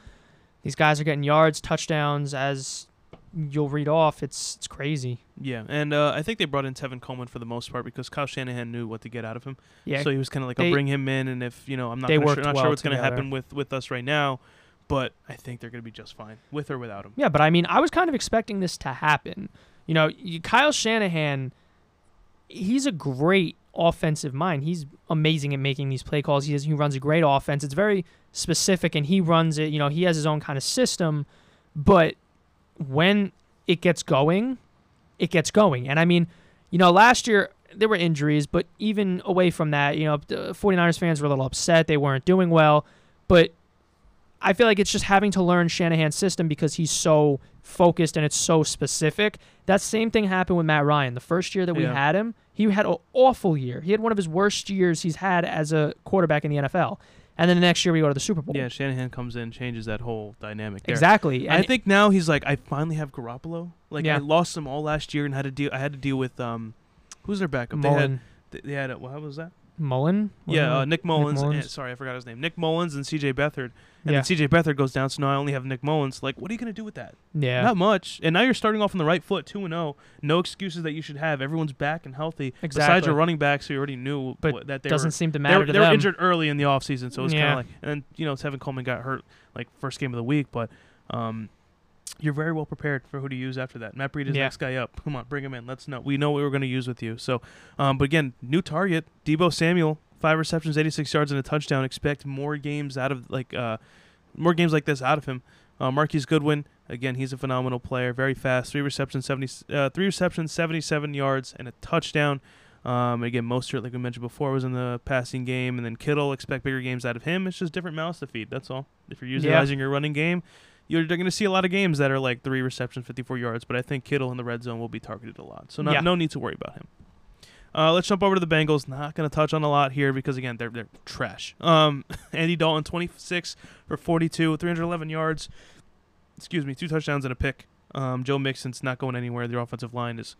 these 0.62 0.74
guys 0.74 1.00
are 1.00 1.04
getting 1.04 1.22
yards, 1.22 1.60
touchdowns, 1.60 2.34
as 2.34 2.88
you'll 3.32 3.68
read 3.68 3.86
off. 3.88 4.22
It's 4.22 4.56
it's 4.56 4.66
crazy. 4.66 5.18
Yeah, 5.40 5.64
and 5.68 5.92
uh, 5.94 6.12
I 6.16 6.22
think 6.22 6.38
they 6.38 6.44
brought 6.46 6.64
in 6.64 6.74
Tevin 6.74 7.00
Coleman 7.00 7.28
for 7.28 7.38
the 7.38 7.46
most 7.46 7.70
part 7.70 7.84
because 7.84 8.08
Kyle 8.08 8.26
Shanahan 8.26 8.72
knew 8.72 8.86
what 8.88 9.02
to 9.02 9.08
get 9.08 9.24
out 9.24 9.36
of 9.36 9.44
him. 9.44 9.56
Yeah, 9.84 10.02
So 10.02 10.10
he 10.10 10.18
was 10.18 10.28
kind 10.28 10.42
of 10.42 10.48
like, 10.48 10.56
They- 10.56 10.66
"I'll 10.66 10.72
bring 10.72 10.86
him 10.88 11.08
in, 11.08 11.28
and 11.28 11.42
if 11.42 11.68
you 11.68 11.76
know, 11.76 11.92
I'm 11.92 12.00
not, 12.00 12.08
sure, 12.10 12.18
not 12.18 12.54
well 12.54 12.64
sure 12.64 12.68
what's 12.70 12.82
going 12.82 12.96
to 12.96 13.02
happen 13.02 13.30
with 13.30 13.52
with 13.52 13.72
us 13.72 13.90
right 13.90 14.04
now, 14.04 14.40
but 14.88 15.12
I 15.28 15.34
think 15.34 15.60
they're 15.60 15.70
going 15.70 15.82
to 15.82 15.84
be 15.84 15.90
just 15.92 16.14
fine 16.14 16.38
with 16.50 16.70
or 16.70 16.78
without 16.78 17.04
him." 17.06 17.12
Yeah, 17.16 17.28
but 17.28 17.40
I 17.40 17.50
mean, 17.50 17.66
I 17.68 17.80
was 17.80 17.90
kind 17.90 18.08
of 18.08 18.14
expecting 18.14 18.60
this 18.60 18.76
to 18.78 18.88
happen. 18.94 19.48
You 19.86 19.94
know, 19.94 20.08
you, 20.08 20.40
Kyle 20.40 20.72
Shanahan, 20.72 21.52
he's 22.48 22.84
a 22.86 22.92
great 22.92 23.56
offensive 23.74 24.34
mind. 24.34 24.64
He's 24.64 24.86
amazing 25.08 25.54
at 25.54 25.60
making 25.60 25.88
these 25.88 26.02
play 26.02 26.22
calls. 26.22 26.46
He 26.46 26.52
has, 26.52 26.64
he 26.64 26.72
runs 26.72 26.94
a 26.94 27.00
great 27.00 27.22
offense. 27.26 27.64
It's 27.64 27.74
very 27.74 28.04
specific, 28.32 28.94
and 28.94 29.06
he 29.06 29.20
runs 29.20 29.58
it. 29.58 29.66
You 29.66 29.78
know, 29.78 29.88
he 29.88 30.04
has 30.04 30.16
his 30.16 30.26
own 30.26 30.40
kind 30.40 30.56
of 30.56 30.62
system, 30.62 31.26
but 31.74 32.14
when 32.88 33.32
it 33.66 33.80
gets 33.80 34.02
going, 34.02 34.58
it 35.18 35.30
gets 35.30 35.50
going. 35.50 35.88
And 35.88 36.00
I 36.00 36.04
mean, 36.04 36.26
you 36.70 36.78
know, 36.78 36.90
last 36.90 37.28
year 37.28 37.50
there 37.74 37.88
were 37.88 37.96
injuries, 37.96 38.46
but 38.46 38.66
even 38.78 39.22
away 39.24 39.50
from 39.50 39.70
that, 39.70 39.96
you 39.96 40.04
know, 40.04 40.18
the 40.26 40.50
49ers 40.52 40.98
fans 40.98 41.20
were 41.20 41.26
a 41.26 41.28
little 41.28 41.44
upset. 41.44 41.86
They 41.86 41.96
weren't 41.96 42.24
doing 42.24 42.50
well, 42.50 42.84
but 43.28 43.52
I 44.42 44.52
feel 44.54 44.66
like 44.66 44.78
it's 44.78 44.90
just 44.92 45.04
having 45.04 45.30
to 45.32 45.42
learn 45.42 45.68
Shanahan's 45.68 46.16
system 46.16 46.48
because 46.48 46.74
he's 46.74 46.90
so 46.90 47.40
focused 47.62 48.16
and 48.16 48.24
it's 48.24 48.36
so 48.36 48.62
specific. 48.62 49.36
That 49.66 49.80
same 49.80 50.10
thing 50.10 50.24
happened 50.24 50.56
with 50.56 50.66
Matt 50.66 50.84
Ryan. 50.84 51.14
The 51.14 51.20
first 51.20 51.54
year 51.54 51.66
that 51.66 51.74
we 51.74 51.82
Yeah. 51.82 51.92
had 51.94 52.14
him, 52.14 52.34
he 52.52 52.64
had 52.70 52.86
an 52.86 52.96
awful 53.12 53.56
year. 53.56 53.80
He 53.82 53.90
had 53.92 54.00
one 54.00 54.12
of 54.12 54.16
his 54.18 54.28
worst 54.28 54.70
years 54.70 55.02
he's 55.02 55.16
had 55.16 55.44
as 55.44 55.72
a 55.72 55.92
quarterback 56.04 56.44
in 56.44 56.50
the 56.50 56.56
NFL. 56.58 56.98
And 57.38 57.48
then 57.48 57.56
the 57.56 57.60
next 57.62 57.84
year 57.84 57.92
we 57.92 58.00
go 58.00 58.08
to 58.08 58.14
the 58.14 58.20
Super 58.20 58.42
Bowl. 58.42 58.54
Yeah, 58.56 58.68
Shanahan 58.68 59.08
comes 59.10 59.34
in, 59.36 59.50
changes 59.50 59.86
that 59.86 60.00
whole 60.00 60.34
dynamic. 60.40 60.82
There. 60.82 60.92
exactly. 60.92 61.48
I 61.48 61.62
think 61.62 61.86
now 61.86 62.10
he's 62.10 62.28
like, 62.28 62.44
I 62.46 62.56
finally 62.56 62.96
have 62.96 63.12
Garoppolo. 63.12 63.72
Like 63.90 64.04
Yeah. 64.04 64.16
I 64.16 64.18
lost 64.18 64.56
him 64.56 64.66
all 64.66 64.82
last 64.82 65.14
year 65.14 65.24
and 65.24 65.34
had 65.34 65.42
to 65.42 65.50
deal. 65.50 65.70
I 65.72 65.78
had 65.78 65.92
to 65.92 65.98
deal 65.98 66.16
with 66.16 66.38
um, 66.40 66.74
who's 67.24 67.38
their 67.38 67.48
backup? 67.48 67.80
They 67.82 67.88
had 67.88 67.94
Mullen, 67.96 68.20
they 68.50 68.60
they 68.64 68.72
had 68.72 68.90
a, 68.90 68.98
what 68.98 69.20
was 69.22 69.36
that? 69.36 69.52
Mullen. 69.80 70.30
Yeah, 70.46 70.78
uh, 70.78 70.84
Nick 70.84 71.04
Mullins. 71.04 71.40
and- 71.40 71.50
Mullins. 71.50 71.70
sorry, 71.70 71.92
I 71.92 71.94
forgot 71.94 72.14
his 72.14 72.26
name. 72.26 72.40
Nick 72.40 72.56
Mullins 72.58 72.94
and 72.94 73.06
C.J. 73.06 73.32
Beathard. 73.32 73.72
And 74.04 74.12
Yeah. 74.12 74.18
then 74.18 74.24
C.J. 74.24 74.48
Beathard 74.48 74.76
goes 74.76 74.92
down, 74.92 75.10
so 75.10 75.20
now 75.22 75.30
I 75.30 75.34
only 75.34 75.52
have 75.52 75.64
Nick 75.64 75.82
Mullins. 75.82 76.22
Like, 76.22 76.40
what 76.40 76.50
are 76.50 76.54
you 76.54 76.58
gonna 76.58 76.72
do 76.72 76.84
with 76.84 76.94
that? 76.94 77.14
yeah. 77.34 77.62
Not 77.62 77.76
much. 77.76 78.20
And 78.22 78.32
now 78.34 78.42
you're 78.42 78.54
starting 78.54 78.80
off 78.80 78.94
on 78.94 78.98
the 78.98 79.04
right 79.04 79.22
foot, 79.22 79.44
two 79.46 79.64
and 79.64 79.72
zero. 79.72 79.96
No 80.22 80.38
excuses 80.38 80.82
that 80.84 80.92
you 80.92 81.02
should 81.02 81.16
have. 81.16 81.42
Everyone's 81.42 81.72
back 81.72 82.06
and 82.06 82.14
healthy. 82.14 82.54
Exactly. 82.62 82.68
Besides 82.94 83.06
your 83.06 83.14
running 83.14 83.36
backs, 83.38 83.66
who 83.66 83.74
you 83.74 83.78
already 83.78 83.96
knew 83.96 84.36
But 84.40 84.52
what- 84.54 84.66
that 84.68 84.82
they 84.82 84.88
Doesn't 84.90 85.08
were. 85.08 85.12
seem 85.12 85.32
to 85.32 85.38
They 85.38 85.42
matter 85.42 85.58
were, 85.60 85.66
to 85.66 85.72
they 85.72 85.78
were 85.80 85.92
injured 85.92 86.16
early 86.18 86.48
in 86.48 86.56
the 86.56 86.64
offseason, 86.64 87.12
so 87.12 87.24
it's 87.24 87.34
kind 87.34 87.48
of 87.50 87.56
like, 87.56 87.66
and 87.82 87.90
then 87.90 88.04
you 88.16 88.24
know 88.26 88.34
Tevin 88.34 88.58
Coleman 88.60 88.84
got 88.84 89.02
hurt 89.02 89.22
like 89.54 89.68
first 89.80 89.98
game 90.00 90.12
of 90.12 90.16
the 90.16 90.24
week, 90.24 90.46
but 90.52 90.70
um, 91.10 91.48
you're 92.20 92.32
very 92.34 92.52
well 92.52 92.66
prepared 92.66 93.02
for 93.08 93.20
who 93.20 93.28
to 93.28 93.36
use 93.36 93.56
after 93.58 93.78
that. 93.80 93.96
Matt 93.96 94.12
Breida's 94.12 94.36
Yeah. 94.36 94.44
next 94.44 94.58
guy 94.58 94.74
up. 94.76 95.02
Come 95.04 95.16
on, 95.16 95.24
bring 95.28 95.44
him 95.44 95.54
in. 95.54 95.66
Let's 95.66 95.88
know. 95.88 96.00
We 96.00 96.16
know 96.16 96.30
what 96.30 96.42
we're 96.42 96.50
going 96.50 96.60
to 96.62 96.66
use 96.66 96.86
with 96.88 97.02
you. 97.02 97.16
So, 97.18 97.40
um, 97.78 97.98
but 97.98 98.04
again, 98.04 98.34
new 98.42 98.62
target, 98.62 99.06
Deebo 99.24 99.52
Samuel, 99.52 99.98
five 100.20 100.38
receptions, 100.38 100.76
86 100.78 101.12
yards, 101.12 101.30
and 101.32 101.38
a 101.38 101.42
touchdown. 101.42 101.84
Expect 101.84 102.24
more 102.26 102.56
games 102.56 102.96
out 102.98 103.10
of 103.12 103.30
like 103.30 103.52
uh, 103.54 103.78
more 104.36 104.54
games 104.54 104.72
like 104.72 104.84
this 104.84 105.02
out 105.02 105.18
of 105.18 105.24
him. 105.26 105.42
Uh, 105.80 105.90
Marquise 105.90 106.26
Goodwin, 106.26 106.66
again, 106.90 107.14
he's 107.14 107.32
a 107.32 107.38
phenomenal 107.38 107.80
player, 107.80 108.12
very 108.12 108.34
fast. 108.34 108.70
Three 108.72 108.82
receptions, 108.82 109.24
70, 109.24 109.74
uh, 109.74 109.88
three 109.88 110.04
receptions, 110.04 110.52
77 110.52 111.14
yards, 111.14 111.54
and 111.58 111.66
a 111.66 111.72
touchdown. 111.80 112.42
Um, 112.84 113.22
again, 113.22 113.44
Mostert, 113.44 113.82
like 113.82 113.92
we 113.92 113.98
mentioned 113.98 114.22
before, 114.22 114.52
was 114.52 114.64
in 114.64 114.72
the 114.72 115.00
passing 115.04 115.44
game, 115.44 115.78
and 115.78 115.84
then 115.84 115.96
Kittle. 115.96 116.32
Expect 116.32 116.64
bigger 116.64 116.80
games 116.80 117.04
out 117.06 117.16
of 117.16 117.24
him. 117.24 117.46
It's 117.46 117.58
just 117.58 117.72
different 117.72 117.96
mouths 117.96 118.20
to 118.20 118.26
feed. 118.26 118.48
That's 118.50 118.70
all. 118.70 118.86
If 119.10 119.20
you're 119.22 119.28
Yeah. 119.30 119.36
utilizing 119.36 119.78
your 119.78 119.88
running 119.90 120.12
game, 120.12 120.42
you're 120.90 121.04
going 121.06 121.24
to 121.24 121.30
see 121.30 121.44
a 121.44 121.50
lot 121.50 121.64
of 121.64 121.70
games 121.70 121.98
that 121.98 122.10
are 122.10 122.18
like 122.18 122.42
three 122.42 122.62
receptions, 122.62 123.06
54 123.06 123.38
yards. 123.38 123.64
But 123.64 123.76
I 123.76 123.82
think 123.82 124.04
Kittle 124.04 124.30
in 124.30 124.36
the 124.36 124.44
red 124.44 124.62
zone 124.62 124.78
will 124.80 124.88
be 124.88 125.00
targeted 125.00 125.38
a 125.38 125.44
lot, 125.44 125.70
so 125.72 125.82
no, 125.82 125.92
Yeah. 125.92 126.00
no 126.00 126.14
need 126.14 126.30
to 126.32 126.38
worry 126.38 126.56
about 126.60 126.74
him. 126.76 126.86
Uh, 127.72 127.92
let's 127.92 128.08
jump 128.08 128.22
over 128.22 128.34
to 128.34 128.40
the 128.44 128.46
Bengals. 128.48 128.88
Not 128.88 129.14
going 129.14 129.28
to 129.30 129.32
touch 129.34 129.54
on 129.54 129.62
a 129.62 129.70
lot 129.70 129.92
here 129.92 130.12
because 130.12 130.36
again, 130.36 130.56
they're 130.56 130.70
they're 130.70 130.88
trash. 131.04 131.54
Um, 131.60 132.04
Andy 132.32 132.56
Dalton, 132.56 132.82
26 132.82 133.54
for 133.86 133.96
42, 133.96 134.56
311 134.56 135.08
yards. 135.08 135.48
Excuse 136.36 136.66
me, 136.66 136.74
two 136.74 136.88
touchdowns 136.88 137.24
and 137.24 137.30
a 137.30 137.36
pick. 137.36 137.66
Um, 137.94 138.24
Joe 138.24 138.38
Mixon's 138.38 138.82
not 138.82 138.98
going 138.98 139.14
anywhere. 139.14 139.46
Their 139.46 139.60
offensive 139.60 139.94
line 139.94 140.18
is 140.18 140.34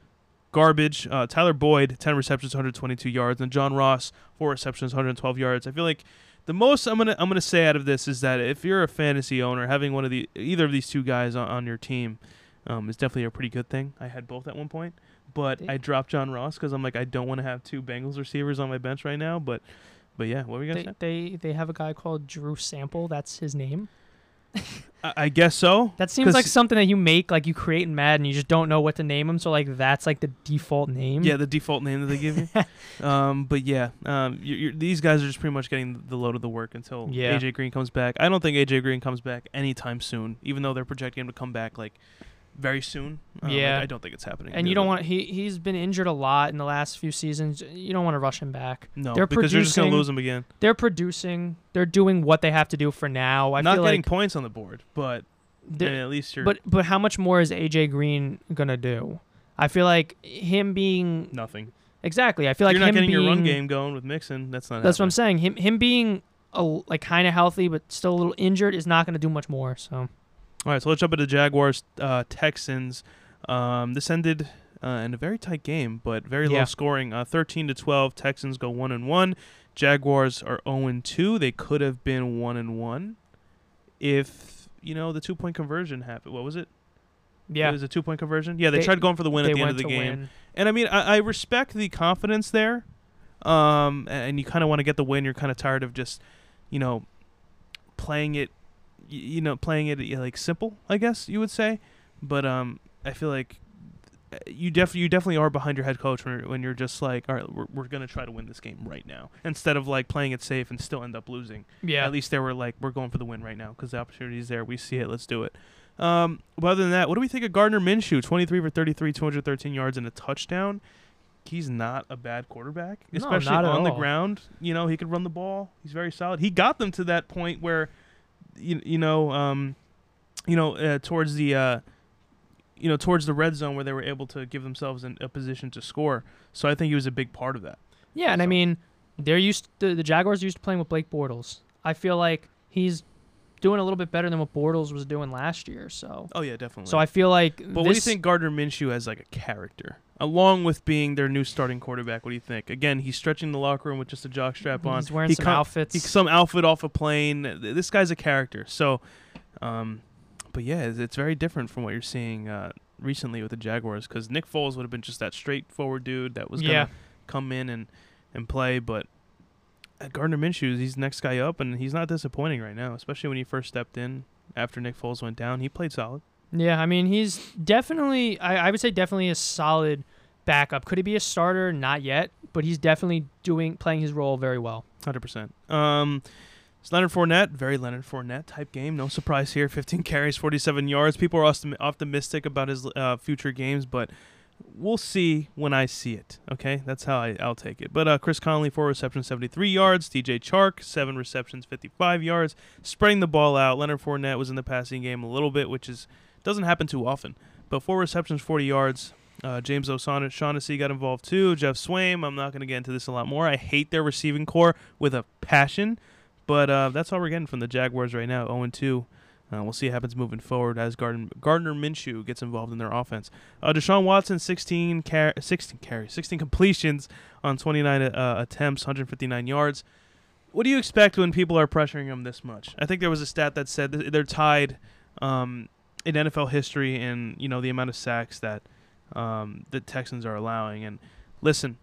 garbage. 0.53 1.07
Uh, 1.11 1.27
Tyler 1.29 1.53
Boyd, 1.53 1.97
10 2.01 2.17
receptions, 2.17 2.55
122 2.55 3.09
yards, 3.09 3.41
and 3.41 3.53
John 3.53 3.75
Ross, 3.75 4.11
four 4.39 4.51
receptions, 4.51 4.93
112 4.93 5.39
yards. 5.39 5.67
I 5.67 5.71
feel 5.73 5.85
like 5.85 6.03
the 6.47 6.53
most 6.53 6.87
I'm 6.87 6.99
gonna 6.99 7.15
I'm 7.19 7.29
gonna 7.29 7.41
say 7.41 7.67
out 7.67 7.77
of 7.77 7.85
this 7.85 8.09
is 8.09 8.21
that 8.23 8.41
if 8.41 8.65
you're 8.65 8.83
a 8.83 8.89
fantasy 8.89 9.43
owner, 9.43 9.67
having 9.67 9.93
one 9.93 10.05
of 10.05 10.11
the 10.11 10.29
either 10.35 10.65
of 10.65 10.73
these 10.73 10.89
two 10.89 11.03
guys 11.03 11.37
on, 11.37 11.49
on 11.49 11.67
your 11.67 11.77
team 11.79 12.19
um, 12.67 12.89
is 12.91 12.97
definitely 12.97 13.25
a 13.25 13.31
pretty 13.31 13.49
good 13.51 13.69
thing. 13.69 13.95
I 14.01 14.09
had 14.09 14.27
both 14.27 14.47
at 14.49 14.57
one 14.57 14.69
point, 14.69 14.95
but 15.33 15.59
They- 15.59 15.69
I 15.69 15.77
dropped 15.77 16.11
John 16.11 16.31
Ross 16.31 16.55
because 16.57 16.73
I'm 16.73 16.83
like 16.83 16.97
I 16.97 17.05
don't 17.05 17.27
want 17.29 17.39
to 17.39 17.45
have 17.45 17.63
two 17.63 17.83
Bengals 17.83 18.19
receivers 18.19 18.59
on 18.59 18.69
my 18.69 18.79
bench 18.79 19.05
right 19.05 19.19
now. 19.19 19.39
But 19.39 19.63
but 20.17 20.27
yeah, 20.29 20.41
what 20.45 20.59
were 20.59 20.65
you 20.65 20.73
gonna 20.75 20.95
They, 20.99 21.31
say? 21.31 21.31
they 21.31 21.37
they 21.37 21.53
have 21.55 21.71
a 21.71 21.73
guy 21.75 21.93
called 21.93 22.27
Drew 22.27 22.57
Sample. 22.57 23.09
That's 23.09 23.39
his 23.39 23.55
name. 23.55 23.89
I, 25.03 25.29
guess 25.29 25.55
so. 25.55 25.93
That 25.97 26.11
seems 26.11 26.35
like 26.35 26.47
something 26.47 26.77
that 26.77 26.85
you 26.85 26.97
make, 26.97 27.31
like 27.31 27.47
you 27.47 27.55
create 27.55 27.83
in 27.83 27.95
Madden. 27.95 28.27
You 28.27 28.35
just 28.35 28.49
don't 28.49 28.69
know 28.69 28.81
what 28.81 28.97
to 28.97 29.03
name 29.03 29.27
them, 29.27 29.39
so 29.39 29.51
like 29.51 29.77
that's 29.77 30.07
like 30.07 30.21
the 30.21 30.29
default 30.45 30.91
name. 30.91 31.23
Yeah, 31.23 31.37
the 31.37 31.47
default 31.47 31.83
name 31.83 32.03
that 32.03 32.07
they 32.07 32.19
give 32.19 32.37
you. 32.37 32.49
um, 33.07 33.45
but 33.45 33.67
yeah, 33.67 33.91
um, 34.05 34.39
you 34.43 34.57
you're, 34.57 34.73
these 34.73 35.01
guys 35.01 35.23
are 35.23 35.27
just 35.27 35.41
pretty 35.41 35.55
much 35.55 35.71
getting 35.71 36.05
the 36.09 36.17
load 36.17 36.37
of 36.37 36.43
the 36.43 36.49
work 36.49 36.75
until 36.75 37.09
Yeah. 37.11 37.39
AJ 37.39 37.55
Green 37.55 37.71
comes 37.71 37.91
back. 37.91 38.17
I 38.21 38.29
don't 38.29 38.43
think 38.43 38.57
AJ 38.57 38.83
Green 38.83 39.01
comes 39.01 39.21
back 39.21 39.49
anytime 39.55 40.01
soon, 40.01 40.37
even 40.43 40.63
though 40.63 40.75
they're 40.75 40.85
projecting 40.85 41.23
him 41.23 41.27
to 41.29 41.33
come 41.33 41.53
back 41.53 41.79
like 41.79 41.95
very 42.61 42.81
soon. 42.83 43.19
Um, 43.43 43.51
I- 43.51 43.53
Yeah. 43.55 43.81
I, 43.81 43.87
don't 43.87 44.01
think 44.03 44.15
it's 44.15 44.25
happening. 44.25 44.53
and 44.55 44.69
you 44.69 44.75
don't 44.75 44.87
want 44.87 45.03
he 45.03 45.25
he's 45.25 45.59
been 45.59 45.75
injured 45.75 46.07
a 46.07 46.13
lot 46.13 46.51
in 46.51 46.59
the 46.59 46.65
last 46.65 46.99
few 46.99 47.11
seasons. 47.11 47.63
You 47.73 47.93
don't 47.93 48.05
want 48.05 48.15
to 48.15 48.19
rush 48.19 48.41
him 48.41 48.53
back. 48.53 48.89
no 48.95 49.15
they're 49.15 49.27
because 49.27 49.53
you're 49.53 49.63
just 49.63 49.77
gonna 49.77 49.91
lose 49.91 50.09
him 50.09 50.19
again. 50.19 50.45
They're 50.61 50.75
producing. 50.75 51.57
They're 51.73 51.87
doing 51.87 52.23
what 52.23 52.43
they 52.43 52.51
have 52.51 52.69
to 52.69 52.77
do 52.77 52.91
for 52.91 53.09
now. 53.09 53.55
I 53.55 53.63
Not 53.63 53.77
feel 53.77 53.85
getting 53.85 54.01
like 54.03 54.07
points 54.07 54.37
on 54.37 54.43
the 54.43 54.49
board, 54.51 54.83
but 54.95 55.25
I 55.81 55.85
at 55.85 56.09
least 56.09 56.37
you're 56.37 56.45
But 56.45 56.59
but 56.67 56.85
how 56.87 56.99
much 56.99 57.19
more 57.19 57.41
is 57.41 57.51
AJ 57.51 57.91
Green 57.91 58.39
gonna 58.55 58.77
do? 58.77 59.21
I 59.59 59.69
feel 59.69 59.85
like 59.85 60.17
him 60.25 60.73
being 60.73 61.29
nothing. 61.33 61.73
exactly. 62.03 62.49
I 62.49 62.55
feel 62.55 62.67
like 62.67 62.75
you're 62.75 62.81
not 62.87 62.95
getting 62.95 63.11
being, 63.11 63.23
your 63.23 63.29
run 63.29 63.45
game 63.45 63.67
going 63.67 63.95
with 63.95 64.05
Mixon. 64.05 64.51
That's 64.51 64.71
not. 64.71 64.83
That's 64.83 64.99
what 64.99 65.05
I'm 65.05 65.11
saying. 65.11 65.39
Him 65.39 65.57
him 65.57 65.79
being 65.79 66.23
a, 66.53 66.63
like 66.63 67.01
kind 67.03 67.29
of 67.29 67.35
healthy 67.35 67.69
but 67.69 67.83
still 67.93 68.13
a 68.15 68.17
little 68.17 68.35
injured 68.37 68.75
is 68.75 68.87
not 68.87 69.07
gonna 69.07 69.19
do 69.19 69.29
much 69.29 69.49
more. 69.49 69.77
So 69.77 70.09
All 70.67 70.73
right, 70.73 70.83
so 70.83 70.89
let's 70.91 71.01
jump 71.01 71.13
into 71.15 71.27
Jaguars 71.27 71.83
uh, 72.01 72.25
Texans. 72.29 73.03
Um, 73.49 73.95
this 73.95 74.11
ended 74.11 74.49
uh, 74.83 74.89
in 75.05 75.15
a 75.15 75.17
very 75.17 75.39
tight 75.39 75.63
game, 75.63 76.01
but 76.05 76.27
very 76.27 76.49
low 76.49 76.65
scoring. 76.67 77.13
Uh, 77.13 77.25
Thirteen 77.25 77.67
to 77.69 77.75
twelve. 77.75 78.15
Texans 78.15 78.59
go 78.59 78.69
one 78.71 78.93
and 78.93 79.07
one. 79.09 79.35
Jaguars 79.75 80.43
are 80.43 80.61
zero 80.67 80.87
and 80.87 81.03
two. 81.05 81.39
They 81.39 81.53
could 81.53 81.81
have 81.81 82.05
been 82.05 82.39
one 82.41 82.57
and 82.57 82.79
one 82.79 83.17
if 83.99 84.69
you 84.83 84.95
know 84.95 85.13
the 85.13 85.21
two 85.21 85.35
point 85.35 85.57
conversion 85.57 86.03
happened. 86.03 86.35
What 86.35 86.45
was 86.45 86.57
it? 86.57 86.69
yeah, 87.49 87.71
it 87.71 87.73
was 87.73 87.83
a 87.83 87.89
two 87.89 88.03
point 88.03 88.19
conversion. 88.19 88.59
Yeah, 88.59 88.71
they, 88.71 88.79
They- 88.79 88.85
tried 88.85 89.01
going 89.01 89.17
for 89.17 89.23
the 89.23 89.31
win 89.31 89.47
at 89.47 89.55
the 89.55 89.61
end 89.61 89.71
of 89.71 89.77
the 89.79 89.85
game. 89.85 89.99
win. 89.99 90.29
And 90.55 90.69
I 90.69 90.73
mean, 90.73 90.87
I, 90.89 91.15
I 91.15 91.17
respect 91.19 91.73
the 91.75 91.89
confidence 91.89 92.51
there. 92.51 92.85
Um, 93.43 94.07
and 94.11 94.39
you 94.39 94.45
kind 94.45 94.63
of 94.63 94.69
want 94.69 94.81
to 94.81 94.85
get 94.85 94.97
the 94.97 95.05
win. 95.05 95.25
You're 95.25 95.33
kind 95.35 95.51
of 95.51 95.57
tired 95.57 95.83
of 95.83 95.95
just, 95.95 96.21
you 96.69 96.79
know, 96.79 97.07
playing 97.97 98.35
it, 98.35 98.51
you 99.11 99.41
know, 99.41 99.57
playing 99.57 99.89
it 99.89 99.99
like 100.19 100.37
simple. 100.37 100.77
I 100.89 100.99
guess 100.99 101.29
you 101.29 101.41
would 101.41 101.51
say. 101.51 101.81
But 102.23 102.45
um, 102.45 102.81
I 103.05 103.13
feel 103.13 103.31
like 103.31 103.61
uh, 104.33 104.39
you 104.47 104.71
def 104.71 104.95
you 104.95 105.09
definitely 105.09 105.37
are 105.39 105.51
behind 105.51 105.79
your 105.79 105.85
head 105.85 105.99
coach 105.99 106.25
when 106.25 106.39
you're, 106.41 106.49
when 106.49 106.63
you're 106.63 106.75
just 106.75 107.01
like, 107.03 107.25
all 107.29 107.35
right, 107.35 107.53
we're 107.53 107.67
we're 107.73 107.89
gonna 107.89 108.07
try 108.07 108.25
to 108.25 108.33
win 108.33 108.47
this 108.47 108.61
game 108.61 108.79
right 108.85 109.07
now, 109.07 109.31
instead 109.45 109.77
of 109.77 109.89
like 109.89 110.07
playing 110.09 110.33
it 110.33 110.43
safe 110.43 110.71
and 110.71 110.81
still 110.81 111.03
end 111.03 111.17
up 111.17 111.29
losing. 111.29 111.65
Yeah, 111.83 112.05
At 112.05 112.13
least 112.13 112.31
they 112.31 112.39
were 112.39 112.55
like, 112.55 112.75
we're 112.81 112.91
going 112.91 113.11
for 113.11 113.19
the 113.19 113.25
win 113.25 113.43
right 113.43 113.57
now 113.57 113.71
because 113.71 113.93
the 113.93 113.99
opportunity 113.99 114.39
is 114.39 114.49
there. 114.49 114.65
We 114.65 114.77
see 114.77 114.99
it. 114.99 115.09
Let's 115.09 115.27
do 115.27 115.43
it. 115.45 115.57
Um, 115.99 116.41
but 116.57 116.69
other 116.69 116.83
than 116.83 116.93
that, 116.93 117.09
what 117.09 117.17
do 117.17 117.21
we 117.21 117.29
think 117.29 117.45
of 117.45 117.53
Gardner 117.53 117.81
Minshew? 117.81 118.23
23 118.23 118.61
for 118.61 118.71
33, 118.71 119.13
213 119.13 119.75
yards 119.75 119.99
and 119.99 120.07
a 120.07 120.11
touchdown. 120.11 120.81
He's 121.45 121.69
not 121.69 122.07
a 122.09 122.17
bad 122.17 122.49
quarterback, 122.49 123.01
No, 123.13 123.19
especially 123.19 123.55
at 123.55 123.65
on 123.65 123.83
the 123.83 123.91
ground. 123.91 124.43
You 124.61 124.73
know, 124.73 124.87
he 124.87 124.97
could 124.97 125.11
run 125.11 125.25
the 125.25 125.31
ball. 125.31 125.73
He's 125.83 125.93
very 125.93 126.13
solid. 126.13 126.41
He 126.41 126.49
got 126.51 126.79
them 126.79 126.91
to 126.93 127.05
that 127.05 127.29
point 127.29 127.61
where, 127.61 127.91
you, 128.57 128.81
you 128.85 128.99
know, 128.99 129.31
um, 129.33 129.75
you 130.47 130.57
know, 130.57 130.77
uh, 130.77 130.99
towards 131.01 131.35
the, 131.35 131.55
uh, 131.55 131.81
you 132.77 132.89
know, 132.89 132.97
towards 132.97 133.27
the 133.27 133.35
red 133.35 133.55
zone 133.55 133.75
where 133.75 133.85
they 133.85 133.93
were 133.93 134.03
able 134.03 134.27
to 134.29 134.47
give 134.47 134.63
themselves 134.63 135.05
in 135.05 135.19
a 135.21 135.29
position 135.29 135.71
to 135.73 135.83
score. 135.83 136.25
So 136.53 136.69
I 136.69 136.75
think 136.75 136.89
he 136.89 136.95
was 136.95 137.07
a 137.07 137.11
big 137.11 137.33
part 137.33 137.57
of 137.57 137.63
that. 137.63 137.79
yeah, 138.15 138.33
and 138.33 138.41
I 138.43 138.47
mean, 138.47 138.79
they're 139.19 139.37
used 139.39 139.69
to, 139.81 139.95
the 139.95 140.03
Jaguars 140.03 140.43
are 140.43 140.47
used 140.47 140.57
to 140.57 140.61
playing 140.63 140.79
with 140.79 140.89
Blake 140.89 141.11
Bortles. 141.11 141.59
I 141.85 141.93
feel 141.93 142.17
like 142.17 142.49
he's 142.71 143.03
doing 143.61 143.79
a 143.81 143.83
little 143.85 143.97
bit 143.97 144.11
better 144.11 144.31
than 144.31 144.39
what 144.39 144.53
Bortles 144.55 144.93
was 144.93 145.05
doing 145.05 145.31
last 145.31 145.69
year. 145.69 145.91
So, 145.91 146.29
Oh 146.35 146.41
yeah, 146.41 146.57
definitely. 146.57 146.91
so 146.91 146.97
I 146.99 147.05
feel 147.07 147.29
like. 147.29 147.59
but 147.59 147.83
what 147.83 147.89
do 147.89 147.91
you 147.95 148.01
think 148.01 148.23
Gardner 148.23 148.51
Minshew 148.51 148.91
has 148.91 149.07
like 149.07 149.21
a 149.21 149.25
character, 149.25 149.99
along 150.21 150.65
with 150.65 150.85
being 150.85 151.15
their 151.15 151.29
new 151.29 151.43
starting 151.45 151.81
quarterback? 151.81 152.25
What 152.25 152.31
do 152.31 152.35
you 152.35 152.41
think? 152.41 152.69
Again, 152.69 153.01
he's 153.01 153.17
stretching 153.17 153.53
the 153.53 153.59
locker 153.59 153.89
room 153.89 153.99
with 153.99 154.09
just 154.09 154.25
a 154.25 154.29
jock 154.29 154.57
strap 154.57 154.85
on. 154.85 154.97
He's 154.97 155.11
wearing 155.11 155.31
He 155.31 155.35
some 155.35 155.47
com- 155.47 155.57
outfits. 155.57 155.95
He, 155.95 155.99
some 155.99 156.29
outfit 156.29 156.65
off 156.65 156.85
a 156.85 156.89
plane. 156.89 157.59
This 157.61 157.91
guy's 157.91 158.11
a 158.11 158.17
character. 158.17 158.65
So, 158.69 159.01
um, 159.63 160.03
but 160.53 160.63
yeah, 160.63 160.83
it's, 160.83 160.99
it's 160.99 161.17
very 161.17 161.35
different 161.35 161.71
from 161.71 161.83
what 161.83 161.93
you're 161.93 162.03
seeing 162.03 162.49
uh, 162.49 162.73
recently 162.99 163.41
with 163.41 163.51
the 163.51 163.57
Jaguars. 163.57 164.07
Because 164.07 164.31
Nick 164.31 164.51
Foles 164.51 164.77
would 164.77 164.83
have 164.83 164.91
been 164.91 165.01
just 165.01 165.21
that 165.21 165.33
straightforward 165.33 166.05
dude 166.05 166.35
that 166.35 166.51
was 166.51 166.61
gonna 166.61 166.73
yeah, 166.73 166.87
come 167.27 167.51
in 167.51 167.71
and 167.71 167.87
and 168.35 168.49
play. 168.49 168.79
But 168.79 169.07
uh, 170.01 170.09
Gardner 170.13 170.37
Minshew, 170.37 170.79
he's 170.79 170.95
the 170.95 171.01
next 171.01 171.23
guy 171.23 171.39
up, 171.39 171.61
and 171.61 171.79
he's 171.79 171.95
not 171.95 172.09
disappointing 172.09 172.61
right 172.61 172.77
now. 172.77 172.95
Especially 172.95 173.29
when 173.29 173.39
he 173.39 173.45
first 173.45 173.69
stepped 173.69 173.97
in 173.97 174.25
after 174.55 174.83
Nick 174.83 175.01
Foles 175.01 175.23
went 175.23 175.37
down, 175.37 175.61
he 175.61 175.69
played 175.71 175.93
solid. 175.93 176.21
Yeah. 176.53 176.81
I 176.81 176.87
mean, 176.87 177.07
he's 177.07 177.39
definitely. 177.53 178.39
I, 178.41 178.69
I 178.69 178.71
would 178.71 178.81
say 178.81 178.91
definitely 178.91 179.29
a 179.29 179.35
solid 179.35 180.05
backup. 180.45 180.85
Could 180.85 180.99
he 180.99 181.03
be 181.03 181.17
a 181.17 181.21
starter? 181.21 181.73
Not 181.73 182.03
yet, 182.03 182.31
but 182.53 182.65
he's 182.65 182.79
definitely 182.79 183.27
doing 183.43 183.77
playing 183.77 184.01
his 184.01 184.13
role 184.13 184.37
very 184.37 184.59
well. 184.59 184.85
Hundred 185.05 185.21
percent. 185.21 185.55
Um, 185.69 186.23
it's 186.81 186.93
Leonard 186.93 187.11
Fournette, 187.11 187.51
very 187.51 187.77
Leonard 187.77 188.05
Fournette 188.05 188.45
type 188.47 188.73
game. 188.73 188.97
No 188.97 189.09
surprise 189.09 189.53
here. 189.53 189.69
15 189.69 190.03
carries, 190.05 190.37
47 190.37 190.89
yards. 190.89 191.17
People 191.17 191.41
are 191.41 191.45
optim- 191.45 191.77
optimistic 191.79 192.47
about 192.47 192.69
his 192.69 192.87
uh, 192.97 193.17
future 193.19 193.53
games, 193.53 193.85
but 193.85 194.11
we'll 194.75 194.97
see 194.97 195.49
when 195.55 195.75
I 195.75 195.85
see 195.87 196.15
it. 196.15 196.39
Okay, 196.51 196.83
that's 196.87 197.05
how 197.05 197.19
I, 197.19 197.37
I'll 197.39 197.55
take 197.55 197.83
it. 197.83 197.93
But 197.93 198.09
uh, 198.09 198.19
Chris 198.19 198.41
Conley, 198.41 198.71
four 198.71 198.87
receptions, 198.87 199.27
73 199.27 199.69
yards. 199.69 200.09
DJ 200.09 200.41
Chark, 200.41 200.83
seven 200.83 201.17
receptions, 201.17 201.67
55 201.67 202.23
yards. 202.23 202.57
Spreading 202.83 203.21
the 203.21 203.29
ball 203.29 203.57
out. 203.57 203.79
Leonard 203.79 204.01
Fournette 204.01 204.39
was 204.39 204.49
in 204.49 204.57
the 204.57 204.63
passing 204.63 205.03
game 205.03 205.23
a 205.23 205.31
little 205.31 205.51
bit, 205.51 205.69
which 205.69 205.89
is 205.89 206.09
doesn't 206.43 206.65
happen 206.65 206.87
too 206.87 207.07
often. 207.07 207.37
But 207.69 207.83
four 207.83 207.99
receptions, 207.99 208.43
40 208.43 208.65
yards. 208.65 209.13
Uh, 209.43 209.61
James 209.61 209.89
O'Shaughnessy 209.89 210.77
got 210.77 210.91
involved 210.91 211.25
too. 211.25 211.57
Geoff 211.57 211.77
Swaim. 211.77 212.27
I'm 212.27 212.35
not 212.35 212.53
going 212.53 212.61
to 212.61 212.67
get 212.67 212.79
into 212.79 212.93
this 212.93 213.07
a 213.07 213.13
lot 213.13 213.27
more. 213.27 213.47
I 213.47 213.57
hate 213.57 213.91
their 213.91 214.03
receiving 214.03 214.45
corps 214.45 214.77
with 214.99 215.15
a 215.15 215.25
passion, 215.41 215.99
but 216.47 216.69
uh, 216.69 216.91
that's 216.91 217.13
all 217.13 217.21
we're 217.21 217.31
getting 217.31 217.47
from 217.47 217.61
the 217.61 217.69
Jaguars 217.69 218.13
right 218.13 218.29
now. 218.29 218.47
0 218.47 218.67
2. 218.67 219.07
Uh, 219.53 219.63
we'll 219.65 219.73
see 219.73 219.87
what 219.89 219.95
happens 219.95 220.15
moving 220.15 220.39
forward 220.39 220.79
as 220.79 220.95
Gardner, 220.95 221.29
Gardner 221.41 221.75
Minshew 221.75 222.25
gets 222.25 222.41
involved 222.41 222.71
in 222.71 222.79
their 222.79 222.93
offense. 222.93 223.31
Uh, 223.63 223.73
Deshaun 223.73 224.05
Watson, 224.05 224.39
16, 224.39 225.03
car- 225.03 225.33
16 225.41 225.79
carries, 225.81 226.13
16 226.13 226.39
completions 226.39 227.09
on 227.43 227.57
29 227.57 228.03
uh, 228.03 228.37
attempts, 228.39 228.83
159 228.83 229.47
yards. 229.49 229.83
What 230.53 230.65
do 230.65 230.71
you 230.71 230.79
expect 230.79 231.19
when 231.19 231.33
people 231.33 231.59
are 231.59 231.67
pressuring 231.67 232.07
him 232.07 232.23
this 232.23 232.45
much? 232.45 232.75
I 232.79 232.87
think 232.87 233.01
there 233.01 233.11
was 233.11 233.21
a 233.21 233.27
stat 233.27 233.55
that 233.57 233.69
said 233.69 233.93
th- 233.93 234.13
they're 234.13 234.23
tied 234.23 234.79
um, 235.21 235.69
in 236.05 236.15
NFL 236.15 236.51
history 236.51 236.97
and 236.97 237.37
you 237.39 237.49
know 237.49 237.61
the 237.61 237.69
amount 237.69 237.91
of 237.91 237.97
sacks 237.97 238.39
that 238.41 238.63
um, 239.15 239.67
the 239.71 239.81
Texans 239.81 240.25
are 240.25 240.35
allowing. 240.35 240.85
And 240.85 240.99
listen, 241.43 241.79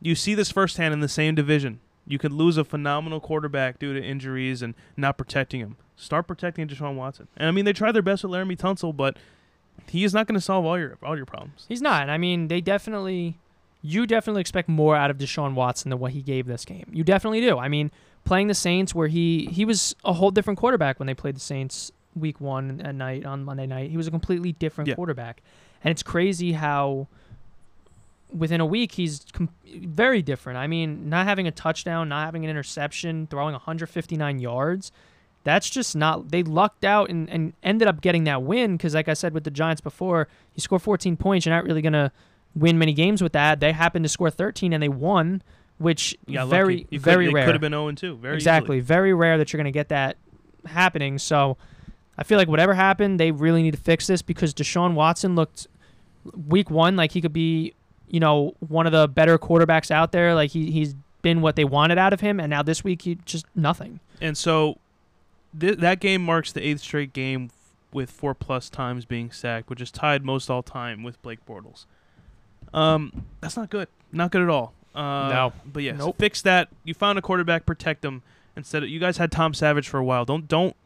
you 0.00 0.14
see 0.14 0.34
this 0.34 0.50
firsthand 0.50 0.94
in 0.94 1.00
the 1.00 1.08
same 1.08 1.34
division. 1.34 1.80
You 2.06 2.18
could 2.18 2.32
lose 2.32 2.56
a 2.56 2.64
phenomenal 2.64 3.20
quarterback 3.20 3.78
due 3.78 3.94
to 3.94 4.02
injuries 4.02 4.62
and 4.62 4.74
not 4.96 5.16
protecting 5.16 5.60
him. 5.60 5.76
Start 5.96 6.26
protecting 6.26 6.66
Deshaun 6.66 6.96
Watson. 6.96 7.28
And 7.36 7.46
I 7.46 7.50
mean, 7.50 7.64
they 7.64 7.72
tried 7.72 7.92
their 7.92 8.02
best 8.02 8.24
with 8.24 8.32
Laremy 8.32 8.56
Tunsil, 8.56 8.96
but 8.96 9.16
he 9.88 10.04
is 10.04 10.14
not 10.14 10.26
going 10.26 10.34
to 10.34 10.40
solve 10.40 10.64
all 10.64 10.78
your 10.78 10.96
all 11.02 11.16
your 11.16 11.26
problems. 11.26 11.66
He's 11.68 11.82
not. 11.82 12.08
I 12.08 12.18
mean, 12.18 12.48
they 12.48 12.60
definitely, 12.60 13.38
you 13.82 14.06
definitely 14.06 14.40
expect 14.40 14.68
more 14.68 14.96
out 14.96 15.10
of 15.10 15.18
Deshaun 15.18 15.54
Watson 15.54 15.90
than 15.90 15.98
what 15.98 16.12
he 16.12 16.22
gave 16.22 16.46
this 16.46 16.64
game. 16.64 16.86
You 16.92 17.04
definitely 17.04 17.42
do. 17.42 17.58
I 17.58 17.68
mean, 17.68 17.90
playing 18.24 18.48
the 18.48 18.54
Saints, 18.54 18.94
where 18.94 19.08
he 19.08 19.46
he 19.52 19.64
was 19.64 19.94
a 20.04 20.14
whole 20.14 20.30
different 20.30 20.58
quarterback 20.58 20.98
when 20.98 21.06
they 21.06 21.14
played 21.14 21.36
the 21.36 21.40
Saints 21.40 21.92
week 22.16 22.40
one 22.40 22.80
at 22.80 22.86
uh, 22.88 22.92
night 22.92 23.24
on 23.24 23.44
Monday 23.44 23.66
night. 23.66 23.90
He 23.90 23.96
was 23.96 24.06
a 24.06 24.10
completely 24.10 24.52
different 24.52 24.88
Yeah. 24.88 24.94
quarterback, 24.94 25.42
and 25.84 25.90
it's 25.92 26.02
crazy 26.02 26.52
how 26.52 27.06
within 28.36 28.60
a 28.60 28.66
week 28.66 28.92
he's 28.92 29.24
com- 29.32 29.48
very 29.66 30.22
different. 30.22 30.56
I 30.58 30.66
mean, 30.66 31.08
not 31.08 31.26
having 31.26 31.46
a 31.46 31.50
touchdown, 31.50 32.08
not 32.08 32.24
having 32.26 32.44
an 32.44 32.50
interception, 32.50 33.26
throwing 33.28 33.52
159 33.52 34.38
yards. 34.38 34.92
That's 35.42 35.70
just 35.70 35.96
not. 35.96 36.30
They 36.30 36.42
lucked 36.42 36.84
out 36.84 37.08
and, 37.10 37.28
and 37.30 37.54
ended 37.62 37.88
up 37.88 38.00
getting 38.02 38.24
that 38.24 38.42
win 38.42 38.76
because, 38.76 38.94
like 38.94 39.08
I 39.08 39.14
said 39.14 39.32
with 39.34 39.44
the 39.44 39.50
Giants 39.50 39.80
before, 39.80 40.28
you 40.54 40.60
score 40.60 40.78
14 40.78 41.16
points, 41.16 41.46
you're 41.46 41.54
not 41.54 41.64
really 41.64 41.80
gonna 41.82 42.12
win 42.54 42.78
many 42.78 42.92
games 42.92 43.22
with 43.22 43.32
that. 43.32 43.58
They 43.58 43.72
happened 43.72 44.04
to 44.04 44.08
score 44.08 44.30
13 44.30 44.72
and 44.74 44.82
they 44.82 44.88
won, 44.88 45.42
which 45.78 46.16
very. 46.28 46.84
Could- 46.84 47.00
very 47.00 47.28
it 47.28 47.32
rare. 47.32 47.46
Could 47.46 47.54
have 47.54 47.60
been 47.62 47.72
0 47.72 47.90
2. 47.92 48.16
Very 48.16 48.34
exactly, 48.34 48.76
easily. 48.76 48.80
very 48.86 49.14
rare 49.14 49.38
that 49.38 49.52
you're 49.52 49.58
gonna 49.58 49.70
get 49.70 49.88
that 49.88 50.16
happening. 50.66 51.18
So 51.18 51.56
I 52.20 52.24
feel 52.24 52.36
like 52.38 52.48
whatever 52.48 52.74
happened, 52.74 53.18
they 53.18 53.30
really 53.32 53.62
need 53.62 53.70
to 53.72 53.80
fix 53.80 54.06
this 54.06 54.20
because 54.22 54.52
Deshaun 54.54 54.92
Watson 54.94 55.34
looked 55.34 55.66
week 56.46 56.70
one 56.70 56.94
like 56.94 57.12
he 57.12 57.20
could 57.22 57.32
be, 57.32 57.72
you 58.08 58.20
know, 58.20 58.54
one 58.60 58.84
of 58.86 58.92
the 58.92 59.08
better 59.08 59.38
quarterbacks 59.38 59.90
out 59.90 60.12
there. 60.12 60.34
Like 60.34 60.50
he 60.50 60.70
he's 60.70 60.94
been 61.22 61.40
what 61.40 61.56
they 61.56 61.64
wanted 61.64 61.96
out 61.98 62.12
of 62.12 62.20
him, 62.20 62.38
and 62.38 62.50
now 62.50 62.62
this 62.62 62.84
week 62.84 63.02
he 63.02 63.16
just 63.24 63.46
nothing. 63.56 64.00
And 64.20 64.36
so 64.36 64.78
th- 65.58 65.78
that 65.78 65.98
game 66.00 66.22
marks 66.22 66.52
the 66.52 66.60
eighth 66.66 66.80
straight 66.80 67.12
game 67.14 67.50
with 67.92 68.10
four 68.10 68.34
plus 68.34 68.68
times 68.70 69.04
being 69.06 69.30
sacked, 69.32 69.68
which 69.70 69.80
is 69.80 69.90
tied 69.90 70.22
most 70.24 70.50
all 70.50 70.62
time 70.62 71.02
with 71.02 71.20
Blake 71.22 71.44
Bortles. 71.46 71.86
Um, 72.72 73.26
that's 73.40 73.56
not 73.56 73.70
good. 73.70 73.88
Not 74.12 74.30
good 74.30 74.42
at 74.42 74.48
all. 74.48 74.74
Uh, 74.94 75.28
No. 75.28 75.52
But 75.64 75.82
yes, 75.82 75.98
Nope. 75.98 76.16
fix 76.18 76.42
that. 76.42 76.68
You 76.84 76.94
found 76.94 77.18
a 77.18 77.22
quarterback, 77.22 77.66
protect 77.66 78.04
him. 78.04 78.22
Instead, 78.56 78.82
of, 78.82 78.88
you 78.90 79.00
guys 79.00 79.16
had 79.16 79.32
Tom 79.32 79.54
Savage 79.54 79.88
for 79.88 79.98
a 79.98 80.04
while. 80.04 80.24
Don't 80.24 80.46
don't 80.48 80.76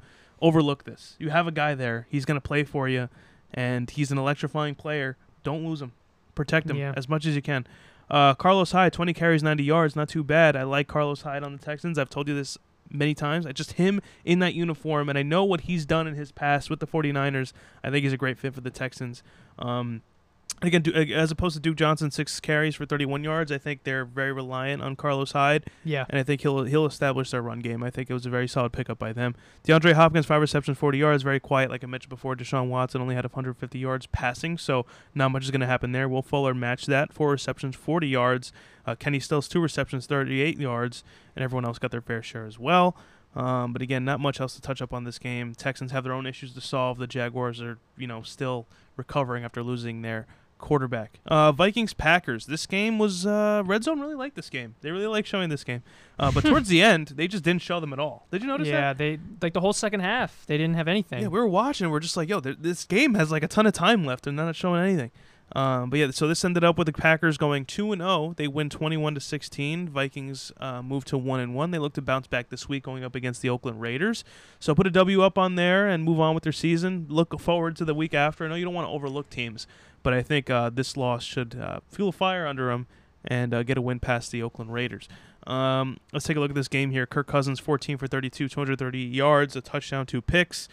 overlook 0.44 0.84
this. 0.84 1.16
You 1.18 1.30
have 1.30 1.46
a 1.46 1.50
guy 1.52 1.74
there. 1.74 2.06
He's 2.10 2.24
gonna 2.24 2.40
play 2.40 2.64
for 2.64 2.88
you, 2.88 3.08
and 3.52 3.90
he's 3.90 4.12
an 4.12 4.18
electrifying 4.18 4.74
player. 4.74 5.16
Don't 5.42 5.64
lose 5.66 5.80
him. 5.82 5.92
Protect 6.34 6.68
him 6.68 6.76
Yeah. 6.76 6.92
as 6.96 7.08
much 7.08 7.26
as 7.26 7.34
you 7.34 7.42
can. 7.42 7.66
Uh, 8.10 8.34
Carlos 8.34 8.72
Hyde, 8.72 8.92
20 8.92 9.14
carries, 9.14 9.42
90 9.42 9.64
yards, 9.64 9.96
not 9.96 10.08
too 10.08 10.22
bad. 10.22 10.54
I 10.56 10.62
like 10.64 10.86
Carlos 10.88 11.22
Hyde 11.22 11.42
on 11.42 11.52
the 11.52 11.58
Texans. 11.58 11.98
I've 11.98 12.10
told 12.10 12.28
you 12.28 12.34
this 12.34 12.58
many 12.90 13.14
times. 13.14 13.46
I 13.46 13.52
just 13.52 13.72
him 13.72 14.00
in 14.24 14.40
that 14.40 14.52
uniform, 14.54 15.08
and 15.08 15.16
I 15.18 15.22
know 15.22 15.42
what 15.44 15.62
he's 15.62 15.86
done 15.86 16.06
in 16.06 16.14
his 16.14 16.30
past 16.30 16.68
with 16.68 16.80
the 16.80 16.86
49ers. 16.86 17.52
I 17.82 17.90
think 17.90 18.02
he's 18.04 18.12
a 18.12 18.18
great 18.18 18.38
fit 18.38 18.52
for 18.54 18.60
the 18.60 18.70
Texans. 18.70 19.22
Um, 19.58 20.02
again, 20.66 20.84
as 21.12 21.30
opposed 21.30 21.54
to 21.54 21.60
Duke 21.60 21.76
Johnson, 21.76 22.10
six 22.10 22.38
carries 22.40 22.74
for 22.74 22.86
31 22.86 23.24
yards. 23.24 23.50
I 23.52 23.58
think 23.58 23.84
they're 23.84 24.04
very 24.04 24.32
reliant 24.32 24.82
on 24.82 24.96
Carlos 24.96 25.32
Hyde, 25.32 25.64
Yeah. 25.84 26.04
and 26.08 26.18
I 26.18 26.22
think 26.22 26.40
he'll 26.42 26.64
he'll 26.64 26.86
establish 26.86 27.30
their 27.30 27.42
run 27.42 27.60
game. 27.60 27.82
I 27.82 27.90
think 27.90 28.10
it 28.10 28.12
was 28.14 28.26
a 28.26 28.30
very 28.30 28.48
solid 28.48 28.72
pickup 28.72 28.98
by 28.98 29.12
them. 29.12 29.34
DeAndre 29.66 29.92
Hopkins, 29.94 30.26
five 30.26 30.40
receptions, 30.40 30.78
40 30.78 30.98
yards, 30.98 31.22
very 31.22 31.40
quiet. 31.40 31.70
Like 31.70 31.82
I 31.84 31.86
mentioned 31.86 32.10
before, 32.10 32.34
Deshaun 32.36 32.68
Watson 32.68 33.00
only 33.00 33.14
had 33.14 33.24
150 33.24 33.78
yards 33.78 34.06
passing, 34.06 34.58
so 34.58 34.86
not 35.14 35.30
much 35.30 35.44
is 35.44 35.50
going 35.50 35.60
to 35.60 35.66
happen 35.66 35.92
there. 35.92 36.08
Will 36.08 36.22
Fuller 36.22 36.54
matched 36.54 36.86
that, 36.88 37.12
four 37.12 37.30
receptions, 37.30 37.76
40 37.76 38.08
yards. 38.08 38.52
Uh, 38.86 38.94
Kenny 38.94 39.18
Stills, 39.20 39.48
two 39.48 39.60
receptions, 39.60 40.06
38 40.06 40.58
yards, 40.58 41.04
and 41.34 41.42
everyone 41.42 41.64
else 41.64 41.78
got 41.78 41.90
their 41.90 42.02
fair 42.02 42.22
share 42.22 42.44
as 42.44 42.58
well. 42.58 42.96
Um, 43.34 43.72
but 43.72 43.82
again, 43.82 44.04
not 44.04 44.20
much 44.20 44.40
else 44.40 44.54
to 44.54 44.60
touch 44.60 44.80
up 44.80 44.92
on 44.92 45.02
this 45.02 45.18
game. 45.18 45.54
Texans 45.56 45.90
have 45.90 46.04
their 46.04 46.12
own 46.12 46.24
issues 46.24 46.54
to 46.54 46.60
solve. 46.60 46.98
The 46.98 47.08
Jaguars 47.08 47.60
are, 47.60 47.78
you 47.96 48.06
know, 48.06 48.22
still 48.22 48.68
recovering 48.96 49.42
after 49.42 49.60
losing 49.60 50.02
their 50.02 50.26
quarterback. 50.64 51.20
Uh, 51.26 51.52
Vikings 51.52 51.92
Packers. 51.94 52.46
This 52.46 52.66
game 52.66 52.98
was 52.98 53.24
uh, 53.26 53.62
Red 53.64 53.84
Zone 53.84 54.00
really 54.00 54.14
liked 54.14 54.34
this 54.34 54.50
game. 54.50 54.74
They 54.80 54.90
really 54.90 55.06
like 55.06 55.26
showing 55.26 55.50
this 55.50 55.62
game. 55.62 55.82
Uh, 56.18 56.32
but 56.32 56.40
towards 56.44 56.68
the 56.68 56.82
end, 56.82 57.08
they 57.16 57.28
just 57.28 57.44
didn't 57.44 57.62
show 57.62 57.78
them 57.80 57.92
at 57.92 57.98
all. 57.98 58.26
Did 58.30 58.40
you 58.42 58.48
notice 58.48 58.66
Yeah, 58.68 58.92
that? 58.94 58.98
they 58.98 59.18
like 59.42 59.52
the 59.52 59.60
whole 59.60 59.72
second 59.74 60.00
half. 60.00 60.44
They 60.46 60.56
didn't 60.56 60.74
have 60.74 60.88
anything. 60.88 61.22
Yeah, 61.22 61.28
we 61.28 61.38
were 61.38 61.46
watching. 61.46 61.88
We're 61.90 62.00
just 62.00 62.16
like, 62.16 62.28
yo, 62.28 62.40
this 62.40 62.84
game 62.84 63.14
has 63.14 63.30
like 63.30 63.42
a 63.42 63.48
ton 63.48 63.66
of 63.66 63.72
time 63.74 64.04
left, 64.04 64.26
and 64.26 64.38
they're 64.38 64.46
not 64.46 64.56
showing 64.56 64.82
anything. 64.82 65.10
Um, 65.52 65.90
but 65.90 65.98
yeah, 65.98 66.10
so 66.10 66.26
this 66.26 66.42
ended 66.44 66.64
up 66.64 66.78
with 66.78 66.86
the 66.86 66.92
Packers 66.92 67.36
going 67.36 67.66
two 67.66 67.92
and 67.92 68.00
zero. 68.00 68.32
They 68.36 68.48
win 68.48 68.70
twenty 68.70 68.96
one 68.96 69.14
to 69.14 69.20
sixteen. 69.20 69.88
Vikings 69.88 70.50
uh, 70.56 70.80
move 70.82 71.04
to 71.04 71.18
one 71.18 71.38
and 71.38 71.54
one. 71.54 71.70
They 71.70 71.78
look 71.78 71.92
to 71.94 72.02
bounce 72.02 72.26
back 72.26 72.48
this 72.48 72.66
week, 72.68 72.82
going 72.82 73.04
up 73.04 73.14
against 73.14 73.42
the 73.42 73.50
Oakland 73.50 73.80
Raiders. 73.80 74.24
So 74.58 74.74
put 74.74 74.86
a 74.86 74.90
W 74.90 75.22
up 75.22 75.36
on 75.36 75.54
there 75.54 75.86
and 75.86 76.02
move 76.02 76.18
on 76.18 76.34
with 76.34 76.44
their 76.44 76.52
season. 76.52 77.06
Look 77.10 77.38
forward 77.38 77.76
to 77.76 77.84
the 77.84 77.94
week 77.94 78.14
after. 78.14 78.44
I 78.46 78.48
know 78.48 78.54
you 78.54 78.64
don't 78.64 78.74
want 78.74 78.88
to 78.88 78.92
overlook 78.92 79.28
teams, 79.28 79.66
but 80.04 80.14
I 80.14 80.22
think 80.22 80.48
uh, 80.48 80.70
this 80.70 80.96
loss 80.96 81.24
should 81.24 81.58
uh, 81.60 81.80
fuel 81.90 82.10
a 82.10 82.12
fire 82.12 82.46
under 82.46 82.70
him 82.70 82.86
and 83.24 83.52
uh, 83.52 83.64
get 83.64 83.76
a 83.76 83.82
win 83.82 83.98
past 83.98 84.30
the 84.30 84.42
Oakland 84.42 84.72
Raiders. 84.72 85.08
Um, 85.46 85.98
let's 86.12 86.24
take 86.26 86.36
a 86.36 86.40
look 86.40 86.50
at 86.50 86.54
this 86.54 86.68
game 86.68 86.90
here. 86.90 87.06
Kirk 87.06 87.26
Cousins, 87.26 87.58
14 87.58 87.96
for 87.96 88.06
32, 88.06 88.48
230 88.48 88.98
yards, 88.98 89.56
a 89.56 89.60
touchdown, 89.60 90.06
two 90.06 90.22
picks. 90.22 90.68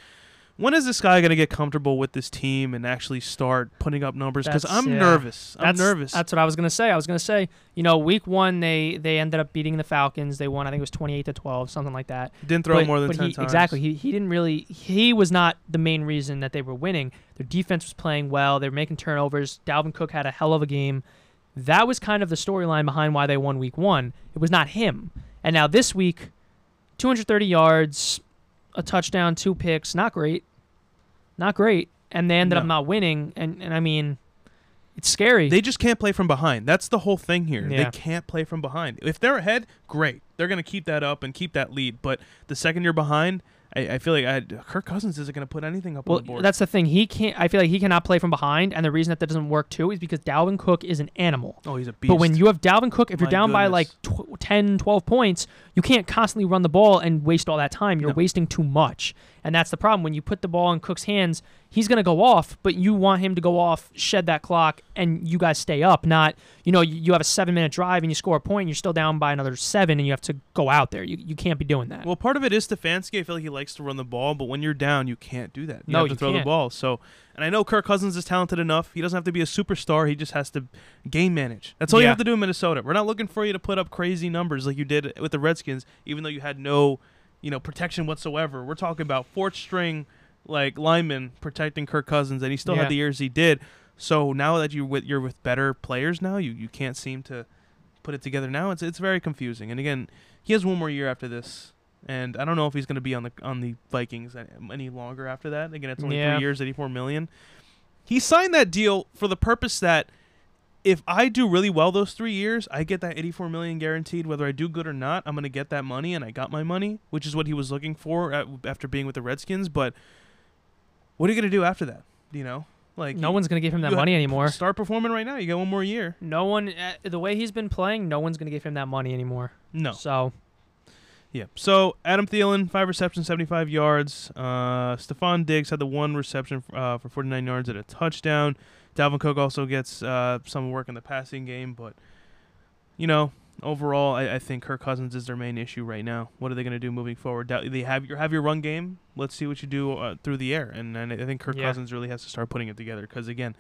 When 0.62 0.76
is 0.76 0.86
this 0.86 1.02
guy 1.02 1.22
going 1.22 1.32
to 1.32 1.36
get 1.36 1.50
comfortable 1.50 1.98
with 1.98 2.12
this 2.12 2.30
team 2.30 2.76
and 2.76 2.86
actually 2.86 3.20
start 3.20 3.72
putting 3.80 4.04
up 4.04 4.14
numbers? 4.14 4.46
Because 4.46 4.64
I'm 4.70 4.88
yeah. 4.88 5.00
nervous. 5.00 5.58
I'm 5.60 5.66
That's, 5.66 5.80
nervous. 5.80 6.12
That's 6.12 6.32
what 6.32 6.38
I 6.38 6.46
was 6.46 6.56
gonna 6.56 6.70
say. 6.70 6.92
I 6.92 6.96
was 6.96 7.08
gonna 7.08 7.20
say, 7.20 7.50
you 7.74 7.82
know, 7.82 7.98
week 7.98 8.28
one 8.28 8.60
they 8.60 8.98
they 9.02 9.18
ended 9.18 9.40
up 9.40 9.54
beating 9.54 9.78
the 9.78 9.84
Falcons. 9.84 10.38
They 10.38 10.48
won, 10.48 10.68
I 10.68 10.70
think 10.70 10.80
it 10.80 10.82
was 10.82 10.92
twenty 10.92 11.16
eight 11.16 11.26
to 11.26 11.34
twelve, 11.34 11.72
something 11.72 11.94
like 11.94 12.08
that. 12.08 12.32
Didn't 12.46 12.66
throw 12.66 12.76
but, 12.76 12.88
more 12.88 13.00
than 13.00 13.08
but 13.08 13.18
10 13.18 13.28
he, 13.28 13.34
times. 13.34 13.46
Exactly. 13.46 13.80
He 13.80 13.94
he 13.96 14.12
didn't 14.12 14.30
really. 14.30 14.60
He 14.70 15.14
was 15.14 15.32
not 15.32 15.58
the 15.68 15.80
main 15.80 16.04
reason 16.04 16.42
that 16.42 16.54
they 16.54 16.62
were 16.62 16.76
winning. 16.76 17.12
Their 17.36 17.48
defense 17.48 17.86
was 17.86 17.94
playing 17.94 18.30
well. 18.30 18.60
They 18.60 18.70
were 18.70 18.76
making 18.76 18.98
turnovers. 18.98 19.60
Dalvin 19.66 19.94
Cook 19.94 20.12
had 20.12 20.28
a 20.28 20.32
hell 20.32 20.54
of 20.54 20.62
a 20.62 20.68
game, 20.68 21.02
That 21.56 21.88
was 21.88 21.98
kind 21.98 22.22
of 22.22 22.30
the 22.30 22.36
storyline 22.36 22.86
behind 22.86 23.16
why 23.16 23.26
they 23.26 23.38
won 23.38 23.58
week 23.58 23.78
one. 23.78 24.14
It 24.36 24.40
was 24.40 24.52
not 24.52 24.70
him. 24.70 25.10
And 25.44 25.56
now 25.56 25.66
this 25.66 25.96
week, 25.96 26.30
230 27.00 27.46
yards, 27.48 28.22
a 28.76 28.84
touchdown, 28.84 29.34
two 29.34 29.56
picks. 29.56 29.96
Not 29.96 30.14
great. 30.14 30.44
Not 31.42 31.56
great. 31.56 31.90
And 32.12 32.30
they 32.30 32.36
ended 32.36 32.58
up 32.58 32.66
not 32.66 32.86
winning. 32.86 33.34
And, 33.36 33.64
and 33.64 33.74
I 33.74 33.80
mean, 33.80 34.20
it's 34.96 35.10
scary. 35.10 35.50
They 35.50 35.60
just 35.60 35.80
can't 35.80 35.98
play 36.00 36.12
from 36.12 36.28
behind. 36.28 36.68
That's 36.68 36.88
the 36.88 37.00
whole 37.00 37.18
thing 37.18 37.46
here. 37.46 37.68
Yeah. 37.68 37.86
They 37.86 37.98
can't 37.98 38.28
play 38.28 38.44
from 38.44 38.62
behind. 38.62 39.00
If 39.02 39.20
they're 39.20 39.38
ahead, 39.38 39.66
great. 39.88 40.22
They're 40.38 40.48
going 40.48 40.64
to 40.64 40.64
keep 40.64 40.86
that 40.86 41.02
up 41.02 41.24
and 41.24 41.34
keep 41.34 41.54
that 41.54 41.74
lead. 41.74 42.04
But 42.04 42.20
the 42.46 42.56
second 42.56 42.84
you're 42.84 42.94
behind, 42.94 43.42
I, 43.76 43.94
I 43.96 43.98
feel 44.00 44.14
like 44.14 44.26
I, 44.26 44.42
Kirk 44.42 44.86
Cousins 44.86 45.18
isn't 45.18 45.34
going 45.34 45.48
to 45.48 45.50
put 45.52 45.64
anything 45.64 45.98
up 45.98 46.08
well, 46.08 46.18
on 46.20 46.24
the 46.24 46.28
board. 46.28 46.44
that's 46.44 46.60
the 46.60 46.68
thing. 46.68 46.86
He 46.88 47.08
can't. 47.08 47.40
I 47.40 47.48
feel 47.48 47.62
like 47.62 47.70
he 47.70 47.80
cannot 47.80 48.04
play 48.04 48.20
from 48.20 48.30
behind, 48.30 48.74
and 48.74 48.86
the 48.86 48.92
reason 48.92 49.12
that 49.12 49.20
that 49.22 49.28
doesn't 49.28 49.50
work 49.50 49.70
too 49.70 49.92
is 49.92 50.00
because 50.00 50.20
Dalvin 50.20 50.60
Cook 50.60 50.84
is 50.84 51.00
an 51.00 51.10
animal. 51.16 51.62
oh, 51.66 51.78
he's 51.78 51.88
a 51.88 51.94
beast. 51.94 52.10
But 52.10 52.16
when 52.16 52.36
you 52.36 52.48
have 52.48 52.60
Dalvin 52.60 52.92
Cook, 52.92 53.12
if 53.12 53.20
you're 53.22 53.28
My 53.28 53.32
down 53.32 53.52
by 53.52 53.68
like 53.68 53.88
goodness. 54.04 54.28
tw- 54.36 54.40
10, 54.40 54.78
12 54.78 55.06
points, 55.06 55.48
you 55.74 55.82
can't 55.82 56.06
constantly 56.06 56.46
run 56.46 56.64
the 56.64 56.70
ball 56.70 57.00
and 57.00 57.24
waste 57.24 57.48
all 57.48 57.58
that 57.58 57.72
time. 57.72 58.00
You're 58.02 58.10
No. 58.10 58.16
wasting 58.16 58.46
too 58.46 58.64
much. 58.64 59.16
And 59.44 59.56
that's 59.56 59.72
the 59.72 59.78
problem. 59.78 60.04
When 60.04 60.14
you 60.14 60.22
put 60.22 60.42
the 60.42 60.48
ball 60.48 60.72
in 60.72 60.80
Cook's 60.80 61.04
hands, 61.06 61.42
he's 61.70 61.88
going 61.88 61.98
to 61.98 62.04
go 62.04 62.22
off, 62.22 62.58
but 62.62 62.76
you 62.76 62.94
want 62.94 63.22
him 63.22 63.34
to 63.36 63.42
go 63.42 63.58
off, 63.58 63.90
shed 63.94 64.28
that 64.28 64.42
clock, 64.44 64.82
and 64.96 65.28
you 65.28 65.38
guys 65.38 65.58
stay 65.58 65.82
up. 65.82 66.06
Not, 66.06 66.36
you 66.64 66.72
know, 66.72 66.82
you, 66.82 67.12
have 67.14 67.22
a 67.22 67.26
seven 67.26 67.56
minute 67.56 67.72
drive 67.72 68.04
and 68.04 68.12
you 68.12 68.16
score 68.16 68.36
a 68.36 68.40
point, 68.42 68.64
and 68.64 68.70
you're 68.70 68.76
still 68.76 68.94
down 68.94 69.18
by 69.18 69.34
another 69.34 69.56
seven, 69.56 70.00
and 70.00 70.06
you 70.06 70.12
have 70.14 70.22
to 70.22 70.36
go 70.54 70.70
out 70.70 70.92
there. 70.92 71.04
You, 71.04 71.18
you 71.20 71.36
can't 71.36 71.58
be 71.58 71.66
doing 71.66 71.90
that. 71.90 72.06
Well, 72.06 72.16
part 72.16 72.38
of 72.38 72.44
it 72.44 72.54
is 72.54 72.68
Stefanski. 72.68 73.20
I 73.20 73.24
feel 73.24 73.36
like 73.36 73.44
he 73.44 73.50
likes 73.50 73.74
to 73.76 73.84
run 73.84 73.98
the 73.98 74.04
ball, 74.06 74.36
but 74.36 74.46
when 74.46 74.62
you're 74.62 74.74
down, 74.76 75.08
you 75.08 75.16
can't 75.16 75.52
do 75.54 75.66
that. 75.66 75.84
You 75.88 75.94
No, 75.94 76.00
have 76.00 76.08
to 76.10 76.14
you 76.14 76.18
throw 76.18 76.32
the 76.32 76.38
can't. 76.40 76.46
ball. 76.46 76.70
So, 76.70 77.00
and 77.36 77.44
I 77.44 77.50
know 77.50 77.64
Kirk 77.64 77.86
Cousins 77.86 78.16
is 78.16 78.26
talented 78.26 78.60
enough. 78.60 78.92
He 78.94 79.02
doesn't 79.02 79.18
have 79.18 79.24
to 79.24 79.32
be 79.32 79.42
a 79.42 79.46
superstar. 79.46 80.08
He 80.08 80.16
just 80.16 80.34
has 80.34 80.50
to 80.52 80.66
game 81.10 81.34
manage. 81.34 81.76
That's 81.80 81.94
all 81.94 82.02
you 82.02 82.08
have 82.08 82.18
to 82.18 82.24
do 82.24 82.34
in 82.34 82.40
Minnesota. 82.40 82.82
We're 82.84 82.94
not 82.94 83.08
looking 83.08 83.28
for 83.28 83.44
you 83.46 83.54
to 83.54 83.60
put 83.60 83.80
up 83.80 83.90
crazy 83.90 84.30
numbers 84.30 84.68
like 84.68 84.78
you 84.78 84.86
did 84.86 85.18
with 85.20 85.32
the 85.32 85.40
Redskins, 85.40 85.86
even 86.06 86.24
though 86.24 86.30
you 86.30 86.42
had 86.42 86.60
no, 86.60 87.00
you 87.42 87.50
know, 87.52 87.60
protection 87.60 88.06
whatsoever. 88.06 88.64
We're 88.64 88.76
talking 88.76 89.02
about 89.04 89.26
fourth 89.26 89.56
string 89.56 90.06
like 90.48 90.78
lineman 90.78 91.32
protecting 91.42 91.86
Kirk 91.86 92.06
Cousins, 92.08 92.42
and 92.42 92.52
he 92.52 92.58
still 92.58 92.76
Yeah. 92.76 92.82
had 92.84 92.92
the 92.92 92.96
years 92.96 93.20
he 93.20 93.30
did. 93.30 93.60
So 93.98 94.34
now 94.34 94.58
that 94.58 94.74
you 94.74 94.86
with 94.86 95.04
you're 95.04 95.20
with 95.22 95.42
better 95.44 95.74
players 95.74 96.22
now, 96.22 96.38
you, 96.38 96.52
you 96.52 96.68
can't 96.68 96.98
seem 96.98 97.22
to 97.24 97.46
put 98.04 98.16
it 98.16 98.22
together 98.22 98.50
now. 98.50 98.72
It's 98.72 98.82
it's 98.82 98.98
very 99.00 99.20
confusing. 99.20 99.70
And 99.70 99.80
again, 99.80 100.10
he 100.42 100.54
has 100.54 100.66
one 100.66 100.78
more 100.78 100.90
year 100.90 101.08
after 101.08 101.28
this, 101.28 101.74
and 102.08 102.36
I 102.38 102.46
don't 102.46 102.56
know 102.56 102.66
if 102.66 102.74
he's 102.74 102.88
going 102.88 102.96
to 102.96 103.02
be 103.02 103.14
on 103.14 103.24
the 103.24 103.32
on 103.44 103.62
the 103.62 103.76
Vikings 103.92 104.36
any 104.72 104.90
longer 104.90 105.28
after 105.28 105.50
that. 105.52 105.74
Again, 105.74 105.90
it's 105.92 106.04
only 106.04 106.18
Yeah. 106.18 106.36
three 106.36 106.42
years, 106.42 106.60
eighty 106.62 106.74
four 106.74 106.90
million. 106.90 107.30
He 108.04 108.20
signed 108.20 108.54
that 108.56 108.72
deal 108.72 109.06
for 109.14 109.28
the 109.28 109.38
purpose 109.38 109.80
that 109.80 110.10
if 110.84 111.04
I 111.08 111.30
do 111.30 111.48
really 111.48 111.70
well 111.70 111.92
those 111.92 112.14
three 112.14 112.34
years, 112.34 112.68
I 112.72 112.84
get 112.84 113.02
that 113.02 113.18
eighty 113.18 113.32
four 113.32 113.50
million 113.50 113.78
guaranteed. 113.80 114.26
Whether 114.28 114.46
I 114.46 114.52
do 114.52 114.68
good 114.70 114.88
or 114.88 114.94
not, 114.94 115.24
I'm 115.26 115.36
going 115.36 115.44
to 115.44 115.50
get 115.50 115.70
that 115.70 115.86
money, 115.86 116.14
and 116.14 116.24
I 116.26 116.32
got 116.32 116.52
my 116.52 116.64
money, 116.64 117.00
which 117.10 117.26
is 117.26 117.36
what 117.36 117.48
he 117.48 117.54
was 117.54 117.72
looking 117.72 117.94
for 117.96 118.34
at, 118.34 118.48
after 118.66 118.88
being 118.88 119.06
with 119.06 119.16
the 119.16 119.22
Redskins. 119.22 119.70
But 119.70 119.94
what 121.18 121.30
are 121.30 121.34
you 121.34 121.40
going 121.42 121.50
to 121.52 121.56
do 121.56 121.64
after 121.64 121.86
that? 121.86 122.04
You 122.32 122.44
know, 122.44 122.66
like 122.98 123.16
no 123.16 123.30
you- 123.30 123.34
one's 123.34 123.48
going 123.48 123.62
to 123.62 123.66
give 123.66 123.74
him 123.74 123.82
that 123.82 123.94
money 123.94 124.16
anymore. 124.16 124.48
Start 124.50 124.76
performing 124.76 125.12
right 125.12 125.26
now. 125.26 125.36
You 125.38 125.48
got 125.48 125.58
one 125.58 125.68
more 125.70 125.84
year. 125.84 126.16
No 126.22 126.46
one, 126.46 126.70
uh, 126.70 126.94
the 127.04 127.20
way 127.20 127.36
he's 127.36 127.52
been 127.52 127.70
playing, 127.70 128.08
no 128.10 128.20
one's 128.20 128.38
going 128.38 128.48
to 128.48 128.52
give 128.52 128.64
him 128.64 128.74
that 128.76 128.88
money 128.88 129.14
anymore. 129.14 129.52
No. 129.74 129.92
So, 129.92 130.34
Yeah. 131.34 131.46
So 131.56 131.96
Adam 132.04 132.26
Thielen, 132.28 132.70
five 132.70 132.88
receptions, 132.88 133.28
75 133.28 133.70
yards. 133.70 134.32
Uh, 134.36 134.96
Stefon 134.98 135.46
Diggs 135.46 135.70
had 135.70 135.80
the 135.80 135.86
one 135.86 136.16
reception 136.16 136.64
uh, 136.74 136.98
for 136.98 137.08
49 137.10 137.46
yards 137.46 137.70
and 137.70 137.78
a 137.78 137.84
touchdown. 137.84 138.58
Dalvin 138.96 139.20
Cook 139.20 139.38
also 139.38 139.66
gets 139.66 140.04
uh, 140.04 140.40
some 140.46 140.72
work 140.72 140.90
in 140.90 140.96
the 140.96 141.02
passing 141.02 141.46
game, 141.46 141.74
but 141.74 141.94
you 142.98 143.08
know, 143.08 143.32
overall, 143.64 144.16
I, 144.16 144.36
I 144.36 144.40
think 144.40 144.64
Kirk 144.64 144.82
Cousins 144.82 145.16
is 145.16 145.26
their 145.28 145.36
main 145.36 145.58
issue 145.58 145.84
right 145.84 146.04
now. 146.06 146.30
What 146.40 146.52
are 146.52 146.56
they 146.56 146.64
going 146.64 146.74
to 146.74 146.80
do 146.80 146.92
moving 146.92 147.16
forward? 147.16 147.48
They 147.48 147.84
have 147.84 148.06
your 148.06 148.18
have 148.18 148.32
your 148.34 148.42
run 148.42 148.62
game. 148.62 149.00
Let's 149.16 149.34
see 149.36 149.48
what 149.48 149.62
you 149.62 149.68
do 149.68 149.94
uh, 149.94 150.16
through 150.24 150.38
the 150.38 150.54
air, 150.54 150.70
and, 150.74 150.96
and 150.96 151.12
I 151.14 151.26
think 151.26 151.42
Kirk 151.42 151.56
Yeah. 151.56 151.64
Cousins 151.64 151.92
really 151.94 152.10
has 152.10 152.24
to 152.24 152.30
start 152.30 152.50
putting 152.50 152.68
it 152.68 152.78
together 152.78 153.02
because 153.02 153.28
again. 153.28 153.56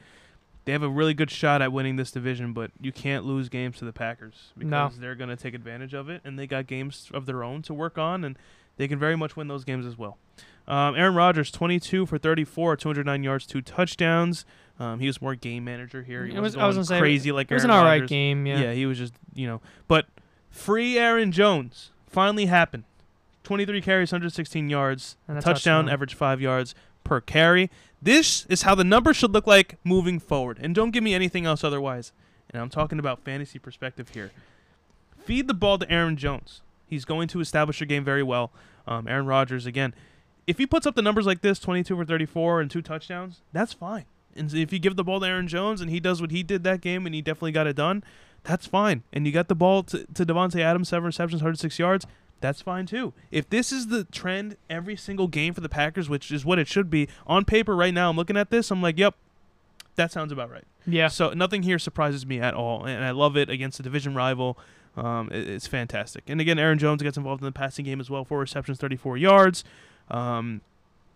They 0.63 0.73
have 0.73 0.83
a 0.83 0.89
really 0.89 1.15
good 1.15 1.31
shot 1.31 1.63
at 1.63 1.71
winning 1.73 1.95
this 1.95 2.11
division, 2.11 2.53
but 2.53 2.69
you 2.79 2.91
can't 2.91 3.25
lose 3.25 3.49
games 3.49 3.79
to 3.79 3.85
the 3.85 3.91
Packers 3.91 4.53
because 4.55 4.69
No. 4.95 5.01
they're 5.01 5.15
going 5.15 5.31
to 5.31 5.35
take 5.35 5.55
advantage 5.55 5.95
of 5.95 6.07
it, 6.07 6.21
and 6.23 6.37
they 6.37 6.45
got 6.45 6.67
games 6.67 7.09
of 7.15 7.25
their 7.25 7.43
own 7.43 7.63
to 7.63 7.73
work 7.73 7.97
on, 7.97 8.23
and 8.23 8.37
they 8.77 8.87
can 8.87 8.99
very 8.99 9.15
much 9.15 9.35
win 9.35 9.47
those 9.47 9.63
games 9.63 9.87
as 9.87 9.97
well. 9.97 10.19
Um, 10.67 10.95
Aaron 10.95 11.15
Rodgers, 11.15 11.49
22 11.49 12.05
for 12.05 12.19
34, 12.19 12.75
209 12.75 13.23
yards, 13.23 13.47
two 13.47 13.61
touchdowns. 13.63 14.45
Um, 14.79 14.99
he 14.99 15.07
was 15.07 15.21
more 15.21 15.35
game 15.35 15.63
manager 15.63 16.01
here. 16.03 16.25
He 16.25 16.31
It 16.31 16.39
was- 16.39 16.55
wasn't 16.55 16.63
I 16.63 16.67
was 16.67 16.75
gonna 16.77 16.85
say, 16.85 16.99
crazy 16.99 17.31
like 17.31 17.51
it 17.51 17.53
was 17.53 17.63
Aaron 17.63 17.71
an 17.71 17.77
all 17.79 17.85
right 17.85 18.07
game. 18.07 18.45
Yeah. 18.47 18.59
Yeah, 18.61 18.73
he 18.73 18.85
was 18.85 18.97
just 18.97 19.13
you 19.33 19.47
know, 19.47 19.61
but 19.87 20.07
free 20.49 20.97
Aaron 20.97 21.31
Jones 21.31 21.91
finally 22.07 22.45
happened. 22.47 22.83
23 23.43 23.81
carries, 23.81 24.11
116 24.11 24.69
yards, 24.69 25.17
And 25.27 25.35
touchdown, 25.37 25.53
touchdown. 25.55 25.89
average 25.89 26.13
five 26.13 26.39
yards 26.41 26.75
per 27.03 27.19
carry. 27.21 27.69
This 28.01 28.45
is 28.47 28.61
how 28.63 28.75
the 28.75 28.83
numbers 28.83 29.17
should 29.17 29.31
look 29.33 29.47
like 29.47 29.77
moving 29.83 30.19
forward. 30.19 30.57
And 30.61 30.73
don't 30.75 30.91
give 30.91 31.03
me 31.03 31.13
anything 31.13 31.45
else 31.45 31.63
otherwise. 31.63 32.11
And 32.51 32.61
I'm 32.61 32.69
talking 32.69 32.99
about 32.99 33.23
fantasy 33.23 33.57
perspective 33.59 34.09
here. 34.09 34.31
Feed 35.23 35.47
the 35.47 35.53
ball 35.53 35.77
to 35.79 35.89
Aaron 35.91 36.17
Jones. 36.17 36.61
He's 36.87 37.05
going 37.05 37.27
to 37.29 37.39
establish 37.39 37.79
your 37.79 37.87
game 37.87 38.03
very 38.03 38.23
well. 38.23 38.51
Um, 38.87 39.07
Aaron 39.07 39.25
Rodgers 39.25 39.65
again. 39.65 39.93
If 40.47 40.57
he 40.57 40.65
puts 40.65 40.85
up 40.85 40.95
the 40.95 41.01
numbers 41.01 41.25
like 41.25 41.41
this, 41.41 41.59
22 41.59 41.95
for 41.95 42.05
34 42.05 42.61
and 42.61 42.69
two 42.71 42.81
touchdowns, 42.81 43.41
that's 43.53 43.73
fine. 43.73 44.05
And 44.35 44.53
if 44.53 44.71
you 44.73 44.79
give 44.79 44.95
the 44.95 45.03
ball 45.03 45.19
to 45.19 45.25
Aaron 45.25 45.47
Jones 45.47 45.81
and 45.81 45.89
he 45.89 45.99
does 45.99 46.21
what 46.21 46.31
he 46.31 46.43
did 46.43 46.63
that 46.63 46.81
game 46.81 47.05
and 47.05 47.13
he 47.15 47.21
definitely 47.21 47.51
got 47.51 47.67
it 47.67 47.75
done, 47.75 48.03
that's 48.43 48.65
fine. 48.65 49.03
And 49.13 49.25
you 49.25 49.31
got 49.31 49.47
the 49.47 49.55
ball 49.55 49.83
to, 49.83 50.05
to 50.13 50.25
Davante 50.25 50.59
Adams, 50.61 50.89
seven 50.89 51.05
receptions, 51.05 51.41
106 51.41 51.77
yards, 51.79 52.05
that's 52.39 52.61
fine 52.61 52.85
too. 52.87 53.13
If 53.29 53.49
this 53.49 53.71
is 53.71 53.87
the 53.87 54.05
trend 54.05 54.57
every 54.69 54.95
single 54.95 55.27
game 55.27 55.53
for 55.53 55.61
the 55.61 55.69
Packers, 55.69 56.09
which 56.09 56.31
is 56.31 56.43
what 56.43 56.57
it 56.57 56.67
should 56.67 56.89
be, 56.89 57.07
on 57.27 57.45
paper 57.45 57.75
right 57.75 57.93
now, 57.93 58.09
I'm 58.09 58.15
looking 58.15 58.37
at 58.37 58.49
this, 58.49 58.71
I'm 58.71 58.81
like, 58.81 58.97
yep, 58.97 59.13
that 59.95 60.11
sounds 60.11 60.31
about 60.31 60.49
right. 60.49 60.63
Yeah. 60.87 61.07
So 61.09 61.31
nothing 61.33 61.61
here 61.63 61.77
surprises 61.77 62.25
me 62.25 62.39
at 62.39 62.53
all, 62.55 62.85
and 62.85 63.03
I 63.05 63.11
love 63.11 63.37
it 63.37 63.49
against 63.49 63.79
a 63.79 63.83
division 63.83 64.15
rival. 64.15 64.57
Um, 64.97 65.29
it- 65.31 65.47
it's 65.47 65.67
fantastic. 65.67 66.23
And 66.27 66.41
again, 66.41 66.57
Aaron 66.57 66.79
Jones 66.79 67.03
gets 67.03 67.15
involved 67.17 67.41
in 67.41 67.45
the 67.45 67.51
passing 67.51 67.85
game 67.85 67.99
as 67.99 68.09
well. 68.09 68.25
Four 68.25 68.39
receptions, 68.39 68.79
34 68.79 69.17
yards. 69.17 69.63
Um, 70.09 70.61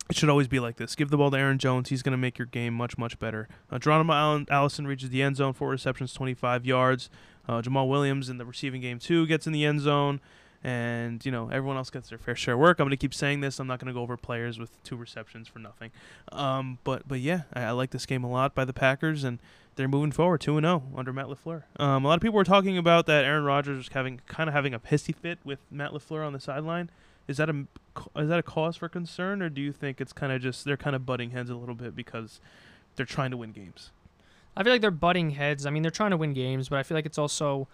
it 0.08 0.16
should 0.16 0.28
always 0.28 0.48
be 0.48 0.60
like 0.60 0.76
this. 0.76 0.94
Give 0.94 1.10
the 1.10 1.16
ball 1.16 1.30
to 1.30 1.38
Aaron 1.38 1.58
Jones. 1.58 1.88
He's 1.88 2.02
going 2.02 2.12
to 2.12 2.18
make 2.18 2.38
your 2.38 2.46
game 2.46 2.74
much, 2.74 2.96
much 2.96 3.18
better. 3.18 3.48
Uh, 3.70 3.78
Geronimo 3.78 4.12
Allen, 4.12 4.46
Allison 4.50 4.86
reaches 4.86 5.10
the 5.10 5.22
end 5.22 5.36
zone. 5.36 5.52
Four 5.52 5.70
receptions, 5.70 6.12
25 6.12 6.64
yards. 6.64 7.10
Uh, 7.48 7.60
Jamaal 7.60 7.88
Williams 7.88 8.28
in 8.28 8.38
the 8.38 8.44
receiving 8.44 8.80
game 8.80 8.98
too 8.98 9.26
gets 9.26 9.46
in 9.46 9.52
the 9.52 9.64
end 9.64 9.80
zone. 9.80 10.20
And, 10.64 11.24
you 11.24 11.30
know, 11.30 11.48
everyone 11.48 11.76
else 11.76 11.90
gets 11.90 12.08
their 12.08 12.18
fair 12.18 12.34
share 12.34 12.54
of 12.54 12.60
work. 12.60 12.80
I'm 12.80 12.86
going 12.86 12.90
to 12.90 12.96
keep 12.96 13.14
saying 13.14 13.40
this. 13.40 13.60
I'm 13.60 13.68
not 13.68 13.78
going 13.78 13.86
to 13.88 13.92
go 13.92 14.00
over 14.00 14.16
players 14.16 14.58
with 14.58 14.82
two 14.82 14.96
receptions 14.96 15.46
for 15.46 15.58
nothing. 15.58 15.92
Um, 16.32 16.78
but, 16.82 17.06
but 17.06 17.20
yeah, 17.20 17.42
I, 17.52 17.64
I 17.64 17.70
like 17.72 17.90
this 17.90 18.06
game 18.06 18.24
a 18.24 18.30
lot 18.30 18.54
by 18.54 18.64
the 18.64 18.72
Packers. 18.72 19.22
And 19.22 19.38
they're 19.76 19.88
moving 19.88 20.10
forward 20.10 20.40
2 20.40 20.58
0 20.58 20.82
under 20.96 21.12
Matt 21.12 21.26
LaFleur. 21.26 21.64
Um, 21.78 22.04
a 22.04 22.08
lot 22.08 22.14
of 22.14 22.20
people 22.20 22.36
were 22.36 22.44
talking 22.44 22.78
about 22.78 23.06
that 23.06 23.24
Aaron 23.24 23.44
Rodgers 23.44 23.76
was 23.76 23.88
having 23.88 24.20
kind 24.26 24.48
of 24.48 24.54
having 24.54 24.74
a 24.74 24.80
pissy 24.80 25.14
fit 25.14 25.38
with 25.44 25.60
Matt 25.70 25.92
LaFleur 25.92 26.26
on 26.26 26.32
the 26.32 26.40
sideline. 26.40 26.90
Is 27.28 27.38
that 27.38 27.50
a 27.50 27.66
is 28.16 28.28
that 28.28 28.38
a 28.38 28.42
cause 28.42 28.76
for 28.76 28.88
concern, 28.88 29.42
or 29.42 29.48
do 29.48 29.60
you 29.60 29.72
think 29.72 30.00
it's 30.00 30.12
kind 30.12 30.32
of 30.32 30.40
just 30.40 30.64
they're 30.64 30.76
kind 30.76 30.94
of 30.94 31.04
butting 31.04 31.30
heads 31.30 31.50
a 31.50 31.56
little 31.56 31.74
bit 31.74 31.96
because 31.96 32.40
they're 32.94 33.06
trying 33.06 33.30
to 33.32 33.36
win 33.36 33.52
games? 33.52 33.90
I 34.56 34.62
feel 34.62 34.72
like 34.72 34.80
they're 34.80 34.90
butting 34.90 35.30
heads. 35.30 35.66
I 35.66 35.70
mean, 35.70 35.82
they're 35.82 35.90
trying 35.90 36.12
to 36.12 36.16
win 36.16 36.32
games, 36.32 36.68
but 36.68 36.78
I 36.78 36.82
feel 36.82 36.96
like 36.96 37.06
it's 37.06 37.18
also 37.18 37.68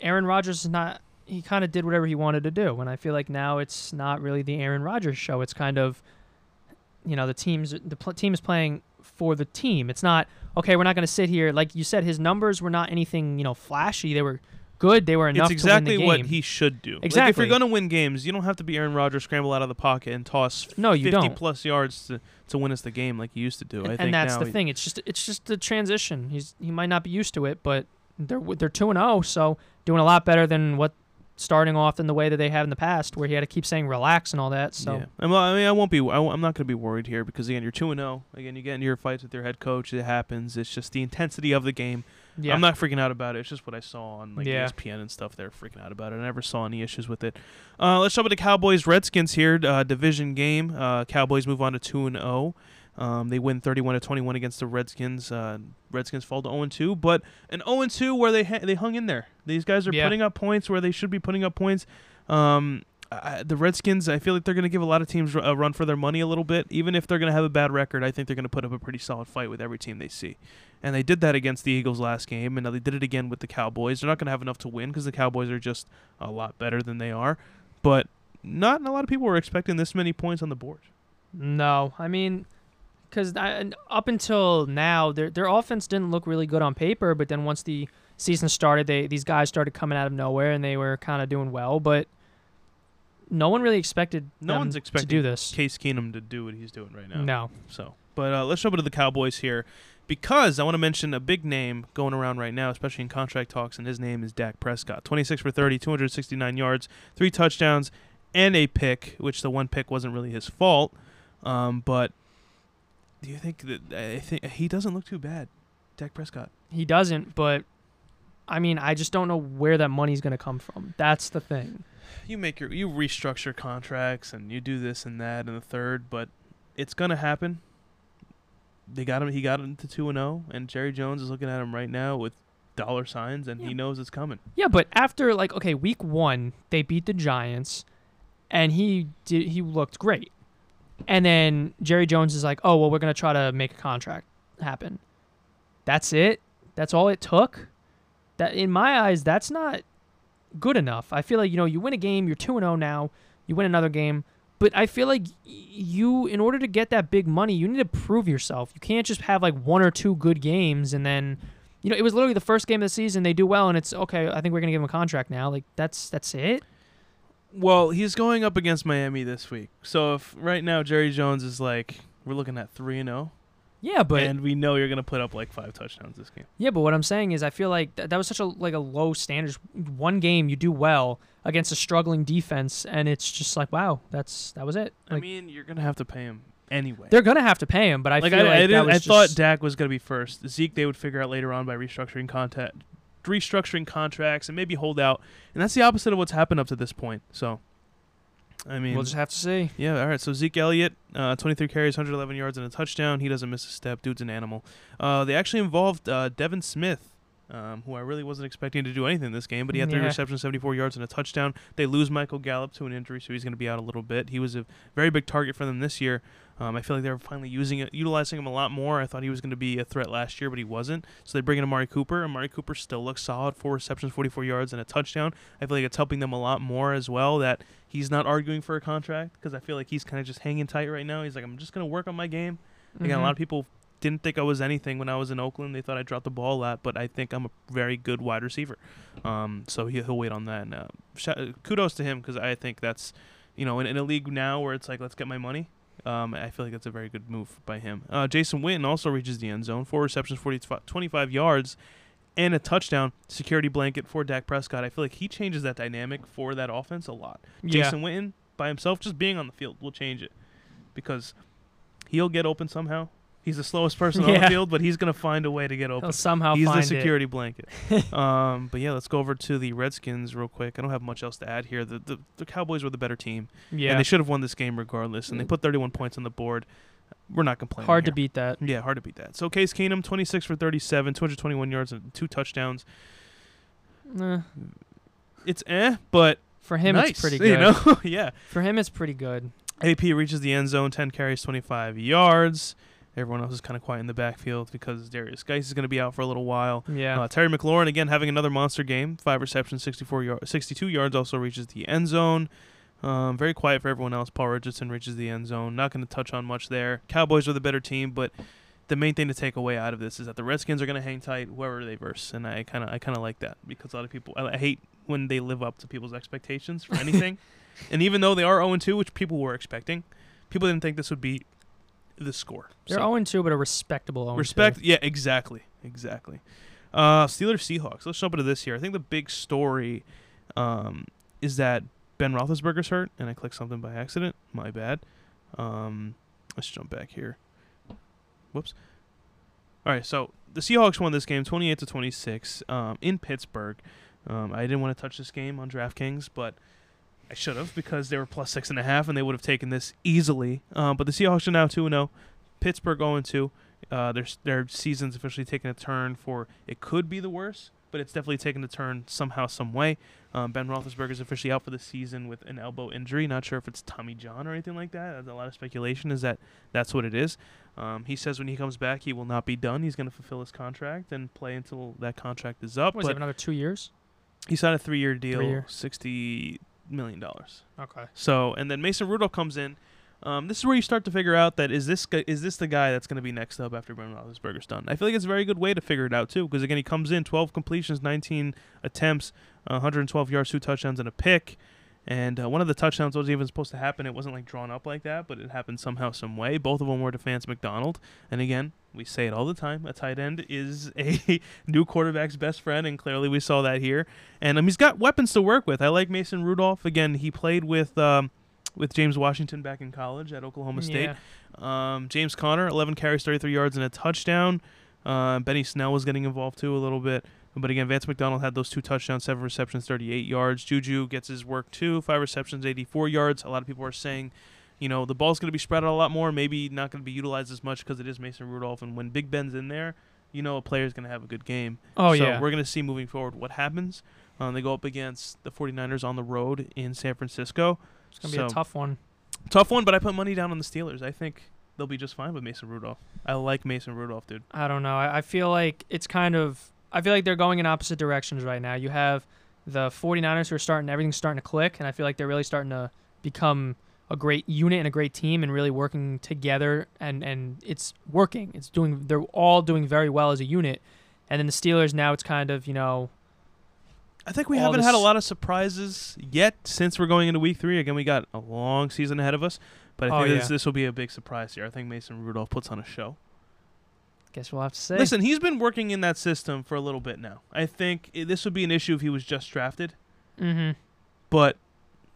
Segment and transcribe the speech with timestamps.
[0.00, 1.00] Aaron Rodgers is not.
[1.26, 3.92] He kind of did whatever he wanted to do, and I feel like now it's
[3.92, 5.40] not really the Aaron Rodgers show.
[5.40, 6.02] It's kind of,
[7.06, 7.74] you know, the teams.
[7.84, 9.88] The pl- team is playing for the team.
[9.88, 10.76] It's not okay.
[10.76, 12.04] We're not going to sit here like you said.
[12.04, 14.12] His numbers were not anything you know flashy.
[14.12, 14.40] They were
[14.78, 15.06] good.
[15.06, 16.98] They were enough it's exactly to win the what he should do.
[17.02, 19.52] Like, if you're going to win games, you don't have to be Aaron Rodgers, scramble
[19.52, 21.36] out of the pocket and toss No, you 50 don't.
[21.36, 23.78] plus yards to, to win us the game like he used to do.
[23.78, 24.68] I and, think and that's the he- thing.
[24.68, 26.30] It's just it's just the transition.
[26.30, 27.86] He's he might not be used to it, but
[28.18, 30.92] they're they're two and zero, so doing a lot better than what
[31.36, 33.46] starting off in the way that they have in the past, where he had to
[33.46, 34.74] keep saying relax and all that.
[34.74, 35.06] So yeah.
[35.18, 35.98] I mean, I won't be.
[35.98, 38.22] I'm not going to be worried here because again, you're two and zero.
[38.34, 39.92] Again, you get into your fights with your head coach.
[39.92, 40.56] It happens.
[40.56, 42.04] It's just the intensity of the game.
[42.38, 43.40] Yeah, I'm not freaking out about it.
[43.40, 44.66] It's just what I saw on like Yeah.
[44.68, 45.36] ESPN and stuff.
[45.36, 46.16] They're freaking out about it.
[46.16, 47.36] I never saw any issues with it.
[47.80, 49.58] Uh, let's jump into Cowboys Redskins here.
[49.62, 50.74] Uh, division game.
[50.76, 52.54] Uh, Cowboys move on to two and zero.
[52.96, 55.32] Um, they win 31 to 21 against the Redskins.
[55.32, 55.58] Uh,
[55.90, 59.06] Redskins fall to 0 2, but an 0 2 where they ha- they hung in
[59.06, 59.26] there.
[59.44, 60.04] These guys are Yeah.
[60.04, 61.86] putting up points where they should be putting up points.
[62.28, 62.84] Um,
[63.22, 65.54] I, the Redskins, I feel like they're going to give a lot of teams a
[65.54, 66.66] run for their money a little bit.
[66.70, 68.64] Even if they're going to have a bad record, I think they're going to put
[68.64, 70.36] up a pretty solid fight with every team they see.
[70.82, 73.28] And they did that against the Eagles last game, and now they did it again
[73.28, 74.00] with the Cowboys.
[74.00, 75.86] They're not going to have enough to win because the Cowboys are just
[76.20, 77.38] a lot better than they are.
[77.82, 78.06] But
[78.42, 80.80] not a lot of people were expecting this many points on the board.
[81.32, 82.46] No, I mean,
[83.08, 87.14] because up until now, their their offense didn't look really good on paper.
[87.14, 90.62] But then once the season started, they these guys started coming out of nowhere and
[90.62, 91.80] they were kind of doing well.
[91.80, 92.08] But
[93.30, 95.52] no one really expected No one's to expecting do this.
[95.52, 97.22] Case Keenum to do what he's doing right now.
[97.22, 99.64] No, So, but uh, let's jump into the Cowboys here
[100.06, 103.50] because I want to mention a big name going around right now, especially in contract
[103.50, 105.04] talks, and his name is Dak Prescott.
[105.04, 107.90] 26 for 30, 269 yards, three touchdowns,
[108.34, 110.92] and a pick, which the one pick wasn't really his fault.
[111.42, 112.12] Um, but
[113.22, 115.48] do you think that I think he doesn't look too bad,
[115.96, 116.50] Dak Prescott?
[116.70, 117.34] he doesn't.
[117.34, 117.64] But
[118.48, 120.94] I mean, I just don't know where that money's going to come from.
[120.96, 121.84] That's the thing.
[122.26, 126.08] You make your you restructure contracts and you do this and that and the third,
[126.10, 126.28] but
[126.76, 127.60] it's gonna happen.
[128.92, 129.28] They got him.
[129.28, 131.88] He got him to two and zero, and Jerry Jones is looking at him right
[131.88, 132.34] now with
[132.76, 133.68] dollar signs, and Yeah.
[133.68, 134.38] he knows it's coming.
[134.56, 137.84] Yeah, but after like okay, week one they beat the Giants,
[138.50, 140.32] and he did he looked great,
[141.08, 144.26] and then Jerry Jones is like, oh well, we're gonna try to make a contract
[144.60, 144.98] happen.
[145.86, 146.40] That's it.
[146.74, 147.68] That's all it took.
[148.36, 149.82] That in my eyes, that's not
[150.58, 151.12] good enough.
[151.12, 153.10] I feel like you know you win a game, you're two and zero now.
[153.46, 154.24] You win another game,
[154.58, 157.84] but I feel like you, in order to get that big money, you need to
[157.84, 158.70] prove yourself.
[158.74, 161.38] You can't just have like one or two good games and then
[161.84, 163.24] you know, it was literally the first game of the season.
[163.24, 164.26] They do well, and it's okay.
[164.26, 165.50] I think we're gonna give him a contract now.
[165.50, 166.62] Like that's that's it.
[167.52, 171.60] Well, he's going up against Miami this week, so if right now Jerry Jones is
[171.60, 173.32] like, we're looking at three and zero,
[173.84, 176.46] Yeah, but and we know you're gonna put up like five touchdowns this game.
[176.56, 178.72] yeah, but what I'm saying is, I feel like th- that was such a like
[178.72, 179.56] a low standard.
[179.74, 184.52] One game you do well against a struggling defense, and it's just like, wow, that's
[184.52, 184.94] that was it.
[185.10, 187.08] I mean, you're gonna have to pay him anyway.
[187.10, 188.86] they're gonna have to pay him, but I like feel I, like I, that didn't,
[188.86, 190.48] was I thought Dak was gonna be first.
[190.48, 192.76] Zeke they would figure out later on by restructuring contact,
[193.24, 195.20] restructuring contracts, and maybe hold out.
[195.52, 197.20] And that's the opposite of what's happened up to this point.
[197.32, 197.60] So,
[198.66, 199.70] I mean, we'll just have to see.
[199.76, 200.20] yeah, all right.
[200.20, 203.20] So Zeke Elliott, uh, 23 carries, 111 yards, and a touchdown.
[203.20, 204.00] He doesn't miss a step.
[204.02, 204.64] Dude's an animal.
[204.98, 207.10] Uh, they actually involved uh, Devin Smith.
[207.50, 209.90] Um, who I really wasn't expecting to do anything in this game, but he had
[209.90, 210.06] three Yeah.
[210.06, 211.52] receptions, 74 yards, and a touchdown.
[211.76, 214.02] They lose Michael Gallup to an injury, so he's going to be out a little
[214.02, 214.30] bit.
[214.30, 214.64] He was a
[214.96, 216.22] very big target for them this year.
[216.60, 219.00] Um, I feel like they're finally using it, utilizing him a lot more.
[219.00, 221.04] I thought he was going to be a threat last year, but he wasn't.
[221.24, 222.22] So they bring in Amari Cooper.
[222.22, 225.34] And Amari Cooper still looks solid, four receptions, 44 yards, and a touchdown.
[225.60, 228.60] I feel like it's helping them a lot more as well that he's not arguing
[228.60, 231.24] for a contract because I feel like he's kind of just hanging tight right now.
[231.24, 232.58] He's like, I'm just going to work on my game.
[233.00, 233.32] Again, a lot Mhm.
[233.32, 233.66] of people
[234.00, 235.74] didn't think I was anything when I was in Oakland.
[235.74, 238.20] They thought I dropped the ball a lot, but I think I'm a very good
[238.22, 238.78] wide receiver.
[239.24, 240.62] Um, so he, he'll wait on that.
[240.62, 240.86] And, uh,
[241.16, 241.28] sh-
[241.64, 243.12] kudos to him because I think that's,
[243.56, 245.68] you know, in, in a league now where it's like, let's get my money.
[246.06, 248.02] Um, I feel like that's a very good move by him.
[248.10, 251.76] Uh, Jason Witten also reaches the end zone, four receptions, 40, 25 yards,
[252.36, 253.12] and a touchdown.
[253.28, 254.84] Security blanket for Dak Prescott.
[254.84, 257.40] I feel like he changes that dynamic for that offense a lot.
[257.62, 257.84] yeah.
[257.84, 260.32] Jason Witten by himself, just being on the field, will change it
[260.92, 261.32] because
[262.08, 263.08] he'll get open somehow.
[263.44, 264.48] He's the slowest person on the Yeah.
[264.48, 266.06] field, but he's gonna find a way to get open.
[266.06, 267.68] He'll somehow He's the find security blanket.
[268.12, 270.78] um, but yeah, let's go over to the Redskins real quick.
[270.78, 271.84] I don't have much else to add here.
[271.84, 273.48] The the, the Cowboys were the better team.
[273.70, 275.28] Yeah, and they should have won this game regardless.
[275.28, 275.48] And they Mm.
[275.48, 276.64] put 31 points on the board.
[277.32, 277.86] We're not complaining.
[277.86, 278.14] hard to here.
[278.14, 278.62] beat that.
[278.62, 279.36] Yeah, hard to beat that.
[279.36, 282.84] So Case Keenum, 26 for 37, 221 yards and two touchdowns.
[284.20, 284.38] Eh,
[285.46, 287.48] It's eh, but for him, nice, it's pretty good.
[287.48, 288.30] You know, yeah.
[288.48, 289.50] For him, it's pretty good.
[289.82, 292.74] AP reaches the end zone, 10 carries, 25 yards.
[293.16, 295.88] Everyone else is kind of quiet in the backfield because Derrius Guice is going to
[295.88, 296.84] be out for a little while.
[296.92, 301.14] Yeah, Uh, Terry McLaurin again having another monster game, five receptions, 64 yard, 62 yards,
[301.14, 302.48] also reaches the end zone.
[303.02, 304.30] Um, very quiet for everyone else.
[304.30, 305.76] Paul Richardson reaches the end zone.
[305.76, 307.02] Not going to touch on much there.
[307.06, 308.32] Cowboys are the better team, but
[308.88, 310.96] the main thing to take away out of this is that the Redskins are going
[310.96, 313.58] to hang tight whoever they verse, and I kind of I kind of like that
[313.66, 316.82] because a lot of people I, I hate when they live up to people's expectations
[316.84, 317.38] for anything,
[317.90, 320.02] and even though they are 0 2, which people were expecting,
[320.50, 321.42] people didn't think this would be
[322.16, 322.70] the score.
[322.86, 326.40] they're So- 0 2, but a respectable 0 Respect, yeah, exactly, exactly.
[326.92, 328.06] Uh, Steelers Seahawks.
[328.06, 328.76] Let's jump into this here.
[328.76, 330.04] I think the big story
[330.56, 331.06] um,
[331.42, 331.82] is that
[332.18, 334.36] Ben Roethlisberger's hurt, and I clicked something by accident.
[334.52, 335.00] My bad.
[335.58, 336.14] Um,
[336.56, 337.36] let's jump back here.
[338.52, 338.74] Whoops.
[339.84, 343.76] All right, so the Seahawks won this game, twenty-eight to twenty-six, um, in Pittsburgh.
[344.26, 346.54] Um, I didn't want to touch this game on DraftKings, but
[347.30, 349.42] I should have because they were plus six and a half, and they would have
[349.42, 350.62] taken this easily.
[350.74, 352.10] Um, but the Seahawks are now two and zero.
[352.60, 353.50] Pittsburgh 0 2.
[353.90, 358.00] Uh, their their season's officially taking a turn for it could be the worst, but
[358.00, 359.98] it's definitely taken a turn somehow, some way.
[360.32, 363.26] Um, ben Roethlisberger is officially out for the season with an elbow injury.
[363.26, 365.12] Not sure if it's Tommy John or anything like that.
[365.12, 366.38] There's a lot of speculation is that
[366.72, 367.36] that's what it is.
[367.76, 369.82] Um, he says when he comes back, he will not be done.
[369.82, 372.94] He's going to fulfill his contract and play until that contract is up.
[372.94, 373.90] What is it, another two years?
[374.48, 375.64] he signed a three-year deal, Three-year.
[375.68, 376.60] sixty
[376.90, 377.62] million dollars.
[377.78, 378.04] Okay.
[378.14, 379.76] So, and then Mason Rudolph comes in.
[380.22, 382.56] Um, this is where you start to figure out that is this gu- is this
[382.56, 384.84] the guy that's going to be next up after Ben Roethlisberger's done.
[384.88, 386.78] I feel like it's a very good way to figure it out too, because again
[386.78, 389.32] he comes in 12 completions, 19 attempts,
[389.66, 391.58] uh, 112 yards, two touchdowns, and a pick.
[392.06, 394.06] And uh, one of the touchdowns wasn't even supposed to happen.
[394.06, 396.58] It wasn't like drawn up like that, but it happened somehow, some way.
[396.58, 397.98] Both of them were to Vance McDonald.
[398.30, 402.36] And again, we say it all the time: a tight end is a new quarterback's
[402.36, 404.06] best friend, and clearly we saw that here.
[404.40, 405.80] And um, he's got weapons to work with.
[405.80, 406.84] I like Mason Rudolph.
[406.84, 408.30] Again, he played with um,
[408.76, 411.10] with James Washington back in college at Oklahoma State.
[411.58, 411.94] Yeah.
[411.94, 414.60] Um, James Conner, 11 carries, 33 yards, and a touchdown.
[415.06, 417.24] Uh, Benny Snell was getting involved too a little bit.
[417.56, 420.64] But again, Vance McDonald had those two touchdowns, seven receptions, 38 yards.
[420.64, 423.44] Juju gets his work too, five receptions, 84 yards.
[423.44, 424.32] A lot of people are saying,
[424.80, 427.02] you know, the ball's going to be spread out a lot more, maybe not going
[427.02, 428.82] to be utilized as much because it is Mason Rudolph.
[428.82, 429.94] And when Big Ben's in there,
[430.32, 431.78] you know a player's going to have a good game.
[431.96, 432.40] Oh so yeah.
[432.40, 434.02] we're going to see moving forward what happens.
[434.40, 437.78] Um, they go up against the 49ers on the road in San Francisco.
[438.10, 438.98] It's gonna be a tough one.
[439.50, 441.02] Tough one, but I put money down on the Steelers.
[441.02, 442.98] I think they'll be just fine with Mason Rudolph.
[443.26, 444.42] I like Mason Rudolph, dude.
[444.50, 444.96] I don't know.
[444.96, 446.70] I, I feel like it's kind of.
[446.94, 448.74] I feel like they're going in opposite directions right now.
[448.74, 449.26] You have
[449.66, 452.42] the 49ers who are starting, everything's starting to click, and I feel like they're really
[452.44, 452.90] starting to
[453.22, 453.76] become
[454.10, 458.52] a great unit and a great team and really working together, and, and it's working.
[458.54, 460.80] It's doing, they're all doing very well as a unit.
[461.28, 463.08] And then the Steelers now, it's kind of, you know,
[464.26, 467.58] I think we haven't had a lot of surprises yet since we're going into week
[467.58, 467.78] three.
[467.78, 469.58] Again, we got a long season ahead of us,
[469.96, 471.64] but I Oh, think this, this will be a big surprise here.
[471.66, 473.16] I think Mason Rudolph puts on a show.
[474.34, 474.98] Guess we'll have to say.
[474.98, 477.40] Listen, he's been working in that system for a little bit now.
[477.52, 479.94] I think this would be an issue if he was just drafted,
[480.40, 480.72] Mm-hmm.
[481.30, 481.56] but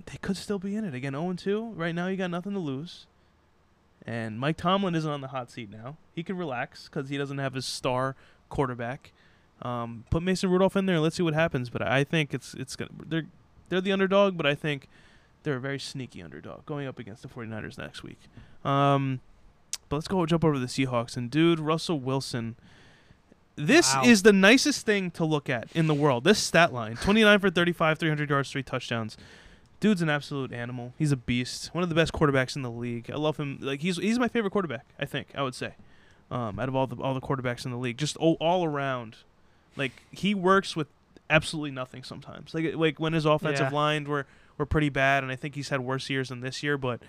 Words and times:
they 0.07 0.17
could 0.21 0.37
still 0.37 0.59
be 0.59 0.75
in 0.75 0.85
it. 0.85 0.95
Again, 0.95 1.13
0 1.13 1.33
2. 1.35 1.73
Right 1.77 1.95
now, 1.95 2.09
you 2.09 2.17
got 2.17 2.31
nothing 2.31 2.53
to 2.53 2.59
lose. 2.59 3.07
And 4.07 4.39
Mike 4.41 4.57
Tomlin 4.57 4.95
isn't 4.95 5.11
on 5.11 5.21
the 5.21 5.29
hot 5.29 5.51
seat 5.51 5.71
now. 5.71 5.97
He 6.15 6.23
can 6.23 6.37
relax 6.37 6.89
because 6.89 7.09
he 7.11 7.19
doesn't 7.19 7.39
have 7.39 7.55
his 7.55 7.67
star 7.67 8.17
quarterback. 8.49 9.13
Um, 9.61 10.05
put 10.11 10.23
Mason 10.23 10.49
Rudolph 10.51 10.77
in 10.77 10.87
there 10.87 10.95
and 10.97 11.03
let's 11.03 11.17
see 11.17 11.23
what 11.23 11.35
happens. 11.35 11.69
But 11.69 11.83
I 11.83 12.05
think 12.05 12.33
it's 12.33 12.55
it's 12.55 12.75
gonna 12.77 12.91
they're 13.07 13.27
they're 13.69 13.81
the 13.81 13.93
underdog, 13.93 14.37
but 14.37 14.47
I 14.47 14.55
think 14.55 14.89
they're 15.43 15.57
a 15.57 15.61
very 15.61 15.79
sneaky 15.79 16.23
underdog 16.23 16.65
going 16.65 16.87
up 16.87 16.99
against 16.99 17.23
the 17.23 17.29
49ers 17.29 17.77
next 17.77 18.03
week. 18.03 18.19
Um, 18.65 19.21
but 19.89 19.97
let's 19.97 20.09
go 20.09 20.25
jump 20.27 20.45
over 20.45 20.55
to 20.55 20.61
the 20.61 20.67
Seahawks 20.67 21.17
and 21.17 21.31
dude, 21.31 21.61
Russell 21.61 21.99
Wilson. 22.01 22.57
This 23.57 23.93
Wow. 23.95 24.03
is 24.05 24.23
the 24.23 24.33
nicest 24.33 24.87
thing 24.87 25.11
to 25.13 25.25
look 25.25 25.51
at 25.51 25.69
in 25.75 25.89
the 25.89 25.95
world. 25.95 26.23
This 26.25 26.39
stat 26.39 26.73
line: 26.73 26.97
29 26.97 27.39
for 27.41 27.51
35, 27.51 27.99
300 27.99 28.31
yards, 28.31 28.51
three 28.53 28.63
touchdowns. 28.63 29.17
Dude's 29.81 30.03
an 30.03 30.09
absolute 30.09 30.53
animal. 30.53 30.93
He's 30.99 31.13
a 31.13 31.17
beast. 31.17 31.73
One 31.75 31.83
of 31.83 31.89
the 31.89 31.95
best 31.95 32.13
quarterbacks 32.13 32.55
in 32.57 32.63
the 32.63 32.71
league. 32.71 33.11
I 33.13 33.17
love 33.17 33.37
him. 33.37 33.59
Like 33.61 33.81
he's 33.81 33.97
he's 33.97 34.19
my 34.19 34.29
favorite 34.29 34.51
quarterback. 34.53 34.85
I 34.99 35.05
think 35.07 35.29
I 35.35 35.43
would 35.43 35.55
say, 35.57 35.75
um, 36.31 36.59
out 36.61 36.69
of 36.69 36.77
all 36.77 36.87
the 36.87 36.97
all 37.03 37.15
the 37.15 37.21
quarterbacks 37.21 37.65
in 37.65 37.71
the 37.73 37.77
league, 37.77 37.97
just 37.99 38.17
all, 38.19 38.37
all 38.41 38.65
around. 38.65 39.17
Like 39.77 39.93
he 40.13 40.35
works 40.35 40.77
with 40.77 40.87
absolutely 41.31 41.71
nothing 41.73 42.03
sometimes. 42.05 42.55
Like 42.55 42.75
like 42.77 43.01
when 43.01 43.13
his 43.13 43.25
offensive 43.25 43.71
Yeah. 43.71 43.77
line 43.77 44.05
were 44.05 44.27
were 44.57 44.67
pretty 44.67 44.89
bad, 44.89 45.23
and 45.25 45.33
I 45.33 45.37
think 45.37 45.55
he's 45.57 45.69
had 45.69 45.81
worse 45.81 46.09
years 46.11 46.29
than 46.29 46.41
this 46.41 46.63
year, 46.63 46.77
but 46.79 47.01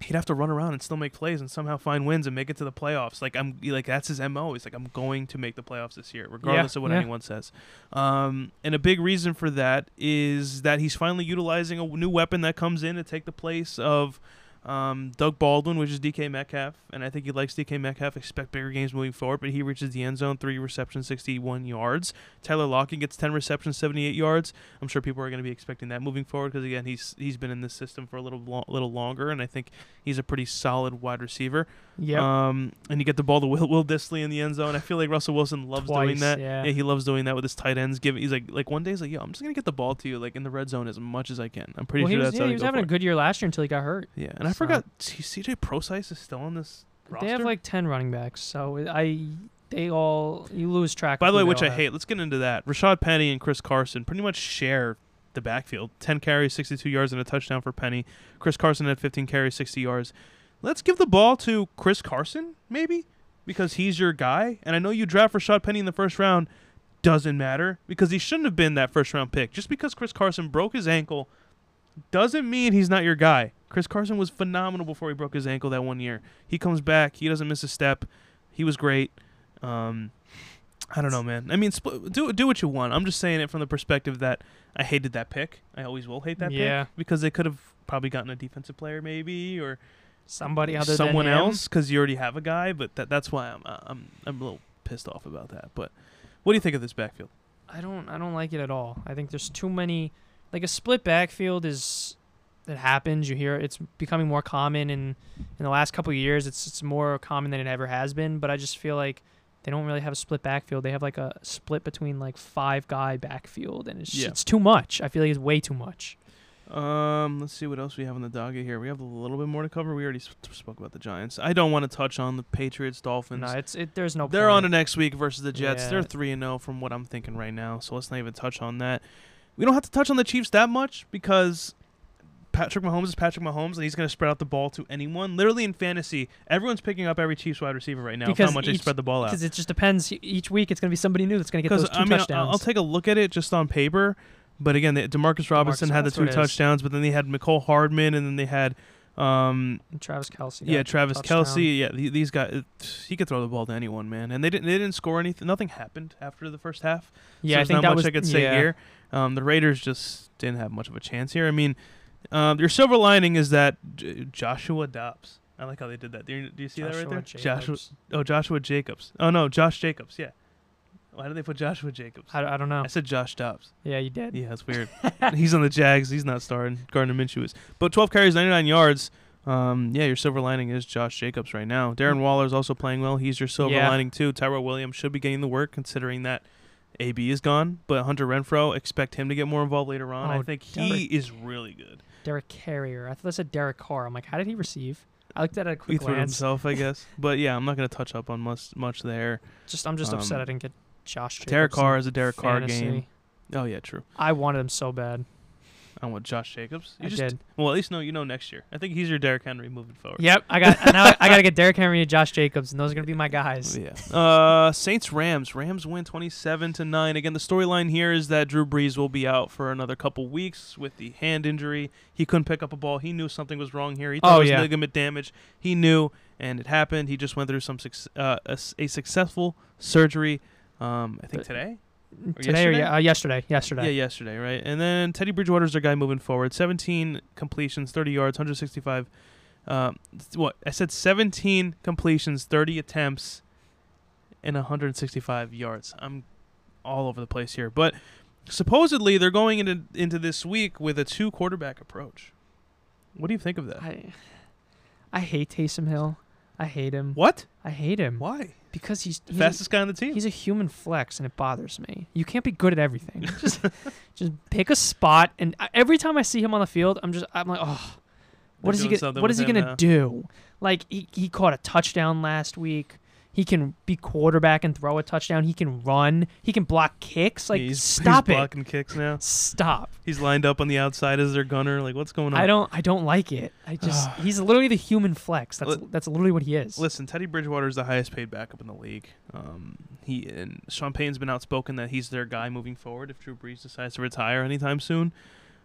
he'd 0.00 0.14
have 0.14 0.24
to 0.26 0.34
run 0.34 0.50
around 0.50 0.72
and 0.72 0.82
still 0.82 0.96
make 0.96 1.12
plays 1.12 1.40
and 1.40 1.50
somehow 1.50 1.76
find 1.76 2.06
wins 2.06 2.26
and 2.26 2.34
make 2.34 2.50
it 2.50 2.56
to 2.58 2.64
the 2.64 2.72
playoffs. 2.72 3.20
Like 3.20 3.36
I'm 3.36 3.58
like 3.62 3.86
that's 3.86 4.08
his 4.08 4.20
mo. 4.20 4.52
He's 4.52 4.64
like 4.64 4.74
I'm 4.74 4.88
going 4.92 5.26
to 5.28 5.38
make 5.38 5.56
the 5.56 5.62
playoffs 5.62 5.94
this 5.94 6.14
year, 6.14 6.26
regardless 6.30 6.76
of 6.76 6.82
what 6.82 6.90
yeah. 6.90 6.98
anyone 6.98 7.20
says. 7.20 7.52
Um, 7.92 8.52
and 8.62 8.74
a 8.74 8.78
big 8.78 9.00
reason 9.00 9.34
for 9.34 9.50
that 9.50 9.90
is 9.96 10.62
that 10.62 10.80
he's 10.80 10.94
finally 10.94 11.24
utilizing 11.24 11.78
a 11.78 11.86
new 11.86 12.10
weapon 12.10 12.40
that 12.42 12.56
comes 12.56 12.82
in 12.82 12.96
to 12.96 13.04
take 13.04 13.24
the 13.24 13.32
place 13.32 13.78
of 13.78 14.20
um, 14.68 15.12
Doug 15.16 15.38
Baldwin, 15.38 15.78
which 15.78 15.90
is 15.90 15.98
DK 15.98 16.30
Metcalf, 16.30 16.74
and 16.92 17.02
I 17.02 17.08
think 17.08 17.24
he 17.24 17.32
likes 17.32 17.54
DK 17.54 17.80
Metcalf. 17.80 18.16
Expect 18.16 18.52
bigger 18.52 18.70
games 18.70 18.92
moving 18.92 19.12
forward, 19.12 19.40
but 19.40 19.50
he 19.50 19.62
reaches 19.62 19.92
the 19.92 20.02
end 20.02 20.18
zone, 20.18 20.36
three 20.36 20.58
receptions, 20.58 21.06
61 21.06 21.64
yards. 21.64 22.12
Tyler 22.42 22.66
Lockett 22.66 23.00
gets 23.00 23.16
10 23.16 23.32
receptions, 23.32 23.78
78 23.78 24.14
yards. 24.14 24.52
I'm 24.82 24.88
sure 24.88 25.00
people 25.00 25.22
are 25.22 25.30
going 25.30 25.38
to 25.38 25.44
be 25.44 25.50
expecting 25.50 25.88
that 25.88 26.02
moving 26.02 26.24
forward 26.24 26.52
because 26.52 26.64
again, 26.64 26.84
he's 26.84 27.14
he's 27.18 27.38
been 27.38 27.50
in 27.50 27.62
this 27.62 27.72
system 27.72 28.06
for 28.06 28.16
a 28.18 28.22
little 28.22 28.42
lo- 28.44 28.64
little 28.68 28.92
longer, 28.92 29.30
and 29.30 29.40
I 29.40 29.46
think 29.46 29.70
he's 30.04 30.18
a 30.18 30.22
pretty 30.22 30.44
solid 30.44 31.00
wide 31.00 31.22
receiver. 31.22 31.66
Yep. 31.98 32.20
Um, 32.20 32.72
and 32.90 33.00
you 33.00 33.04
get 33.04 33.16
the 33.16 33.24
ball 33.24 33.40
to 33.40 33.46
Will, 33.46 33.66
Will 33.68 33.84
Dissly 33.84 34.22
in 34.22 34.30
the 34.30 34.40
end 34.40 34.54
zone. 34.54 34.76
I 34.76 34.80
feel 34.80 34.98
like 34.98 35.10
Russell 35.10 35.34
Wilson 35.34 35.68
loves 35.68 35.90
doing 35.90 36.18
that. 36.20 36.38
yeah. 36.38 36.64
he 36.64 36.82
loves 36.82 37.04
doing 37.04 37.24
that 37.24 37.34
with 37.34 37.44
his 37.44 37.54
tight 37.54 37.78
ends. 37.78 37.98
Give 37.98 38.16
he's 38.16 38.32
like 38.32 38.44
like 38.50 38.70
one 38.70 38.82
day 38.82 38.90
he's 38.90 39.00
like, 39.00 39.10
yo, 39.10 39.20
I'm 39.20 39.32
just 39.32 39.42
gonna 39.42 39.54
get 39.54 39.64
the 39.64 39.72
ball 39.72 39.94
to 39.96 40.08
you 40.08 40.18
like 40.18 40.36
in 40.36 40.42
the 40.42 40.50
red 40.50 40.68
zone 40.68 40.88
as 40.88 41.00
much 41.00 41.30
as 41.30 41.40
I 41.40 41.48
can. 41.48 41.72
I'm 41.76 41.86
pretty 41.86 42.04
well, 42.04 42.10
sure 42.10 42.18
he 42.18 42.18
was, 42.18 42.26
that's 42.26 42.36
yeah, 42.36 42.42
how 42.42 42.48
he 42.48 42.52
was 42.52 42.62
having 42.62 42.82
a 42.82 42.86
good 42.86 43.02
year 43.02 43.14
last 43.14 43.40
year 43.40 43.46
until 43.46 43.62
he 43.62 43.68
got 43.68 43.82
hurt. 43.82 44.08
Yeah, 44.14 44.32
and 44.36 44.46
I 44.46 44.52
Uh-huh. 44.60 44.82
forgot 44.82 44.98
CJ 44.98 45.60
Prosise 45.60 46.10
is 46.12 46.18
still 46.18 46.40
on 46.40 46.54
this 46.54 46.84
roster. 47.08 47.26
They 47.26 47.32
have 47.32 47.42
like 47.42 47.62
10 47.62 47.86
running 47.86 48.10
backs, 48.10 48.40
so 48.40 48.78
I 48.78 49.26
they 49.70 49.90
all 49.90 50.48
you 50.52 50.70
lose 50.70 50.94
track. 50.94 51.18
By 51.18 51.30
the 51.30 51.36
way, 51.36 51.44
which 51.44 51.62
I 51.62 51.66
have. 51.66 51.74
hate. 51.74 51.92
Let's 51.92 52.04
get 52.04 52.18
into 52.20 52.38
that. 52.38 52.64
Rashaad 52.66 53.00
Penny 53.00 53.30
and 53.30 53.40
Chris 53.40 53.60
Carson 53.60 54.04
pretty 54.04 54.22
much 54.22 54.36
share 54.36 54.96
the 55.34 55.40
backfield. 55.40 55.90
10 56.00 56.20
carries, 56.20 56.54
62 56.54 56.88
yards, 56.88 57.12
and 57.12 57.20
a 57.20 57.24
touchdown 57.24 57.60
for 57.60 57.72
Penny. 57.72 58.04
Chris 58.38 58.56
Carson 58.56 58.86
had 58.86 58.98
15 58.98 59.26
carries, 59.26 59.54
60 59.54 59.80
yards. 59.80 60.12
Let's 60.62 60.82
give 60.82 60.96
the 60.96 61.06
ball 61.06 61.36
to 61.38 61.68
Chris 61.76 62.02
Carson, 62.02 62.54
maybe, 62.68 63.06
because 63.46 63.74
he's 63.74 64.00
your 64.00 64.12
guy. 64.12 64.58
And 64.64 64.74
I 64.74 64.78
know 64.78 64.90
you 64.90 65.06
draft 65.06 65.34
Rashaad 65.34 65.62
Penny 65.62 65.78
in 65.78 65.84
the 65.86 65.92
first 65.92 66.18
round. 66.18 66.48
Doesn't 67.00 67.38
matter 67.38 67.78
because 67.86 68.10
he 68.10 68.18
shouldn't 68.18 68.46
have 68.46 68.56
been 68.56 68.74
that 68.74 68.90
first 68.90 69.14
round 69.14 69.30
pick. 69.30 69.52
Just 69.52 69.68
because 69.68 69.94
Chris 69.94 70.12
Carson 70.12 70.48
broke 70.48 70.72
his 70.72 70.88
ankle 70.88 71.28
doesn't 72.10 72.48
mean 72.48 72.72
he's 72.72 72.90
not 72.90 73.04
your 73.04 73.14
guy. 73.14 73.52
Chris 73.68 73.86
Carson 73.86 74.16
was 74.16 74.30
phenomenal 74.30 74.86
before 74.86 75.08
he 75.10 75.14
broke 75.14 75.34
his 75.34 75.46
ankle 75.46 75.70
that 75.70 75.82
one 75.84 76.00
year. 76.00 76.20
He 76.46 76.58
comes 76.58 76.80
back, 76.80 77.16
he 77.16 77.28
doesn't 77.28 77.46
miss 77.48 77.62
a 77.62 77.68
step. 77.68 78.04
He 78.50 78.64
was 78.64 78.76
great. 78.76 79.10
Um, 79.62 80.10
I 80.94 81.02
don't 81.02 81.10
know, 81.10 81.22
man. 81.22 81.50
I 81.50 81.56
mean, 81.56 81.70
do 82.10 82.32
do 82.32 82.46
what 82.46 82.62
you 82.62 82.68
want. 82.68 82.92
I'm 82.94 83.04
just 83.04 83.18
saying 83.20 83.40
it 83.40 83.50
from 83.50 83.60
the 83.60 83.66
perspective 83.66 84.20
that 84.20 84.42
I 84.74 84.84
hated 84.84 85.12
that 85.12 85.28
pick. 85.28 85.60
I 85.76 85.82
always 85.82 86.08
will 86.08 86.22
hate 86.22 86.38
that 86.38 86.50
Yeah. 86.50 86.84
pick 86.84 86.96
because 86.96 87.20
they 87.20 87.30
could 87.30 87.44
have 87.46 87.58
probably 87.86 88.08
gotten 88.10 88.30
a 88.30 88.36
defensive 88.36 88.76
player, 88.76 89.02
maybe, 89.02 89.60
or 89.60 89.78
somebody 90.26 90.76
other 90.76 90.94
someone 90.94 91.26
else 91.26 91.68
because 91.68 91.90
you 91.90 91.98
already 91.98 92.14
have 92.16 92.36
a 92.36 92.40
guy. 92.40 92.72
But 92.72 92.94
that 92.94 93.08
that's 93.10 93.30
why 93.30 93.50
I'm 93.50 93.62
I'm 93.66 94.08
I'm 94.26 94.40
a 94.40 94.44
little 94.44 94.60
pissed 94.84 95.08
off 95.08 95.26
about 95.26 95.48
that. 95.50 95.70
But 95.74 95.90
what 96.42 96.52
do 96.52 96.56
you 96.56 96.60
think 96.60 96.74
of 96.74 96.80
this 96.80 96.94
backfield? 96.94 97.28
I 97.68 97.82
don't 97.82 98.08
I 98.08 98.16
don't 98.16 98.32
like 98.34 98.54
it 98.54 98.60
at 98.60 98.70
all. 98.70 99.02
I 99.06 99.12
think 99.14 99.28
there's 99.30 99.50
too 99.50 99.68
many 99.68 100.12
like 100.54 100.62
a 100.62 100.68
split 100.68 101.04
backfield 101.04 101.66
is 101.66 102.16
it 102.68 102.76
happens. 102.78 103.28
You 103.28 103.36
hear 103.36 103.56
it's 103.56 103.78
becoming 103.98 104.28
more 104.28 104.42
common 104.42 104.90
in 104.90 105.16
in 105.38 105.62
the 105.64 105.70
last 105.70 105.92
couple 105.92 106.10
of 106.10 106.16
years. 106.16 106.46
It's 106.46 106.66
it's 106.66 106.82
more 106.82 107.18
common 107.18 107.50
than 107.50 107.60
it 107.60 107.66
ever 107.66 107.86
has 107.86 108.14
been. 108.14 108.38
But 108.38 108.50
I 108.50 108.56
just 108.56 108.78
feel 108.78 108.96
like 108.96 109.22
they 109.64 109.70
don't 109.70 109.86
really 109.86 110.00
have 110.00 110.12
a 110.12 110.16
split 110.16 110.42
backfield. 110.42 110.84
They 110.84 110.92
have 110.92 111.02
like 111.02 111.18
a 111.18 111.32
split 111.42 111.84
between 111.84 112.18
like 112.18 112.36
five 112.36 112.86
guy 112.88 113.16
backfield, 113.16 113.88
and 113.88 114.00
it's 114.00 114.14
Yeah. 114.14 114.28
it's 114.28 114.44
too 114.44 114.60
much. 114.60 115.00
I 115.00 115.08
feel 115.08 115.22
like 115.22 115.30
it's 115.30 115.38
way 115.38 115.60
too 115.60 115.74
much. 115.74 116.16
Um, 116.70 117.40
let's 117.40 117.54
see 117.54 117.66
what 117.66 117.78
else 117.78 117.96
we 117.96 118.04
have 118.04 118.14
on 118.14 118.20
the 118.20 118.28
docket 118.28 118.62
here. 118.62 118.78
We 118.78 118.88
have 118.88 119.00
a 119.00 119.04
little 119.04 119.38
bit 119.38 119.46
more 119.48 119.62
to 119.62 119.70
cover. 119.70 119.94
We 119.94 120.04
already 120.04 120.18
sp- 120.20 120.36
spoke 120.52 120.78
about 120.78 120.92
the 120.92 120.98
Giants. 120.98 121.38
I 121.38 121.54
don't 121.54 121.72
want 121.72 121.90
to 121.90 121.96
touch 121.96 122.18
on 122.18 122.36
the 122.36 122.42
Patriots, 122.42 123.00
Dolphins. 123.00 123.40
No, 123.40 123.52
it's 123.56 123.74
it. 123.74 123.94
There's 123.94 124.14
no. 124.14 124.26
They're 124.28 124.50
on 124.50 124.62
point. 124.64 124.72
to 124.72 124.76
next 124.78 124.96
week 124.96 125.14
versus 125.14 125.42
the 125.42 125.52
Jets. 125.52 125.84
Yeah. 125.84 125.88
They're 125.90 126.02
three 126.02 126.30
and 126.30 126.42
zero 126.42 126.58
from 126.58 126.82
what 126.82 126.92
I'm 126.92 127.06
thinking 127.06 127.36
right 127.38 127.54
now. 127.54 127.78
So 127.78 127.94
let's 127.94 128.10
not 128.10 128.18
even 128.18 128.34
touch 128.34 128.60
on 128.60 128.76
that. 128.78 129.00
We 129.56 129.64
don't 129.64 129.72
have 129.74 129.82
to 129.84 129.90
touch 129.90 130.10
on 130.10 130.16
the 130.16 130.24
Chiefs 130.24 130.50
that 130.50 130.68
much 130.68 131.06
because 131.10 131.74
Patrick 132.58 132.84
Mahomes 132.84 133.04
is 133.04 133.14
Patrick 133.14 133.44
Mahomes, 133.44 133.74
and 133.74 133.84
he's 133.84 133.94
going 133.94 134.06
to 134.06 134.10
spread 134.10 134.30
out 134.30 134.40
the 134.40 134.44
ball 134.44 134.68
to 134.70 134.84
anyone. 134.90 135.36
Literally 135.36 135.62
in 135.62 135.72
fantasy, 135.72 136.28
everyone's 136.48 136.80
picking 136.80 137.06
up 137.06 137.18
every 137.18 137.36
Chiefs 137.36 137.60
wide 137.60 137.74
receiver 137.74 138.02
right 138.02 138.18
now. 138.18 138.26
Because 138.26 138.50
how 138.50 138.54
much 138.54 138.66
they 138.66 138.76
spread 138.76 138.96
the 138.96 139.02
ball 139.02 139.22
out. 139.22 139.28
because 139.28 139.44
it 139.44 139.52
just 139.52 139.68
depends. 139.68 140.12
Each 140.22 140.50
week, 140.50 140.72
it's 140.72 140.80
gonna 140.80 140.90
be 140.90 140.96
somebody 140.96 141.24
new 141.24 141.36
that's 141.36 141.52
gonna 141.52 141.62
get 141.62 141.68
those 141.68 141.88
two 141.88 141.94
I 141.94 142.04
mean, 142.04 142.14
I'll, 142.14 142.18
touchdowns. 142.18 142.48
I'll 142.50 142.58
take 142.58 142.76
a 142.76 142.80
look 142.80 143.06
at 143.06 143.16
it 143.16 143.30
just 143.30 143.54
on 143.54 143.68
paper. 143.68 144.16
But 144.58 144.74
again, 144.74 144.94
the, 144.94 145.08
Demarcus 145.08 145.50
Robinson 145.52 145.88
Demarcus, 145.88 145.92
had 145.92 146.04
the 146.04 146.10
two 146.10 146.20
what 146.22 146.26
it 146.26 146.30
is. 146.30 146.34
touchdowns, 146.34 146.82
but 146.82 146.90
then 146.90 147.00
they 147.00 147.12
had 147.12 147.26
Mecole 147.26 147.64
Hardman, 147.64 148.14
and 148.14 148.26
then 148.26 148.36
they 148.36 148.46
had. 148.46 148.74
Um, 149.16 149.80
Travis 149.98 150.30
Kelce. 150.30 150.62
yeah, 150.64 150.82
Travis. 150.82 151.18
Kelce. 151.18 151.78
Yeah, 151.78 151.90
these 151.92 152.30
guys. 152.30 152.62
He 153.06 153.16
could 153.16 153.28
throw 153.28 153.40
the 153.40 153.48
ball 153.48 153.66
to 153.66 153.72
anyone, 153.72 154.08
man. 154.08 154.30
And 154.30 154.42
they 154.42 154.50
didn't. 154.50 154.66
They 154.66 154.78
didn't 154.78 154.94
score 154.94 155.20
anything. 155.20 155.46
Nothing 155.46 155.68
happened 155.68 156.14
after 156.20 156.50
the 156.50 156.58
first 156.58 156.82
half. 156.82 157.12
Yeah, 157.42 157.54
so 157.54 157.54
I 157.54 157.58
there's 157.58 157.68
think 157.68 157.74
not 157.74 157.82
that 157.82 157.88
much 157.90 157.96
was. 157.96 158.06
I 158.06 158.10
could 158.10 158.26
say 158.26 158.42
yeah. 158.42 158.56
here. 158.56 158.76
Um, 159.12 159.34
the 159.34 159.42
Raiders 159.42 159.80
just 159.80 160.36
didn't 160.38 160.58
have 160.58 160.70
much 160.70 160.88
of 160.88 160.96
a 160.96 161.00
chance 161.00 161.32
here. 161.32 161.48
I 161.48 161.50
mean, 161.50 161.74
um, 162.32 162.58
your 162.58 162.68
silver 162.68 162.96
lining 162.96 163.36
is 163.36 163.50
that 163.50 163.76
J- 163.96 164.26
Joshua 164.32 164.86
Dobbs. 164.86 165.38
I 165.58 165.64
like 165.64 165.80
how 165.80 165.88
they 165.88 165.96
did 165.96 166.12
that. 166.12 166.24
Do 166.26 166.32
you, 166.34 166.50
do 166.50 166.62
you 166.62 166.68
see 166.68 166.82
that 166.82 166.94
right 166.94 167.08
there? 167.08 167.20
Joshua 167.20 167.40
Joshua. 167.40 167.76
Oh, 168.12 168.22
Joshua 168.22 168.60
Jacobs. 168.60 169.12
Oh 169.18 169.30
no, 169.30 169.48
Josh 169.48 169.80
Jacobs. 169.80 170.16
Yeah. 170.18 170.30
Why 171.12 171.26
did 171.26 171.36
they 171.36 171.42
put 171.42 171.56
Joshua 171.56 171.90
Jacobs? 171.90 172.28
I, 172.32 172.44
I 172.44 172.56
don't 172.56 172.68
know. 172.68 172.82
I 172.84 172.86
said 172.86 173.04
Josh 173.04 173.34
Dobbs. 173.34 173.72
Yeah, 173.82 173.98
you 173.98 174.08
did. 174.10 174.34
Yeah, 174.36 174.50
that's 174.50 174.66
weird. 174.68 174.88
He's 175.34 175.52
on 175.52 175.62
the 175.62 175.68
Jags. 175.68 176.10
He's 176.10 176.24
not 176.24 176.42
starting. 176.42 176.78
Gardner 176.92 177.14
Minshew 177.14 177.44
is. 177.44 177.54
But 177.80 177.90
12 177.92 178.10
carries, 178.12 178.34
99 178.36 178.66
yards. 178.66 179.10
Um, 179.44 179.90
yeah, 179.94 180.04
your 180.04 180.14
silver 180.14 180.40
lining 180.40 180.68
is 180.68 180.84
Josh 180.84 181.18
Jacobs 181.18 181.54
right 181.54 181.66
now. 181.66 181.92
Darren 181.92 182.20
Waller 182.20 182.44
is 182.46 182.52
also 182.52 182.72
playing 182.72 183.00
well. 183.00 183.16
He's 183.16 183.40
your 183.40 183.48
silver 183.48 183.74
Yeah. 183.74 183.88
lining 183.88 184.10
too. 184.12 184.30
Tyrell 184.30 184.62
Williams 184.62 184.94
should 184.94 185.10
be 185.10 185.18
getting 185.18 185.40
the 185.40 185.48
work 185.48 185.72
considering 185.72 186.22
that 186.22 186.42
AB 187.00 187.30
is 187.30 187.40
gone. 187.40 187.80
But 187.86 188.04
Hunter 188.04 188.26
Renfrow, 188.26 188.76
expect 188.76 189.14
him 189.16 189.28
to 189.28 189.34
get 189.34 189.46
more 189.48 189.62
involved 189.62 189.88
later 189.90 190.12
on. 190.12 190.30
I 190.30 190.38
Oh, 190.38 190.42
think 190.42 190.62
he 190.62 190.88
Derek- 190.88 191.12
is 191.12 191.30
really 191.30 191.72
good. 191.72 192.02
Derek 192.24 192.48
Carrier. 192.48 193.08
I 193.08 193.14
thought 193.14 193.28
I 193.28 193.30
said 193.30 193.50
Derek 193.50 193.76
Carr. 193.78 194.06
I'm 194.06 194.12
like, 194.14 194.26
how 194.26 194.38
did 194.38 194.46
he 194.46 194.54
receive? 194.54 195.06
I 195.36 195.42
looked 195.42 195.56
at 195.58 195.66
it 195.66 195.70
at 195.70 195.76
a 195.78 195.90
He 195.92 195.98
quick 195.98 196.02
threw 196.02 196.14
himself, 196.14 196.66
I 196.66 196.74
guess. 196.74 197.06
But 197.18 197.38
yeah, 197.38 197.54
I'm 197.56 197.64
not 197.64 197.76
going 197.76 197.88
to 197.88 197.94
touch 197.96 198.14
up 198.14 198.28
on 198.30 198.40
much 198.40 198.74
much 198.76 199.02
there. 199.02 199.40
Just 199.66 199.86
I'm 199.86 199.96
just 199.96 200.12
upset 200.12 200.36
Um, 200.38 200.42
I 200.42 200.44
didn't 200.46 200.62
get 200.62 200.72
Josh. 201.04 201.38
Derek 201.40 201.70
Jacobs 201.70 201.78
in 201.78 201.82
Carr 201.82 201.98
is 201.98 202.06
a 202.06 202.10
Derek 202.10 202.36
Carr 202.36 202.60
game. 202.62 203.06
Oh 203.54 203.64
yeah, 203.64 203.80
true. 203.80 204.02
I 204.16 204.32
wanted 204.32 204.58
him 204.58 204.68
so 204.68 204.92
bad. 204.92 205.24
I 206.00 206.06
want 206.06 206.22
Josh 206.24 206.54
Jacobs. 206.54 206.94
You 207.00 207.06
I 207.06 207.08
just, 207.08 207.20
did. 207.20 207.38
Well, 207.56 207.68
at 207.70 207.74
least 207.74 207.90
know 207.90 207.98
you 208.00 208.12
know 208.12 208.22
next 208.22 208.52
year. 208.52 208.64
I 208.70 208.78
think 208.78 208.94
he's 208.94 209.10
your 209.10 209.18
Derrick 209.18 209.42
Henry 209.44 209.68
moving 209.68 209.94
forward. 209.96 210.20
Yep, 210.20 210.44
I 210.48 210.60
got 210.60 210.78
now. 210.92 211.12
I 211.18 211.28
got 211.28 211.38
to 211.38 211.42
get 211.42 211.54
Derrick 211.56 211.76
Henry 211.76 212.00
and 212.00 212.08
Josh 212.08 212.30
Jacobs, 212.32 212.70
and 212.70 212.78
those 212.80 212.92
are 212.92 212.94
gonna 212.94 213.06
be 213.06 213.14
my 213.14 213.28
guys. 213.28 213.76
Yeah. 213.76 213.92
Uh, 214.16 214.70
Saints 214.72 215.12
Rams. 215.12 215.54
Rams 215.54 215.86
win 215.86 216.04
27 216.04 216.72
to 216.74 216.84
9. 216.84 217.16
Again, 217.16 217.32
the 217.32 217.38
storyline 217.40 217.90
here 217.90 218.12
is 218.12 218.28
that 218.28 218.48
Drew 218.48 218.64
Brees 218.64 218.96
will 218.96 219.08
be 219.08 219.26
out 219.26 219.50
for 219.50 219.72
another 219.72 219.96
couple 219.96 220.28
weeks 220.28 220.76
with 220.78 220.96
the 220.98 221.10
hand 221.10 221.46
injury. 221.46 221.90
He 222.12 222.24
couldn't 222.26 222.44
pick 222.44 222.62
up 222.62 222.72
a 222.72 222.76
ball. 222.76 222.98
He 222.98 223.12
knew 223.12 223.28
something 223.28 223.58
was 223.58 223.74
wrong 223.74 223.96
here. 223.96 224.12
He 224.12 224.20
thought 224.20 224.32
Oh, 224.32 224.36
it 224.36 224.40
was 224.44 224.50
yeah. 224.50 224.60
ligament 224.60 224.92
damage. 224.92 225.32
He 225.58 225.74
knew, 225.74 226.10
and 226.38 226.60
it 226.60 226.66
happened. 226.68 227.08
He 227.08 227.16
just 227.16 227.36
went 227.36 227.48
through 227.48 227.60
some 227.60 227.78
suc- 227.78 227.94
uh, 228.16 228.38
a, 228.46 228.52
s- 228.52 228.74
a 228.78 228.86
successful 228.86 229.56
surgery. 229.78 230.40
Um, 230.80 231.18
I 231.22 231.26
think 231.26 231.42
But- 231.42 231.46
today. 231.48 231.78
Today 232.36 232.66
or 232.66 232.70
yesterday? 232.70 232.78
yeah, 232.78 232.94
uh, 232.94 232.98
yesterday, 232.98 233.44
yesterday. 233.48 233.84
Yeah, 233.84 233.90
yesterday, 233.90 234.36
right? 234.38 234.62
And 234.64 234.80
then 234.80 235.12
Teddy 235.12 235.30
Bridgewater's 235.30 235.72
their 235.72 235.80
guy 235.80 235.94
moving 235.94 236.18
forward. 236.18 236.52
17 236.52 237.20
completions, 237.34 237.92
30 237.92 238.10
yards, 238.12 238.38
165. 238.38 239.08
Um, 239.66 239.98
what 240.34 240.56
I 240.66 240.70
said, 240.70 240.90
17 240.90 241.74
completions, 241.82 242.44
30 242.44 242.78
attempts, 242.78 243.42
and 244.42 244.56
165 244.56 245.52
yards. 245.52 245.94
I'm 245.98 246.24
all 246.84 247.08
over 247.08 247.20
the 247.20 247.26
place 247.26 247.54
here, 247.54 247.68
but 247.68 247.94
supposedly 248.48 249.18
they're 249.18 249.30
going 249.30 249.58
into 249.58 249.82
into 249.94 250.18
this 250.18 250.46
week 250.46 250.80
with 250.80 250.98
a 250.98 251.04
two 251.04 251.30
quarterback 251.30 251.80
approach. 251.80 252.32
What 253.14 253.28
do 253.28 253.34
you 253.34 253.38
think 253.38 253.58
of 253.58 253.66
that? 253.66 253.82
I, 253.82 254.12
I 255.12 255.20
hate 255.20 255.50
Taysom 255.50 255.88
Hill. 255.88 256.16
I 256.58 256.66
hate 256.66 256.94
him. 256.94 257.12
What? 257.14 257.46
I 257.64 257.70
hate 257.70 258.00
him 258.00 258.18
Why? 258.18 258.54
Because 258.72 259.02
he's 259.02 259.20
The 259.20 259.32
he's, 259.32 259.38
fastest 259.40 259.70
guy 259.70 259.80
on 259.80 259.88
the 259.88 259.94
team. 259.94 260.14
he's 260.14 260.26
a 260.26 260.30
human 260.30 260.68
flex, 260.68 261.18
and 261.18 261.26
it 261.26 261.36
bothers 261.36 261.78
me. 261.80 262.08
You 262.14 262.24
can't 262.24 262.44
be 262.44 262.50
good 262.52 262.72
at 262.72 262.78
everything. 262.78 263.22
just 263.40 263.60
just 264.14 264.32
pick 264.50 264.70
a 264.70 264.76
spot, 264.76 265.32
and 265.38 265.54
I, 265.58 265.68
every 265.74 265.98
time 265.98 266.16
I 266.16 266.22
see 266.22 266.42
him 266.42 266.54
on 266.54 266.60
the 266.60 266.66
field, 266.66 266.98
I'm 267.02 267.12
just 267.12 267.24
I'm 267.32 267.48
like, 267.48 267.60
oh, 267.62 267.96
what 268.60 268.72
They're 268.72 268.74
is 268.74 268.80
he 268.80 268.84
doing 268.88 268.90
gonna 268.90 268.98
something 268.98 269.22
what 269.22 269.30
is 269.30 269.38
he 269.38 269.44
gonna 269.44 269.60
now. 269.60 269.74
do? 269.74 270.24
Like 270.60 270.84
he 270.88 271.08
he 271.12 271.28
caught 271.28 271.54
a 271.54 271.58
touchdown 271.58 272.22
last 272.22 272.56
week. 272.58 272.96
He 273.38 273.44
can 273.44 273.74
be 273.86 273.94
quarterback 273.94 274.64
and 274.64 274.76
throw 274.76 274.98
a 274.98 275.02
touchdown. 275.04 275.44
He 275.44 275.52
can 275.52 275.80
run. 275.84 276.26
He 276.42 276.52
can 276.52 276.64
block 276.64 276.98
kicks. 276.98 277.48
Like 277.48 277.60
he's, 277.60 277.80
stop 277.80 278.26
he's 278.26 278.34
it. 278.34 278.36
blocking 278.36 278.64
kicks 278.64 278.96
now. 278.96 279.18
Stop. 279.20 279.92
He's 280.04 280.18
lined 280.18 280.44
up 280.44 280.60
on 280.60 280.66
the 280.66 280.76
outside 280.78 281.20
as 281.20 281.34
their 281.34 281.44
gunner. 281.44 281.80
Like, 281.80 281.94
what's 281.94 282.10
going 282.10 282.34
on? 282.34 282.40
I 282.40 282.48
don't 282.48 282.68
I 282.72 282.80
don't 282.80 283.04
like 283.04 283.30
it. 283.30 283.52
I 283.64 283.76
just 283.80 284.10
he's 284.14 284.40
literally 284.40 284.66
the 284.66 284.74
human 284.74 285.14
flex. 285.14 285.56
That's 285.58 285.76
Li- 285.76 285.86
that's 285.88 286.08
literally 286.08 286.32
what 286.32 286.42
he 286.42 286.56
is. 286.56 286.80
Listen, 286.80 287.06
Teddy 287.06 287.26
Bridgewater 287.26 287.68
is 287.68 287.76
the 287.76 287.84
highest 287.84 288.10
paid 288.10 288.28
backup 288.28 288.60
in 288.60 288.66
the 288.66 288.74
league. 288.74 289.06
Um, 289.32 289.78
he 290.04 290.26
and 290.26 290.60
Sean 290.68 290.92
Payton's 290.92 291.18
been 291.18 291.30
outspoken 291.30 291.76
that 291.76 291.90
he's 291.90 292.08
their 292.08 292.24
guy 292.24 292.48
moving 292.48 292.74
forward 292.74 293.08
if 293.08 293.20
Drew 293.20 293.36
Brees 293.36 293.62
decides 293.62 293.94
to 293.94 294.02
retire 294.02 294.42
anytime 294.42 294.80
soon. 294.80 295.12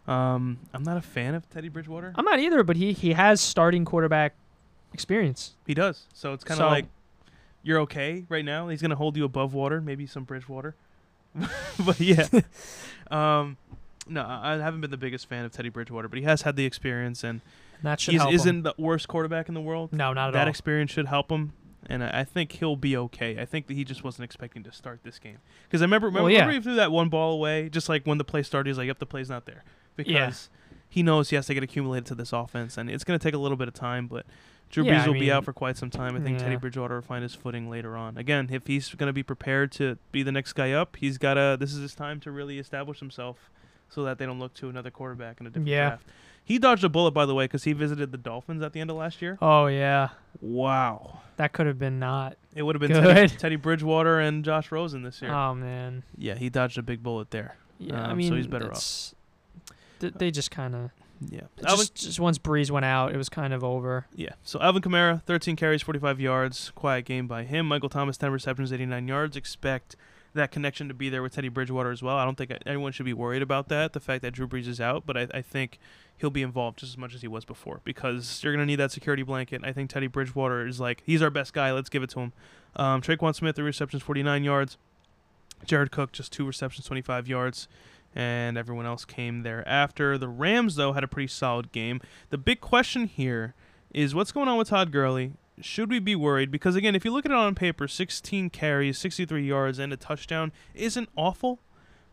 Um, 0.08 0.60
I'm 0.76 0.84
not 0.84 0.98
a 0.98 1.02
fan 1.02 1.34
of 1.34 1.50
Teddy 1.50 1.70
Bridgewater. 1.70 2.14
I'm 2.18 2.26
not 2.26 2.40
either, 2.40 2.62
but 2.62 2.76
he 2.76 2.94
he 2.94 3.14
has 3.14 3.42
starting 3.42 3.84
quarterback 3.84 4.36
experience. 4.94 5.56
He 5.66 5.74
does, 5.74 6.04
so 6.14 6.34
it's 6.34 6.44
kind 6.44 6.60
of 6.62 6.66
So- 6.66 6.70
like 6.70 6.86
you're 7.64 7.80
okay 7.82 8.26
right 8.30 8.46
now. 8.46 8.68
He's 8.68 8.82
gonna 8.82 8.96
hold 8.96 9.18
you 9.18 9.26
above 9.26 9.54
water, 9.54 9.82
maybe 9.82 10.06
some 10.06 10.24
Bridgewater. 10.24 10.76
but 11.86 12.00
yeah, 12.00 12.28
um, 13.12 13.58
no, 14.08 14.24
I 14.24 14.58
haven't 14.58 14.82
been 14.82 14.92
the 14.92 14.98
biggest 14.98 15.28
fan 15.28 15.46
of 15.46 15.52
Teddy 15.52 15.70
Bridgewater, 15.70 16.08
but 16.08 16.20
he 16.20 16.26
has 16.26 16.44
had 16.44 16.56
the 16.56 16.66
experience, 16.66 17.24
and 17.24 17.42
that 17.82 18.00
should 18.00 18.12
he 18.12 18.18
help 18.18 18.34
isn't 18.34 18.64
the 18.64 18.74
worst 18.78 19.08
quarterback 19.08 19.48
in 19.48 19.54
the 19.56 19.62
world. 19.62 19.94
No, 19.94 20.14
not 20.14 20.28
at 20.28 20.34
that 20.34 20.40
all. 20.40 20.46
That 20.46 20.50
experience 20.50 20.92
should 20.92 21.08
help 21.08 21.32
him, 21.32 21.54
and 21.88 22.04
I 22.04 22.20
I 22.20 22.24
think 22.24 22.52
he'll 22.54 22.76
be 22.76 22.96
okay. 22.98 23.40
I 23.40 23.46
think 23.46 23.68
that 23.68 23.74
he 23.74 23.84
just 23.84 24.04
wasn't 24.04 24.26
expecting 24.26 24.64
to 24.64 24.72
start 24.72 25.00
this 25.04 25.18
game 25.20 25.38
because 25.64 25.82
I 25.82 25.86
remember, 25.86 26.08
remember, 26.08 26.24
Well, 26.24 26.32
yeah. 26.32 26.40
remember 26.40 26.54
he 26.60 26.62
threw 26.62 26.76
that 26.76 26.92
one 26.92 27.10
ball 27.10 27.34
away 27.34 27.70
just 27.70 27.90
like 27.90 28.06
when 28.06 28.18
the 28.18 28.24
play 28.24 28.44
started. 28.44 28.70
He's 28.70 28.78
like, 28.78 28.88
"Yep, 28.88 29.00
the 29.00 29.06
play's 29.06 29.30
not 29.30 29.46
there," 29.46 29.64
because 29.96 30.50
he 30.90 31.02
knows 31.02 31.30
he 31.30 31.36
has 31.36 31.48
to 31.48 31.54
get 31.56 31.64
accumulated 31.64 32.06
to 32.08 32.16
this 32.16 32.32
offense, 32.34 32.78
and 32.78 32.90
it's 32.90 33.04
going 33.04 33.18
to 33.18 33.24
take 33.24 33.34
a 33.34 33.40
little 33.40 33.58
bit 33.58 33.68
of 33.68 33.74
time. 33.74 34.08
But 34.08 34.26
Drew 34.74 34.84
Yeah, 34.86 34.96
Brees 35.02 35.04
I 35.04 35.08
will 35.08 35.14
be 35.20 35.32
out 35.32 35.46
for 35.46 35.54
quite 35.54 35.78
some 35.78 35.90
time. 35.92 36.16
I 36.16 36.20
think 36.20 36.40
Teddy. 36.40 36.56
Bridgewater 36.56 36.96
will 36.96 37.02
find 37.04 37.22
his 37.22 37.36
footing 37.36 37.70
later 37.70 37.96
on. 37.96 38.18
Again, 38.18 38.50
if 38.52 38.66
he's 38.66 38.94
going 38.96 39.08
to 39.08 39.14
be 39.14 39.22
prepared 39.22 39.72
to 39.74 39.98
be 40.12 40.24
the 40.24 40.32
next 40.32 40.54
guy 40.54 40.72
up, 40.72 40.96
he's 40.96 41.18
got 41.20 41.36
to. 41.36 41.56
This 41.60 41.74
is 41.74 41.80
his 41.82 41.94
time 41.94 42.20
to 42.22 42.32
really 42.32 42.58
establish 42.58 43.00
himself, 43.00 43.52
so 43.88 44.04
that 44.04 44.18
they 44.18 44.26
don't 44.26 44.40
look 44.40 44.56
to 44.56 44.70
another 44.70 44.90
quarterback 44.90 45.40
in 45.40 45.46
a 45.46 45.50
different 45.52 45.68
Yeah. 45.68 45.90
draft. 45.90 46.06
He 46.44 46.58
dodged 46.60 46.84
a 46.84 46.90
bullet, 46.90 47.12
by 47.12 47.26
the 47.26 47.34
way, 47.36 47.46
because 47.46 47.64
he 47.66 47.72
visited 47.74 48.12
the 48.12 48.18
Dolphins 48.18 48.62
at 48.64 48.74
the 48.74 48.82
end 48.82 48.90
of 48.90 48.98
last 48.98 49.22
year. 49.22 49.38
Oh 49.42 49.68
yeah, 49.68 50.10
Wow. 50.42 51.20
that 51.38 51.54
could 51.54 51.68
have 51.68 51.80
been 51.80 52.00
not. 52.00 52.36
It 52.56 52.64
would 52.64 52.76
have 52.76 52.82
been 52.82 52.92
Teddy. 52.92 53.30
Teddy 53.38 53.56
Bridgewater 53.56 54.20
and 54.20 54.44
Josh 54.44 54.72
Rosen 54.72 55.04
this 55.04 55.22
year. 55.22 55.32
Oh 55.32 55.54
man. 55.56 56.04
yeah, 56.18 56.34
he 56.36 56.50
dodged 56.50 56.78
a 56.78 56.82
big 56.84 57.02
bullet 57.02 57.32
there. 57.32 57.56
Yeah, 57.80 58.08
I 58.08 58.12
Um, 58.12 58.18
mean, 58.18 58.30
so 58.30 58.36
he's 58.36 58.48
better 58.48 58.72
off. 58.72 59.14
th- 60.00 60.14
they 60.16 60.32
just 60.32 60.52
kind 60.52 60.76
of 60.76 60.90
Yeah. 61.30 61.42
Alvin, 61.66 61.86
just, 61.86 61.96
just 61.96 62.20
once 62.20 62.38
Brees 62.38 62.72
went 62.72 62.86
out, 62.86 63.14
it 63.14 63.18
was 63.18 63.30
kind 63.30 63.54
of 63.54 63.64
over. 63.64 64.08
yeah. 64.16 64.34
So 64.44 64.60
Alvin 64.62 64.82
Kamara, 64.82 65.22
13 65.24 65.56
carries, 65.56 65.82
45 65.82 66.20
yards. 66.20 66.72
Quiet 66.76 67.06
game 67.06 67.28
by 67.28 67.44
him. 67.44 67.68
Michael 67.68 67.90
Thomas, 67.90 68.18
10 68.18 68.32
receptions, 68.32 68.72
89 68.74 69.08
yards. 69.08 69.36
Expect 69.36 69.96
that 70.34 70.52
connection 70.52 70.88
to 70.88 70.94
be 70.94 71.10
there 71.10 71.22
with 71.22 71.34
Teddy 71.36 71.50
Bridgewater 71.50 71.92
as 71.92 72.02
well. 72.02 72.18
I 72.18 72.26
don't 72.26 72.38
think 72.38 72.52
anyone 72.66 72.92
should 72.92 73.06
be 73.06 73.14
worried 73.14 73.42
about 73.44 73.68
that, 73.70 73.94
the 73.94 74.00
fact 74.00 74.22
that 74.24 74.32
Drew 74.32 74.48
Brees 74.48 74.68
is 74.68 74.82
out, 74.82 75.06
but 75.06 75.16
I, 75.16 75.28
I 75.34 75.42
think 75.44 75.78
he'll 76.18 76.32
be 76.32 76.42
involved 76.42 76.80
just 76.80 76.94
as 76.94 76.98
much 76.98 77.14
as 77.14 77.22
he 77.22 77.28
was 77.28 77.46
before 77.46 77.82
because 77.84 78.42
you're 78.44 78.54
going 78.54 78.66
to 78.66 78.66
need 78.66 78.78
that 78.78 78.92
security 78.92 79.22
blanket. 79.24 79.62
I 79.64 79.72
think 79.72 79.90
Teddy 79.92 80.08
Bridgewater 80.08 80.66
is 80.66 80.80
like, 80.80 81.04
he's 81.06 81.22
our 81.22 81.30
best 81.30 81.54
guy. 81.54 81.72
Let's 81.72 81.90
give 81.90 82.02
it 82.02 82.10
to 82.12 82.20
him. 82.20 82.34
Um, 82.76 83.02
Tre'Quan 83.02 83.36
Smith, 83.36 83.56
three 83.56 83.66
receptions, 83.66 84.02
49 84.02 84.44
yards. 84.44 84.78
Jared 85.66 85.92
Cook, 85.92 86.12
just 86.12 86.32
two 86.34 86.46
receptions, 86.46 86.86
25 86.88 87.28
yards. 87.28 87.68
And 88.16 88.58
everyone 88.58 88.86
else 88.86 89.06
came 89.06 89.42
thereafter. 89.42 90.18
The 90.18 90.28
Rams, 90.28 90.76
though, 90.76 90.94
had 90.94 91.04
a 91.04 91.08
pretty 91.08 91.28
solid 91.28 91.72
game. 91.72 92.00
The 92.30 92.38
big 92.38 92.62
question 92.62 93.08
here 93.08 93.56
is 93.92 94.14
what's 94.14 94.32
going 94.32 94.48
on 94.48 94.58
with 94.58 94.70
Todd 94.70 94.92
Gurley? 94.92 95.34
Should 95.62 95.90
we 95.90 96.00
be 96.00 96.16
worried? 96.16 96.52
Because, 96.52 96.76
again, 96.76 96.96
if 96.96 97.06
you 97.06 97.12
look 97.12 97.26
at 97.26 97.32
it 97.32 97.38
on 97.38 97.56
paper, 97.56 97.88
16 97.88 98.50
carries, 98.50 98.98
63 98.98 99.46
yards, 99.46 99.80
and 99.80 99.94
a 99.94 99.98
touchdown 99.98 100.52
isn't 100.74 101.10
awful. 101.16 101.60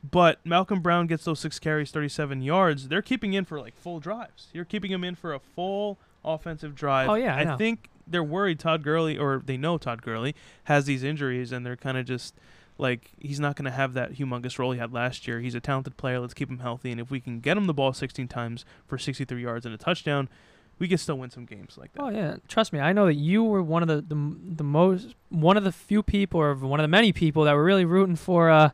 But 0.09 0.39
Malcolm 0.45 0.81
Brown 0.81 1.07
gets 1.07 1.25
those 1.25 1.41
six 1.41 1.59
carries, 1.59 1.91
37 1.91 2.43
yards. 2.43 2.89
They're 2.89 3.03
keeping 3.03 3.35
in 3.35 3.45
for 3.45 3.61
like 3.61 3.77
full 3.77 4.01
drives. 4.01 4.49
You're 4.53 4.65
keeping 4.65 4.91
him 4.91 5.05
in 5.05 5.15
for 5.15 5.35
a 5.35 5.39
full 5.39 5.99
offensive 6.25 6.75
drive. 6.75 7.11
Oh, 7.11 7.15
yeah, 7.15 7.37
I 7.37 7.53
I 7.53 7.57
think 7.57 7.91
they're 8.07 8.25
worried 8.25 8.59
Todd 8.59 8.83
Gurley, 8.83 9.19
or 9.19 9.43
they 9.45 9.57
know 9.57 9.79
Todd 9.79 10.03
Gurley 10.03 10.35
has 10.65 10.87
these 10.87 11.05
injuries, 11.05 11.53
and 11.53 11.65
they're 11.65 11.77
kind 11.77 11.99
of 11.99 12.07
just 12.07 12.35
Like 12.81 13.11
he's 13.19 13.39
not 13.39 13.57
going 13.57 13.67
to 13.67 13.71
have 13.71 13.95
that 13.95 14.15
humongous 14.15 14.59
role 14.59 14.73
he 14.73 14.79
had 14.79 14.93
last 14.93 15.29
year. 15.29 15.41
He's 15.41 15.55
a 15.55 15.61
talented 15.61 15.97
player. 15.97 16.19
Let's 16.19 16.35
keep 16.35 16.51
him 16.51 16.59
healthy, 16.59 16.91
and 16.91 17.01
if 17.01 17.11
we 17.11 17.21
can 17.21 17.41
get 17.41 17.57
him 17.57 17.67
the 17.67 17.75
ball 17.75 17.93
16 17.93 18.27
times 18.29 18.65
for 18.87 18.99
63 18.99 19.43
yards 19.43 19.67
and 19.67 19.75
a 19.75 19.79
touchdown, 19.79 20.29
we 20.79 20.89
can 20.89 20.99
still 20.99 21.19
win 21.19 21.31
some 21.31 21.45
games 21.45 21.77
like 21.79 21.93
that. 21.93 22.03
Oh 22.03 22.09
yeah, 22.09 22.37
trust 22.49 22.73
me. 22.73 22.81
I 22.81 22.93
know 22.93 23.07
that 23.07 23.15
you 23.15 23.45
were 23.45 23.63
one 23.63 23.83
of 23.83 23.89
the 23.89 24.01
the, 24.01 24.37
the 24.57 24.65
most 24.65 25.15
one 25.29 25.57
of 25.57 25.65
the 25.65 25.73
few 25.73 26.03
people 26.03 26.41
or 26.41 26.55
one 26.55 26.81
of 26.81 26.85
the 26.85 26.89
many 26.89 27.13
people 27.13 27.45
that 27.45 27.53
were 27.53 27.65
really 27.65 27.85
rooting 27.85 28.17
for 28.17 28.51
uh 28.51 28.71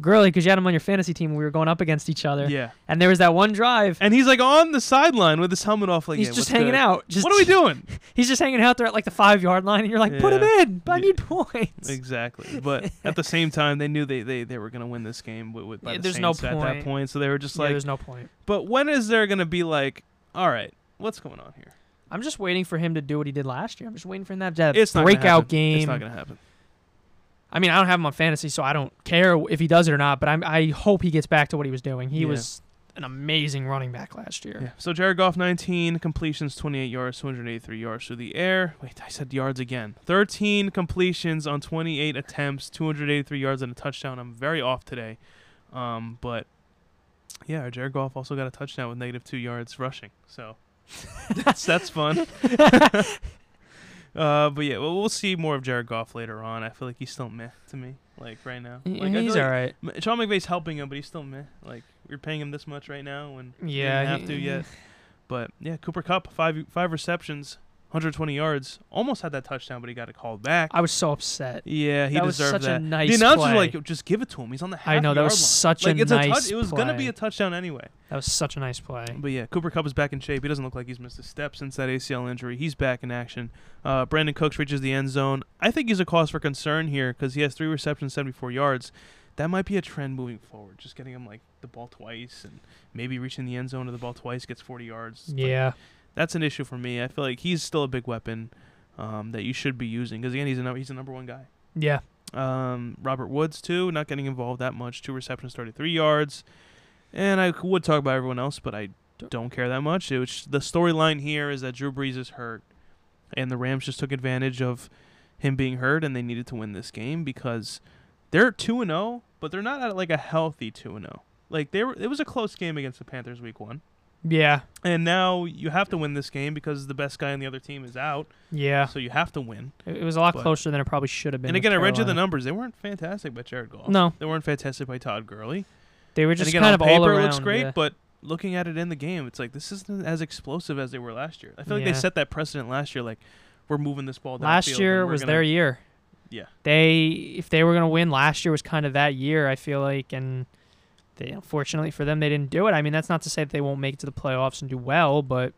Gurley 0.00 0.28
because 0.30 0.44
you 0.44 0.50
had 0.50 0.58
him 0.58 0.66
on 0.66 0.72
your 0.72 0.80
fantasy 0.80 1.12
team. 1.14 1.30
when 1.30 1.38
We 1.38 1.44
were 1.44 1.50
going 1.50 1.68
up 1.68 1.80
against 1.80 2.08
each 2.08 2.24
other, 2.24 2.48
Yeah, 2.48 2.70
and 2.88 3.00
there 3.00 3.08
was 3.08 3.18
that 3.18 3.34
one 3.34 3.52
drive. 3.52 3.98
and 4.00 4.12
he's 4.14 4.26
like 4.26 4.40
on 4.40 4.72
the 4.72 4.80
sideline 4.80 5.40
with 5.40 5.50
his 5.50 5.62
helmet 5.62 5.88
off, 5.88 6.08
like 6.08 6.18
he's 6.18 6.28
"Yeah, 6.28 6.34
just 6.34 6.48
hanging 6.48 6.68
good?" 6.68 6.74
out. 6.74 7.04
Just 7.08 7.24
what 7.24 7.32
are 7.34 7.38
we 7.38 7.44
doing? 7.44 7.86
He's 8.14 8.28
just 8.28 8.40
hanging 8.42 8.60
out 8.60 8.76
there 8.76 8.86
at 8.86 8.92
like 8.92 9.04
the 9.04 9.10
five 9.10 9.42
yard 9.42 9.64
line, 9.64 9.80
and 9.80 9.90
you're 9.90 9.98
like, 9.98 10.18
put 10.18 10.32
him 10.32 10.42
Yeah. 10.42 10.62
in. 10.62 10.82
I 10.88 10.96
Yeah. 10.96 11.00
need 11.00 11.16
points. 11.18 11.88
Exactly, 11.88 12.60
but 12.62 12.90
at 13.04 13.16
the 13.16 13.24
same 13.24 13.50
time, 13.50 13.78
they 13.78 13.88
knew 13.88 14.04
they, 14.04 14.22
they, 14.22 14.44
they 14.44 14.58
were 14.58 14.68
going 14.70 14.80
to 14.80 14.86
win 14.86 15.04
this 15.04 15.22
game 15.22 15.52
with, 15.52 15.64
with 15.64 15.80
by 15.82 15.92
Yeah, 15.92 15.96
the 15.98 16.02
there's 16.02 16.18
no 16.18 16.32
Saints 16.32 16.44
at 16.44 16.50
that 16.60 16.72
point. 16.72 16.84
point. 16.84 17.10
So 17.10 17.18
they 17.18 17.28
were 17.28 17.38
just 17.38 17.56
Yeah, 17.56 17.62
like, 17.62 17.70
there's 17.72 17.84
no 17.86 17.96
point. 17.96 18.28
but 18.46 18.64
when 18.64 18.88
is 18.88 19.08
there 19.08 19.26
going 19.26 19.38
to 19.38 19.46
be 19.46 19.62
like, 19.62 20.02
all 20.34 20.50
right, 20.50 20.72
what's 20.98 21.20
going 21.20 21.40
on 21.40 21.52
here? 21.56 21.72
I'm 22.10 22.22
just 22.22 22.38
waiting 22.40 22.64
for 22.64 22.76
him 22.76 22.94
to 22.94 23.00
do 23.00 23.18
what 23.18 23.26
he 23.28 23.32
did 23.32 23.46
last 23.46 23.80
year. 23.80 23.86
I'm 23.88 23.94
just 23.94 24.04
waiting 24.06 24.24
for 24.24 24.32
him 24.32 24.40
to 24.40 24.44
have 24.46 24.56
that 24.56 24.76
It's 24.76 24.92
breakout 24.92 25.46
game. 25.48 25.78
It's 25.78 25.86
not 25.86 26.00
going 26.00 26.10
to 26.10 26.18
happen. 26.18 26.38
I 27.52 27.58
mean, 27.58 27.70
I 27.70 27.76
don't 27.76 27.86
have 27.86 27.98
him 28.00 28.06
on 28.06 28.12
fantasy, 28.12 28.48
so 28.48 28.62
I 28.62 28.72
don't 28.72 28.92
care 29.04 29.36
if 29.48 29.58
he 29.60 29.66
does 29.66 29.88
it 29.88 29.92
or 29.92 29.98
not. 29.98 30.20
But 30.20 30.28
I'm, 30.28 30.44
I 30.44 30.66
hope 30.68 31.02
he 31.02 31.10
gets 31.10 31.26
back 31.26 31.48
to 31.48 31.56
what 31.56 31.66
he 31.66 31.72
was 31.72 31.82
doing. 31.82 32.10
He 32.10 32.20
Yeah. 32.20 32.26
was 32.28 32.62
an 32.96 33.04
amazing 33.04 33.66
running 33.66 33.92
back 33.92 34.14
last 34.16 34.44
year. 34.44 34.58
Yeah. 34.62 34.70
So 34.76 34.92
Jared 34.92 35.16
Goff, 35.16 35.36
19 35.36 36.00
completions, 36.00 36.56
28 36.56 36.86
yards, 36.86 37.18
283 37.20 37.78
yards 37.78 38.06
through 38.06 38.16
the 38.16 38.34
air. 38.34 38.74
Wait, 38.82 39.00
I 39.02 39.08
said 39.08 39.32
yards 39.32 39.60
again. 39.60 39.94
13 40.04 40.70
completions 40.70 41.46
on 41.46 41.60
28 41.60 42.16
attempts, 42.16 42.68
283 42.68 43.38
yards 43.38 43.62
and 43.62 43.72
a 43.72 43.74
touchdown. 43.74 44.18
I'm 44.18 44.34
very 44.34 44.60
off 44.60 44.84
today, 44.84 45.18
um, 45.72 46.18
but 46.20 46.46
yeah, 47.46 47.70
Jared 47.70 47.92
Goff 47.92 48.16
also 48.16 48.34
got 48.34 48.46
a 48.48 48.50
touchdown 48.50 48.88
with 48.90 48.98
negative 48.98 49.22
two 49.24 49.38
yards 49.38 49.78
rushing. 49.78 50.10
So 50.26 50.56
that's 51.36 51.64
that's 51.64 51.88
fun. 51.90 52.26
uh, 54.16 54.50
but 54.50 54.62
yeah, 54.62 54.78
well, 54.78 54.96
we'll 54.98 55.08
see 55.08 55.36
more 55.36 55.54
of 55.54 55.62
Jared 55.62 55.86
Goff 55.86 56.14
later 56.14 56.42
on. 56.42 56.62
I 56.62 56.70
feel 56.70 56.88
like 56.88 56.96
he's 56.98 57.10
still 57.10 57.28
meh 57.28 57.50
to 57.68 57.76
me, 57.76 57.96
like 58.18 58.38
right 58.44 58.60
now. 58.60 58.80
Like, 58.84 59.12
he's 59.12 59.34
feel 59.34 59.42
all 59.44 59.50
like 59.50 59.74
right. 59.84 60.02
Sean 60.02 60.18
McVay's 60.18 60.46
helping 60.46 60.78
him, 60.78 60.88
but 60.88 60.96
he's 60.96 61.06
still 61.06 61.22
meh. 61.22 61.42
Like 61.64 61.84
we're 62.08 62.18
paying 62.18 62.40
him 62.40 62.50
this 62.50 62.66
much 62.66 62.88
right 62.88 63.04
now, 63.04 63.38
and 63.38 63.52
we 63.62 63.72
Yeah, 63.72 64.00
didn't 64.02 64.20
have 64.20 64.28
to 64.28 64.34
yet. 64.34 64.64
But 65.28 65.52
yeah, 65.60 65.76
Cooper 65.76 66.02
Kupp 66.02 66.32
five 66.32 66.64
five 66.70 66.90
receptions, 66.90 67.58
120 67.90 68.36
yards, 68.36 68.78
almost 68.90 69.22
had 69.22 69.32
that 69.32 69.44
touchdown, 69.44 69.80
but 69.80 69.88
he 69.88 69.94
got 69.94 70.08
it 70.08 70.14
called 70.16 70.42
back. 70.42 70.70
I 70.72 70.80
was 70.80 70.92
so 70.92 71.10
upset. 71.10 71.62
yeah, 71.66 72.06
he 72.08 72.14
that 72.14 72.24
was 72.24 72.36
deserved 72.36 72.62
such 72.62 72.70
a 72.70 72.74
that. 72.74 72.82
nice 72.82 73.08
the 73.08 73.16
announcers 73.16 73.42
play. 73.44 73.52
were 73.52 73.58
like, 73.58 73.82
"Just 73.82 74.04
give 74.04 74.22
it 74.22 74.28
to 74.30 74.42
him. 74.42 74.50
He's 74.52 74.62
on 74.62 74.70
the 74.70 74.76
half 74.76 74.88
I 74.94 75.00
know 75.00 75.12
that 75.12 75.22
was 75.22 75.32
line." 75.32 75.38
such 75.38 75.84
like, 75.86 75.98
a 75.98 76.02
it's 76.02 76.10
nice. 76.12 76.26
a 76.26 76.28
touch. 76.28 76.50
It 76.52 76.54
was 76.54 76.70
gonna 76.70 76.94
be 76.94 77.08
a 77.08 77.12
touchdown 77.12 77.52
anyway. 77.52 77.88
That 78.08 78.16
was 78.16 78.26
such 78.32 78.56
a 78.56 78.60
nice 78.60 78.78
play. 78.78 79.06
But 79.16 79.32
yeah, 79.32 79.46
Cooper 79.46 79.70
Kupp 79.70 79.86
is 79.86 79.92
back 79.92 80.12
in 80.12 80.20
shape. 80.20 80.42
He 80.44 80.48
doesn't 80.48 80.64
look 80.64 80.74
like 80.76 80.86
he's 80.86 81.00
missed 81.00 81.18
a 81.18 81.22
step 81.24 81.56
since 81.56 81.76
that 81.76 81.88
ACL 81.88 82.30
injury. 82.30 82.56
He's 82.56 82.74
back 82.76 83.02
in 83.02 83.10
action. 83.10 83.50
Uh, 83.84 84.06
Brandin 84.06 84.34
Cooks 84.36 84.58
reaches 84.58 84.80
the 84.80 84.92
end 84.92 85.08
zone. 85.10 85.42
I 85.60 85.70
think 85.72 85.88
he's 85.88 86.00
a 86.00 86.04
cause 86.04 86.30
for 86.30 86.38
concern 86.38 86.88
here 86.88 87.12
because 87.12 87.34
he 87.34 87.42
has 87.42 87.54
three 87.54 87.66
receptions, 87.66 88.14
74 88.14 88.52
yards. 88.52 88.92
That 89.36 89.48
might 89.48 89.64
be 89.64 89.76
a 89.76 89.80
trend 89.80 90.16
moving 90.16 90.38
forward. 90.38 90.78
Just 90.78 90.96
getting 90.96 91.12
him 91.14 91.24
like 91.26 91.40
the 91.60 91.66
ball 91.66 91.88
twice 91.88 92.44
and 92.44 92.60
maybe 92.92 93.18
reaching 93.18 93.46
the 93.46 93.56
end 93.56 93.70
zone 93.70 93.86
of 93.86 93.92
the 93.92 93.98
ball 93.98 94.12
twice 94.12 94.44
gets 94.44 94.60
40 94.60 94.84
yards. 94.84 95.28
Like, 95.28 95.38
Yeah, 95.46 95.72
that's 96.14 96.34
an 96.34 96.42
issue 96.42 96.64
for 96.64 96.78
me. 96.78 97.02
I 97.02 97.08
feel 97.08 97.24
like 97.24 97.40
he's 97.40 97.62
still 97.62 97.82
a 97.82 97.88
big 97.88 98.06
weapon 98.06 98.50
um, 98.98 99.32
that 99.32 99.42
you 99.42 99.52
should 99.52 99.78
be 99.78 99.86
using 99.86 100.20
because 100.20 100.34
again, 100.34 100.46
he's 100.46 100.58
a 100.58 100.74
he's 100.74 100.90
a 100.90 100.94
number 100.94 101.12
one 101.12 101.26
guy. 101.26 101.46
yeah. 101.74 102.00
Um, 102.32 102.96
Robert 103.02 103.26
Woods 103.26 103.60
too, 103.60 103.90
not 103.90 104.06
getting 104.06 104.26
involved 104.26 104.60
that 104.60 104.72
much. 104.72 105.02
Two 105.02 105.12
receptions, 105.12 105.52
33 105.54 105.90
yards. 105.90 106.44
And 107.12 107.40
I 107.40 107.52
would 107.62 107.82
talk 107.82 107.98
about 107.98 108.14
everyone 108.14 108.38
else, 108.38 108.60
but 108.60 108.72
I 108.72 108.90
don't 109.28 109.50
care 109.50 109.68
that 109.68 109.80
much. 109.80 110.12
It 110.12 110.20
was, 110.20 110.46
the 110.48 110.60
storyline 110.60 111.20
here 111.20 111.50
is 111.50 111.60
that 111.62 111.74
Drew 111.74 111.90
Brees 111.90 112.16
is 112.16 112.30
hurt, 112.30 112.62
and 113.34 113.50
the 113.50 113.56
Rams 113.56 113.84
just 113.84 113.98
took 113.98 114.12
advantage 114.12 114.62
of 114.62 114.88
him 115.38 115.56
being 115.56 115.78
hurt, 115.78 116.04
and 116.04 116.14
they 116.14 116.22
needed 116.22 116.46
to 116.48 116.54
win 116.54 116.72
this 116.72 116.92
game 116.92 117.24
because 117.24 117.80
they're 118.30 118.52
two 118.52 118.80
and 118.80 118.90
zero, 118.90 119.22
but 119.40 119.50
they're 119.50 119.60
not 119.60 119.82
at 119.82 119.96
like 119.96 120.10
a 120.10 120.16
healthy 120.16 120.70
two 120.70 120.94
and 120.94 121.06
zero. 121.06 121.22
Like 121.48 121.72
they 121.72 121.82
were, 121.82 121.94
it 121.98 122.06
was 122.06 122.20
a 122.20 122.24
close 122.24 122.54
game 122.54 122.78
against 122.78 123.00
the 123.00 123.04
Panthers 123.04 123.40
week 123.40 123.58
one, 123.58 123.80
Yeah, 124.22 124.60
and 124.84 125.02
now 125.02 125.44
you 125.46 125.70
have 125.70 125.88
to 125.88 125.96
win 125.96 126.12
this 126.14 126.28
game 126.28 126.52
because 126.52 126.86
the 126.86 126.94
best 126.94 127.18
guy 127.18 127.32
on 127.32 127.40
the 127.40 127.46
other 127.46 127.58
team 127.58 127.84
is 127.84 127.96
out, 127.96 128.26
yeah. 128.52 128.84
so 128.84 128.98
you 128.98 129.08
have 129.10 129.32
to 129.32 129.40
win. 129.40 129.72
It 129.86 129.96
it 129.98 130.04
was 130.04 130.16
a 130.16 130.20
lot 130.20 130.34
But- 130.34 130.42
closer 130.42 130.70
than 130.70 130.78
it 130.80 130.84
probably 130.86 131.08
should 131.08 131.32
have 131.32 131.40
been. 131.40 131.48
And 131.50 131.56
again, 131.56 131.72
I 131.72 131.76
read 131.76 131.96
you 131.96 132.04
the 132.04 132.12
numbers; 132.14 132.44
they 132.44 132.52
weren't 132.52 132.76
fantastic 132.76 133.32
by 133.32 133.42
Jared 133.42 133.70
Goff. 133.70 133.88
No, 133.88 134.12
They 134.18 134.26
weren't 134.26 134.44
fantastic 134.44 134.86
by 134.88 134.98
Todd 134.98 135.26
Gurley. 135.26 135.64
they 136.14 136.26
were 136.26 136.34
just 136.34 136.50
again, 136.50 136.62
kind 136.62 136.74
of 136.74 136.80
paper 136.80 136.92
all 137.02 137.06
around. 137.06 137.20
it 137.20 137.22
looks 137.24 137.38
great, 137.38 137.60
yeah. 137.62 137.72
but 137.74 137.94
looking 138.22 138.54
at 138.54 138.66
it 138.66 138.76
in 138.76 138.90
the 138.90 138.96
game, 138.96 139.26
it's 139.26 139.38
like 139.38 139.52
this 139.52 139.72
isn't 139.72 140.04
as 140.04 140.20
explosive 140.20 140.78
as 140.78 140.90
they 140.90 140.98
were 140.98 141.14
last 141.14 141.42
year. 141.42 141.54
I 141.56 141.62
feel 141.64 141.76
like 141.78 141.86
they 141.86 141.94
set 141.94 142.14
that 142.16 142.28
precedent 142.28 142.68
last 142.68 142.94
year. 142.94 143.02
Like 143.02 143.18
we're 143.68 143.78
moving 143.78 144.04
this 144.04 144.18
ball. 144.18 144.36
last 144.36 144.78
year 144.78 145.06
was 145.06 145.22
their 145.22 145.42
year. 145.42 145.78
Yeah. 146.28 146.44
They 146.62 147.06
if 147.38 147.48
they 147.48 147.64
were 147.64 147.72
gonna 147.72 147.88
win 147.88 148.10
last 148.10 148.44
year 148.44 148.52
was 148.52 148.60
kind 148.62 148.84
of 148.84 148.92
that 148.92 149.14
year. 149.14 149.48
I 149.48 149.56
feel 149.56 149.80
like, 149.80 150.12
and 150.12 150.44
they 151.20 151.30
unfortunately 151.30 151.90
for 151.90 152.04
them 152.04 152.18
they 152.20 152.28
didn't 152.28 152.50
do 152.50 152.66
it. 152.66 152.72
I 152.72 152.82
mean 152.82 152.92
that's 152.92 153.08
not 153.08 153.22
to 153.22 153.30
say 153.30 153.44
that 153.44 153.50
they 153.50 153.60
won't 153.60 153.80
make 153.80 153.94
it 153.94 154.00
to 154.00 154.06
the 154.06 154.12
playoffs 154.12 154.60
and 154.60 154.68
do 154.68 154.76
well, 154.78 155.22
but 155.22 155.52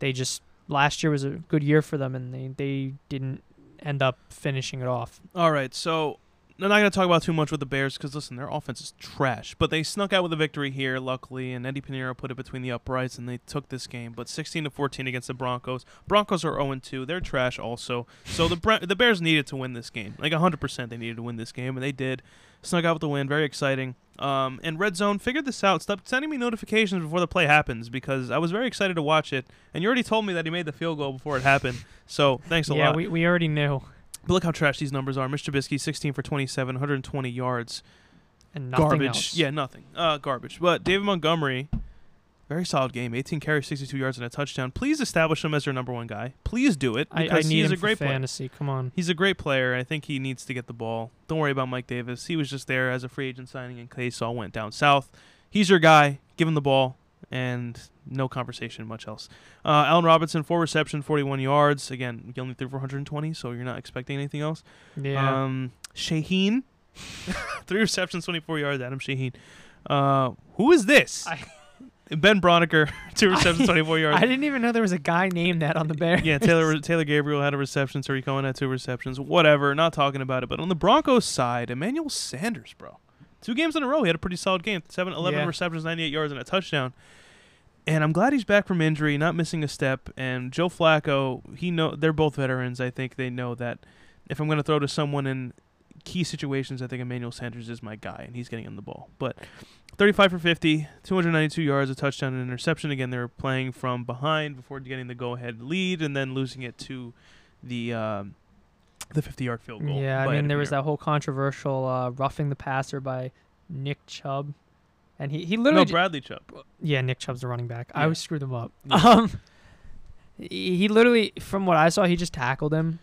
they 0.00 0.12
just 0.12 0.42
last 0.68 1.02
year 1.02 1.10
was 1.10 1.24
a 1.24 1.30
good 1.30 1.62
year 1.62 1.82
for 1.82 1.96
them 1.96 2.14
and 2.14 2.34
they 2.34 2.48
they 2.56 2.94
didn't 3.08 3.42
end 3.80 4.02
up 4.02 4.18
finishing 4.28 4.80
it 4.80 4.88
off. 4.88 5.20
All 5.34 5.52
right, 5.52 5.74
so 5.74 6.18
I'm 6.60 6.68
not 6.68 6.78
going 6.78 6.90
to 6.90 6.94
talk 6.94 7.06
about 7.06 7.22
too 7.22 7.32
much 7.32 7.50
with 7.50 7.60
the 7.60 7.66
Bears 7.66 7.96
because 7.96 8.14
listen, 8.14 8.36
their 8.36 8.48
offense 8.48 8.80
is 8.80 8.92
trash. 9.00 9.56
But 9.58 9.70
they 9.70 9.82
snuck 9.82 10.12
out 10.12 10.22
with 10.22 10.32
a 10.32 10.36
victory 10.36 10.70
here, 10.70 10.98
luckily, 10.98 11.52
and 11.52 11.66
Eddy 11.66 11.80
Pineiro 11.80 12.16
put 12.16 12.30
it 12.30 12.36
between 12.36 12.62
the 12.62 12.70
uprights, 12.70 13.18
and 13.18 13.28
they 13.28 13.38
took 13.46 13.68
this 13.68 13.86
game. 13.86 14.12
But 14.12 14.28
16 14.28 14.64
to 14.64 14.70
14 14.70 15.06
against 15.06 15.28
the 15.28 15.34
Broncos. 15.34 15.84
Broncos 16.06 16.44
are 16.44 16.54
0 16.54 16.76
2. 16.80 17.04
They're 17.06 17.20
trash 17.20 17.58
also. 17.58 18.06
So 18.24 18.46
the 18.48 18.56
Bra- 18.56 18.78
the 18.78 18.94
Bears 18.94 19.20
needed 19.20 19.46
to 19.48 19.56
win 19.56 19.72
this 19.72 19.90
game, 19.90 20.14
like 20.18 20.32
100. 20.32 20.60
percent 20.60 20.90
They 20.90 20.96
needed 20.96 21.16
to 21.16 21.22
win 21.22 21.36
this 21.36 21.52
game, 21.52 21.76
and 21.76 21.82
they 21.82 21.92
did. 21.92 22.22
Snuck 22.62 22.84
out 22.84 22.94
with 22.94 23.00
the 23.00 23.08
win. 23.08 23.28
Very 23.28 23.44
exciting. 23.44 23.96
Um, 24.18 24.60
and 24.62 24.78
Red 24.78 24.96
Zone 24.96 25.18
figured 25.18 25.44
this 25.44 25.64
out. 25.64 25.82
Stop 25.82 26.00
sending 26.04 26.30
me 26.30 26.36
notifications 26.36 27.02
before 27.02 27.20
the 27.20 27.26
play 27.26 27.46
happens 27.46 27.88
because 27.88 28.30
I 28.30 28.38
was 28.38 28.50
very 28.50 28.66
excited 28.66 28.94
to 28.94 29.02
watch 29.02 29.32
it. 29.32 29.46
And 29.72 29.82
you 29.82 29.88
already 29.88 30.02
told 30.02 30.26
me 30.26 30.32
that 30.34 30.44
he 30.44 30.50
made 30.50 30.66
the 30.66 30.72
field 30.72 30.98
goal 30.98 31.14
before 31.14 31.36
it 31.36 31.42
happened. 31.42 31.84
So 32.06 32.40
thanks 32.48 32.68
a 32.68 32.74
yeah, 32.74 32.88
lot. 32.88 32.90
Yeah, 32.92 32.96
we, 32.96 33.08
we 33.08 33.26
already 33.26 33.48
knew. 33.48 33.80
But 34.26 34.34
look 34.34 34.44
how 34.44 34.50
trash 34.50 34.78
these 34.78 34.92
numbers 34.92 35.16
are. 35.16 35.28
Mitch 35.28 35.44
Trubisky, 35.44 35.80
16 35.80 36.12
for 36.12 36.22
27, 36.22 36.76
120 36.76 37.28
yards. 37.30 37.82
And 38.54 38.70
nothing 38.70 38.88
garbage. 38.88 39.06
else. 39.08 39.34
Yeah, 39.34 39.50
nothing. 39.50 39.84
Uh, 39.96 40.18
garbage. 40.18 40.60
But 40.60 40.84
David 40.84 41.04
Montgomery, 41.04 41.68
very 42.48 42.64
solid 42.66 42.92
game. 42.92 43.14
18 43.14 43.40
carries, 43.40 43.66
62 43.66 43.96
yards, 43.96 44.18
and 44.18 44.26
a 44.26 44.28
touchdown. 44.28 44.70
Please 44.72 45.00
establish 45.00 45.44
him 45.44 45.54
as 45.54 45.64
your 45.64 45.72
number 45.72 45.92
one 45.92 46.06
guy. 46.06 46.34
Please 46.44 46.76
do 46.76 46.96
it 46.96 47.08
I, 47.10 47.28
I 47.28 47.36
need 47.40 47.44
he's 47.62 47.66
him 47.66 47.72
a 47.72 47.76
great 47.76 47.96
for 47.98 48.04
player. 48.04 48.10
fantasy. 48.14 48.48
Come 48.50 48.68
on. 48.68 48.92
He's 48.94 49.08
a 49.08 49.14
great 49.14 49.38
player. 49.38 49.74
I 49.74 49.84
think 49.84 50.04
he 50.04 50.18
needs 50.18 50.44
to 50.44 50.52
get 50.54 50.66
the 50.66 50.72
ball. 50.74 51.10
Don't 51.28 51.38
worry 51.38 51.50
about 51.52 51.68
Mike 51.68 51.86
Davis. 51.86 52.26
He 52.26 52.36
was 52.36 52.50
just 52.50 52.66
there 52.66 52.90
as 52.90 53.04
a 53.04 53.08
free 53.08 53.28
agent 53.28 53.48
signing 53.48 53.78
in 53.78 53.88
case 53.88 54.20
all 54.20 54.34
went 54.34 54.52
down 54.52 54.72
south. 54.72 55.10
He's 55.48 55.70
your 55.70 55.78
guy. 55.78 56.18
Give 56.36 56.46
him 56.48 56.54
the 56.54 56.60
ball, 56.60 56.96
and 57.30 57.80
no 58.06 58.28
conversation 58.28 58.86
much 58.86 59.06
else. 59.06 59.28
Uh, 59.64 59.84
Allen 59.86 60.04
Robinson, 60.04 60.42
four 60.42 60.60
reception, 60.60 61.00
41 61.02 61.40
yards. 61.40 61.90
Again, 61.90 62.32
he 62.34 62.40
only 62.40 62.54
threw 62.54 62.68
for 62.68 62.76
120, 62.76 63.32
so 63.34 63.52
you're 63.52 63.64
not 63.64 63.78
expecting 63.78 64.16
anything 64.16 64.40
else. 64.40 64.62
Yeah. 65.00 65.44
Um, 65.44 65.72
Shaheen, 65.94 66.64
three 67.66 67.80
receptions, 67.80 68.24
24 68.24 68.58
yards. 68.58 68.82
Adam 68.82 68.98
Shaheen. 68.98 69.34
Uh, 69.86 70.32
who 70.56 70.72
is 70.72 70.86
this? 70.86 71.26
I- 71.26 71.42
ben 72.10 72.40
Braunecker, 72.40 72.90
two 73.14 73.30
receptions, 73.30 73.66
24 73.68 73.98
yards. 73.98 74.18
I 74.18 74.20
didn't 74.22 74.44
even 74.44 74.62
know 74.62 74.72
there 74.72 74.82
was 74.82 74.92
a 74.92 74.98
guy 74.98 75.28
named 75.28 75.62
that 75.62 75.76
on 75.76 75.88
the 75.88 75.94
Bears. 75.94 76.22
Yeah, 76.22 76.38
Taylor 76.38 76.78
Taylor 76.80 77.04
Gabriel 77.04 77.40
had 77.42 77.54
a 77.54 77.56
reception. 77.56 78.02
Tarik 78.02 78.24
Cohen 78.24 78.44
had 78.44 78.56
two 78.56 78.68
receptions. 78.68 79.18
Whatever, 79.18 79.74
not 79.74 79.92
talking 79.92 80.20
about 80.20 80.42
it. 80.42 80.48
But 80.48 80.60
on 80.60 80.68
the 80.68 80.74
Broncos 80.74 81.24
side, 81.24 81.70
Emmanuel 81.70 82.10
Sanders, 82.10 82.74
bro, 82.76 82.98
two 83.40 83.54
games 83.54 83.76
in 83.76 83.82
a 83.82 83.88
row, 83.88 84.02
he 84.02 84.08
had 84.08 84.16
a 84.16 84.18
pretty 84.18 84.36
solid 84.36 84.62
game. 84.62 84.82
7, 84.88 85.12
11 85.12 85.40
Yeah. 85.40 85.46
receptions, 85.46 85.84
98 85.84 86.08
yards, 86.12 86.32
and 86.32 86.40
a 86.40 86.44
touchdown. 86.44 86.92
And 87.86 88.04
I'm 88.04 88.12
glad 88.12 88.32
he's 88.32 88.44
back 88.44 88.66
from 88.66 88.80
injury, 88.80 89.18
not 89.18 89.34
missing 89.34 89.64
a 89.64 89.68
step. 89.68 90.08
And 90.16 90.52
Joe 90.52 90.68
Flacco, 90.68 91.56
he 91.56 91.70
know 91.72 91.96
they're 91.96 92.12
both 92.12 92.36
veterans. 92.36 92.80
I 92.80 92.90
think 92.90 93.16
they 93.16 93.28
know 93.28 93.54
that 93.56 93.78
if 94.30 94.38
I'm 94.40 94.46
going 94.46 94.58
to 94.58 94.62
throw 94.62 94.78
to 94.78 94.86
someone 94.86 95.26
in 95.26 95.52
key 96.04 96.22
situations, 96.22 96.80
I 96.80 96.86
think 96.86 97.02
Emmanuel 97.02 97.32
Sanders 97.32 97.68
is 97.68 97.82
my 97.82 97.96
guy, 97.96 98.22
and 98.26 98.36
he's 98.36 98.48
getting 98.48 98.66
in 98.66 98.76
the 98.76 98.82
ball. 98.82 99.08
But 99.18 99.36
35 100.02 100.32
for 100.32 100.38
50, 100.40 100.88
292 101.04 101.62
yards, 101.62 101.88
a 101.88 101.94
touchdown, 101.94 102.32
and 102.32 102.42
an 102.42 102.48
interception. 102.48 102.90
Again, 102.90 103.10
they 103.10 103.18
were 103.18 103.28
playing 103.28 103.70
from 103.70 104.02
behind 104.02 104.56
before 104.56 104.80
getting 104.80 105.06
the 105.06 105.14
go-ahead 105.14 105.62
lead, 105.62 106.02
and 106.02 106.16
then 106.16 106.34
losing 106.34 106.62
it 106.62 106.76
to 106.78 107.12
the 107.62 107.94
um, 107.94 108.34
the 109.14 109.22
50-yard 109.22 109.62
field 109.62 109.86
goal. 109.86 110.00
Yeah, 110.02 110.24
I 110.24 110.32
mean 110.34 110.48
there 110.48 110.58
was 110.58 110.70
that 110.70 110.82
whole 110.82 110.96
controversial 110.96 111.86
uh, 111.86 112.10
roughing 112.10 112.48
the 112.48 112.56
passer 112.56 112.98
by 112.98 113.30
Nick 113.68 114.04
Chubb, 114.08 114.52
and 115.20 115.30
he 115.30 115.44
he 115.44 115.56
No, 115.56 115.62
literally 115.62 115.84
j- 115.86 115.92
Bradley 115.92 116.20
Chubb. 116.20 116.42
yeah 116.80 117.00
Nick 117.00 117.20
Chubb's 117.20 117.42
the 117.42 117.46
running 117.46 117.68
back. 117.68 117.92
I 117.94 118.02
always 118.02 118.18
screw 118.18 118.40
them 118.40 118.52
up. 118.52 118.72
Yeah. 118.86 118.96
Um, 119.04 119.30
he 120.38 120.88
literally 120.88 121.32
from 121.38 121.64
what 121.64 121.76
I 121.76 121.90
saw 121.90 122.06
he 122.06 122.16
just 122.16 122.32
tackled 122.32 122.74
him, 122.74 122.98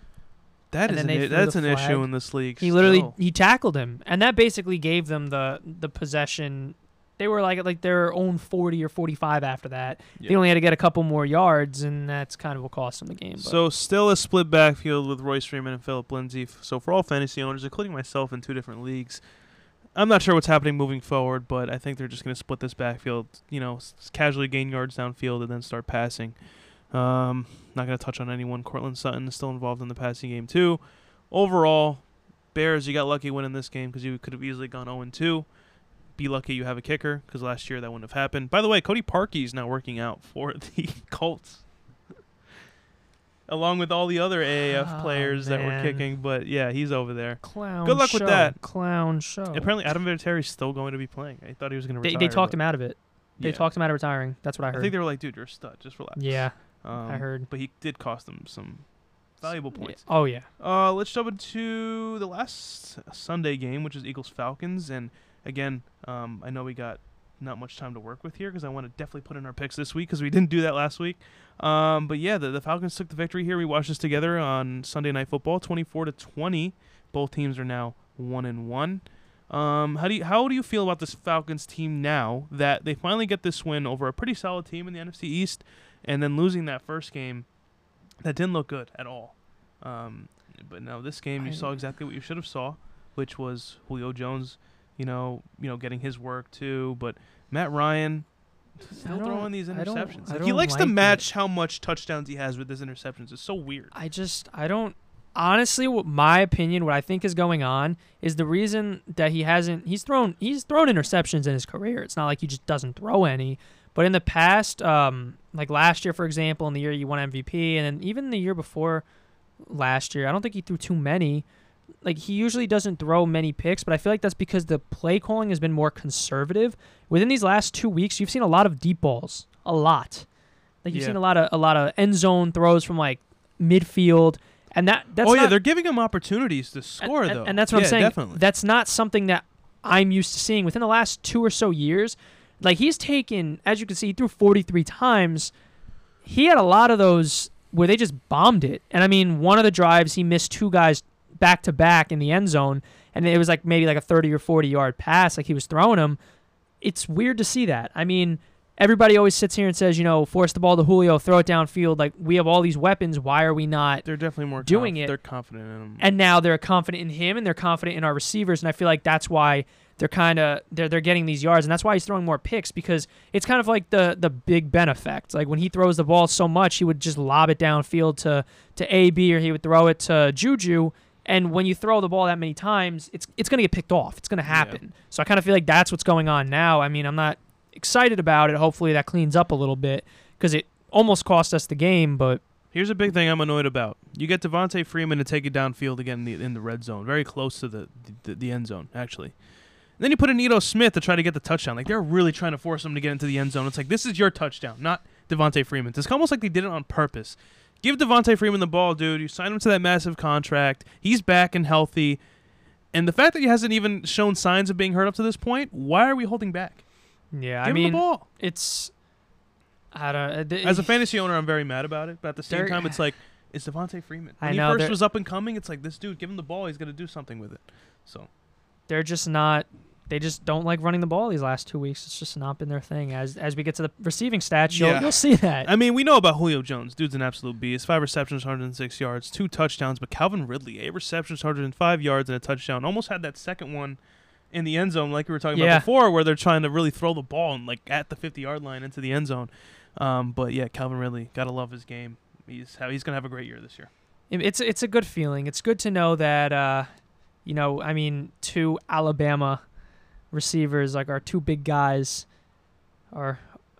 That 0.72 0.92
is 0.92 1.00
an, 1.00 1.10
i- 1.10 1.28
that's 1.28 1.56
an 1.56 1.64
issue 1.64 2.04
in 2.04 2.12
this 2.12 2.34
league. 2.34 2.60
He 2.60 2.74
literally 2.74 3.06
he 3.18 3.32
tackled 3.32 3.78
him, 3.78 4.02
and 4.06 4.22
that 4.22 4.36
basically 4.36 4.78
gave 4.78 5.08
them 5.08 5.28
the 5.28 5.62
the 5.64 5.88
possession. 5.88 6.76
They 7.20 7.28
were 7.28 7.42
like 7.42 7.64
like 7.66 7.82
their 7.82 8.14
own 8.14 8.38
40 8.38 8.82
or 8.84 8.88
45 8.88 9.44
after 9.44 9.70
that. 9.70 10.00
They 10.22 10.36
only 10.36 10.48
had 10.48 10.54
to 10.54 10.62
get 10.62 10.72
a 10.72 10.78
couple 10.78 11.04
more 11.04 11.26
yards, 11.26 11.84
and 11.84 12.10
that's 12.10 12.38
kind 12.38 12.56
of 12.56 12.64
what 12.64 12.72
cost 12.72 13.00
them 13.00 13.10
the 13.10 13.14
game. 13.14 13.34
But 13.34 13.42
So 13.42 13.70
still 13.70 14.10
a 14.10 14.16
split 14.16 14.50
backfield 14.50 15.06
with 15.08 15.20
Royce 15.20 15.44
Freeman 15.44 15.74
and 15.74 15.84
Phillip 15.84 16.12
Lindsay. 16.14 16.48
So 16.62 16.80
for 16.80 16.94
all 16.94 17.04
fantasy 17.04 17.44
owners, 17.44 17.66
including 17.66 17.92
myself 17.92 18.32
in 18.32 18.40
two 18.40 18.54
different 18.54 18.84
leagues, 18.84 19.22
I'm 19.98 20.08
not 20.08 20.22
sure 20.22 20.34
what's 20.34 20.48
happening 20.48 20.78
moving 20.78 21.02
forward, 21.02 21.46
but 21.46 21.70
I 21.70 21.78
think 21.78 21.98
they're 21.98 22.08
just 22.08 22.24
going 22.24 22.34
to 22.34 22.40
split 22.40 22.62
this 22.62 22.74
backfield. 22.74 23.28
You 23.50 23.60
know, 23.60 23.80
casually 24.14 24.48
gain 24.48 24.70
yards 24.70 24.96
downfield 24.96 25.42
and 25.42 25.52
then 25.52 25.62
start 25.62 25.88
passing. 25.88 26.36
Um, 26.94 27.48
not 27.76 27.86
going 27.86 27.98
to 27.98 28.04
touch 28.04 28.22
on 28.22 28.30
anyone. 28.30 28.64
Courtland 28.64 28.98
Sutton 28.98 29.28
is 29.28 29.36
still 29.36 29.50
involved 29.50 29.82
in 29.82 29.90
the 29.90 29.96
passing 29.96 30.30
game 30.30 30.48
too. 30.48 30.80
Overall, 31.34 32.00
Bears, 32.54 32.88
you 32.88 32.94
got 32.94 33.08
lucky 33.08 33.30
winning 33.30 33.52
this 33.52 33.68
game 33.68 33.90
because 33.90 34.06
you 34.06 34.18
could 34.18 34.32
have 34.32 34.44
easily 34.44 34.70
gone 34.70 34.86
0 34.86 35.04
2. 35.12 35.46
Be 36.20 36.28
lucky 36.28 36.54
you 36.54 36.66
have 36.66 36.78
a 36.78 36.82
kicker 36.82 37.24
because 37.26 37.42
last 37.42 37.70
year 37.70 37.80
that 37.80 37.90
wouldn't 37.90 38.12
have 38.12 38.20
happened. 38.20 38.50
By 38.50 38.62
the 38.62 38.68
way, 38.68 38.82
Cody 38.82 39.02
Parkey 39.02 39.46
is 39.46 39.54
now 39.54 39.68
working 39.68 40.00
out 40.00 40.22
for 40.22 40.54
the 40.76 40.90
Colts 41.10 41.60
along 43.48 43.80
with 43.80 43.92
all 43.92 44.06
the 44.08 44.20
other 44.20 44.42
AAF 44.42 45.00
Oh, 45.00 45.02
players 45.02 45.48
that 45.48 45.64
were 45.64 45.82
kicking. 45.82 46.18
But 46.18 46.46
yeah, 46.46 46.72
he's 46.72 46.92
over 46.92 47.14
there. 47.14 47.40
clown. 47.42 47.86
Good 47.86 47.98
luck 47.98 48.14
with 48.14 48.22
show, 48.22 48.28
that. 48.28 48.62
Clown 48.62 49.20
show. 49.20 49.44
Apparently, 49.44 49.86
Adam 49.86 50.06
Vinatieri's 50.06 50.50
still 50.50 50.74
going 50.74 50.92
to 50.94 50.98
be 50.98 51.08
playing. 51.08 51.40
I 51.48 51.54
thought 51.54 51.72
he 51.72 51.76
was 51.76 51.88
going 51.88 51.96
to 51.96 52.02
they 52.02 52.10
retire. 52.10 52.28
they 52.28 52.34
talked 52.34 52.54
him 52.54 52.62
out 52.62 52.76
of 52.76 52.82
it. 52.82 52.98
They 53.40 53.50
yeah. 53.50 53.56
talked 53.56 53.76
him 53.76 53.82
out 53.82 53.90
of 53.90 53.94
retiring. 53.94 54.36
That's 54.44 54.60
what 54.60 54.66
I 54.66 54.72
heard. 54.72 54.80
I 54.80 54.82
think 54.82 54.92
they 54.92 55.00
were 55.00 55.06
like, 55.06 55.20
"Dude, 55.20 55.36
you're 55.36 55.46
a 55.46 55.50
stud. 55.50 55.78
Just 55.80 55.98
relax." 55.98 56.22
yeah, 56.22 56.52
um, 56.84 57.10
I 57.10 57.18
heard. 57.18 57.50
But 57.50 57.60
he 57.60 57.72
did 57.80 57.98
cost 57.98 58.26
them 58.26 58.44
some 58.48 58.80
valuable 59.42 59.72
Yeah. 59.78 59.86
points. 59.86 60.06
Oh 60.08 60.26
yeah. 60.26 60.42
Uh, 60.62 60.92
let's 60.92 61.12
jump 61.12 61.30
into 61.30 62.20
the 62.20 62.28
last 62.28 63.00
Sunday 63.14 63.56
game, 63.56 63.84
which 63.84 63.96
is 63.96 64.06
Eagles 64.06 64.28
Falcons. 64.28 64.90
And 64.90 65.10
again, 65.46 65.84
um, 66.08 66.42
I 66.46 66.50
know 66.50 66.64
we 66.64 66.74
got 66.74 67.00
not 67.42 67.58
much 67.58 67.78
time 67.78 67.94
to 67.94 68.00
work 68.00 68.24
with 68.24 68.36
here 68.36 68.50
because 68.50 68.64
I 68.64 68.70
want 68.70 68.86
to 68.86 68.90
definitely 68.98 69.22
put 69.22 69.38
in 69.38 69.46
our 69.46 69.54
picks 69.54 69.76
this 69.76 69.96
week 69.96 70.10
because 70.10 70.22
we 70.22 70.30
didn't 70.30 70.50
do 70.50 70.62
that 70.62 70.76
last 70.76 71.00
week. 71.00 71.18
Um, 71.62 72.08
but 72.08 72.20
yeah, 72.20 72.38
the, 72.38 72.52
the 72.52 72.62
Falcons 72.62 72.96
took 72.96 73.08
the 73.10 73.16
victory 73.16 73.44
here. 73.46 73.58
We 73.58 73.66
watched 73.66 73.88
this 73.90 73.98
together 73.98 74.38
on 74.38 74.84
Sunday 74.84 75.12
Night 75.12 75.30
Football, 75.30 75.60
twenty-four 75.60 76.06
to 76.06 76.12
twenty. 76.12 76.74
Both 77.12 77.32
teams 77.32 77.58
are 77.58 77.66
now 77.66 77.96
one 78.18 78.46
and 78.46 78.68
one. 78.70 79.02
Um, 79.50 79.96
how 79.96 80.08
do 80.08 80.14
you 80.14 80.24
how 80.26 80.48
do 80.48 80.54
you 80.54 80.62
feel 80.62 80.84
about 80.84 81.00
this 81.00 81.16
Falcons 81.16 81.66
team 81.66 82.02
now 82.02 82.48
that 82.52 82.86
they 82.86 82.94
finally 82.94 83.26
get 83.26 83.42
this 83.44 83.66
win 83.66 83.88
over 83.88 84.08
a 84.08 84.14
pretty 84.14 84.34
solid 84.36 84.66
team 84.66 84.88
in 84.88 84.94
the 84.94 85.00
NFC 85.00 85.24
East, 85.24 85.64
and 86.06 86.22
then 86.22 86.38
losing 86.38 86.66
that 86.66 86.82
first 86.82 87.12
game 87.12 87.46
that 88.22 88.36
didn't 88.36 88.54
look 88.54 88.68
good 88.68 88.92
at 89.00 89.08
all. 89.08 89.34
Um, 89.82 90.28
but 90.70 90.82
now 90.84 91.00
this 91.02 91.20
game, 91.22 91.46
you 91.46 91.52
I- 91.52 91.56
saw 91.56 91.72
exactly 91.72 92.06
what 92.06 92.14
you 92.14 92.22
should 92.22 92.38
have 92.38 92.46
saw, 92.46 92.76
which 93.16 93.40
was 93.40 93.78
Julio 93.88 94.12
Jones, 94.14 94.58
you 95.00 95.06
know, 95.06 95.42
you 95.60 95.68
know, 95.68 95.78
getting 95.78 96.00
his 96.02 96.20
work 96.20 96.52
too. 96.52 96.96
But 97.00 97.16
Matt 97.50 97.72
Ryan 97.72 98.26
still 98.92 99.18
throwing 99.18 99.52
these 99.52 99.70
I 99.70 99.84
don't- 99.84 99.98
interceptions. 99.98 100.44
He 100.44 100.54
likes 100.54 100.74
to 100.76 100.82
like 100.82 100.90
it. 100.90 100.94
match 100.94 101.32
how 101.32 101.48
much 101.48 101.82
touchdowns 101.82 102.30
he 102.30 102.36
has 102.36 102.58
with 102.60 102.70
his 102.70 102.82
interceptions. 102.82 103.32
It's 103.32 103.42
so 103.42 103.56
weird. 103.56 103.90
I 103.94 104.08
just 104.10 104.48
I 104.54 104.68
don't 104.68 104.96
honestly 105.36 105.88
what 105.88 106.06
my 106.06 106.40
opinion 106.40 106.84
what 106.86 106.94
I 106.94 107.02
think 107.02 107.24
is 107.24 107.34
going 107.34 107.64
on 107.64 107.98
is 108.22 108.36
the 108.36 108.46
reason 108.46 109.02
that 109.16 109.32
he 109.32 109.44
hasn't 109.44 109.88
he's 109.88 110.04
thrown 110.04 110.36
he's 110.40 110.64
thrown 110.64 110.88
interceptions 110.88 111.48
in 111.48 111.54
his 111.54 111.66
career. 111.66 112.04
It's 112.04 112.18
not 112.18 112.26
like 112.26 112.42
he 112.42 112.48
just 112.48 112.66
doesn't 112.68 112.96
throw 112.98 113.26
any. 113.26 113.58
But 113.96 114.06
in 114.06 114.12
the 114.12 114.22
past, 114.22 114.82
um, 114.82 115.38
like 115.54 115.70
last 115.70 116.06
year, 116.06 116.14
for 116.14 116.26
example, 116.26 116.68
in 116.68 116.74
the 116.74 116.80
year 116.80 116.92
you 116.92 117.08
won 117.08 117.32
MVP, 117.32 117.76
and 117.76 117.86
then 117.86 118.04
even 118.08 118.30
the 118.30 118.38
year 118.38 118.54
before 118.54 119.04
last 119.68 120.16
year, 120.16 120.28
I 120.28 120.32
don't 120.32 120.42
think 120.42 120.54
he 120.54 120.62
threw 120.62 120.78
too 120.78 120.96
many. 120.96 121.44
Like 122.04 122.18
he 122.18 122.34
usually 122.34 122.68
doesn't 122.68 123.00
throw 123.00 123.26
many 123.26 123.52
picks, 123.52 123.84
but 123.84 123.94
I 123.94 123.98
feel 123.98 124.12
like 124.14 124.22
that's 124.22 124.34
because 124.34 124.66
the 124.66 124.80
play 124.80 125.20
calling 125.20 125.50
has 125.50 125.60
been 125.60 125.74
more 125.74 125.92
conservative. 125.92 126.76
Within 127.10 127.28
these 127.28 127.44
last 127.44 127.74
two 127.74 127.90
weeks, 127.90 128.20
you've 128.20 128.30
seen 128.30 128.42
a 128.42 128.48
lot 128.48 128.66
of 128.66 128.80
deep 128.80 129.02
balls, 129.02 129.48
a 129.66 129.74
lot. 129.76 130.26
Like 130.86 130.94
you've 130.94 131.02
Yeah. 131.02 131.08
seen 131.08 131.16
a 131.16 131.20
lot 131.20 131.38
of 131.38 131.50
a 131.52 131.58
lot 131.58 131.76
of 131.78 131.92
end 131.98 132.16
zone 132.16 132.52
throws 132.52 132.84
from 132.84 132.98
like 132.98 133.20
midfield, 133.62 134.38
and 134.72 134.88
that 134.88 135.06
that's 135.14 135.30
oh 135.30 135.34
yeah, 135.34 135.48
they're 135.48 135.60
giving 135.60 135.86
him 135.86 136.00
opportunities 136.00 136.72
to 136.72 136.82
score 136.82 137.24
and, 137.24 137.36
though. 137.36 137.44
and 137.46 137.58
that's 137.58 137.72
what 137.72 137.80
Yeah, 137.80 137.86
I'm 137.88 137.90
saying. 137.90 138.04
Definitely. 138.04 138.38
That's 138.38 138.64
not 138.64 138.88
something 138.88 139.28
that 139.28 139.44
I'm 139.84 140.12
used 140.12 140.34
to 140.34 140.40
seeing 140.40 140.66
within 140.66 140.80
the 140.82 140.88
last 140.88 141.22
two 141.24 141.44
or 141.44 141.50
so 141.50 141.70
years. 141.72 142.16
Like 142.62 142.78
he's 142.78 142.98
taken, 142.98 143.62
as 143.66 143.80
you 143.80 143.86
can 143.86 143.96
see, 143.96 144.08
he 144.08 144.14
threw 144.14 144.28
43 144.28 144.84
times. 144.84 145.52
He 146.22 146.46
had 146.46 146.58
a 146.58 146.64
lot 146.64 146.92
of 146.92 146.98
those 146.98 147.50
where 147.72 147.88
they 147.88 147.96
just 147.96 148.14
bombed 148.30 148.64
it. 148.64 148.82
And 148.92 149.04
I 149.04 149.08
mean, 149.08 149.40
one 149.40 149.58
of 149.58 149.64
the 149.64 149.72
drives 149.72 150.16
he 150.16 150.24
missed 150.24 150.52
two 150.52 150.70
guys 150.70 151.02
back 151.40 151.64
to 151.64 151.72
back 151.74 152.12
in 152.12 152.20
the 152.20 152.32
end 152.32 152.50
zone, 152.50 152.82
and 153.16 153.28
it 153.28 153.38
was 153.38 153.48
like 153.48 153.66
maybe 153.66 153.86
like 153.86 153.98
a 153.98 154.02
30 154.02 154.32
or 154.34 154.40
40 154.40 154.68
yard 154.68 154.98
pass, 154.98 155.38
like 155.38 155.46
he 155.48 155.54
was 155.54 155.66
throwing 155.66 155.98
them. 155.98 156.18
It's 156.82 157.10
weird 157.10 157.38
to 157.40 157.44
see 157.44 157.66
that. 157.66 157.92
I 157.94 158.06
mean, 158.06 158.40
everybody 158.78 159.18
always 159.18 159.36
sits 159.36 159.56
here 159.56 159.68
and 159.68 159.76
says, 159.76 159.98
you 159.98 160.04
know, 160.06 160.26
force 160.26 160.54
the 160.54 160.60
ball 160.62 160.78
to 160.78 160.84
Julio, 160.84 161.20
throw 161.20 161.40
it 161.40 161.46
downfield. 161.46 162.00
Like 162.00 162.14
we 162.18 162.38
have 162.38 162.48
all 162.48 162.62
these 162.62 162.78
weapons. 162.78 163.20
Why 163.20 163.44
are 163.44 163.54
we 163.54 163.68
not 163.68 164.06
they're 164.06 164.16
definitely 164.16 164.50
more 164.52 164.64
doing 164.64 164.96
conf- 164.96 165.04
it. 165.04 165.08
They're 165.08 165.18
confident 165.18 165.66
in 165.66 165.72
him. 165.82 165.98
and 166.00 166.18
now 166.18 166.40
they're 166.40 166.58
confident 166.58 167.02
in 167.02 167.10
him 167.10 167.36
and 167.36 167.46
they're 167.46 167.54
confident 167.54 167.98
in 167.98 168.04
our 168.06 168.14
receivers 168.14 168.62
and 168.62 168.70
I 168.70 168.72
feel 168.72 168.86
like 168.88 169.04
that's 169.04 169.30
why 169.30 169.66
they're 169.98 170.08
kind 170.08 170.40
of 170.40 170.62
they're 170.72 170.88
they're 170.88 171.02
getting 171.02 171.26
these 171.26 171.44
yards 171.44 171.66
and 171.66 171.72
that's 171.72 171.84
why 171.84 171.94
he's 171.94 172.06
throwing 172.06 172.24
more 172.24 172.40
picks 172.40 172.72
because 172.72 173.06
it's 173.34 173.46
kind 173.46 173.60
of 173.60 173.68
like 173.68 173.90
the 173.90 174.16
the 174.18 174.30
Big 174.30 174.72
Ben 174.72 174.88
effect. 174.88 175.34
Like 175.34 175.50
when 175.50 175.60
he 175.60 175.68
throws 175.68 175.98
the 175.98 176.06
ball 176.06 176.28
so 176.28 176.48
much, 176.48 176.78
he 176.78 176.86
would 176.86 177.02
just 177.02 177.18
lob 177.18 177.50
it 177.50 177.60
downfield 177.60 178.16
to 178.20 178.46
to 178.78 178.96
AB 178.96 179.34
or 179.34 179.40
he 179.40 179.52
would 179.52 179.62
throw 179.64 179.88
it 179.88 180.00
to 180.00 180.32
Juju. 180.32 180.92
And 181.30 181.52
when 181.52 181.66
you 181.66 181.76
throw 181.76 182.02
the 182.02 182.10
ball 182.10 182.26
that 182.26 182.40
many 182.40 182.54
times, 182.54 183.10
it's 183.14 183.28
it's 183.38 183.48
gonna 183.48 183.62
get 183.62 183.72
picked 183.72 183.92
off. 183.92 184.18
It's 184.18 184.28
gonna 184.28 184.42
happen. 184.42 184.94
So 185.10 185.22
I 185.22 185.24
kind 185.24 185.38
of 185.38 185.46
feel 185.46 185.54
like 185.54 185.68
that's 185.68 185.92
what's 185.92 186.04
going 186.04 186.28
on 186.28 186.50
now. 186.50 186.82
I 186.82 186.90
mean, 186.90 187.06
I'm 187.06 187.16
not 187.16 187.38
excited 187.72 188.20
about 188.20 188.50
it. 188.50 188.56
Hopefully 188.56 188.94
that 188.94 189.06
cleans 189.06 189.36
up 189.36 189.52
a 189.52 189.56
little 189.56 189.76
bit 189.76 190.04
because 190.38 190.54
it 190.54 190.66
almost 190.92 191.26
cost 191.26 191.54
us 191.54 191.68
the 191.68 191.76
game, 191.76 192.18
but 192.18 192.42
Here's 192.72 192.92
a 192.92 192.96
big 192.96 193.14
thing 193.14 193.28
I'm 193.28 193.42
annoyed 193.42 193.66
about. 193.66 193.98
You 194.16 194.28
get 194.28 194.42
Devonta 194.42 194.86
Freeman 194.86 195.18
to 195.18 195.24
take 195.24 195.46
it 195.46 195.54
downfield 195.54 196.00
again 196.00 196.20
in 196.20 196.26
the, 196.26 196.34
in 196.46 196.54
the 196.54 196.62
red 196.62 196.84
zone, 196.84 197.04
very 197.04 197.24
close 197.24 197.60
to 197.62 197.68
the, 197.68 197.90
the 198.24 198.36
the 198.36 198.52
end 198.52 198.68
zone, 198.68 198.90
actually. 198.94 199.28
And 199.28 200.04
then 200.04 200.12
you 200.12 200.18
put 200.18 200.30
in 200.30 200.40
Ito 200.40 200.60
Smith 200.60 200.94
to 200.94 201.00
try 201.00 201.16
to 201.16 201.24
get 201.24 201.34
the 201.34 201.40
touchdown. 201.40 201.76
Like 201.76 201.88
they're 201.88 202.02
really 202.02 202.32
trying 202.32 202.52
to 202.52 202.58
force 202.60 202.86
him 202.86 202.94
to 202.94 203.02
get 203.02 203.12
into 203.12 203.26
the 203.26 203.40
end 203.40 203.54
zone. 203.54 203.66
It's 203.66 203.78
like 203.78 203.88
this 203.88 204.06
is 204.06 204.20
your 204.20 204.30
touchdown, 204.30 204.78
not 204.80 205.04
Devonta 205.30 205.66
Freeman's. 205.66 205.98
It's 205.98 206.10
almost 206.12 206.32
like 206.32 206.42
they 206.42 206.50
did 206.50 206.64
it 206.64 206.70
on 206.70 206.84
purpose. 206.84 207.36
Give 207.82 207.96
Devonta 207.98 208.38
Freeman 208.38 208.60
the 208.60 208.68
ball, 208.68 208.94
dude. 208.94 209.22
You 209.22 209.28
signed 209.28 209.54
him 209.54 209.60
to 209.60 209.70
that 209.70 209.82
massive 209.82 210.18
contract. 210.18 210.84
He's 211.00 211.22
back 211.22 211.56
and 211.56 211.66
healthy. 211.66 212.20
And 212.94 213.08
the 213.08 213.14
fact 213.14 213.34
that 213.34 213.40
he 213.40 213.48
hasn't 213.48 213.72
even 213.72 214.04
shown 214.04 214.36
signs 214.36 214.70
of 214.70 214.76
being 214.78 214.94
hurt 214.94 215.08
up 215.08 215.16
to 215.16 215.24
this 215.24 215.38
point, 215.38 215.74
why 215.74 216.10
are 216.10 216.16
we 216.16 216.26
holding 216.26 216.52
back? 216.52 216.84
yeah, 217.32 217.64
Give 217.64 217.68
I 217.68 217.70
him 217.70 217.74
mean, 217.76 217.94
the 217.94 217.98
ball. 218.00 218.28
it's 218.40 218.92
I 219.94 220.12
don't. 220.12 220.32
uh, 220.32 220.44
th- 220.44 220.66
As 220.66 220.80
a 220.80 220.84
fantasy 220.84 221.20
owner, 221.20 221.36
I'm 221.36 221.46
very 221.46 221.64
mad 221.64 221.86
about 221.86 222.10
it. 222.10 222.18
But 222.22 222.30
at 222.30 222.36
the 222.36 222.44
same 222.44 222.68
time, 222.68 222.86
it's 222.86 223.00
like 223.06 223.14
it's 223.54 223.68
Devonta 223.68 224.04
Freeman. 224.04 224.36
I 224.42 224.48
When 224.48 224.56
know, 224.58 224.76
he 224.76 224.84
1st 224.84 224.90
was 224.90 225.02
up 225.02 225.16
and 225.16 225.26
coming, 225.26 225.56
it's 225.56 225.70
like 225.70 225.82
this 225.84 225.98
dude, 225.98 226.18
give 226.20 226.30
him 226.30 226.36
the 226.36 226.44
ball. 226.44 226.66
He's 226.66 226.78
gonna 226.78 226.92
do 226.94 227.08
something 227.08 227.40
with 227.40 227.54
it. 227.54 227.62
So 228.06 228.28
they're 228.88 229.04
just 229.04 229.30
not. 229.30 229.66
They 230.10 230.18
just 230.20 230.44
don't 230.44 230.66
like 230.66 230.82
running 230.82 231.02
the 231.02 231.08
ball 231.08 231.30
these 231.30 231.42
last 231.44 231.68
two 231.68 231.78
weeks. 231.80 232.06
It's 232.06 232.18
just 232.20 232.36
not 232.36 232.58
been 232.58 232.68
their 232.68 232.82
thing. 232.82 233.14
As 233.14 233.38
as 233.38 233.56
we 233.56 233.64
get 233.64 233.76
to 233.76 233.84
the 233.84 233.92
receiving 234.02 234.40
stats, 234.40 234.80
you'll, 234.80 234.90
Yeah. 234.90 235.02
you'll 235.02 235.12
see 235.12 235.36
that. 235.36 235.70
I 235.70 235.76
mean, 235.76 235.94
we 235.94 236.04
know 236.04 236.18
about 236.18 236.36
Julio 236.38 236.62
Jones. 236.64 236.96
Dude's 236.96 237.14
an 237.16 237.22
absolute 237.22 237.60
beast. 237.60 237.86
Five 237.86 238.02
receptions, 238.02 238.44
106 238.46 239.00
yards, 239.00 239.30
two 239.30 239.48
touchdowns. 239.48 240.00
But 240.00 240.10
Calvin 240.10 240.48
Ridley, 240.48 240.80
eight 240.80 240.94
receptions, 240.94 241.44
105 241.44 242.02
yards, 242.02 242.30
and 242.30 242.36
a 242.36 242.40
touchdown. 242.40 242.84
Almost 242.84 243.10
had 243.10 243.22
that 243.22 243.38
second 243.38 243.72
one 243.74 243.98
in 244.52 244.66
the 244.66 244.76
end 244.78 244.92
zone, 244.94 245.12
like 245.12 245.28
we 245.30 245.34
were 245.34 245.40
talking 245.40 245.60
Yeah. 245.60 245.66
about 245.76 245.82
before, 245.82 246.10
where 246.10 246.24
they're 246.24 246.34
trying 246.36 246.64
to 246.64 246.70
really 246.72 246.90
throw 246.90 247.14
the 247.14 247.22
ball 247.22 247.54
and 247.54 247.68
like 247.68 247.82
at 247.88 248.10
the 248.10 248.16
50 248.16 248.42
yard 248.42 248.64
line 248.64 248.82
into 248.82 249.00
the 249.00 249.12
end 249.12 249.28
zone. 249.28 249.50
Um, 249.98 250.32
but 250.32 250.54
yeah, 250.54 250.68
Calvin 250.70 250.98
Ridley, 250.98 251.30
gotta 251.36 251.52
love 251.52 251.70
his 251.72 251.86
game. 251.86 252.18
He's 252.48 252.78
how 252.80 252.90
he's 252.90 253.04
gonna 253.04 253.16
have 253.16 253.26
a 253.26 253.30
great 253.30 253.46
year 253.46 253.60
this 253.62 253.78
year. 253.78 253.90
It's 254.32 254.60
it's 254.60 254.82
a 254.82 254.88
good 254.88 255.06
feeling. 255.06 255.46
It's 255.46 255.62
good 255.62 255.78
to 255.80 255.92
know 255.92 256.16
that. 256.16 256.52
Uh, 256.52 256.86
you 257.46 257.54
know, 257.54 257.82
I 257.82 257.94
mean, 257.94 258.32
two 258.42 258.78
Alabama 258.90 259.62
receivers, 260.32 260.96
like 260.96 261.10
our 261.10 261.20
two 261.20 261.40
big 261.40 261.64
guys, 261.64 262.26
are 263.14 263.40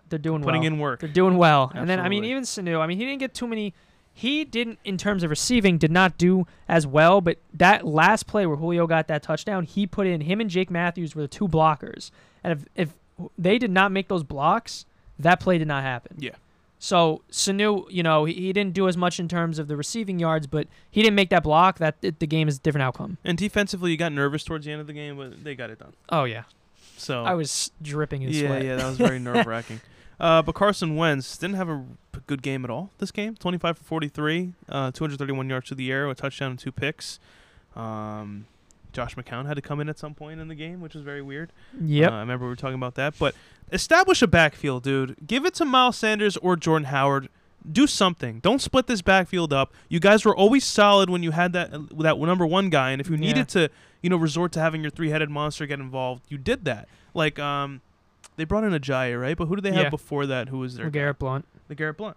they're 0.10 0.20
doing 0.20 0.42
Putting 0.42 0.62
well. 0.62 0.68
in 0.68 0.80
work. 0.80 1.00
They're 1.02 1.10
doing 1.10 1.38
well. 1.38 1.72
And 1.74 1.90
then 1.90 2.00
I 2.00 2.10
mean, 2.10 2.26
even 2.26 2.44
Sanu. 2.44 2.80
I 2.80 2.88
mean, 2.88 2.98
he 2.98 3.06
didn't 3.06 3.20
get 3.20 3.34
too 3.34 3.48
many. 3.48 3.74
He 4.12 4.44
didn't, 4.44 4.80
in 4.84 4.98
terms 4.98 5.24
of 5.24 5.30
receiving, 5.30 5.78
did 5.78 5.92
not 5.92 6.18
do 6.18 6.46
as 6.68 6.86
well. 6.86 7.22
But 7.22 7.38
that 7.54 7.86
last 7.86 8.28
play 8.28 8.46
where 8.46 8.58
Julio 8.58 8.86
got 8.88 9.08
that 9.08 9.24
touchdown, 9.24 9.64
he 9.64 9.88
put 9.88 10.08
in 10.08 10.22
him 10.22 10.42
and 10.42 10.50
Jake 10.50 10.70
Matthews 10.70 11.16
were 11.16 11.22
the 11.22 11.28
two 11.28 11.48
blockers. 11.48 12.12
And 12.44 12.54
if 12.54 12.66
if 12.76 13.30
they 13.38 13.58
did 13.58 13.72
not 13.72 13.92
make 13.92 14.08
those 14.08 14.24
blocks, 14.24 14.86
that 15.20 15.40
play 15.40 15.58
did 15.58 15.68
not 15.68 15.84
happen. 15.84 16.18
Yeah. 16.20 16.32
So 16.82 17.22
Sanu, 17.30 17.86
you 17.92 18.04
know, 18.04 18.24
he, 18.26 18.34
he 18.34 18.54
didn't 18.54 18.74
do 18.74 18.88
as 18.88 18.96
much 18.96 19.20
in 19.20 19.28
terms 19.28 19.60
of 19.60 19.68
the 19.68 19.76
receiving 19.76 20.18
yards, 20.18 20.48
but 20.48 20.68
he 20.90 21.02
didn't 21.02 21.16
make 21.16 21.30
that 21.30 21.44
block. 21.44 21.78
That 21.78 21.98
it, 22.02 22.20
the 22.20 22.28
game 22.28 22.48
is 22.48 22.58
a 22.58 22.60
different 22.62 22.84
outcome. 22.84 23.18
And 23.26 23.38
defensively, 23.38 23.92
you 23.92 23.98
got 23.98 24.14
nervous 24.14 24.44
towards 24.46 24.66
the 24.66 24.72
end 24.72 24.80
of 24.82 24.88
the 24.88 24.94
game, 24.94 25.18
but 25.18 25.44
they 25.44 25.56
got 25.56 25.70
it 25.70 25.80
done. 25.80 25.94
Oh 26.10 26.24
yeah, 26.24 26.44
So 26.98 27.24
I 27.26 27.34
was 27.36 27.72
dripping 27.82 28.22
in 28.22 28.30
yeah, 28.30 28.48
sweat. 28.48 28.64
yeah, 28.64 28.76
that 28.78 28.88
was 28.88 28.98
very 28.98 29.20
nerve 29.30 29.46
wracking. 29.46 29.82
Uh, 30.20 30.42
but 30.42 30.54
Carson 30.56 30.96
Wentz 30.96 31.38
didn't 31.38 31.56
have 31.56 31.70
a 31.70 31.84
good 32.28 32.42
game 32.42 32.64
at 32.66 32.70
all 32.72 32.90
this 32.98 33.12
game. 33.12 33.36
25 33.36 33.78
for 33.78 33.84
43, 33.84 34.54
uh, 34.70 34.92
231 34.92 35.50
yards 35.50 35.68
to 35.70 35.76
the 35.76 35.92
air, 35.92 36.10
a 36.10 36.16
touchdown 36.16 36.52
and 36.52 36.60
two 36.60 36.72
picks. 36.72 37.20
Um, 37.76 38.46
Josh 38.94 39.16
McCown 39.16 39.46
had 39.46 39.56
to 39.56 39.62
come 39.62 39.80
in 39.80 39.90
at 39.90 40.00
some 40.00 40.14
point 40.16 40.40
in 40.40 40.48
the 40.48 40.56
game, 40.56 40.82
which 40.82 40.96
is 40.96 41.02
very 41.04 41.22
weird. 41.22 41.52
Yeah, 41.80 42.08
Uh, 42.10 42.12
I 42.14 42.20
remember 42.22 42.46
we 42.46 42.50
were 42.50 42.56
talking 42.56 42.76
about 42.76 42.96
that. 42.96 43.14
But 43.20 43.36
establish 43.72 44.22
a 44.22 44.28
backfield, 44.28 44.84
dude. 44.84 45.16
Give 45.28 45.46
it 45.46 45.54
to 45.56 45.66
Miles 45.66 45.98
Sanders 45.98 46.38
or 46.38 46.56
Jordan 46.56 46.86
Howard. 46.86 47.30
Do 47.70 47.86
something. 47.88 48.40
Don't 48.40 48.62
split 48.62 48.88
this 48.88 49.02
backfield 49.02 49.52
up. 49.54 49.74
You 49.90 50.00
guys 50.00 50.24
were 50.26 50.36
always 50.36 50.64
solid 50.66 51.10
when 51.10 51.24
you 51.24 51.32
had 51.32 51.54
that 51.54 51.72
that 52.00 52.18
number 52.18 52.46
one 52.48 52.70
guy, 52.70 52.92
and 52.92 53.02
if 53.02 53.10
you 53.10 53.16
Yeah. 53.16 53.22
needed 53.22 53.48
to, 53.50 53.70
you 54.02 54.10
know, 54.10 54.18
resort 54.18 54.52
to 54.54 54.60
having 54.62 54.82
your 54.82 54.90
three 54.90 55.10
headed 55.10 55.30
monster 55.30 55.66
get 55.68 55.80
involved, 55.80 56.24
you 56.30 56.38
did 56.38 56.66
that. 56.66 56.88
Like, 57.14 57.38
um, 57.38 57.82
they 58.38 58.46
brought 58.46 58.64
in 58.64 58.72
Ajayi, 58.72 59.20
right? 59.20 59.38
But 59.38 59.46
who 59.48 59.56
did 59.56 59.64
they 59.66 59.74
have 59.74 59.90
before 59.92 60.26
that? 60.26 60.48
Who 60.50 60.60
was 60.60 60.76
their 60.76 60.86
guy? 60.86 60.92
Garrett 61.00 61.20
Blount. 61.20 61.46
The 61.68 61.76
Garrett 61.76 61.98
Blount. 61.98 62.16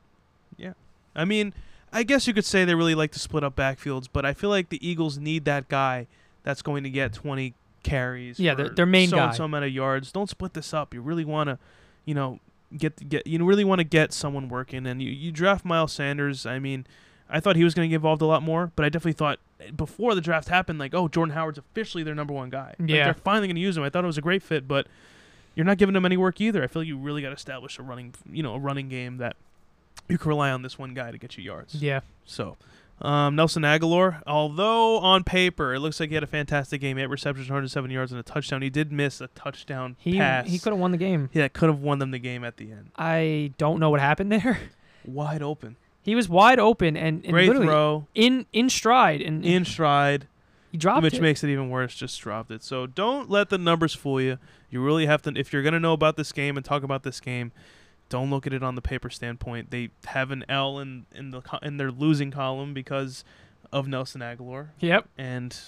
Yeah. 0.57 0.75
I 1.15 1.25
mean, 1.25 1.53
I 1.93 2.05
guess 2.05 2.27
you 2.29 2.33
could 2.33 2.45
say 2.45 2.65
they 2.65 2.75
really 2.77 2.95
like 2.95 3.11
to 3.13 3.19
split 3.19 3.43
up 3.45 3.57
backfields, 3.57 4.07
but 4.11 4.25
I 4.25 4.33
feel 4.33 4.49
like 4.49 4.69
the 4.69 4.87
Eagles 4.87 5.19
need 5.19 5.45
that 5.47 5.69
guy 5.69 6.07
that's 6.43 6.63
going 6.63 6.85
to 6.85 6.91
get 6.91 7.13
20 7.13 7.55
carries. 7.83 8.39
Yeah, 8.39 8.55
their- 8.55 8.69
their 8.71 8.87
main 8.87 9.09
so 9.09 9.17
guy. 9.17 9.33
so 9.33 9.45
amount 9.45 9.65
of 9.65 9.73
yards. 9.73 10.13
Don't 10.13 10.29
split 10.31 10.55
this 10.55 10.73
up. 10.75 10.95
You 10.95 11.01
really 11.03 11.25
want 11.25 11.49
to, 11.49 11.59
you 12.05 12.15
know, 12.15 12.39
get 12.77 13.09
get 13.09 13.27
you 13.27 13.45
really 13.45 13.65
want 13.65 13.81
to 13.81 13.85
get 13.85 14.13
someone 14.13 14.49
working, 14.49 14.87
and 14.87 15.03
you 15.03 15.11
you 15.11 15.31
draft 15.33 15.65
Miles 15.65 15.93
Sanders. 15.93 16.47
I 16.47 16.59
mean, 16.59 16.87
I 17.29 17.41
thought 17.41 17.57
he 17.57 17.65
was 17.65 17.75
going 17.75 17.87
to 17.89 17.91
get 17.91 17.97
involved 17.97 18.23
a 18.23 18.27
lot 18.27 18.43
more, 18.43 18.73
but 18.77 18.85
I 18.85 18.89
definitely 18.89 19.13
thought 19.15 19.39
eh, 19.61 19.71
before 19.71 20.15
the 20.15 20.21
draft 20.21 20.49
happened, 20.49 20.79
like, 20.79 20.95
oh, 20.95 21.09
Jordan 21.09 21.35
Howard's 21.35 21.59
officially 21.59 22.03
their 22.03 22.15
number 22.15 22.33
one 22.35 22.51
guy. 22.51 22.75
Like, 22.79 22.89
Yeah. 22.91 23.05
they're 23.05 23.15
finally 23.15 23.47
going 23.49 23.57
to 23.57 23.61
use 23.63 23.77
him. 23.77 23.83
I 23.83 23.91
thought 23.91 24.05
it 24.05 24.07
was 24.07 24.19
a 24.19 24.23
great 24.23 24.43
fit, 24.43 24.67
but 24.69 24.87
you're 25.55 25.67
not 25.67 25.77
giving 25.79 25.95
him 25.97 26.05
any 26.07 26.17
work 26.17 26.41
either. 26.41 26.63
I 26.63 26.67
feel 26.67 26.83
like 26.83 26.89
you 26.89 26.97
really 26.99 27.21
got 27.23 27.29
to 27.31 27.35
establish 27.35 27.79
a 27.79 27.83
running, 27.83 28.15
you 28.31 28.43
know, 28.43 28.55
a 28.55 28.59
running 28.59 28.89
game 28.89 29.19
that 29.19 29.37
you 30.09 30.17
can 30.19 30.29
rely 30.31 30.51
on 30.51 30.63
this 30.63 30.79
one 30.79 30.95
guy 30.95 31.11
to 31.11 31.19
get 31.19 31.37
you 31.37 31.45
yards. 31.45 31.75
Yeah. 31.75 32.01
So, 32.25 32.57
um, 33.03 33.37
Nelson 33.37 33.63
Agholor, 33.65 34.23
although 34.27 34.99
on 34.99 35.25
paper 35.25 35.75
it 35.75 35.81
looks 35.81 35.99
like 36.01 36.09
he 36.09 36.15
had 36.15 36.23
a 36.23 36.29
fantastic 36.29 36.81
game, 36.81 36.99
eight 36.99 37.07
receptions, 37.11 37.49
107 37.49 37.91
yards, 37.91 38.13
and 38.13 38.19
a 38.19 38.23
touchdown. 38.23 38.63
He 38.63 38.71
did 38.71 38.93
miss 38.93 39.21
a 39.21 39.27
touchdown 39.29 39.97
He 39.99 40.17
pass. 40.19 40.47
he 40.49 40.59
could 40.59 40.73
have 40.73 40.81
won 40.81 40.93
the 40.93 40.97
game. 40.99 41.29
Yeah, 41.33 41.49
could 41.49 41.69
have 41.69 41.81
won 41.81 41.99
them 41.99 42.11
the 42.13 42.19
game 42.19 42.45
at 42.45 42.57
the 42.57 42.71
end. 42.73 42.91
I 42.97 43.53
don't 43.59 43.81
know 43.81 43.91
what 43.91 44.01
happened 44.01 44.31
there. 44.33 44.59
Wide 45.05 45.43
open, 45.43 45.77
He 46.03 46.15
was 46.15 46.29
wide 46.29 46.61
open 46.61 46.97
and, 46.97 47.25
and 47.25 47.33
great 47.33 47.49
literally 47.49 47.67
throw 47.67 48.07
in 48.15 48.47
in 48.53 48.71
stride 48.71 49.21
and 49.21 49.45
in 49.45 49.65
stride, 49.65 50.29
he 50.71 50.79
dropped 50.79 50.99
it. 50.99 51.03
which 51.05 51.15
it. 51.15 51.23
makes 51.23 51.43
it 51.43 51.51
even 51.51 51.71
worse. 51.71 51.95
Just 51.97 52.21
dropped 52.21 52.53
it. 52.53 52.63
So 52.63 52.87
don't 52.87 53.29
let 53.29 53.49
the 53.49 53.59
numbers 53.59 53.95
fool 53.95 54.21
you. 54.21 54.39
You 54.71 54.81
really 54.83 55.07
have 55.07 55.21
to, 55.23 55.33
if 55.37 55.53
you're 55.53 55.63
gonna 55.63 55.81
know 55.81 55.93
about 55.93 56.17
this 56.17 56.31
game 56.31 56.57
and 56.57 56.65
talk 56.65 56.83
about 56.85 57.03
this 57.03 57.19
game. 57.21 57.51
Don't 58.13 58.31
look 58.31 58.47
at 58.47 58.53
it 58.53 58.63
on 58.63 58.75
the 58.75 58.83
paper 58.83 59.09
standpoint. 59.11 59.71
They 59.71 59.89
have 60.07 60.31
an 60.31 60.45
L 60.49 60.79
in 60.79 61.07
in 61.15 61.31
the 61.31 61.41
co- 61.41 61.59
in 61.63 61.79
their 61.79 61.91
losing 61.91 62.31
column 62.31 62.75
because 62.75 63.25
of 63.73 63.89
Nelson 63.89 64.21
Agholor. 64.21 64.69
Yep. 64.81 65.09
and 65.17 65.59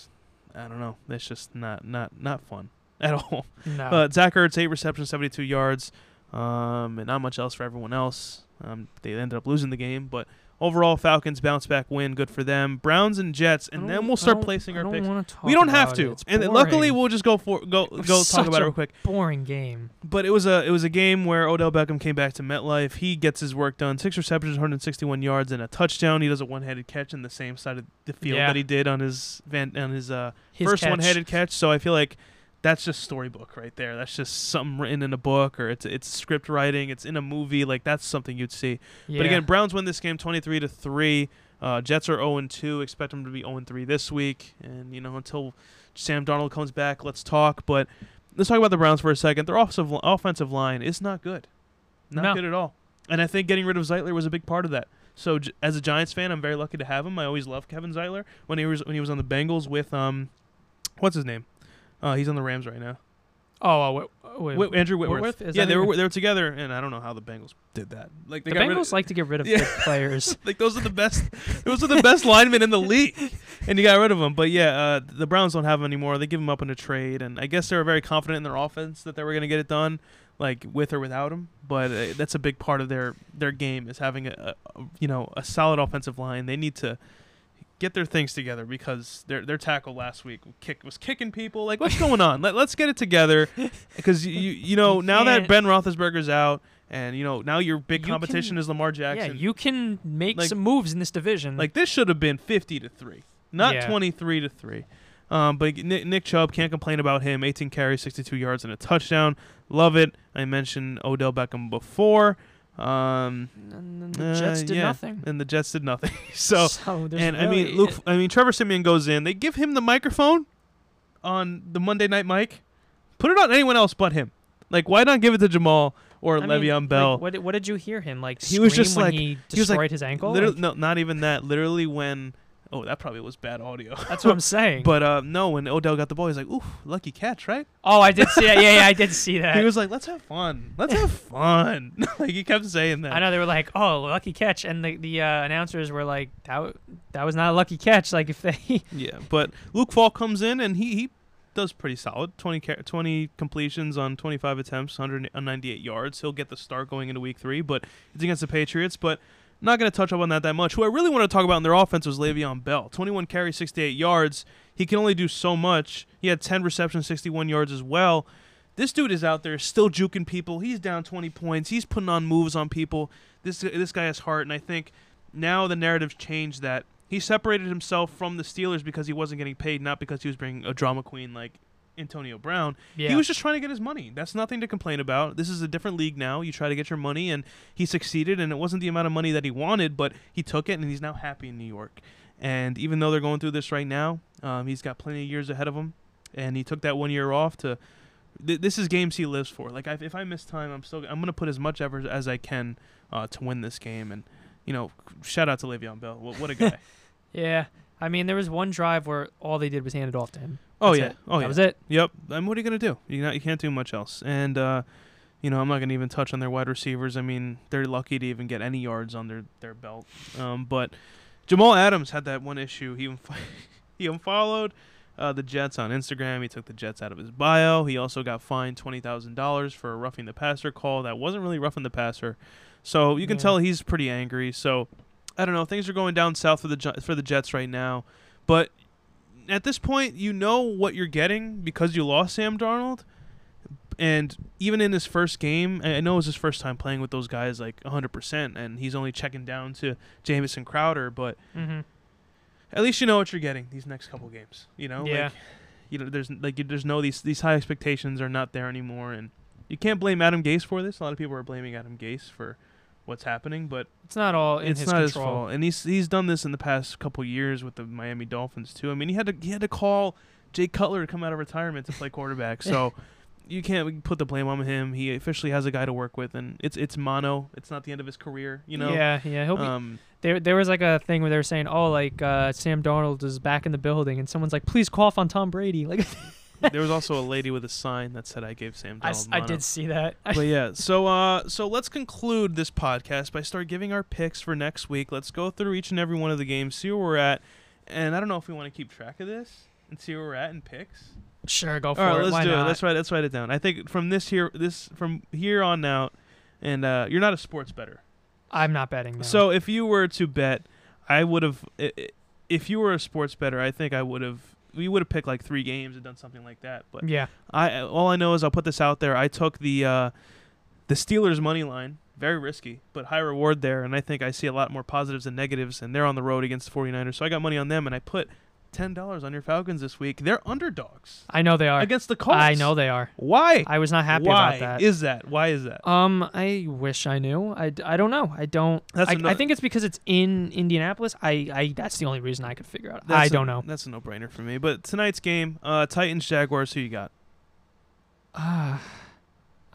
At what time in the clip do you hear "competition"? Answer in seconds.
98.12-98.50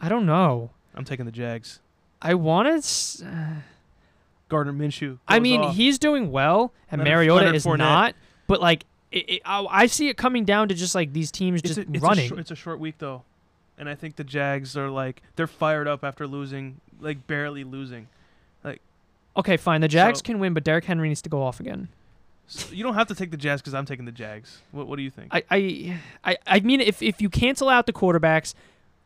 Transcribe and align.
I 0.00 0.08
don't 0.08 0.26
know. 0.26 0.70
I'm 0.94 1.04
taking 1.04 1.24
the 1.26 1.32
Jags. 1.32 1.80
I 2.20 2.34
wanted. 2.34 2.76
s- 2.78 3.22
Uh, 3.24 3.54
Gardner 4.48 4.72
Minshew. 4.72 5.18
I 5.28 5.38
mean, 5.38 5.60
off. 5.60 5.76
he's 5.76 5.98
doing 5.98 6.32
well, 6.32 6.72
and 6.90 6.98
Leonard- 7.00 7.12
Mariota 7.14 7.34
Leonard 7.36 7.54
is 7.54 7.64
Fournette. 7.64 7.78
not. 7.78 8.14
But 8.48 8.60
like, 8.60 8.84
it, 9.12 9.28
it, 9.30 9.42
I, 9.44 9.66
I 9.68 9.86
see 9.86 10.08
it 10.08 10.16
coming 10.16 10.44
down 10.44 10.68
to 10.68 10.74
just 10.74 10.94
like 10.94 11.12
these 11.12 11.30
teams 11.30 11.60
it's 11.60 11.74
just 11.74 11.78
a, 11.88 11.92
it's 11.92 12.02
running. 12.02 12.26
A 12.26 12.28
short, 12.28 12.40
it's 12.40 12.50
a 12.50 12.56
short 12.56 12.78
week 12.78 12.96
though, 12.98 13.22
and 13.78 13.88
I 13.88 13.94
think 13.94 14.16
the 14.16 14.24
Jags 14.24 14.76
are 14.76 14.88
like 14.90 15.22
they're 15.36 15.46
fired 15.46 15.88
up 15.88 16.04
after 16.04 16.26
losing, 16.26 16.80
like 17.00 17.26
barely 17.26 17.64
losing. 17.64 18.08
Like, 18.62 18.80
okay, 19.36 19.56
fine. 19.56 19.80
The 19.80 19.88
Jags 19.88 20.18
So- 20.20 20.24
can 20.24 20.38
win, 20.38 20.54
but 20.54 20.64
Derrick 20.64 20.84
Henry 20.84 21.08
needs 21.08 21.22
to 21.22 21.28
go 21.30 21.42
off 21.42 21.60
again. 21.60 21.88
So 22.46 22.74
you 22.74 22.82
don't 22.82 22.94
have 22.94 23.06
to 23.06 23.14
take 23.14 23.30
the 23.30 23.36
Jags 23.36 23.60
because 23.62 23.74
I'm 23.74 23.86
taking 23.86 24.06
the 24.06 24.12
Jags. 24.12 24.60
What 24.72 24.88
What 24.88 24.96
do 24.96 25.02
you 25.02 25.10
think? 25.10 25.28
I, 25.32 25.44
I, 25.50 26.00
I, 26.24 26.36
I 26.46 26.60
mean, 26.60 26.80
if 26.80 27.00
if 27.00 27.20
you 27.22 27.30
cancel 27.30 27.68
out 27.68 27.86
the 27.86 27.92
quarterbacks 27.92 28.54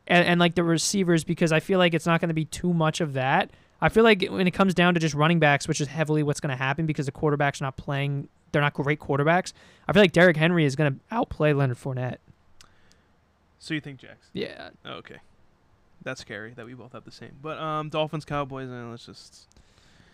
and, 0.06 0.26
and 0.26 0.40
like 0.40 0.54
the 0.54 0.64
receivers, 0.64 1.24
because 1.24 1.52
I 1.52 1.60
feel 1.60 1.78
like 1.78 1.92
it's 1.92 2.06
not 2.06 2.20
going 2.22 2.28
to 2.28 2.34
be 2.34 2.46
too 2.46 2.72
much 2.72 3.02
of 3.02 3.12
that. 3.12 3.50
I 3.82 3.90
feel 3.90 4.02
like 4.02 4.24
when 4.30 4.46
it 4.46 4.52
comes 4.52 4.72
down 4.72 4.94
to 4.94 5.00
just 5.00 5.14
running 5.14 5.40
backs, 5.40 5.68
which 5.68 5.78
is 5.82 5.88
heavily 5.88 6.22
what's 6.22 6.40
going 6.40 6.56
to 6.56 6.62
happen 6.62 6.86
because 6.86 7.04
the 7.04 7.12
quarterbacks 7.12 7.60
not 7.60 7.76
playing, 7.76 8.28
they're 8.54 8.62
not 8.62 8.72
great 8.72 8.98
quarterbacks. 9.00 9.52
I 9.86 9.92
feel 9.92 10.02
like 10.02 10.12
Derrick 10.12 10.38
Henry 10.38 10.64
is 10.64 10.74
going 10.74 10.94
to 10.94 11.00
outplay 11.10 11.52
Leonard 11.52 11.76
Fournette. 11.76 12.16
so 13.58 13.74
you 13.74 13.80
think 13.80 14.00
Jags? 14.00 14.28
Yeah, 14.32 14.70
okay, 14.86 15.18
that's 16.02 16.22
scary 16.22 16.54
that 16.54 16.64
we 16.64 16.72
both 16.72 16.92
have 16.92 17.04
the 17.04 17.10
same. 17.10 17.32
But 17.42 17.58
um, 17.58 17.90
Dolphins 17.90 18.24
Cowboys, 18.24 18.70
and 18.70 18.90
let's 18.90 19.04
just 19.04 19.48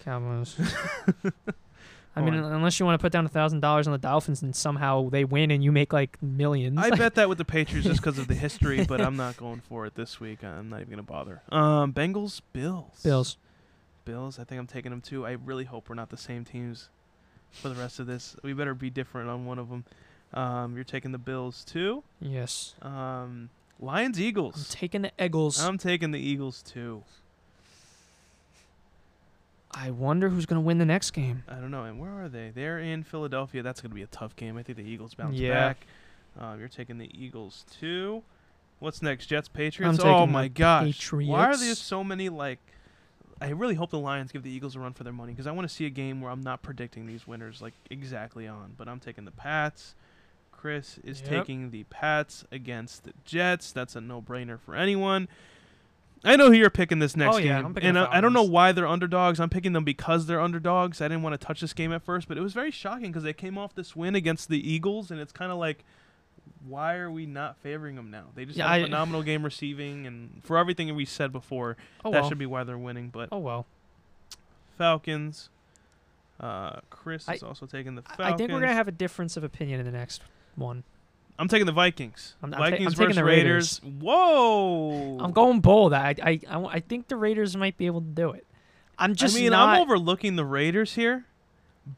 Cowboys. 0.01 0.57
I 2.17 2.23
mean, 2.23 2.35
unless 2.35 2.81
you 2.81 2.87
want 2.87 2.99
to 2.99 3.03
put 3.03 3.13
down 3.13 3.25
a 3.25 3.29
thousand 3.29 3.61
dollars 3.61 3.87
on 3.87 3.93
the 3.93 3.99
Dolphins 3.99 4.43
and 4.43 4.55
somehow 4.55 5.09
they 5.11 5.25
win 5.25 5.53
and 5.53 5.63
you 5.63 5.71
make 5.71 5.93
like 5.93 6.21
millions. 6.21 6.77
I 6.79 6.91
bet 6.91 7.15
that 7.15 7.29
with 7.29 7.39
the 7.39 7.45
Patriots 7.45 7.87
just 7.87 8.01
because 8.01 8.19
of 8.19 8.27
the 8.27 8.35
history, 8.35 8.85
but 8.85 9.01
I'm 9.01 9.17
not 9.17 9.37
going 9.37 9.61
for 9.61 9.87
it 9.87 9.95
this 9.95 10.19
week. 10.19 10.43
I'm 10.43 10.71
not 10.71 10.81
even 10.81 10.91
gonna 10.91 11.03
bother. 11.05 11.43
Um, 11.51 11.93
Bengals, 11.93 12.41
Bills, 12.53 13.01
Bills. 13.05 13.37
Bills. 14.05 14.39
I 14.41 14.45
think 14.45 14.59
I'm 14.59 14.67
taking 14.67 14.91
them 14.91 15.01
too. 15.01 15.25
I 15.25 15.33
really 15.33 15.65
hope 15.65 15.89
we're 15.89 15.95
not 15.95 16.11
the 16.11 16.17
same 16.17 16.45
teams 16.45 16.89
for 17.53 17.69
the 17.69 17.75
rest 17.75 17.99
of 17.99 18.07
this. 18.07 18.37
We 18.43 18.53
better 18.53 18.75
be 18.75 18.91
different 18.91 19.29
on 19.29 19.45
one 19.47 19.59
of 19.59 19.69
them. 19.69 19.85
Um, 20.33 20.75
you're 20.75 20.85
taking 20.85 21.13
the 21.13 21.19
Bills 21.19 21.65
too. 21.65 22.03
Yes. 22.21 22.75
Um, 22.83 23.51
Lions, 23.81 24.19
I'm 24.19 24.25
Eagles. 24.25 24.69
taking 24.71 25.03
the 25.03 25.13
Eagles. 25.19 25.61
I'm 25.63 25.79
taking 25.79 26.11
the 26.13 26.21
Eagles 26.21 26.63
too. 26.63 27.03
I 29.73 29.91
wonder 29.91 30.29
who's 30.29 30.47
going 30.47 30.61
to 30.61 30.67
win 30.67 30.79
the 30.79 30.85
next 30.85 31.13
game. 31.13 31.45
I 31.49 31.55
don't 31.55 31.71
know. 31.71 31.85
And 31.85 32.01
where 32.01 32.11
are 32.11 32.29
they? 32.29 32.51
They're 32.55 32.79
in 32.81 33.05
Philadelphia. 33.05 33.63
That's 33.63 33.81
gonna 33.81 33.95
be 33.95 34.03
a 34.03 34.07
tough 34.09 34.35
game. 34.35 34.57
I 34.57 34.63
think 34.65 34.77
the 34.79 34.85
Eagles 34.85 35.15
bounce 35.15 35.37
Yeah. 35.37 35.55
back. 35.55 35.87
Um, 36.39 36.59
you're 36.59 36.69
taking 36.69 36.99
the 36.99 37.09
Eagles 37.17 37.65
too. 37.79 38.23
What's 38.81 39.01
next? 39.03 39.27
Jets, 39.27 39.49
Patriots. 39.49 39.99
oh 40.03 40.27
my 40.27 40.49
gosh! 40.49 41.13
Why 41.13 41.47
are 41.47 41.57
there 41.57 41.75
so 41.75 42.03
many 42.03 42.29
like? 42.29 42.59
I 43.41 43.49
really 43.51 43.75
hope 43.75 43.91
the 43.91 43.99
Lions 43.99 44.33
give 44.33 44.43
the 44.43 44.51
Eagles 44.51 44.77
a 44.77 44.81
run 44.81 44.93
for 44.93 45.03
their 45.05 45.13
money 45.13 45.33
because 45.33 45.47
I 45.47 45.53
want 45.53 45.69
to 45.69 45.75
see 45.75 45.87
a 45.87 45.91
game 45.91 46.21
where 46.21 46.31
I'm 46.31 46.43
not 46.43 46.63
predicting 46.63 47.07
these 47.07 47.27
winners 47.27 47.63
like 47.63 47.73
exactly 47.91 48.47
on. 48.47 48.75
But 48.77 48.89
I'm 48.89 49.01
taking 49.01 49.25
the 49.25 49.31
Pats. 49.31 49.95
Chris 50.53 50.99
is 51.03 51.21
Yep. 51.21 51.29
taking 51.31 51.71
the 51.71 51.85
Pats 51.85 52.45
against 52.53 53.05
the 53.05 53.13
Jets. 53.25 53.73
That's 53.73 53.97
a 53.97 54.01
no-brainer 54.01 54.61
for 54.61 54.75
anyone. 54.75 55.27
I 56.23 56.37
know 56.37 56.49
who 56.49 56.53
you're 56.53 56.69
picking 56.69 56.99
this 56.99 57.17
next 57.17 57.37
Oh, 57.37 57.39
yeah, 57.39 57.63
game, 57.63 57.79
and 57.81 57.99
I, 57.99 58.19
I 58.19 58.21
don't 58.21 58.35
know 58.35 58.43
why 58.43 58.73
they're 58.73 58.87
underdogs. 58.87 59.41
I'm 59.41 59.49
picking 59.49 59.73
them 59.73 59.85
because 59.85 60.27
they're 60.27 60.41
underdogs. 60.41 61.01
I 61.01 61.09
didn't 61.09 61.23
want 61.23 61.33
to 61.41 61.47
touch 61.47 61.63
this 61.63 61.73
game 61.73 61.95
at 61.95 62.03
first, 62.03 62.29
but 62.29 62.37
it 62.37 62.43
was 62.43 62.53
very 62.53 62.71
shocking 62.71 63.07
because 63.07 63.23
they 63.23 63.33
came 63.33 63.57
off 63.57 63.75
this 63.75 63.97
win 63.97 64.15
against 64.15 64.51
the 64.51 64.71
Eagles, 64.71 65.11
and 65.11 65.19
it's 65.19 65.33
kind 65.33 65.51
of 65.51 65.57
like, 65.57 65.83
why 66.67 66.97
are 66.97 67.11
we 67.11 67.27
not 67.27 67.57
favoring 67.59 67.97
them 67.97 68.11
now? 68.11 68.25
They 68.35 68.45
just 68.45 68.59
Yeah, 68.59 68.71
I- 68.71 68.83
phenomenal 68.83 69.23
game 69.23 69.43
receiving, 69.45 70.07
and 70.07 70.41
for 70.45 70.59
everything 70.59 70.89
that 70.89 70.95
we 70.95 71.05
said 71.05 71.33
before, 71.33 71.77
Oh 72.05 72.11
that 72.13 72.21
well. 72.23 72.29
should 72.29 72.39
be 72.39 72.47
why 72.47 72.65
they're 72.65 72.79
winning. 72.79 73.09
But 73.09 73.29
oh 73.33 73.39
well. 73.39 73.67
Falcons, 74.79 75.51
uh, 76.39 76.81
Chris 76.91 77.29
I- 77.29 77.35
is 77.35 77.43
also 77.43 77.67
taking 77.67 77.95
the 77.97 78.03
Falcons. 78.03 78.35
I 78.35 78.37
think 78.37 78.51
we're 78.51 78.61
gonna 78.61 78.73
have 78.73 78.89
a 78.89 78.93
difference 78.93 79.37
of 79.37 79.45
opinion 79.45 79.81
in 79.81 79.87
the 79.87 79.93
next 79.93 80.23
one. 80.57 80.85
I'm 81.39 81.49
taking 81.49 81.67
the 81.67 81.73
Vikings. 81.73 82.35
I'm- 82.43 82.53
I'm 82.53 82.59
ta- 82.59 82.71
Vikings 82.71 82.87
I'm 82.87 82.93
taking 82.93 83.05
versus 83.07 83.17
the 83.17 83.25
Raiders. 83.25 83.79
Whoa! 83.79 85.19
I'm 85.21 85.33
going 85.33 85.61
bold. 85.61 85.93
I, 85.93 86.15
I 86.23 86.41
I 86.49 86.65
I 86.65 86.81
think 86.81 87.09
the 87.09 87.17
Raiders 87.17 87.57
might 87.57 87.77
be 87.77 87.87
able 87.87 88.01
to 88.01 88.07
do 88.09 88.31
it. 88.33 88.47
I'm 88.99 89.15
just 89.15 89.37
I 89.37 89.41
mean, 89.41 89.51
not. 89.53 89.77
I'm 89.77 89.83
overlooking 89.83 90.37
the 90.37 90.45
Raiders 90.45 90.95
here, 90.95 91.25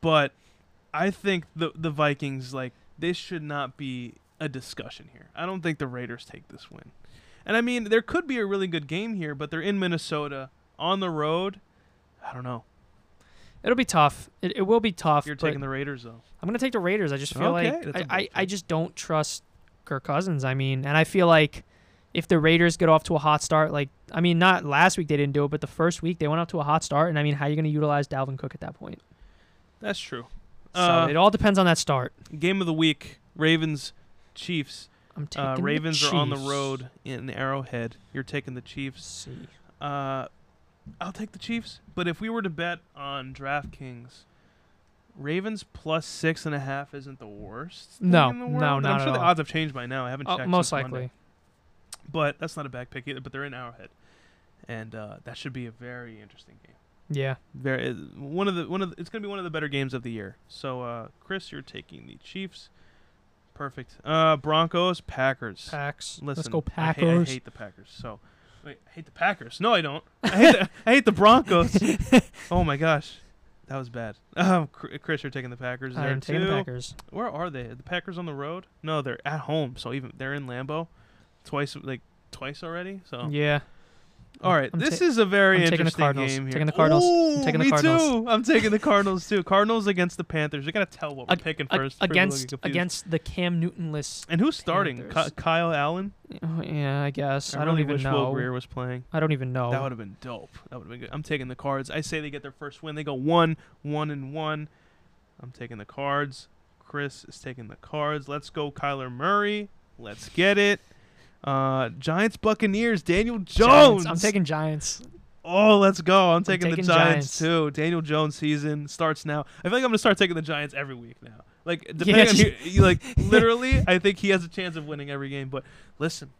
but 0.00 0.32
I 0.94 1.10
think 1.10 1.46
the 1.56 1.72
the 1.74 1.90
Vikings 1.90 2.54
like 2.54 2.72
this 2.98 3.16
should 3.16 3.42
not 3.42 3.76
be 3.76 4.14
a 4.42 4.48
discussion 4.48 5.08
here. 5.12 5.28
I 5.34 5.46
don't 5.46 5.62
think 5.62 5.78
the 5.78 5.86
Raiders 5.86 6.24
take 6.24 6.48
this 6.48 6.70
win. 6.70 6.90
And 7.46 7.56
I 7.56 7.60
mean, 7.60 7.84
there 7.84 8.02
could 8.02 8.26
be 8.26 8.38
a 8.38 8.46
really 8.46 8.66
good 8.66 8.86
game 8.86 9.14
here, 9.14 9.34
but 9.34 9.50
they're 9.50 9.60
in 9.60 9.78
Minnesota 9.78 10.50
on 10.78 11.00
the 11.00 11.10
road. 11.10 11.60
I 12.26 12.32
don't 12.32 12.44
know. 12.44 12.64
It'll 13.62 13.76
be 13.76 13.84
tough. 13.84 14.28
It, 14.40 14.56
it 14.56 14.62
will 14.62 14.80
be 14.80 14.90
tough. 14.92 15.26
You're 15.26 15.36
taking 15.36 15.60
the 15.60 15.68
Raiders 15.68 16.02
though. 16.02 16.20
I'm 16.40 16.48
gonna 16.48 16.58
take 16.58 16.72
the 16.72 16.80
Raiders. 16.80 17.12
I 17.12 17.16
just 17.16 17.34
feel 17.34 17.56
Okay, 17.56 17.86
like 17.92 18.10
I, 18.10 18.16
I, 18.18 18.28
I 18.34 18.44
just 18.44 18.66
don't 18.66 18.94
trust 18.96 19.44
Kirk 19.84 20.02
Cousins. 20.04 20.44
I 20.44 20.54
mean, 20.54 20.84
and 20.84 20.96
I 20.96 21.04
feel 21.04 21.28
like 21.28 21.64
if 22.14 22.26
the 22.26 22.38
Raiders 22.40 22.76
get 22.76 22.88
off 22.88 23.04
to 23.04 23.14
a 23.14 23.18
hot 23.18 23.42
start, 23.42 23.72
like 23.72 23.88
I 24.12 24.20
mean, 24.20 24.38
not 24.40 24.64
last 24.64 24.98
week 24.98 25.06
they 25.06 25.16
didn't 25.16 25.32
do 25.32 25.44
it, 25.44 25.50
but 25.52 25.60
the 25.60 25.68
first 25.68 26.02
week 26.02 26.18
they 26.18 26.26
went 26.26 26.40
off 26.40 26.48
to 26.48 26.58
a 26.60 26.64
hot 26.64 26.82
start, 26.82 27.08
and 27.10 27.18
I 27.18 27.22
mean, 27.22 27.34
how 27.34 27.46
are 27.46 27.48
you 27.48 27.54
gonna 27.56 27.68
utilize 27.68 28.08
Dalvin 28.08 28.36
Cook 28.36 28.54
at 28.54 28.60
that 28.60 28.74
point? 28.74 29.00
That's 29.80 30.00
true. 30.00 30.26
So 30.74 30.80
Uh, 30.80 31.06
it 31.08 31.16
all 31.16 31.30
depends 31.30 31.58
on 31.58 31.66
that 31.66 31.78
start. 31.78 32.12
Game 32.38 32.60
of 32.60 32.66
the 32.66 32.72
week: 32.72 33.20
Ravens, 33.36 33.92
Chiefs. 34.34 34.88
I'm 35.16 35.26
taking 35.26 35.46
Uh, 35.46 35.56
the 35.56 35.62
Ravens 35.62 36.02
are 36.04 36.14
on 36.14 36.30
the 36.30 36.36
road 36.36 36.88
in 37.04 37.28
Arrowhead. 37.30 37.96
You're 38.12 38.22
taking 38.22 38.54
the 38.54 38.60
Chiefs. 38.62 39.04
see. 39.04 39.46
Uh, 39.80 40.28
I'll 41.00 41.12
take 41.12 41.32
the 41.32 41.38
Chiefs. 41.38 41.80
But 41.94 42.08
if 42.08 42.20
we 42.20 42.28
were 42.30 42.42
to 42.42 42.50
bet 42.50 42.78
on 42.96 43.34
DraftKings, 43.34 44.22
Ravens 45.16 45.64
plus 45.64 46.06
six 46.06 46.46
and 46.46 46.54
a 46.54 46.58
half 46.60 46.94
isn't 46.94 47.18
the 47.18 47.26
worst. 47.26 48.00
No, 48.00 48.30
in 48.30 48.38
the 48.38 48.46
no, 48.46 48.50
world. 48.52 48.82
not 48.82 48.84
I'm 48.86 49.00
at 49.00 49.04
sure 49.04 49.12
the 49.12 49.18
all. 49.18 49.26
odds 49.26 49.38
have 49.38 49.48
changed 49.48 49.74
by 49.74 49.84
now. 49.86 50.06
I 50.06 50.10
haven't 50.10 50.26
Uh, 50.26 50.38
checked. 50.38 50.48
most 50.48 50.72
likely. 50.72 50.90
Monday. 50.90 51.10
but 52.10 52.38
that's 52.38 52.56
not 52.56 52.64
a 52.66 52.68
bad 52.70 52.90
pick 52.90 53.06
either. 53.06 53.20
But 53.20 53.32
they're 53.32 53.44
in 53.44 53.52
Arrowhead, 53.54 53.90
and 54.66 54.94
uh, 54.94 55.16
that 55.24 55.36
should 55.36 55.52
be 55.52 55.66
a 55.66 55.70
very 55.70 56.20
interesting 56.20 56.56
game. 56.66 56.76
Yeah. 57.10 57.34
Very 57.54 57.90
uh, 57.90 57.94
one 58.16 58.48
of 58.48 58.54
the 58.54 58.66
one 58.68 58.80
of 58.80 58.90
the, 58.90 59.00
it's 59.00 59.10
gonna 59.10 59.20
be 59.22 59.28
one 59.28 59.38
of 59.38 59.44
the 59.44 59.50
better 59.50 59.68
games 59.68 59.92
of 59.92 60.02
the 60.02 60.10
year. 60.10 60.36
So, 60.48 60.80
uh, 60.82 61.08
Chris, 61.20 61.52
you're 61.52 61.60
taking 61.62 62.06
the 62.06 62.16
Chiefs. 62.24 62.70
Perfect. 63.54 63.96
Uh, 64.04 64.36
Broncos, 64.36 65.00
Packers. 65.00 65.68
Packs. 65.70 66.20
Listen, 66.22 66.40
Let's 66.40 66.48
go 66.48 66.58
I 66.58 66.60
hate- 66.60 66.74
Packers. 66.96 67.28
I 67.28 67.32
hate, 67.32 67.44
the 67.44 67.50
Packers. 67.50 67.88
So, 67.96 68.18
wait, 68.64 68.78
I 68.86 68.90
hate 68.90 69.04
the 69.04 69.10
Packers. 69.12 69.60
No, 69.60 69.74
I 69.74 69.80
don't. 69.80 70.02
I 70.22 70.28
hate 70.30 70.52
the, 70.52 70.70
I 70.86 70.92
hate 70.94 71.04
the 71.04 71.12
Broncos. 71.12 71.76
oh 72.50 72.64
my 72.64 72.76
gosh, 72.76 73.18
that 73.66 73.76
was 73.76 73.88
bad. 73.90 74.16
Um, 74.36 74.68
Chris, 74.68 75.22
you're 75.22 75.30
taking 75.30 75.50
the 75.50 75.56
Packers 75.56 75.96
I 75.96 76.02
there 76.02 76.10
am 76.12 76.20
taking 76.20 76.44
the. 76.46 76.50
Packers. 76.50 76.94
Where 77.10 77.28
are 77.30 77.50
they? 77.50 77.62
Are 77.66 77.74
the 77.74 77.82
Packers 77.82 78.18
on 78.18 78.26
the 78.26 78.34
road? 78.34 78.66
No, 78.82 79.02
they're 79.02 79.20
at 79.26 79.40
home. 79.40 79.76
So 79.76 79.92
even 79.92 80.12
they're 80.16 80.34
in 80.34 80.46
Lambeau, 80.46 80.88
twice 81.44 81.76
like 81.76 82.00
twice 82.30 82.62
already. 82.62 83.00
So 83.08 83.28
Yeah. 83.30 83.60
All 84.42 84.52
right, 84.52 84.70
I'm 84.72 84.80
this 84.80 84.98
ta- 84.98 85.04
is 85.04 85.18
a 85.18 85.24
very 85.24 85.56
I'm 85.58 85.62
taking 85.62 85.70
the 85.70 85.80
interesting 85.82 86.02
Cardinals. 86.02 86.32
game 86.32 86.42
here. 86.44 86.52
Taking 86.52 86.66
the 86.66 86.72
Cardinals. 86.72 87.04
I'm 87.38 87.44
taking 87.44 87.58
the 87.60 87.64
me 87.64 87.70
Cardinals. 87.70 88.02
too. 88.02 88.28
I'm 88.28 88.42
taking 88.42 88.70
the 88.72 88.78
Cardinals 88.78 89.28
too. 89.28 89.42
Cardinals 89.44 89.86
against 89.86 90.16
the 90.16 90.24
Panthers. 90.24 90.66
We 90.66 90.72
gotta 90.72 90.86
tell 90.86 91.14
what 91.14 91.28
we're 91.28 91.32
Ag- 91.34 91.42
picking 91.44 91.68
Ag- 91.70 91.78
first. 91.78 91.98
against 92.00 92.48
confused. 92.48 92.64
against 92.64 93.10
the 93.10 93.18
Cam 93.20 93.60
Newton-less. 93.60 94.26
and 94.28 94.40
who's 94.40 94.56
starting? 94.56 95.08
Ky- 95.08 95.30
Kyle 95.36 95.72
Allen. 95.72 96.12
Oh, 96.42 96.62
yeah, 96.62 97.02
I 97.02 97.10
guess. 97.10 97.54
I, 97.54 97.60
I, 97.60 97.64
don't 97.64 97.74
really 97.74 97.82
even 97.82 97.94
wish 97.96 98.04
know. 98.04 98.14
Will 98.14 98.32
Grier 98.32 98.52
was 98.52 98.66
playing. 98.66 99.04
I 99.12 99.20
don't 99.20 99.32
even 99.32 99.52
know. 99.52 99.70
That 99.70 99.82
would 99.82 99.92
have 99.92 99.98
been 99.98 100.16
dope. 100.20 100.50
That 100.70 100.78
would 100.78 100.84
have 100.84 100.90
been 100.90 101.00
good. 101.00 101.10
I'm 101.12 101.22
taking 101.22 101.48
the 101.48 101.54
Cards. 101.54 101.90
I 101.90 102.00
say 102.00 102.20
they 102.20 102.30
get 102.30 102.42
their 102.42 102.52
first 102.52 102.82
win. 102.82 102.94
They 102.94 103.04
go 103.04 103.14
one, 103.14 103.56
one, 103.82 104.10
and 104.10 104.32
one. 104.32 104.68
I'm 105.40 105.50
taking 105.52 105.78
the 105.78 105.84
Cards. 105.84 106.48
Chris 106.80 107.24
is 107.24 107.38
taking 107.38 107.68
the 107.68 107.76
Cards. 107.76 108.28
Let's 108.28 108.50
go, 108.50 108.70
Kyler 108.72 109.10
Murray. 109.10 109.68
Let's 109.98 110.28
get 110.30 110.58
it. 110.58 110.80
Uh, 111.44 111.88
Giants, 111.98 112.36
Buccaneers. 112.36 113.02
Daniel 113.02 113.38
Jones. 113.38 114.04
Giants. 114.04 114.06
I'm 114.06 114.16
taking 114.18 114.44
Giants. 114.44 115.02
Oh, 115.44 115.78
let's 115.78 116.00
go. 116.00 116.30
I'm 116.32 116.44
taking, 116.44 116.70
taking 116.70 116.84
the 116.84 116.92
Giants, 116.92 117.36
Giants. 117.36 117.38
too. 117.38 117.70
Daniel 117.72 118.00
Jones 118.00 118.36
season 118.36 118.86
starts 118.86 119.24
now. 119.26 119.44
I 119.58 119.62
feel 119.64 119.72
like 119.72 119.78
I'm 119.82 119.88
gonna 119.88 119.98
start 119.98 120.16
taking 120.18 120.36
the 120.36 120.42
Giants 120.42 120.72
every 120.72 120.94
week 120.94 121.16
now. 121.20 121.42
Like 121.64 121.80
depending 121.96 122.28
on 122.28 122.52
who, 122.70 122.80
like 122.82 123.00
literally, 123.16 123.82
I 123.88 123.98
think 123.98 124.18
he 124.18 124.28
has 124.30 124.44
a 124.44 124.48
chance 124.48 124.76
of 124.76 124.86
winning 124.86 125.10
every 125.10 125.28
game. 125.30 125.48
But 125.48 125.64
listen, 125.98 126.30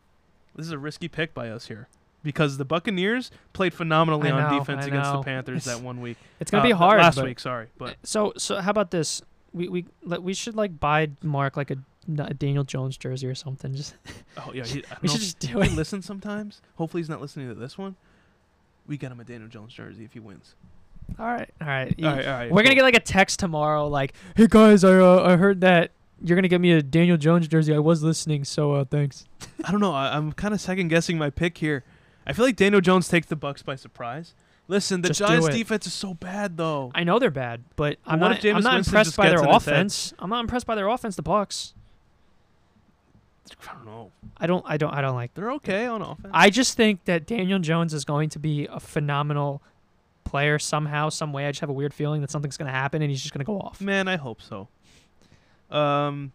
this 0.55 0.67
is 0.67 0.73
a 0.73 0.79
risky 0.79 1.09
pick 1.09 1.35
by 1.35 1.49
us 1.51 1.67
here 1.67 1.89
because 2.23 2.59
the 2.59 2.65
Buccaneers 2.65 3.33
played 3.53 3.75
phenomenally 3.75 4.31
I 4.31 4.41
on 4.41 4.57
defense 4.59 4.87
against 4.87 5.11
the. 5.11 5.23
Panthers 5.23 5.67
It's- 5.67 5.77
that 5.79 5.85
one 5.85 6.01
week. 6.01 6.17
It's 6.39 6.53
gonna 6.53 6.63
Uh, 6.63 6.67
be 6.69 6.73
hard. 6.73 7.01
Last 7.01 7.21
week, 7.21 7.41
sorry, 7.41 7.67
but 7.79 7.97
So 8.05 8.33
so 8.37 8.61
how 8.61 8.71
about 8.71 8.93
this? 8.93 9.21
We 9.53 9.69
we 9.69 9.87
let- 10.05 10.23
we 10.23 10.33
should 10.33 10.55
like 10.55 10.79
buy 10.79 11.11
Mark 11.25 11.57
like 11.57 11.73
a, 11.73 11.77
a 12.19 12.35
Daniel 12.35 12.65
Jones 12.65 12.97
jersey 12.97 13.27
or 13.27 13.35
something. 13.35 13.75
Just 13.75 13.95
oh 14.39 14.53
yeah, 14.55 14.65
he, 14.65 14.85
we 15.03 15.09
should 15.09 15.21
just 15.21 15.39
do 15.39 15.61
he 15.61 15.69
it. 15.69 15.77
listen 15.77 16.03
sometimes. 16.03 16.61
Hopefully, 16.77 17.03
he's 17.03 17.09
not 17.09 17.21
listening 17.21 17.49
to 17.49 17.55
this 17.55 17.79
one. 17.79 17.97
We 18.87 18.97
get 18.97 19.13
him 19.13 19.21
a 19.21 19.25
Daniel 19.25 19.49
Jones 19.49 19.73
jersey 19.73 20.05
if 20.05 20.13
he 20.13 20.21
wins. 20.21 20.55
All 21.19 21.27
right, 21.27 21.51
all 21.61 21.67
right. 21.67 21.95
All 22.03 22.11
right, 22.11 22.27
all 22.27 22.33
right. 22.33 22.51
We're 22.51 22.63
gonna 22.63 22.75
get 22.75 22.83
like 22.83 22.97
a 22.97 23.01
text 23.01 23.39
tomorrow, 23.39 23.87
like, 23.89 24.15
"Hey 24.37 24.47
guys, 24.49 24.85
I 24.85 24.99
uh, 24.99 25.23
I 25.25 25.37
heard 25.37 25.61
that 25.61 25.91
you're 26.23 26.37
gonna 26.37 26.49
get 26.49 26.61
me 26.61 26.73
a 26.73 26.83
Daniel 26.83 27.17
Jones 27.17 27.49
jersey. 27.49 27.75
I 27.75 27.79
was 27.79 28.03
listening, 28.03 28.45
so 28.45 28.73
uh, 28.73 28.85
thanks." 28.85 29.27
I 29.65 29.71
don't 29.71 29.81
know. 29.81 29.93
I, 29.93 30.17
I'm 30.17 30.33
kind 30.33 30.55
of 30.55 30.61
second 30.61 30.89
guessing 30.89 31.19
my 31.19 31.31
pick 31.31 31.59
here. 31.59 31.85
I 32.27 32.33
feel 32.33 32.45
like 32.45 32.57
Daniel 32.57 32.81
Jones 32.81 33.09
takes 33.09 33.27
the 33.27 33.37
Bucks 33.37 33.63
by 33.63 33.77
surprise. 33.77 34.35
Listen, 34.69 35.03
the 35.03 35.09
Just 35.09 35.21
Giants' 35.21 35.49
defense 35.49 35.87
is 35.87 35.93
so 35.93 36.15
bad, 36.15 36.57
though. 36.57 36.93
I 36.95 37.05
know 37.05 37.19
they're 37.19 37.31
bad, 37.31 37.65
but 37.77 37.99
I'm 38.07 38.21
not. 38.21 38.45
I'm 38.45 38.63
not 38.63 38.79
impressed 38.79 39.17
by 39.17 39.29
their 39.29 39.39
in 39.39 39.45
his 39.45 39.65
head? 39.65 39.75
offense. 39.75 40.15
I'm 40.19 40.31
not 40.31 40.41
impressed 40.41 40.67
by 40.67 40.75
their 40.75 40.89
offense. 40.89 41.17
The 41.17 41.23
Bucks. 41.23 41.75
I 43.51 43.75
don't 43.75 43.85
know. 43.87 44.13
I 44.39 44.47
don't. 44.47 44.65
I 44.67 44.77
don't. 44.77 44.95
I 44.95 45.01
don't 45.01 45.15
like. 45.15 45.35
They're 45.35 45.53
okay 45.53 45.87
on 45.87 46.03
offense. 46.03 46.33
I 46.33 46.51
just 46.51 46.77
think 46.77 47.05
that 47.07 47.27
Daniel 47.27 47.59
Jones 47.59 47.93
is 47.93 48.05
going 48.05 48.29
to 48.31 48.39
be 48.39 48.67
a 48.67 48.81
phenomenal 48.81 49.63
player 50.25 50.59
somehow, 50.59 51.09
some 51.09 51.33
way. 51.33 51.47
I 51.47 51.51
just 51.51 51.61
have 51.61 51.71
a 51.71 51.75
weird 51.75 51.93
feeling 51.93 52.21
that 52.23 52.31
something's 52.31 52.57
going 52.57 52.67
to 52.67 52.73
happen 52.73 53.03
and 53.03 53.11
he's 53.11 53.21
just 53.21 53.35
going 53.35 53.41
to 53.41 53.45
go 53.45 53.59
off. 53.59 53.81
Man, 53.81 54.09
I 54.09 54.17
hope 54.17 54.41
so. 54.41 54.69
Um, 55.71 56.33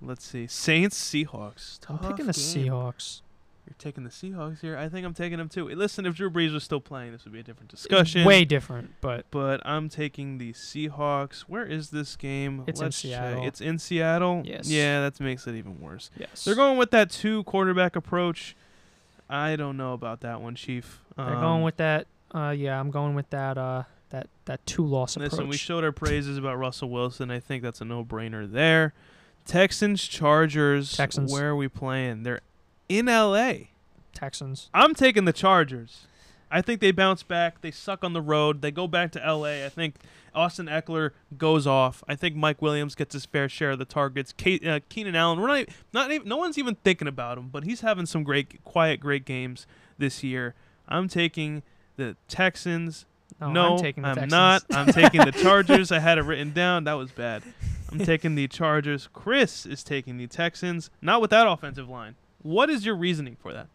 let's 0.00 0.24
see. 0.26 0.46
Saints, 0.46 0.98
Seahawks. 0.98 1.78
I'm 1.88 1.98
Tough 1.98 2.10
picking 2.10 2.26
the 2.26 2.32
game. 2.32 2.66
Seahawks. 2.66 3.20
You're 3.68 3.76
taking 3.78 4.02
the 4.04 4.08
Seahawks 4.10 4.60
here. 4.62 4.78
I 4.78 4.88
think 4.88 5.04
I'm 5.04 5.12
taking 5.12 5.36
them 5.36 5.50
too. 5.50 5.68
Listen, 5.68 6.06
if 6.06 6.14
Drew 6.14 6.30
Brees 6.30 6.54
was 6.54 6.64
still 6.64 6.80
playing, 6.80 7.12
this 7.12 7.24
would 7.24 7.34
be 7.34 7.40
a 7.40 7.42
different 7.42 7.70
discussion. 7.70 8.24
Way 8.24 8.46
different, 8.46 8.92
but 9.02 9.26
But 9.30 9.60
I'm 9.66 9.90
taking 9.90 10.38
the 10.38 10.54
Seahawks. 10.54 11.40
Where 11.42 11.66
is 11.66 11.90
this 11.90 12.16
game? 12.16 12.64
It's 12.66 12.80
in 12.80 12.86
Let's 12.86 13.02
check. 13.02 13.10
Seattle. 13.10 13.46
It's 13.46 13.60
in 13.60 13.78
Seattle. 13.78 14.42
Yes. 14.46 14.70
Yeah, 14.70 15.02
that 15.02 15.20
makes 15.20 15.46
it 15.46 15.54
even 15.54 15.80
worse. 15.82 16.10
yes, 16.16 16.44
They're 16.46 16.54
going 16.54 16.78
with 16.78 16.90
that 16.92 17.10
two 17.10 17.44
quarterback 17.44 17.94
approach. 17.94 18.56
I 19.28 19.56
don't 19.56 19.76
know 19.76 19.92
about 19.92 20.20
that 20.20 20.40
one, 20.40 20.54
Chief. 20.54 21.00
They're 21.16 21.26
Um, 21.26 21.40
going 21.42 21.62
with 21.62 21.76
that. 21.76 22.06
Uh, 22.34 22.54
yeah, 22.56 22.80
I'm 22.80 22.90
going 22.90 23.14
with 23.14 23.28
that. 23.30 23.58
Uh, 23.58 23.82
that 24.10 24.28
that 24.46 24.64
two 24.64 24.86
loss 24.86 25.16
approach. 25.16 25.32
Listen, 25.32 25.48
we 25.48 25.58
showed 25.58 25.84
our 25.84 25.92
praises 25.92 26.38
about 26.38 26.56
Russell 26.56 26.88
Wilson. 26.88 27.30
I 27.30 27.38
think 27.40 27.62
that's 27.62 27.82
a 27.82 27.84
no-brainer 27.84 28.50
there. 28.50 28.94
Texans, 29.44 30.06
Chargers. 30.08 30.92
Texans. 30.96 31.30
Where 31.30 31.50
are 31.50 31.56
we 31.56 31.68
playing? 31.68 32.22
They're 32.22 32.40
in 32.88 33.08
L.A. 33.08 33.70
Texans. 34.14 34.70
I'm 34.74 34.94
taking 34.94 35.24
the 35.24 35.32
Chargers. 35.32 36.06
I 36.50 36.62
think 36.62 36.80
they 36.80 36.92
bounce 36.92 37.22
back. 37.22 37.60
They 37.60 37.70
suck 37.70 38.02
on 38.02 38.14
the 38.14 38.22
road. 38.22 38.62
They 38.62 38.70
go 38.70 38.86
back 38.88 39.12
to 39.12 39.24
L.A. 39.24 39.66
I 39.66 39.68
think 39.68 39.96
Austin 40.34 40.66
Ekeler 40.66 41.10
goes 41.36 41.66
off. 41.66 42.02
I 42.08 42.14
think 42.14 42.36
Mike 42.36 42.62
Williams 42.62 42.94
gets 42.94 43.12
his 43.12 43.26
fair 43.26 43.48
share 43.48 43.72
of 43.72 43.78
the 43.78 43.84
targets. 43.84 44.32
Kate, 44.32 44.66
uh, 44.66 44.80
Keenan 44.88 45.14
Allen. 45.14 45.40
We're 45.40 45.48
not, 45.48 45.68
not 45.92 46.10
even, 46.10 46.28
no 46.28 46.36
one's 46.36 46.56
even 46.56 46.76
thinking 46.76 47.08
about 47.08 47.38
him, 47.38 47.48
but 47.48 47.64
he's 47.64 47.82
having 47.82 48.06
some 48.06 48.22
great, 48.24 48.64
quiet, 48.64 49.00
great 49.00 49.24
games 49.24 49.66
this 49.98 50.24
year. 50.24 50.54
I'm 50.88 51.08
taking 51.08 51.62
the 51.96 52.16
Texans. 52.28 53.04
No, 53.40 53.52
no, 53.52 53.72
I'm 53.74 53.78
taking 53.82 54.02
the 54.02 54.14
Texans. 54.14 54.30
not. 54.30 54.64
I'm 54.70 54.86
taking 54.92 55.24
the 55.24 55.32
Chargers. 55.32 55.92
I 55.92 55.98
had 55.98 56.16
it 56.16 56.22
written 56.22 56.52
down. 56.52 56.84
That 56.84 56.94
was 56.94 57.10
bad. 57.10 57.42
I'm 57.92 57.98
taking 57.98 58.34
the 58.34 58.48
Chargers. 58.48 59.08
Chris 59.12 59.66
is 59.66 59.82
taking 59.84 60.16
the 60.16 60.26
Texans. 60.26 60.90
Not 61.02 61.20
with 61.20 61.30
that 61.30 61.46
offensive 61.46 61.88
line. 61.88 62.14
What 62.42 62.70
is 62.70 62.84
your 62.84 62.96
reasoning 62.96 63.36
for 63.40 63.52
that? 63.52 63.68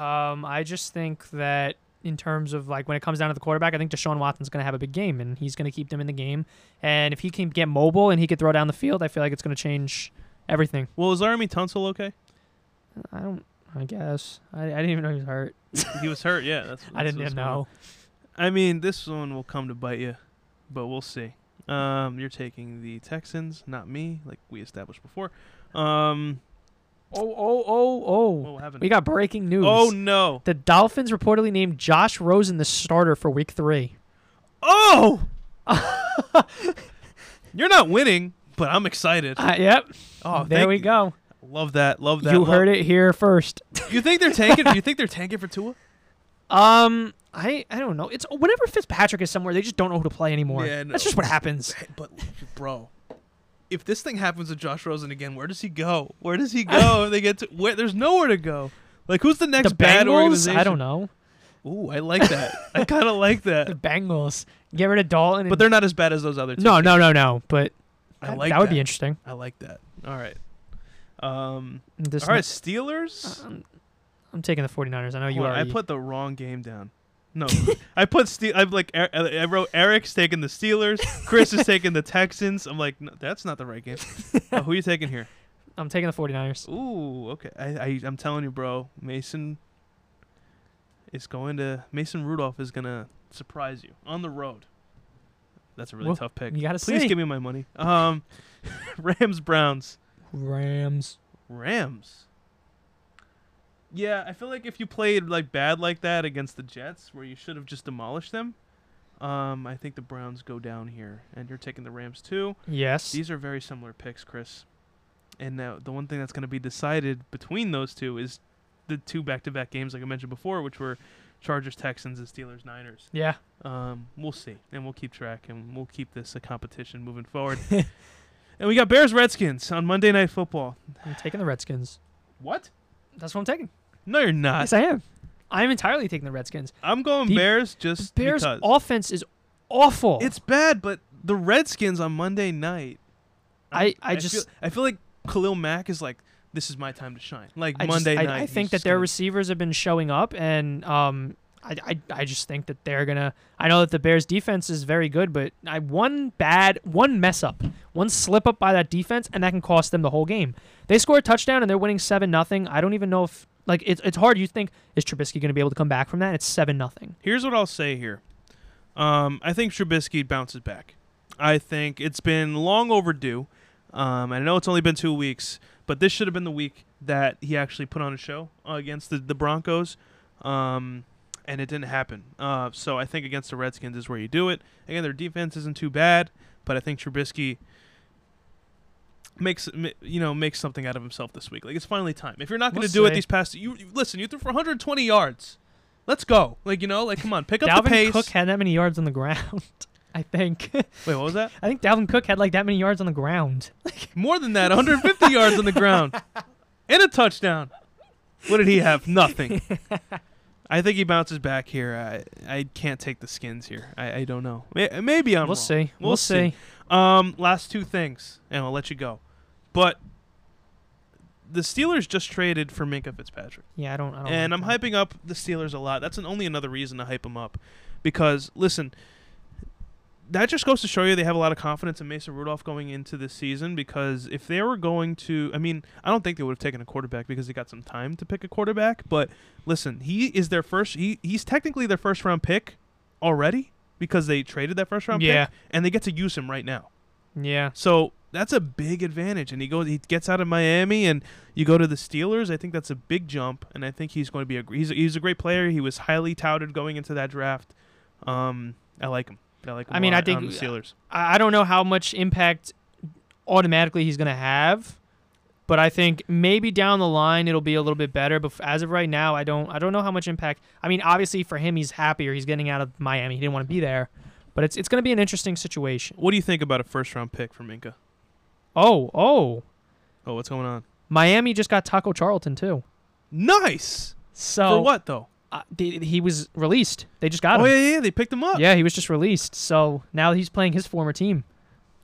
Um, 0.00 0.44
I 0.44 0.62
just 0.64 0.92
think 0.92 1.28
that 1.30 1.76
in 2.02 2.16
terms 2.16 2.52
of 2.52 2.68
like 2.68 2.88
when 2.88 2.96
it 2.96 3.00
comes 3.00 3.18
down 3.18 3.28
to 3.30 3.34
the 3.34 3.40
quarterback, 3.40 3.74
I 3.74 3.78
think 3.78 3.90
Deshaun 3.90 4.18
Watson's 4.18 4.48
going 4.48 4.60
to 4.60 4.64
have 4.64 4.74
a 4.74 4.78
big 4.78 4.92
game 4.92 5.20
and 5.20 5.38
he's 5.38 5.56
going 5.56 5.64
to 5.64 5.74
keep 5.74 5.88
them 5.88 6.00
in 6.00 6.06
the 6.06 6.12
game. 6.12 6.46
And 6.82 7.14
if 7.14 7.20
he 7.20 7.30
can 7.30 7.48
get 7.48 7.68
mobile 7.68 8.10
and 8.10 8.20
he 8.20 8.26
could 8.26 8.38
throw 8.38 8.52
down 8.52 8.66
the 8.66 8.72
field, 8.72 9.02
I 9.02 9.08
feel 9.08 9.22
like 9.22 9.32
it's 9.32 9.42
going 9.42 9.54
to 9.54 9.60
change 9.60 10.12
everything. 10.48 10.88
Well, 10.96 11.12
is 11.12 11.20
Laremy 11.20 11.48
Tunsil 11.48 11.86
okay? 11.88 12.12
I 13.12 13.20
don't. 13.20 13.44
I 13.76 13.84
guess 13.84 14.38
I, 14.52 14.66
I 14.66 14.68
didn't 14.68 14.90
even 14.90 15.02
know 15.02 15.10
he 15.10 15.16
was 15.16 15.24
hurt. 15.24 15.56
he 16.00 16.08
was 16.08 16.22
hurt. 16.22 16.44
Yeah, 16.44 16.62
that's. 16.62 16.84
I 16.94 17.02
didn't 17.02 17.20
even 17.20 17.34
know. 17.34 17.66
I 18.36 18.50
mean, 18.50 18.80
this 18.80 19.06
one 19.06 19.34
will 19.34 19.44
come 19.44 19.68
to 19.68 19.74
bite 19.74 19.98
you, 19.98 20.16
but 20.70 20.86
we'll 20.86 21.00
see. 21.00 21.34
Um, 21.66 22.18
you're 22.18 22.28
taking 22.28 22.82
the 22.82 22.98
Texans, 23.00 23.64
not 23.66 23.88
me, 23.88 24.20
like 24.24 24.38
we 24.50 24.60
established 24.60 25.02
before. 25.02 25.30
Um, 25.74 26.40
Oh 27.16 27.34
oh 27.36 27.64
oh 27.66 28.04
oh! 28.06 28.30
what 28.52 28.62
happened? 28.62 28.82
We 28.82 28.88
got 28.88 29.04
breaking 29.04 29.48
news. 29.48 29.64
oh 29.66 29.90
no! 29.90 30.42
The 30.44 30.54
Dolphins 30.54 31.10
reportedly 31.12 31.52
named 31.52 31.78
Josh 31.78 32.20
Rosen 32.20 32.56
the 32.56 32.64
starter 32.64 33.14
for 33.14 33.30
Week 33.30 33.50
Three. 33.52 33.96
Oh! 34.62 35.26
you're 37.54 37.68
not 37.68 37.88
winning, 37.88 38.32
but 38.56 38.70
I'm 38.70 38.86
excited. 38.86 39.38
Uh, 39.38 39.54
yep. 39.58 39.86
Oh, 40.24 40.44
there 40.44 40.66
we 40.66 40.76
you. 40.76 40.82
go. 40.82 41.14
Love 41.42 41.72
that. 41.72 42.00
Love 42.00 42.22
that. 42.22 42.32
You 42.32 42.40
love- 42.40 42.48
heard 42.48 42.68
it 42.68 42.84
here 42.84 43.12
first. 43.12 43.62
You 43.90 44.00
think 44.00 44.20
they're 44.20 44.32
tanking? 44.32 44.66
you 44.74 44.80
think 44.80 44.98
they're 44.98 45.06
tanking 45.06 45.38
for 45.38 45.46
Tua? 45.46 45.74
Um, 46.50 47.14
I 47.32 47.64
I 47.70 47.78
don't 47.78 47.96
know. 47.96 48.08
It's 48.08 48.26
whenever 48.30 48.66
Fitzpatrick 48.66 49.22
is 49.22 49.30
somewhere, 49.30 49.54
they 49.54 49.62
just 49.62 49.76
don't 49.76 49.90
know 49.90 49.98
who 49.98 50.04
to 50.04 50.10
play 50.10 50.32
anymore. 50.32 50.66
Yeah, 50.66 50.82
no. 50.82 50.92
That's 50.92 51.04
just 51.04 51.16
what 51.16 51.26
happens. 51.26 51.74
But 51.96 52.10
bro, 52.54 52.88
if 53.74 53.84
this 53.84 54.02
thing 54.02 54.16
happens 54.16 54.48
to 54.48 54.56
Josh 54.56 54.86
Rosen 54.86 55.10
again, 55.10 55.34
where 55.34 55.46
does 55.46 55.60
he 55.60 55.68
go? 55.68 56.14
Where 56.20 56.36
does 56.36 56.52
he 56.52 56.64
go? 56.64 57.10
they 57.10 57.20
get 57.20 57.38
to 57.38 57.46
where? 57.46 57.74
There's 57.74 57.94
nowhere 57.94 58.28
to 58.28 58.36
go. 58.36 58.70
Like 59.08 59.22
who's 59.22 59.38
the 59.38 59.46
next 59.46 59.70
the 59.70 59.74
bad 59.74 60.08
organization? 60.08 60.58
I 60.58 60.64
don't 60.64 60.78
know. 60.78 61.10
Ooh, 61.66 61.90
I 61.90 61.98
like 61.98 62.28
that. 62.28 62.54
I 62.74 62.84
kind 62.84 63.08
of 63.08 63.16
like 63.16 63.42
that. 63.42 63.66
The. 63.66 63.74
Bengals. 63.74 64.46
Get 64.74 64.86
rid 64.86 64.98
of 64.98 65.08
Dalton. 65.08 65.48
But 65.48 65.58
they're 65.58 65.70
not 65.70 65.84
as 65.84 65.92
bad 65.92 66.12
as 66.12 66.22
those 66.22 66.38
other 66.38 66.56
two. 66.56 66.62
no, 66.62 66.76
teams. 66.76 66.84
no, 66.84 66.98
no, 66.98 67.12
no. 67.12 67.42
But 67.48 67.72
I 68.22 68.28
that, 68.28 68.38
like 68.38 68.50
that 68.50 68.56
that 68.56 68.60
would 68.60 68.70
be 68.70 68.80
interesting. 68.80 69.16
I 69.26 69.32
like 69.32 69.58
that. 69.58 69.80
All 70.06 70.16
right. 70.16 70.36
Um. 71.20 71.82
This 71.98 72.28
all 72.28 72.34
right, 72.34 72.44
Steelers. 72.44 73.44
I'm, 73.44 73.64
I'm 74.32 74.42
taking 74.42 74.62
the 74.62 74.70
49ers. 74.70 75.14
I 75.14 75.20
know 75.20 75.28
you 75.28 75.44
on. 75.44 75.50
I 75.52 75.64
put 75.64 75.86
the 75.86 75.98
wrong 75.98 76.34
game 76.34 76.62
down. 76.62 76.90
No, 77.34 77.46
I 77.96 78.04
put 78.04 78.28
Ste- 78.28 78.54
I'm 78.54 78.70
like 78.70 78.90
Er- 78.94 79.08
I 79.12 79.44
wrote 79.46 79.68
Eric's 79.74 80.14
taking 80.14 80.40
the 80.40 80.46
Steelers. 80.46 81.00
Chris 81.26 81.52
is 81.52 81.66
taking 81.66 81.92
the 81.92 82.02
Texans. 82.02 82.66
I'm 82.66 82.78
like, 82.78 83.00
no, 83.00 83.12
that's 83.18 83.44
not 83.44 83.58
the 83.58 83.66
right 83.66 83.84
game. 83.84 83.96
Oh, 84.52 84.62
who 84.62 84.70
are 84.70 84.74
you 84.74 84.82
taking 84.82 85.08
here? 85.08 85.26
I'm 85.76 85.88
taking 85.88 86.08
the 86.08 86.12
49ers. 86.16 86.68
Ooh, 86.68 87.30
okay. 87.30 87.50
I, 87.58 87.64
I 87.64 88.00
I'm 88.04 88.16
telling 88.16 88.44
you, 88.44 88.52
bro. 88.52 88.88
Mason 89.00 89.58
is 91.12 91.26
going 91.26 91.56
to 91.56 91.84
Mason 91.92 92.24
Rudolph 92.24 92.60
is 92.60 92.70
gonna 92.70 93.08
surprise 93.30 93.82
you 93.82 93.90
on 94.06 94.22
the 94.22 94.30
road. 94.30 94.66
That's 95.76 95.92
a 95.92 95.96
really 95.96 96.08
Well, 96.08 96.16
tough 96.16 96.34
pick. 96.36 96.54
you 96.54 96.62
gotta 96.62 96.78
Please 96.78 97.02
see. 97.02 97.08
give 97.08 97.18
me 97.18 97.24
my 97.24 97.40
money. 97.40 97.66
Um, 97.76 98.22
Rams 98.98 99.40
Browns 99.40 99.98
Rams. 100.32 101.18
Rams. 101.48 102.24
Yeah, 103.94 104.24
I 104.26 104.32
feel 104.32 104.48
like 104.48 104.66
if 104.66 104.80
you 104.80 104.86
played 104.86 105.28
like 105.28 105.52
bad 105.52 105.78
like 105.78 106.00
that 106.00 106.24
against 106.24 106.56
the 106.56 106.62
Jets, 106.62 107.14
where 107.14 107.24
you 107.24 107.36
should 107.36 107.56
have 107.56 107.64
just 107.66 107.84
demolished 107.84 108.32
them, 108.32 108.54
um, 109.20 109.66
I 109.66 109.76
think 109.76 109.94
the 109.94 110.02
Browns 110.02 110.42
go 110.42 110.58
down 110.58 110.88
here, 110.88 111.22
and 111.34 111.48
you're 111.48 111.58
taking 111.58 111.84
the 111.84 111.90
Rams 111.90 112.20
too. 112.20 112.56
Yes. 112.66 113.12
These 113.12 113.30
are 113.30 113.36
very 113.36 113.60
similar 113.60 113.92
picks, 113.92 114.24
Chris. 114.24 114.64
And 115.38 115.56
now 115.56 115.78
the 115.82 115.92
one 115.92 116.06
thing 116.06 116.18
that's 116.18 116.32
going 116.32 116.42
to 116.42 116.48
be 116.48 116.58
decided 116.58 117.28
between 117.30 117.70
those 117.70 117.94
two 117.94 118.18
is 118.18 118.40
the 118.88 118.98
two 118.98 119.22
back-to-back 119.22 119.70
games, 119.70 119.94
like 119.94 120.02
I 120.02 120.06
mentioned 120.06 120.30
before, 120.30 120.62
which 120.62 120.78
were 120.78 120.98
Chargers, 121.40 121.76
Texans, 121.76 122.18
and 122.18 122.28
Steelers, 122.28 122.64
Niners. 122.64 123.08
yeah. 123.12 123.34
Um, 123.64 124.08
we'll 124.16 124.32
see, 124.32 124.56
and 124.72 124.84
we'll 124.84 124.92
keep 124.92 125.12
track, 125.12 125.46
and 125.48 125.74
we'll 125.74 125.88
keep 125.92 126.12
this 126.12 126.34
a 126.36 126.40
competition 126.40 127.02
moving 127.02 127.24
forward. 127.24 127.58
and 127.70 128.68
we 128.68 128.74
got 128.74 128.88
Bears, 128.88 129.14
Redskins 129.14 129.70
on 129.72 129.86
Monday 129.86 130.12
Night 130.12 130.30
Football. 130.30 130.76
I'm 131.04 131.14
taking 131.14 131.40
the 131.40 131.46
Redskins. 131.46 131.98
What? 132.40 132.70
That's 133.16 133.34
what 133.34 133.40
I'm 133.40 133.44
taking. 133.46 133.70
No, 134.06 134.20
you're 134.20 134.32
not. 134.32 134.60
yes, 134.60 134.72
I 134.72 134.80
am. 134.82 135.02
I'm 135.50 135.70
entirely 135.70 136.08
taking 136.08 136.24
the 136.24 136.32
Redskins. 136.32 136.72
I'm 136.82 137.02
going 137.02 137.28
The 137.28 137.36
Bears 137.36 137.74
just 137.76 138.14
Bears 138.14 138.42
because 138.42 138.60
offense 138.62 139.10
is 139.10 139.24
awful. 139.68 140.18
it's 140.20 140.38
bad, 140.38 140.82
but 140.82 141.00
the 141.22 141.36
Redskins 141.36 142.00
on 142.00 142.12
Monday 142.12 142.50
night. 142.52 142.98
I- 143.72 143.94
I 144.02 144.12
feel, 144.14 144.20
just- 144.20 144.48
I 144.62 144.68
feel 144.70 144.82
like 144.82 144.98
Khalil 145.28 145.54
Mack 145.54 145.88
is 145.90 146.00
like 146.02 146.18
this 146.52 146.70
is 146.70 146.78
my 146.78 146.92
time 146.92 147.14
to 147.16 147.20
shine. 147.20 147.48
Like 147.56 147.76
I 147.80 147.86
Monday 147.86 148.14
just, 148.14 148.26
night. 148.26 148.32
I, 148.32 148.36
I 148.36 148.40
he's 148.42 148.50
think 148.50 148.70
that 148.70 148.82
their 148.84 148.94
gonna- 148.94 149.00
receivers 149.00 149.48
have 149.48 149.58
been 149.58 149.72
showing 149.72 150.10
up, 150.10 150.34
and 150.36 150.84
um, 150.84 151.36
I, 151.64 151.76
I, 151.84 151.98
I 152.10 152.24
just 152.24 152.46
think 152.46 152.66
that 152.66 152.76
they're 152.84 153.04
gonna. 153.04 153.32
I 153.58 153.66
know 153.68 153.80
that 153.80 153.90
the 153.90 153.98
Bears' 153.98 154.24
defense 154.26 154.70
is 154.70 154.84
very 154.84 155.08
good, 155.08 155.32
but 155.32 155.52
I 155.66 155.78
one 155.80 156.30
bad, 156.38 156.78
one 156.84 157.18
mess 157.20 157.42
up, 157.42 157.62
one 157.92 158.08
slip 158.08 158.46
up 158.46 158.58
by 158.60 158.72
that 158.72 158.88
defense, 158.90 159.28
and 159.32 159.42
that 159.42 159.50
can 159.50 159.60
cost 159.62 159.90
them 159.90 160.02
the 160.02 160.10
whole 160.10 160.26
game. 160.26 160.54
They 160.86 160.98
score 160.98 161.18
a 161.18 161.22
touchdown 161.22 161.62
and 161.62 161.68
they're 161.70 161.78
winning 161.78 161.98
seven 161.98 162.30
nothing. 162.30 162.68
I 162.68 162.80
don't 162.80 162.94
even 162.94 163.10
know 163.10 163.24
if 163.24 163.46
like 163.66 163.82
it's 163.86 164.00
it's 164.04 164.16
hard. 164.16 164.38
You 164.38 164.46
think 164.46 164.70
is 164.96 165.04
Trubisky 165.04 165.40
gonna 165.40 165.54
be 165.54 165.60
able 165.60 165.70
to 165.70 165.76
come 165.76 165.88
back 165.88 166.08
from 166.08 166.18
that? 166.20 166.34
It's 166.34 166.46
seven 166.46 166.76
nothing. 166.76 167.16
Here's 167.20 167.44
what 167.44 167.54
I'll 167.54 167.66
say 167.66 167.96
here. 167.96 168.20
Um, 168.96 169.40
I 169.42 169.52
think 169.52 169.72
Trubisky 169.72 170.26
bounces 170.26 170.60
back. 170.60 170.94
I 171.38 171.58
think 171.58 172.00
it's 172.00 172.20
been 172.20 172.54
long 172.54 172.90
overdue. 172.90 173.46
Um, 173.92 174.32
I 174.32 174.38
know 174.38 174.56
it's 174.56 174.68
only 174.68 174.80
been 174.80 174.94
two 174.94 175.12
weeks, 175.12 175.58
but 175.86 176.00
this 176.00 176.12
should 176.12 176.26
have 176.26 176.34
been 176.34 176.44
the 176.44 176.50
week 176.50 176.84
that 177.00 177.36
he 177.40 177.56
actually 177.56 177.86
put 177.86 178.02
on 178.02 178.14
a 178.14 178.16
show 178.16 178.50
against 178.64 179.10
the, 179.10 179.18
the 179.18 179.34
Broncos. 179.34 179.96
Um, 180.42 181.04
and 181.46 181.60
it 181.60 181.68
didn't 181.68 181.86
happen. 181.86 182.24
Uh, 182.38 182.70
so 182.72 182.98
I 182.98 183.04
think 183.04 183.26
against 183.26 183.50
the 183.50 183.56
Redskins 183.56 183.96
is 183.96 184.08
where 184.08 184.18
you 184.18 184.28
do 184.28 184.48
it. 184.48 184.62
Again, 184.88 185.02
their 185.02 185.12
defense 185.12 185.56
isn't 185.56 185.76
too 185.76 185.90
bad, 185.90 186.30
but 186.64 186.76
I 186.76 186.80
think 186.80 186.98
Trubisky 186.98 187.58
makes 189.38 189.68
you 190.00 190.20
know 190.20 190.34
makes 190.34 190.60
something 190.60 190.86
out 190.86 190.96
of 190.96 191.02
himself 191.02 191.32
this 191.32 191.50
week. 191.50 191.64
Like 191.64 191.76
it's 191.76 191.86
finally 191.86 192.12
time. 192.14 192.36
If 192.38 192.50
you're 192.50 192.58
not 192.58 192.72
going 192.74 192.86
to 192.86 192.92
We'll 192.92 193.04
do 193.04 193.10
it 193.10 193.14
these 193.14 193.26
past, 193.26 193.54
you, 193.54 193.76
you 193.76 193.88
listen. 193.92 194.20
You 194.20 194.26
threw 194.26 194.38
for 194.38 194.46
120 194.48 195.02
yards. 195.02 195.58
Let's 196.06 196.24
go. 196.24 196.58
Like 196.64 196.82
you 196.82 196.88
know, 196.88 197.04
like 197.04 197.20
come 197.20 197.32
on, 197.32 197.44
pick 197.44 197.62
up 197.62 197.68
Dalvin 197.68 197.84
the 197.84 197.90
pace. 197.90 198.08
Dalvin 198.10 198.12
Cook 198.12 198.26
had 198.26 198.48
that 198.48 198.58
many 198.58 198.72
yards 198.72 198.98
on 198.98 199.04
the 199.04 199.10
ground. 199.10 199.62
I 200.14 200.22
think. 200.22 200.70
Wait, 200.72 200.86
what 201.06 201.18
was 201.24 201.34
that? 201.34 201.50
I 201.60 201.66
think 201.66 201.82
Dalvin 201.82 202.08
Cook 202.08 202.26
had 202.26 202.38
like 202.38 202.52
that 202.52 202.64
many 202.66 202.78
yards 202.78 203.00
on 203.00 203.06
the 203.06 203.12
ground. 203.12 203.70
More 204.14 204.38
than 204.38 204.52
that, 204.52 204.70
150 204.70 205.32
yards 205.32 205.58
on 205.58 205.64
the 205.64 205.72
ground 205.72 206.14
and 206.88 207.02
a 207.02 207.08
touchdown. 207.08 207.70
What 208.48 208.58
did 208.58 208.68
he 208.68 208.78
have? 208.78 209.08
Nothing. 209.08 209.60
I 210.70 210.82
think 210.82 210.96
he 210.96 211.04
bounces 211.04 211.38
back 211.40 211.68
here. 211.68 211.96
I 211.96 212.58
I 212.58 212.64
can't 212.74 213.00
take 213.00 213.20
the 213.20 213.26
skins 213.26 213.66
here. 213.66 213.92
I, 213.96 214.12
I 214.20 214.24
don't 214.24 214.42
know. 214.42 214.64
Maybe 214.74 215.36
I'm 215.36 215.48
we'll 215.48 215.56
wrong. 215.56 215.56
see. 215.56 215.92
We'll 215.98 216.10
We'll, 216.10 216.16
see. 216.16 216.50
see. 216.50 216.54
Um, 216.90 217.34
last 217.38 217.70
two 217.72 217.82
things, 217.84 218.38
and 218.50 218.62
I'll 218.64 218.70
let 218.72 218.90
you 218.90 218.96
go. 218.96 219.18
But 219.74 220.00
the 221.52 221.60
Steelers 221.60 222.08
just 222.08 222.30
traded 222.32 222.72
for 222.72 222.86
Minkah 222.86 223.14
Fitzpatrick, 223.14 223.66
Yeah, 223.76 223.92
I 223.92 223.96
don't. 223.98 224.14
I 224.14 224.22
don't 224.24 224.32
and 224.32 224.50
like 224.52 224.60
I'm 224.62 224.66
that. 224.66 224.80
hyping 224.80 224.94
up 224.94 225.14
the 225.24 225.34
Steelers 225.34 225.74
a 225.74 225.78
lot. 225.78 226.00
That's 226.00 226.16
an, 226.16 226.24
only 226.24 226.46
another 226.46 226.68
reason 226.70 226.96
to 226.98 227.04
hype 227.04 227.22
them 227.22 227.36
up, 227.36 227.58
because 228.02 228.50
listen, 228.54 228.94
that 230.30 230.48
just 230.48 230.64
goes 230.64 230.80
to 230.80 230.88
show 230.88 231.04
you 231.04 231.14
they 231.14 231.22
have 231.24 231.36
a 231.36 231.38
lot 231.38 231.52
of 231.52 231.58
confidence 231.58 232.00
in 232.00 232.08
Mason 232.08 232.34
Rudolph 232.34 232.64
going 232.64 232.88
into 232.88 233.16
this 233.18 233.32
season. 233.34 233.76
Because 233.76 234.26
if 234.32 234.46
they 234.46 234.62
were 234.62 234.76
going 234.78 235.16
to, 235.16 235.50
I 235.52 235.58
mean, 235.58 235.84
I 236.02 236.10
don't 236.10 236.24
think 236.24 236.38
they 236.38 236.42
would 236.44 236.52
have 236.52 236.58
taken 236.58 236.80
a 236.80 236.84
quarterback 236.86 237.26
because 237.26 237.46
they 237.46 237.52
got 237.52 237.68
some 237.68 237.82
time 237.82 238.16
to 238.16 238.24
pick 238.24 238.42
a 238.42 238.48
quarterback. 238.48 239.02
But 239.08 239.28
listen, 239.66 240.00
he 240.00 240.26
is 240.28 240.48
their 240.48 240.62
first. 240.62 240.94
He 240.96 241.18
he's 241.22 241.44
technically 241.44 241.86
their 241.86 241.98
first 241.98 242.24
round 242.24 242.42
pick 242.42 242.76
already 243.22 243.70
because 243.98 244.26
they 244.26 244.42
traded 244.42 244.76
that 244.78 244.88
first 244.88 245.08
round 245.08 245.22
Yeah. 245.22 245.46
pick, 245.46 245.54
and 245.70 245.84
they 245.84 245.90
get 245.90 246.02
to 246.02 246.10
use 246.10 246.36
him 246.38 246.50
right 246.50 246.64
now. 246.64 246.88
Yeah. 247.36 247.70
So 247.74 248.12
that's 248.34 248.52
a 248.52 248.60
big 248.60 249.02
advantage. 249.02 249.52
And 249.52 249.62
he 249.62 249.68
goes, 249.68 249.86
he 249.86 249.98
gets 250.08 250.28
out 250.28 250.40
of 250.40 250.48
Miami, 250.48 251.06
and 251.06 251.22
you 251.54 251.64
go 251.64 251.78
to 251.78 251.86
the 251.86 251.94
Steelers. 251.96 252.50
I 252.52 252.56
think 252.56 252.72
that's 252.72 252.90
a 252.90 252.94
big 252.94 253.28
jump, 253.28 253.64
and 253.74 253.84
I 253.84 253.90
think 253.90 254.10
he's 254.12 254.28
going 254.30 254.42
to 254.42 254.46
be 254.46 254.58
a 254.58 254.64
he's 254.76 254.90
a, 254.90 254.94
he's 254.94 255.16
a 255.16 255.20
great 255.20 255.38
player. 255.38 255.70
He 255.70 255.80
was 255.80 255.98
highly 255.98 256.34
touted 256.34 256.72
going 256.72 256.96
into 256.96 257.14
that 257.14 257.30
draft. 257.30 257.72
Um, 258.26 258.74
I 259.00 259.06
like 259.06 259.28
him. 259.28 259.38
I 259.66 259.72
like 259.72 259.88
him. 259.88 259.96
I 259.96 260.00
mean, 260.00 260.12
I 260.14 260.20
think- 260.20 260.40
the 260.40 260.48
Steelers. 260.48 260.92
I 261.10 261.34
I 261.34 261.38
don't 261.38 261.52
know 261.52 261.64
how 261.64 261.82
much 261.84 262.12
impact 262.14 262.72
automatically 263.46 264.04
he's 264.04 264.16
going 264.16 264.26
to 264.26 264.34
have, 264.34 264.96
but 265.66 265.78
I 265.78 265.88
think 265.90 266.22
maybe 266.28 266.70
down 266.70 266.98
the 266.98 267.08
line 267.08 267.48
it'll 267.48 267.60
be 267.60 267.74
a 267.74 267.82
little 267.82 267.94
bit 267.94 268.12
better. 268.12 268.40
But 268.40 268.52
as 268.60 268.82
of 268.82 268.90
right 268.90 269.08
now, 269.08 269.34
I 269.34 269.44
don't 269.44 269.70
I 269.70 269.78
don't 269.78 269.92
know 269.92 270.02
how 270.02 270.10
much 270.10 270.28
impact. 270.28 270.62
I 270.82 270.88
mean, 270.88 271.00
obviously 271.02 271.42
for 271.42 271.58
him, 271.58 271.76
he's 271.76 271.92
happier. 271.92 272.34
He's 272.34 272.44
getting 272.46 272.68
out 272.68 272.80
of 272.80 272.98
Miami. 272.98 273.36
He 273.36 273.40
didn't 273.40 273.52
want 273.54 273.68
to 273.68 273.72
be 273.72 273.80
there, 273.80 274.08
but 274.54 274.64
it's 274.64 274.76
it's 274.76 274.88
going 274.88 274.98
to 274.98 275.02
be 275.02 275.12
an 275.12 275.18
interesting 275.18 275.56
situation. 275.56 276.16
What 276.18 276.30
do 276.32 276.36
you 276.36 276.42
think 276.42 276.62
about 276.62 276.80
a 276.80 276.84
first 276.84 277.14
round 277.14 277.32
pick 277.32 277.54
for 277.54 277.62
Minkah? 277.64 277.94
Oh, 278.76 279.10
oh, 279.14 279.62
Oh, 280.26 280.34
what's 280.34 280.48
going 280.48 280.64
on? 280.66 280.84
Miami 281.08 281.52
just 281.52 281.68
got 281.68 281.84
Taco 281.84 282.12
Charlton 282.12 282.54
too. 282.56 282.82
Nice. 283.30 284.14
So 284.32 284.68
for 284.78 284.80
what 284.82 285.06
though? 285.06 285.28
Uh, 285.52 285.62
th- 285.76 286.02
he 286.02 286.20
was 286.20 286.48
released. 286.56 287.06
They 287.20 287.28
just 287.28 287.42
got 287.42 287.60
him. 287.60 287.66
Oh 287.66 287.68
yeah, 287.68 287.92
yeah, 287.94 288.00
they 288.00 288.10
picked 288.10 288.32
him 288.32 288.42
up. 288.42 288.58
Yeah, 288.58 288.74
he 288.74 288.82
was 288.82 288.92
just 288.94 289.08
released. 289.10 289.54
So 289.54 290.02
now 290.12 290.32
he's 290.32 290.48
playing 290.48 290.72
his 290.72 290.86
former 290.86 291.12
team. 291.12 291.44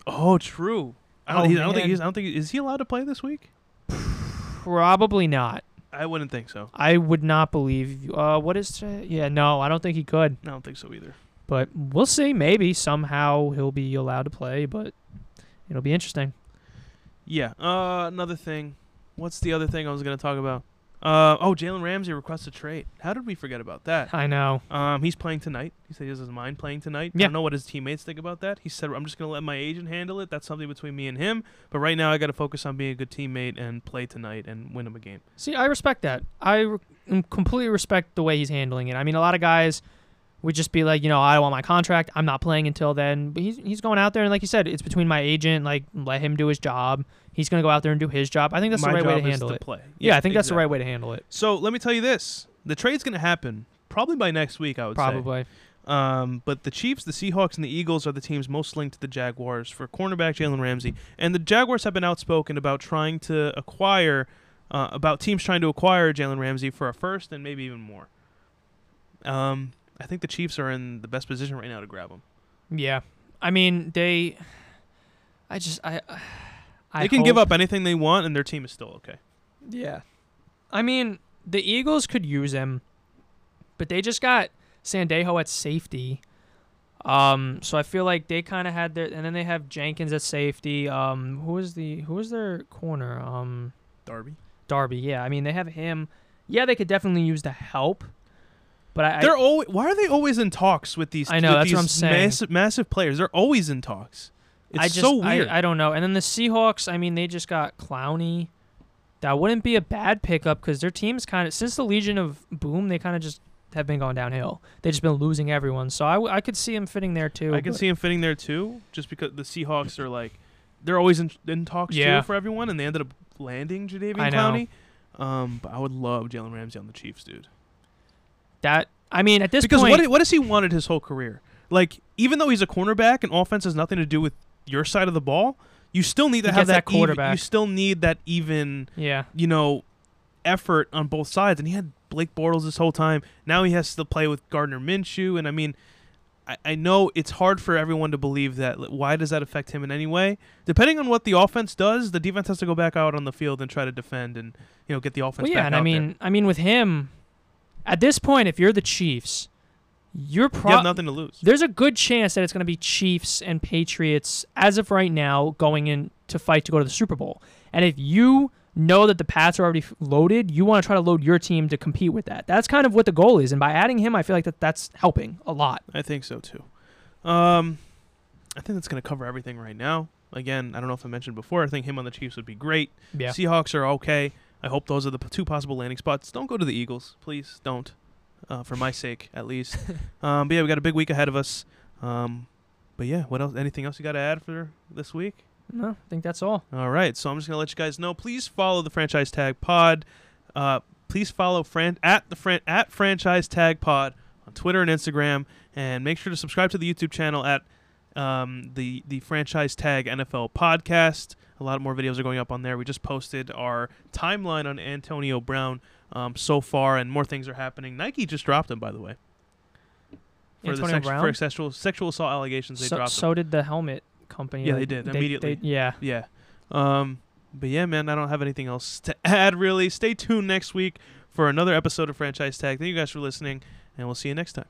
Oh, 0.07 0.39
true. 0.39 0.95
I 1.27 1.33
don't, 1.35 1.43
Oh, 1.47 1.49
he- 1.49 1.59
I 1.59 1.63
don't 1.65 1.75
think 1.75 1.87
he's. 1.89 2.01
I 2.01 2.05
don't 2.05 2.13
think 2.13 2.35
is 2.37 2.51
he 2.51 2.59
allowed 2.59 2.77
to 2.79 2.85
play 2.85 3.05
this 3.05 3.23
week? 3.23 3.51
Probably 4.63 5.27
not. 5.27 5.65
I 5.93 6.07
wouldn't 6.07 6.31
think 6.31 6.51
so. 6.51 6.71
I 6.75 6.97
would 6.99 7.25
not 7.25 7.51
believe. 7.51 8.11
Uh, 8.13 8.39
what 8.39 8.57
is? 8.57 8.71
today? 8.71 9.07
Yeah, 9.09 9.29
no, 9.29 9.61
I 9.61 9.69
don't 9.69 9.83
think 9.83 9.97
he 9.97 10.05
could. 10.05 10.37
I 10.45 10.51
don't 10.51 10.63
think 10.63 10.77
so 10.77 10.93
either. 10.95 11.15
But 11.47 11.69
we'll 11.75 12.07
see. 12.07 12.33
Maybe 12.33 12.73
somehow 12.73 13.51
he'll 13.51 13.73
be 13.73 13.95
allowed 13.97 14.23
to 14.25 14.31
play. 14.31 14.67
But 14.67 14.95
it'll 15.69 15.83
be 15.83 15.93
interesting. 15.93 16.33
Yeah. 17.31 17.53
Uh, 17.61 18.09
another 18.09 18.35
thing. 18.35 18.75
What's 19.15 19.39
the 19.39 19.53
other 19.53 19.69
thing 19.69 19.87
I 19.87 19.93
was 19.93 20.03
gonna 20.03 20.17
talk 20.17 20.37
about? 20.37 20.65
Uh, 21.01 21.37
oh, 21.41 21.55
Jalen 21.55 21.81
Ramsey 21.81 22.13
requests 22.13 22.47
a 22.47 22.51
trade. 22.51 22.87
How 22.99 23.15
did 23.15 23.25
we 23.25 23.35
forget 23.35 23.61
about 23.61 23.85
that? 23.85 24.13
I 24.13 24.27
know. 24.27 24.61
Um, 24.71 25.03
he's 25.03 25.15
playing 25.15 25.41
tonight. 25.41 25.73
He 25.89 25.95
said 25.95 26.05
he 26.05 26.11
doesn't 26.11 26.31
mind 26.31 26.59
playing 26.59 26.83
tonight. 26.83 27.13
I 27.15 27.19
don't 27.19 27.33
know 27.33 27.41
what 27.41 27.55
his 27.55 27.65
teammates 27.65 28.03
think 28.03 28.19
about 28.19 28.41
that. 28.41 28.59
He 28.63 28.69
said, 28.69 28.91
"I'm 28.91 29.05
just 29.05 29.17
gonna 29.17 29.31
let 29.31 29.43
my 29.43 29.57
agent 29.57 29.89
handle 29.89 30.21
it. 30.21 30.29
That's 30.29 30.47
something 30.47 30.69
between 30.69 30.97
me 30.97 31.07
and 31.07 31.17
him. 31.17 31.45
But 31.71 31.79
right 31.79 31.97
now, 31.97 32.11
I 32.11 32.19
got 32.19 32.27
to 32.27 32.33
focus 32.35 32.67
on 32.67 32.77
being 32.77 32.91
a 32.91 32.95
good 32.95 33.11
teammate 33.11 33.59
and 33.59 33.83
play 33.85 34.05
tonight 34.07 34.47
and 34.47 34.75
win 34.75 34.87
him 34.87 34.97
a 34.97 34.99
game." 34.99 35.21
See, 35.37 35.55
I 35.55 35.67
respect 35.67 36.03
that. 36.03 36.25
I 36.41 36.59
re- 36.59 36.79
um, 37.09 37.23
completely 37.23 37.69
respect 37.69 38.17
the 38.17 38.23
way 38.25 38.37
he's 38.37 38.51
handling 38.51 38.89
it. 38.89 38.97
I 38.97 39.05
mean, 39.05 39.15
a 39.15 39.21
lot 39.21 39.35
of 39.35 39.41
guys 39.41 39.83
would 40.43 40.55
just 40.55 40.73
be 40.73 40.85
like, 40.85 41.03
you 41.03 41.09
know, 41.09 41.21
I 41.21 41.35
don't 41.35 41.43
want 41.43 41.53
my 41.53 41.63
contract. 41.63 42.11
I'm 42.15 42.25
not 42.25 42.41
playing 42.41 42.67
until 42.67 42.95
then. 42.95 43.31
But 43.31 43.43
he's 43.43 43.59
he's 43.59 43.81
going 43.81 43.99
out 43.99 44.15
there 44.15 44.23
and 44.23 44.31
like 44.31 44.43
you 44.43 44.49
said, 44.49 44.67
it's 44.67 44.83
between 44.83 45.09
my 45.09 45.21
agent. 45.21 45.65
Like, 45.65 45.85
let 45.95 46.21
him 46.21 46.37
do 46.37 46.47
his 46.47 46.59
job. 46.59 47.05
He's 47.33 47.49
gonna 47.49 47.63
go 47.63 47.71
out 47.71 47.83
there 47.83 47.93
and 47.93 48.01
do 48.01 48.09
his 48.09 48.31
job. 48.31 48.53
I 48.55 48.61
think 48.61 48.71
that's 48.71 48.83
my 48.83 48.91
the 48.91 48.95
right 48.97 49.07
way 49.07 49.21
to 49.21 49.31
handle 49.31 49.49
to 49.49 49.55
it. 49.55 49.61
play. 49.61 49.81
Yeah, 49.99 50.17
I 50.17 50.21
think 50.21 50.35
that's 50.35 50.49
the 50.49 50.55
right 50.55 50.69
way 50.69 50.79
to 50.79 50.85
handle 50.85 51.13
it. 51.13 51.25
So 51.29 51.55
let 51.55 51.73
me 51.73 51.79
tell 51.79 51.93
you 51.93 52.01
this: 52.01 52.47
the 52.65 52.75
trade's 52.75 53.03
gonna 53.03 53.19
happen 53.19 53.67
probably 53.89 54.17
by 54.17 54.31
next 54.31 54.59
week. 54.59 54.79
I 54.79 54.89
would 54.89 54.97
say. 54.97 55.03
Probably. 55.03 55.47
Um, 55.87 56.43
but 56.45 56.63
the 56.63 56.71
Chiefs, 56.71 57.05
the 57.05 57.13
Seahawks, 57.13 57.57
and 57.57 57.65
the 57.65 57.75
Eagles 57.75 58.07
are 58.07 58.13
the 58.13 58.21
teams 58.21 58.49
most 58.49 58.77
linked 58.77 58.95
to 58.95 59.01
the 59.01 59.09
Jaguars 59.09 59.71
for 59.71 59.89
cornerback 59.89 60.37
Jalen 60.37 60.61
Ramsey. 60.61 60.95
And 61.19 61.35
the 61.35 61.39
Jaguars 61.39 61.85
have 61.85 61.95
been 61.95 62.05
outspoken 62.05 62.57
about 62.57 62.81
trying 62.81 63.19
to 63.21 63.59
acquire, 63.59 64.29
uh, 64.71 64.89
about 64.93 65.21
teams 65.21 65.43
trying 65.43 65.63
to 65.63 65.69
acquire 65.69 66.13
Jalen 66.13 66.39
Ramsey 66.39 66.71
for 66.71 66.89
a 66.89 66.95
first 66.95 67.33
and 67.33 67.43
maybe 67.43 67.65
even 67.65 67.81
more. 67.81 68.09
Um, 69.25 69.73
I 70.01 70.07
think 70.07 70.23
the 70.23 70.29
Chiefs 70.29 70.59
are 70.59 70.71
in 70.71 71.03
the 71.03 71.09
best 71.09 71.29
position 71.29 71.57
right 71.57 71.69
now 71.69 71.81
to 71.81 71.87
grab 71.87 72.11
him. 72.11 72.23
Yeah, 72.71 73.01
I 73.41 73.51
mean 73.51 73.91
they. 73.93 74.37
I 75.49 75.59
just 75.59 75.81
I. 75.85 76.01
I 76.93 77.03
they 77.03 77.09
can 77.09 77.23
give 77.23 77.39
up 77.39 77.53
anything 77.53 77.85
they 77.85 77.95
want, 77.95 78.27
and 78.27 78.35
their 78.35 78.43
team 78.43 78.65
is 78.65 78.73
still 78.73 78.89
okay. 78.97 79.17
Yeah. 79.69 80.01
I 80.73 80.83
mean, 80.83 81.19
the 81.47 81.63
Eagles 81.63 82.07
could 82.07 82.27
use 82.27 82.53
him, 82.53 82.81
but 83.79 83.89
they 83.89 84.01
just 84.01 84.21
got 84.21 84.51
Sendejo 84.85 85.39
at 85.39 85.49
safety. 85.49 86.21
Um, 87.05 87.61
so 87.63 87.79
I 87.79 87.83
feel 87.83 88.05
like 88.05 88.29
they 88.29 88.43
kind 88.43 88.69
of 88.69 88.75
had 88.75 88.95
their, 88.95 89.07
and 89.07 89.25
then 89.25 89.33
they 89.33 89.45
have 89.45 89.69
Jenkins 89.69 90.13
at 90.13 90.23
safety. 90.23 90.89
Um, 90.89 91.41
who 91.41 91.59
is 91.59 91.75
the 91.75 92.01
who 92.03 92.19
is 92.19 92.31
their 92.31 92.65
corner? 92.65 93.21
Um, 93.21 93.73
Darby. 94.05 94.35
Darby. 94.69 94.99
Yeah, 94.99 95.23
I 95.23 95.29
mean 95.29 95.45
they 95.45 95.53
have 95.53 95.69
him. 95.69 96.09
Yeah, 96.49 96.67
they 96.67 96.75
could 96.75 96.89
definitely 96.89 97.23
use 97.23 97.43
the 97.43 97.53
help, 97.53 98.05
but 98.95 99.05
I, 99.05 99.21
They're 99.21 99.37
always. 99.37 99.69
Why 99.69 99.87
are 99.87 99.95
they 99.95 100.07
always 100.07 100.39
in 100.39 100.51
talks 100.51 100.97
with 100.97 101.11
these? 101.11 101.31
I 101.31 101.41
know, 101.41 101.55
that's 101.55 101.73
what 101.73 101.81
I'm 101.81 101.89
saying. 101.89 102.13
Massive, 102.13 102.51
massive 102.51 102.91
players. 102.91 103.19
They're 103.19 103.29
always 103.29 103.69
in 103.71 103.81
talks. 103.83 104.31
It's 104.71 104.79
I 104.79 104.87
just 104.89 105.01
so 105.01 105.17
weird. 105.17 105.49
I, 105.49 105.59
I 105.59 105.61
don't 105.61 105.77
know. 105.77 105.93
And 105.93 106.03
then 106.03 106.13
the 106.13 106.21
Seahawks. 106.21 106.91
I 106.93 106.97
mean, 106.97 107.15
they 107.15 107.27
just 107.27 107.49
got 107.49 107.77
Clowney. 107.77 108.49
That 109.21 109.39
wouldn't 109.39 109.63
be 109.65 109.77
a 109.77 109.81
bad 109.81 110.23
pickup 110.23 110.61
because 110.61 110.81
their 110.81 110.91
team's 110.91 111.27
kind 111.27 111.47
of 111.47 111.53
since 111.55 111.77
the 111.77 111.85
Legion 111.85 112.17
of 112.19 112.45
Boom, 112.51 112.89
they 112.89 112.99
kind 112.99 113.15
of 113.17 113.21
just 113.23 113.41
have 113.75 113.87
been 113.87 113.99
going 114.01 114.15
downhill. 114.17 114.61
They've 114.83 114.93
just 114.93 115.03
been 115.03 115.13
losing 115.13 115.51
everyone. 115.51 115.91
So 115.91 116.05
I, 116.07 116.15
w- 116.15 116.33
I 116.33 116.41
could 116.41 116.57
see 116.57 116.75
him 116.75 116.87
fitting 116.87 117.15
there 117.15 117.29
too. 117.29 117.55
I 117.55 117.61
can 117.61 117.75
see 117.75 117.87
him 117.87 117.97
fitting 117.97 118.21
there 118.21 118.35
too, 118.35 118.81
just 118.93 119.09
because 119.11 119.33
the 119.35 119.43
Seahawks 119.43 119.99
are 119.99 120.09
like, 120.09 120.33
they're 120.83 120.99
always 120.99 121.21
in, 121.21 121.31
in 121.47 121.65
talks 121.67 121.95
Yeah. 121.95 122.21
too 122.21 122.27
for 122.27 122.35
everyone, 122.35 122.71
and 122.71 122.81
they 122.81 122.87
ended 122.87 123.03
up 123.03 123.09
landing 123.39 123.89
Jadeveon. 123.89 124.33
Clowney. 124.33 124.69
Um, 125.23 125.61
but 125.63 125.73
I 125.73 125.79
would 125.79 125.93
love 125.93 126.29
Jalen 126.31 126.53
Ramsey 126.55 126.79
on 126.79 126.87
the 126.87 126.93
Chiefs, 126.93 127.23
dude. 127.25 127.47
That. 128.63 128.89
I 129.13 129.23
mean, 129.23 129.43
at 129.43 129.51
this 129.51 129.65
because 129.65 129.81
point, 129.81 130.01
what 130.03 130.11
what 130.11 130.21
has 130.21 130.31
he 130.31 130.39
wanted 130.39 130.73
his 130.73 130.87
whole 130.87 131.01
career? 131.01 131.41
Like, 131.69 132.01
even 132.17 132.39
though 132.39 132.49
he's 132.49 132.63
a 132.63 132.67
cornerback 132.67 133.23
and 133.25 133.33
offense 133.33 133.65
has 133.65 133.75
nothing 133.75 133.99
to 133.99 134.07
do 134.07 134.21
with 134.21 134.33
your 134.67 134.85
side 134.85 135.09
of 135.09 135.15
the 135.15 135.21
ball, 135.21 135.57
you 135.93 136.03
still 136.03 136.29
need 136.29 136.45
to 136.45 136.53
have 136.53 136.67
that 136.69 136.85
even- 136.89 136.99
quarterback. 136.99 137.33
you 137.33 137.39
still 137.39 137.67
need 137.67 138.01
that 138.03 138.19
even, 138.27 138.89
yeah, 138.97 139.25
you 139.35 139.47
know, 139.47 139.83
effort 140.45 140.89
on 140.93 141.07
both 141.07 141.29
sides. 141.29 141.61
And 141.61 141.69
he 141.69 141.75
had 141.75 141.91
Blake 142.09 142.35
Bortles 142.35 142.65
this 142.65 142.77
whole 142.77 142.93
time. 142.93 143.23
Now 143.47 143.65
he 143.65 143.73
has 143.73 143.95
to 143.95 144.05
play 144.05 144.27
with 144.27 144.49
Gardner 144.51 144.81
Minshew, 144.81 145.39
and 145.39 145.47
I 145.49 145.51
mean. 145.51 145.75
I- 146.49 146.57
I 146.65 146.75
know 146.75 147.13
it's 147.15 147.33
hard 147.33 147.61
for 147.61 147.77
everyone 147.77 148.11
to 148.11 148.19
believe 148.19 148.57
that. 148.57 148.91
Why 148.91 149.15
does 149.15 149.31
that 149.31 149.41
affect 149.41 149.71
him 149.71 149.85
in 149.85 149.93
any 149.93 150.07
way? 150.07 150.37
Depending 150.65 150.99
on 150.99 151.07
what 151.07 151.23
the 151.23 151.31
offense 151.33 151.77
does, 151.77 152.11
the 152.11 152.19
defense 152.19 152.49
has 152.49 152.59
to 152.59 152.67
go 152.67 152.75
back 152.75 152.97
out 152.97 153.15
on 153.15 153.23
the 153.25 153.33
field 153.33 153.61
and 153.63 153.71
try 153.71 153.85
to 153.85 153.93
defend 153.93 154.37
and 154.37 154.57
you 154.89 154.97
know 154.97 155.01
get 155.01 155.15
the 155.15 155.21
offense. 155.25 155.45
well, 155.47 155.53
yeah, 155.53 155.59
back 155.61 155.67
and 155.67 155.75
I 155.77 155.79
there. 155.79 155.85
mean, 155.85 156.17
I 156.21 156.29
mean, 156.29 156.47
with 156.49 156.57
him, 156.57 157.11
at 157.87 158.01
this 158.01 158.19
point, 158.19 158.49
if 158.49 158.59
you're 158.59 158.73
the 158.73 158.81
Chiefs, 158.81 159.49
you're 160.15 160.51
you 160.53 160.61
have 160.71 160.83
nothing 160.85 161.05
to 161.05 161.11
lose. 161.11 161.39
there's 161.43 161.63
a 161.63 161.69
good 161.69 161.97
chance 161.97 162.35
that 162.35 162.43
it's 162.43 162.53
going 162.53 162.61
to 162.61 162.65
be 162.65 162.77
Chiefs 162.77 163.41
and 163.43 163.63
Patriots 163.63 164.45
as 164.57 164.79
of 164.79 164.91
right 164.91 165.13
now 165.13 165.55
going 165.59 165.87
in 165.87 166.11
to 166.29 166.39
fight 166.39 166.65
to 166.65 166.73
go 166.73 166.79
to 166.79 166.85
the 166.85 166.91
Super 166.91 167.15
Bowl. 167.17 167.41
And 167.73 167.85
if 167.85 167.95
you 167.97 168.51
know 168.75 169.07
that 169.07 169.19
the 169.19 169.25
Pats 169.25 169.61
are 169.61 169.65
already 169.65 169.85
loaded, 170.01 170.51
you 170.51 170.65
want 170.65 170.83
to 170.83 170.87
try 170.87 170.95
to 170.95 171.01
load 171.01 171.23
your 171.23 171.39
team 171.39 171.69
to 171.69 171.77
compete 171.77 172.13
with 172.13 172.25
that. 172.27 172.47
That's 172.47 172.67
kind 172.67 172.87
of 172.87 172.95
what 172.95 173.07
the 173.07 173.13
goal 173.13 173.39
is. 173.39 173.53
And 173.53 173.61
by 173.61 173.73
adding 173.73 173.99
him, 173.99 174.15
I 174.17 174.23
feel 174.23 174.35
like 174.35 174.45
that 174.45 174.61
that's 174.61 174.91
helping 174.95 175.39
a 175.47 175.53
lot. 175.53 175.83
I 175.95 176.03
think 176.03 176.25
so 176.25 176.41
too. 176.41 176.63
Um, 177.29 177.79
I 178.57 178.61
think 178.61 178.77
that's 178.77 178.89
going 178.89 179.01
to 179.01 179.09
cover 179.09 179.25
everything 179.27 179.59
right 179.59 179.77
now. 179.77 180.09
Again, 180.33 180.75
I 180.75 180.81
don't 180.81 180.89
know 180.89 180.95
if 180.95 181.05
I 181.05 181.09
mentioned 181.09 181.35
before. 181.35 181.63
I 181.63 181.67
think 181.67 181.87
him 181.87 181.99
on 181.99 182.05
the 182.05 182.11
Chiefs 182.11 182.37
would 182.37 182.47
be 182.47 182.55
great. 182.55 182.91
Yeah. 183.17 183.31
Seahawks 183.31 183.75
are 183.75 183.85
okay. 183.87 184.33
I 184.63 184.69
hope 184.69 184.87
those 184.87 185.07
are 185.07 185.11
the 185.11 185.19
p- 185.19 185.29
two 185.31 185.45
possible 185.45 185.77
landing 185.77 185.99
spots. 185.99 186.31
Don't 186.31 186.47
go 186.47 186.57
to 186.57 186.65
the 186.65 186.75
Eagles, 186.75 187.17
please. 187.21 187.61
Don't, 187.65 187.93
uh, 188.49 188.63
for 188.63 188.77
my 188.77 188.91
sake 188.91 189.31
at 189.33 189.47
least. 189.47 189.77
um, 190.23 190.49
but 190.49 190.55
yeah, 190.55 190.63
we 190.63 190.69
got 190.69 190.79
a 190.79 190.83
big 190.83 190.95
week 190.95 191.11
ahead 191.11 191.29
of 191.29 191.37
us. 191.37 191.65
Um, 192.03 192.47
but 192.97 193.07
yeah, 193.07 193.23
what 193.25 193.41
else? 193.41 193.57
Anything 193.57 193.85
else 193.87 193.99
you 193.99 194.03
got 194.03 194.13
to 194.13 194.19
add 194.19 194.43
for 194.43 194.71
this 194.91 195.15
week? 195.15 195.45
No, 195.73 195.91
I 195.91 195.95
think 196.09 196.23
that's 196.25 196.43
all. 196.43 196.65
All 196.73 196.91
right, 196.91 197.17
so 197.17 197.31
I'm 197.31 197.39
just 197.39 197.49
gonna 197.49 197.59
let 197.59 197.71
you 197.71 197.77
guys 197.77 197.99
know. 197.99 198.13
Please 198.13 198.49
follow 198.49 198.83
the 198.83 198.91
franchise 198.91 199.31
tag 199.31 199.61
pod. 199.61 200.05
Uh, 200.55 200.81
please 201.09 201.31
follow 201.31 201.63
fran- 201.63 201.99
at 202.03 202.29
the 202.29 202.37
fran- 202.37 202.61
at 202.67 202.91
franchise 202.91 203.47
tag 203.49 203.81
pod 203.81 204.15
on 204.47 204.53
Twitter 204.53 204.83
and 204.83 204.91
Instagram, 204.91 205.47
and 205.77 206.03
make 206.03 206.19
sure 206.19 206.31
to 206.31 206.37
subscribe 206.37 206.71
to 206.73 206.79
the 206.79 206.93
YouTube 206.93 207.11
channel 207.13 207.47
at 207.47 207.63
um, 208.17 208.73
the 208.75 209.03
the 209.07 209.21
franchise 209.21 209.77
tag 209.77 210.07
NFL 210.07 210.51
podcast. 210.53 211.37
A 211.61 211.65
lot 211.65 211.81
more 211.81 211.95
videos 211.95 212.19
are 212.19 212.23
going 212.23 212.39
up 212.39 212.51
on 212.51 212.63
there. 212.63 212.79
We 212.79 212.85
just 212.87 213.03
posted 213.03 213.51
our 213.51 213.91
timeline 214.13 214.67
on 214.67 214.79
Antonio 214.79 215.41
Brown 215.41 215.81
um, 216.13 216.35
so 216.35 216.61
far, 216.63 216.97
and 216.97 217.11
more 217.11 217.25
things 217.25 217.47
are 217.49 217.55
happening. 217.55 217.97
Nike 217.97 218.25
just 218.27 218.45
dropped 218.47 218.71
him, 218.71 218.79
by 218.79 218.91
the 218.91 219.01
way, 219.01 219.15
for 220.11 220.17
the 220.67 220.71
Antonio 220.73 220.95
sex- 220.97 221.07
Brown? 221.07 221.21
for 221.23 221.35
sexual 221.35 221.71
sexual 221.71 222.09
assault 222.09 222.33
allegations. 222.33 222.81
They 222.81 222.87
So, 222.87 222.97
dropped 222.97 223.11
him. 223.13 223.21
so 223.21 223.35
did 223.35 223.51
the 223.51 223.63
helmet 223.63 224.03
company. 224.29 224.65
Yeah, 224.65 224.73
they 224.75 224.81
Like, 224.81 224.89
did, 224.89 225.09
immediately. 225.09 225.55
they- 225.57 225.67
yeah. 225.69 225.93
Yeah. 226.01 226.25
Um, 226.71 227.19
but 227.53 227.69
yeah, 227.69 227.85
man, 227.87 228.09
I 228.09 228.15
don't 228.15 228.29
have 228.31 228.43
anything 228.43 228.67
else 228.67 228.99
to 229.01 229.15
add 229.25 229.55
really. 229.55 229.89
Stay 229.91 230.15
tuned 230.15 230.47
next 230.47 230.73
week 230.75 230.99
for 231.29 231.49
another 231.49 231.75
episode 231.75 232.09
of 232.09 232.17
Franchise 232.17 232.57
Tag. 232.59 232.79
Thank 232.79 232.89
you 232.89 232.95
guys 232.97 233.11
for 233.11 233.21
listening, 233.21 233.63
and 233.99 234.07
we'll 234.09 234.15
see 234.15 234.29
you 234.31 234.35
next 234.35 234.55
time. 234.55 234.67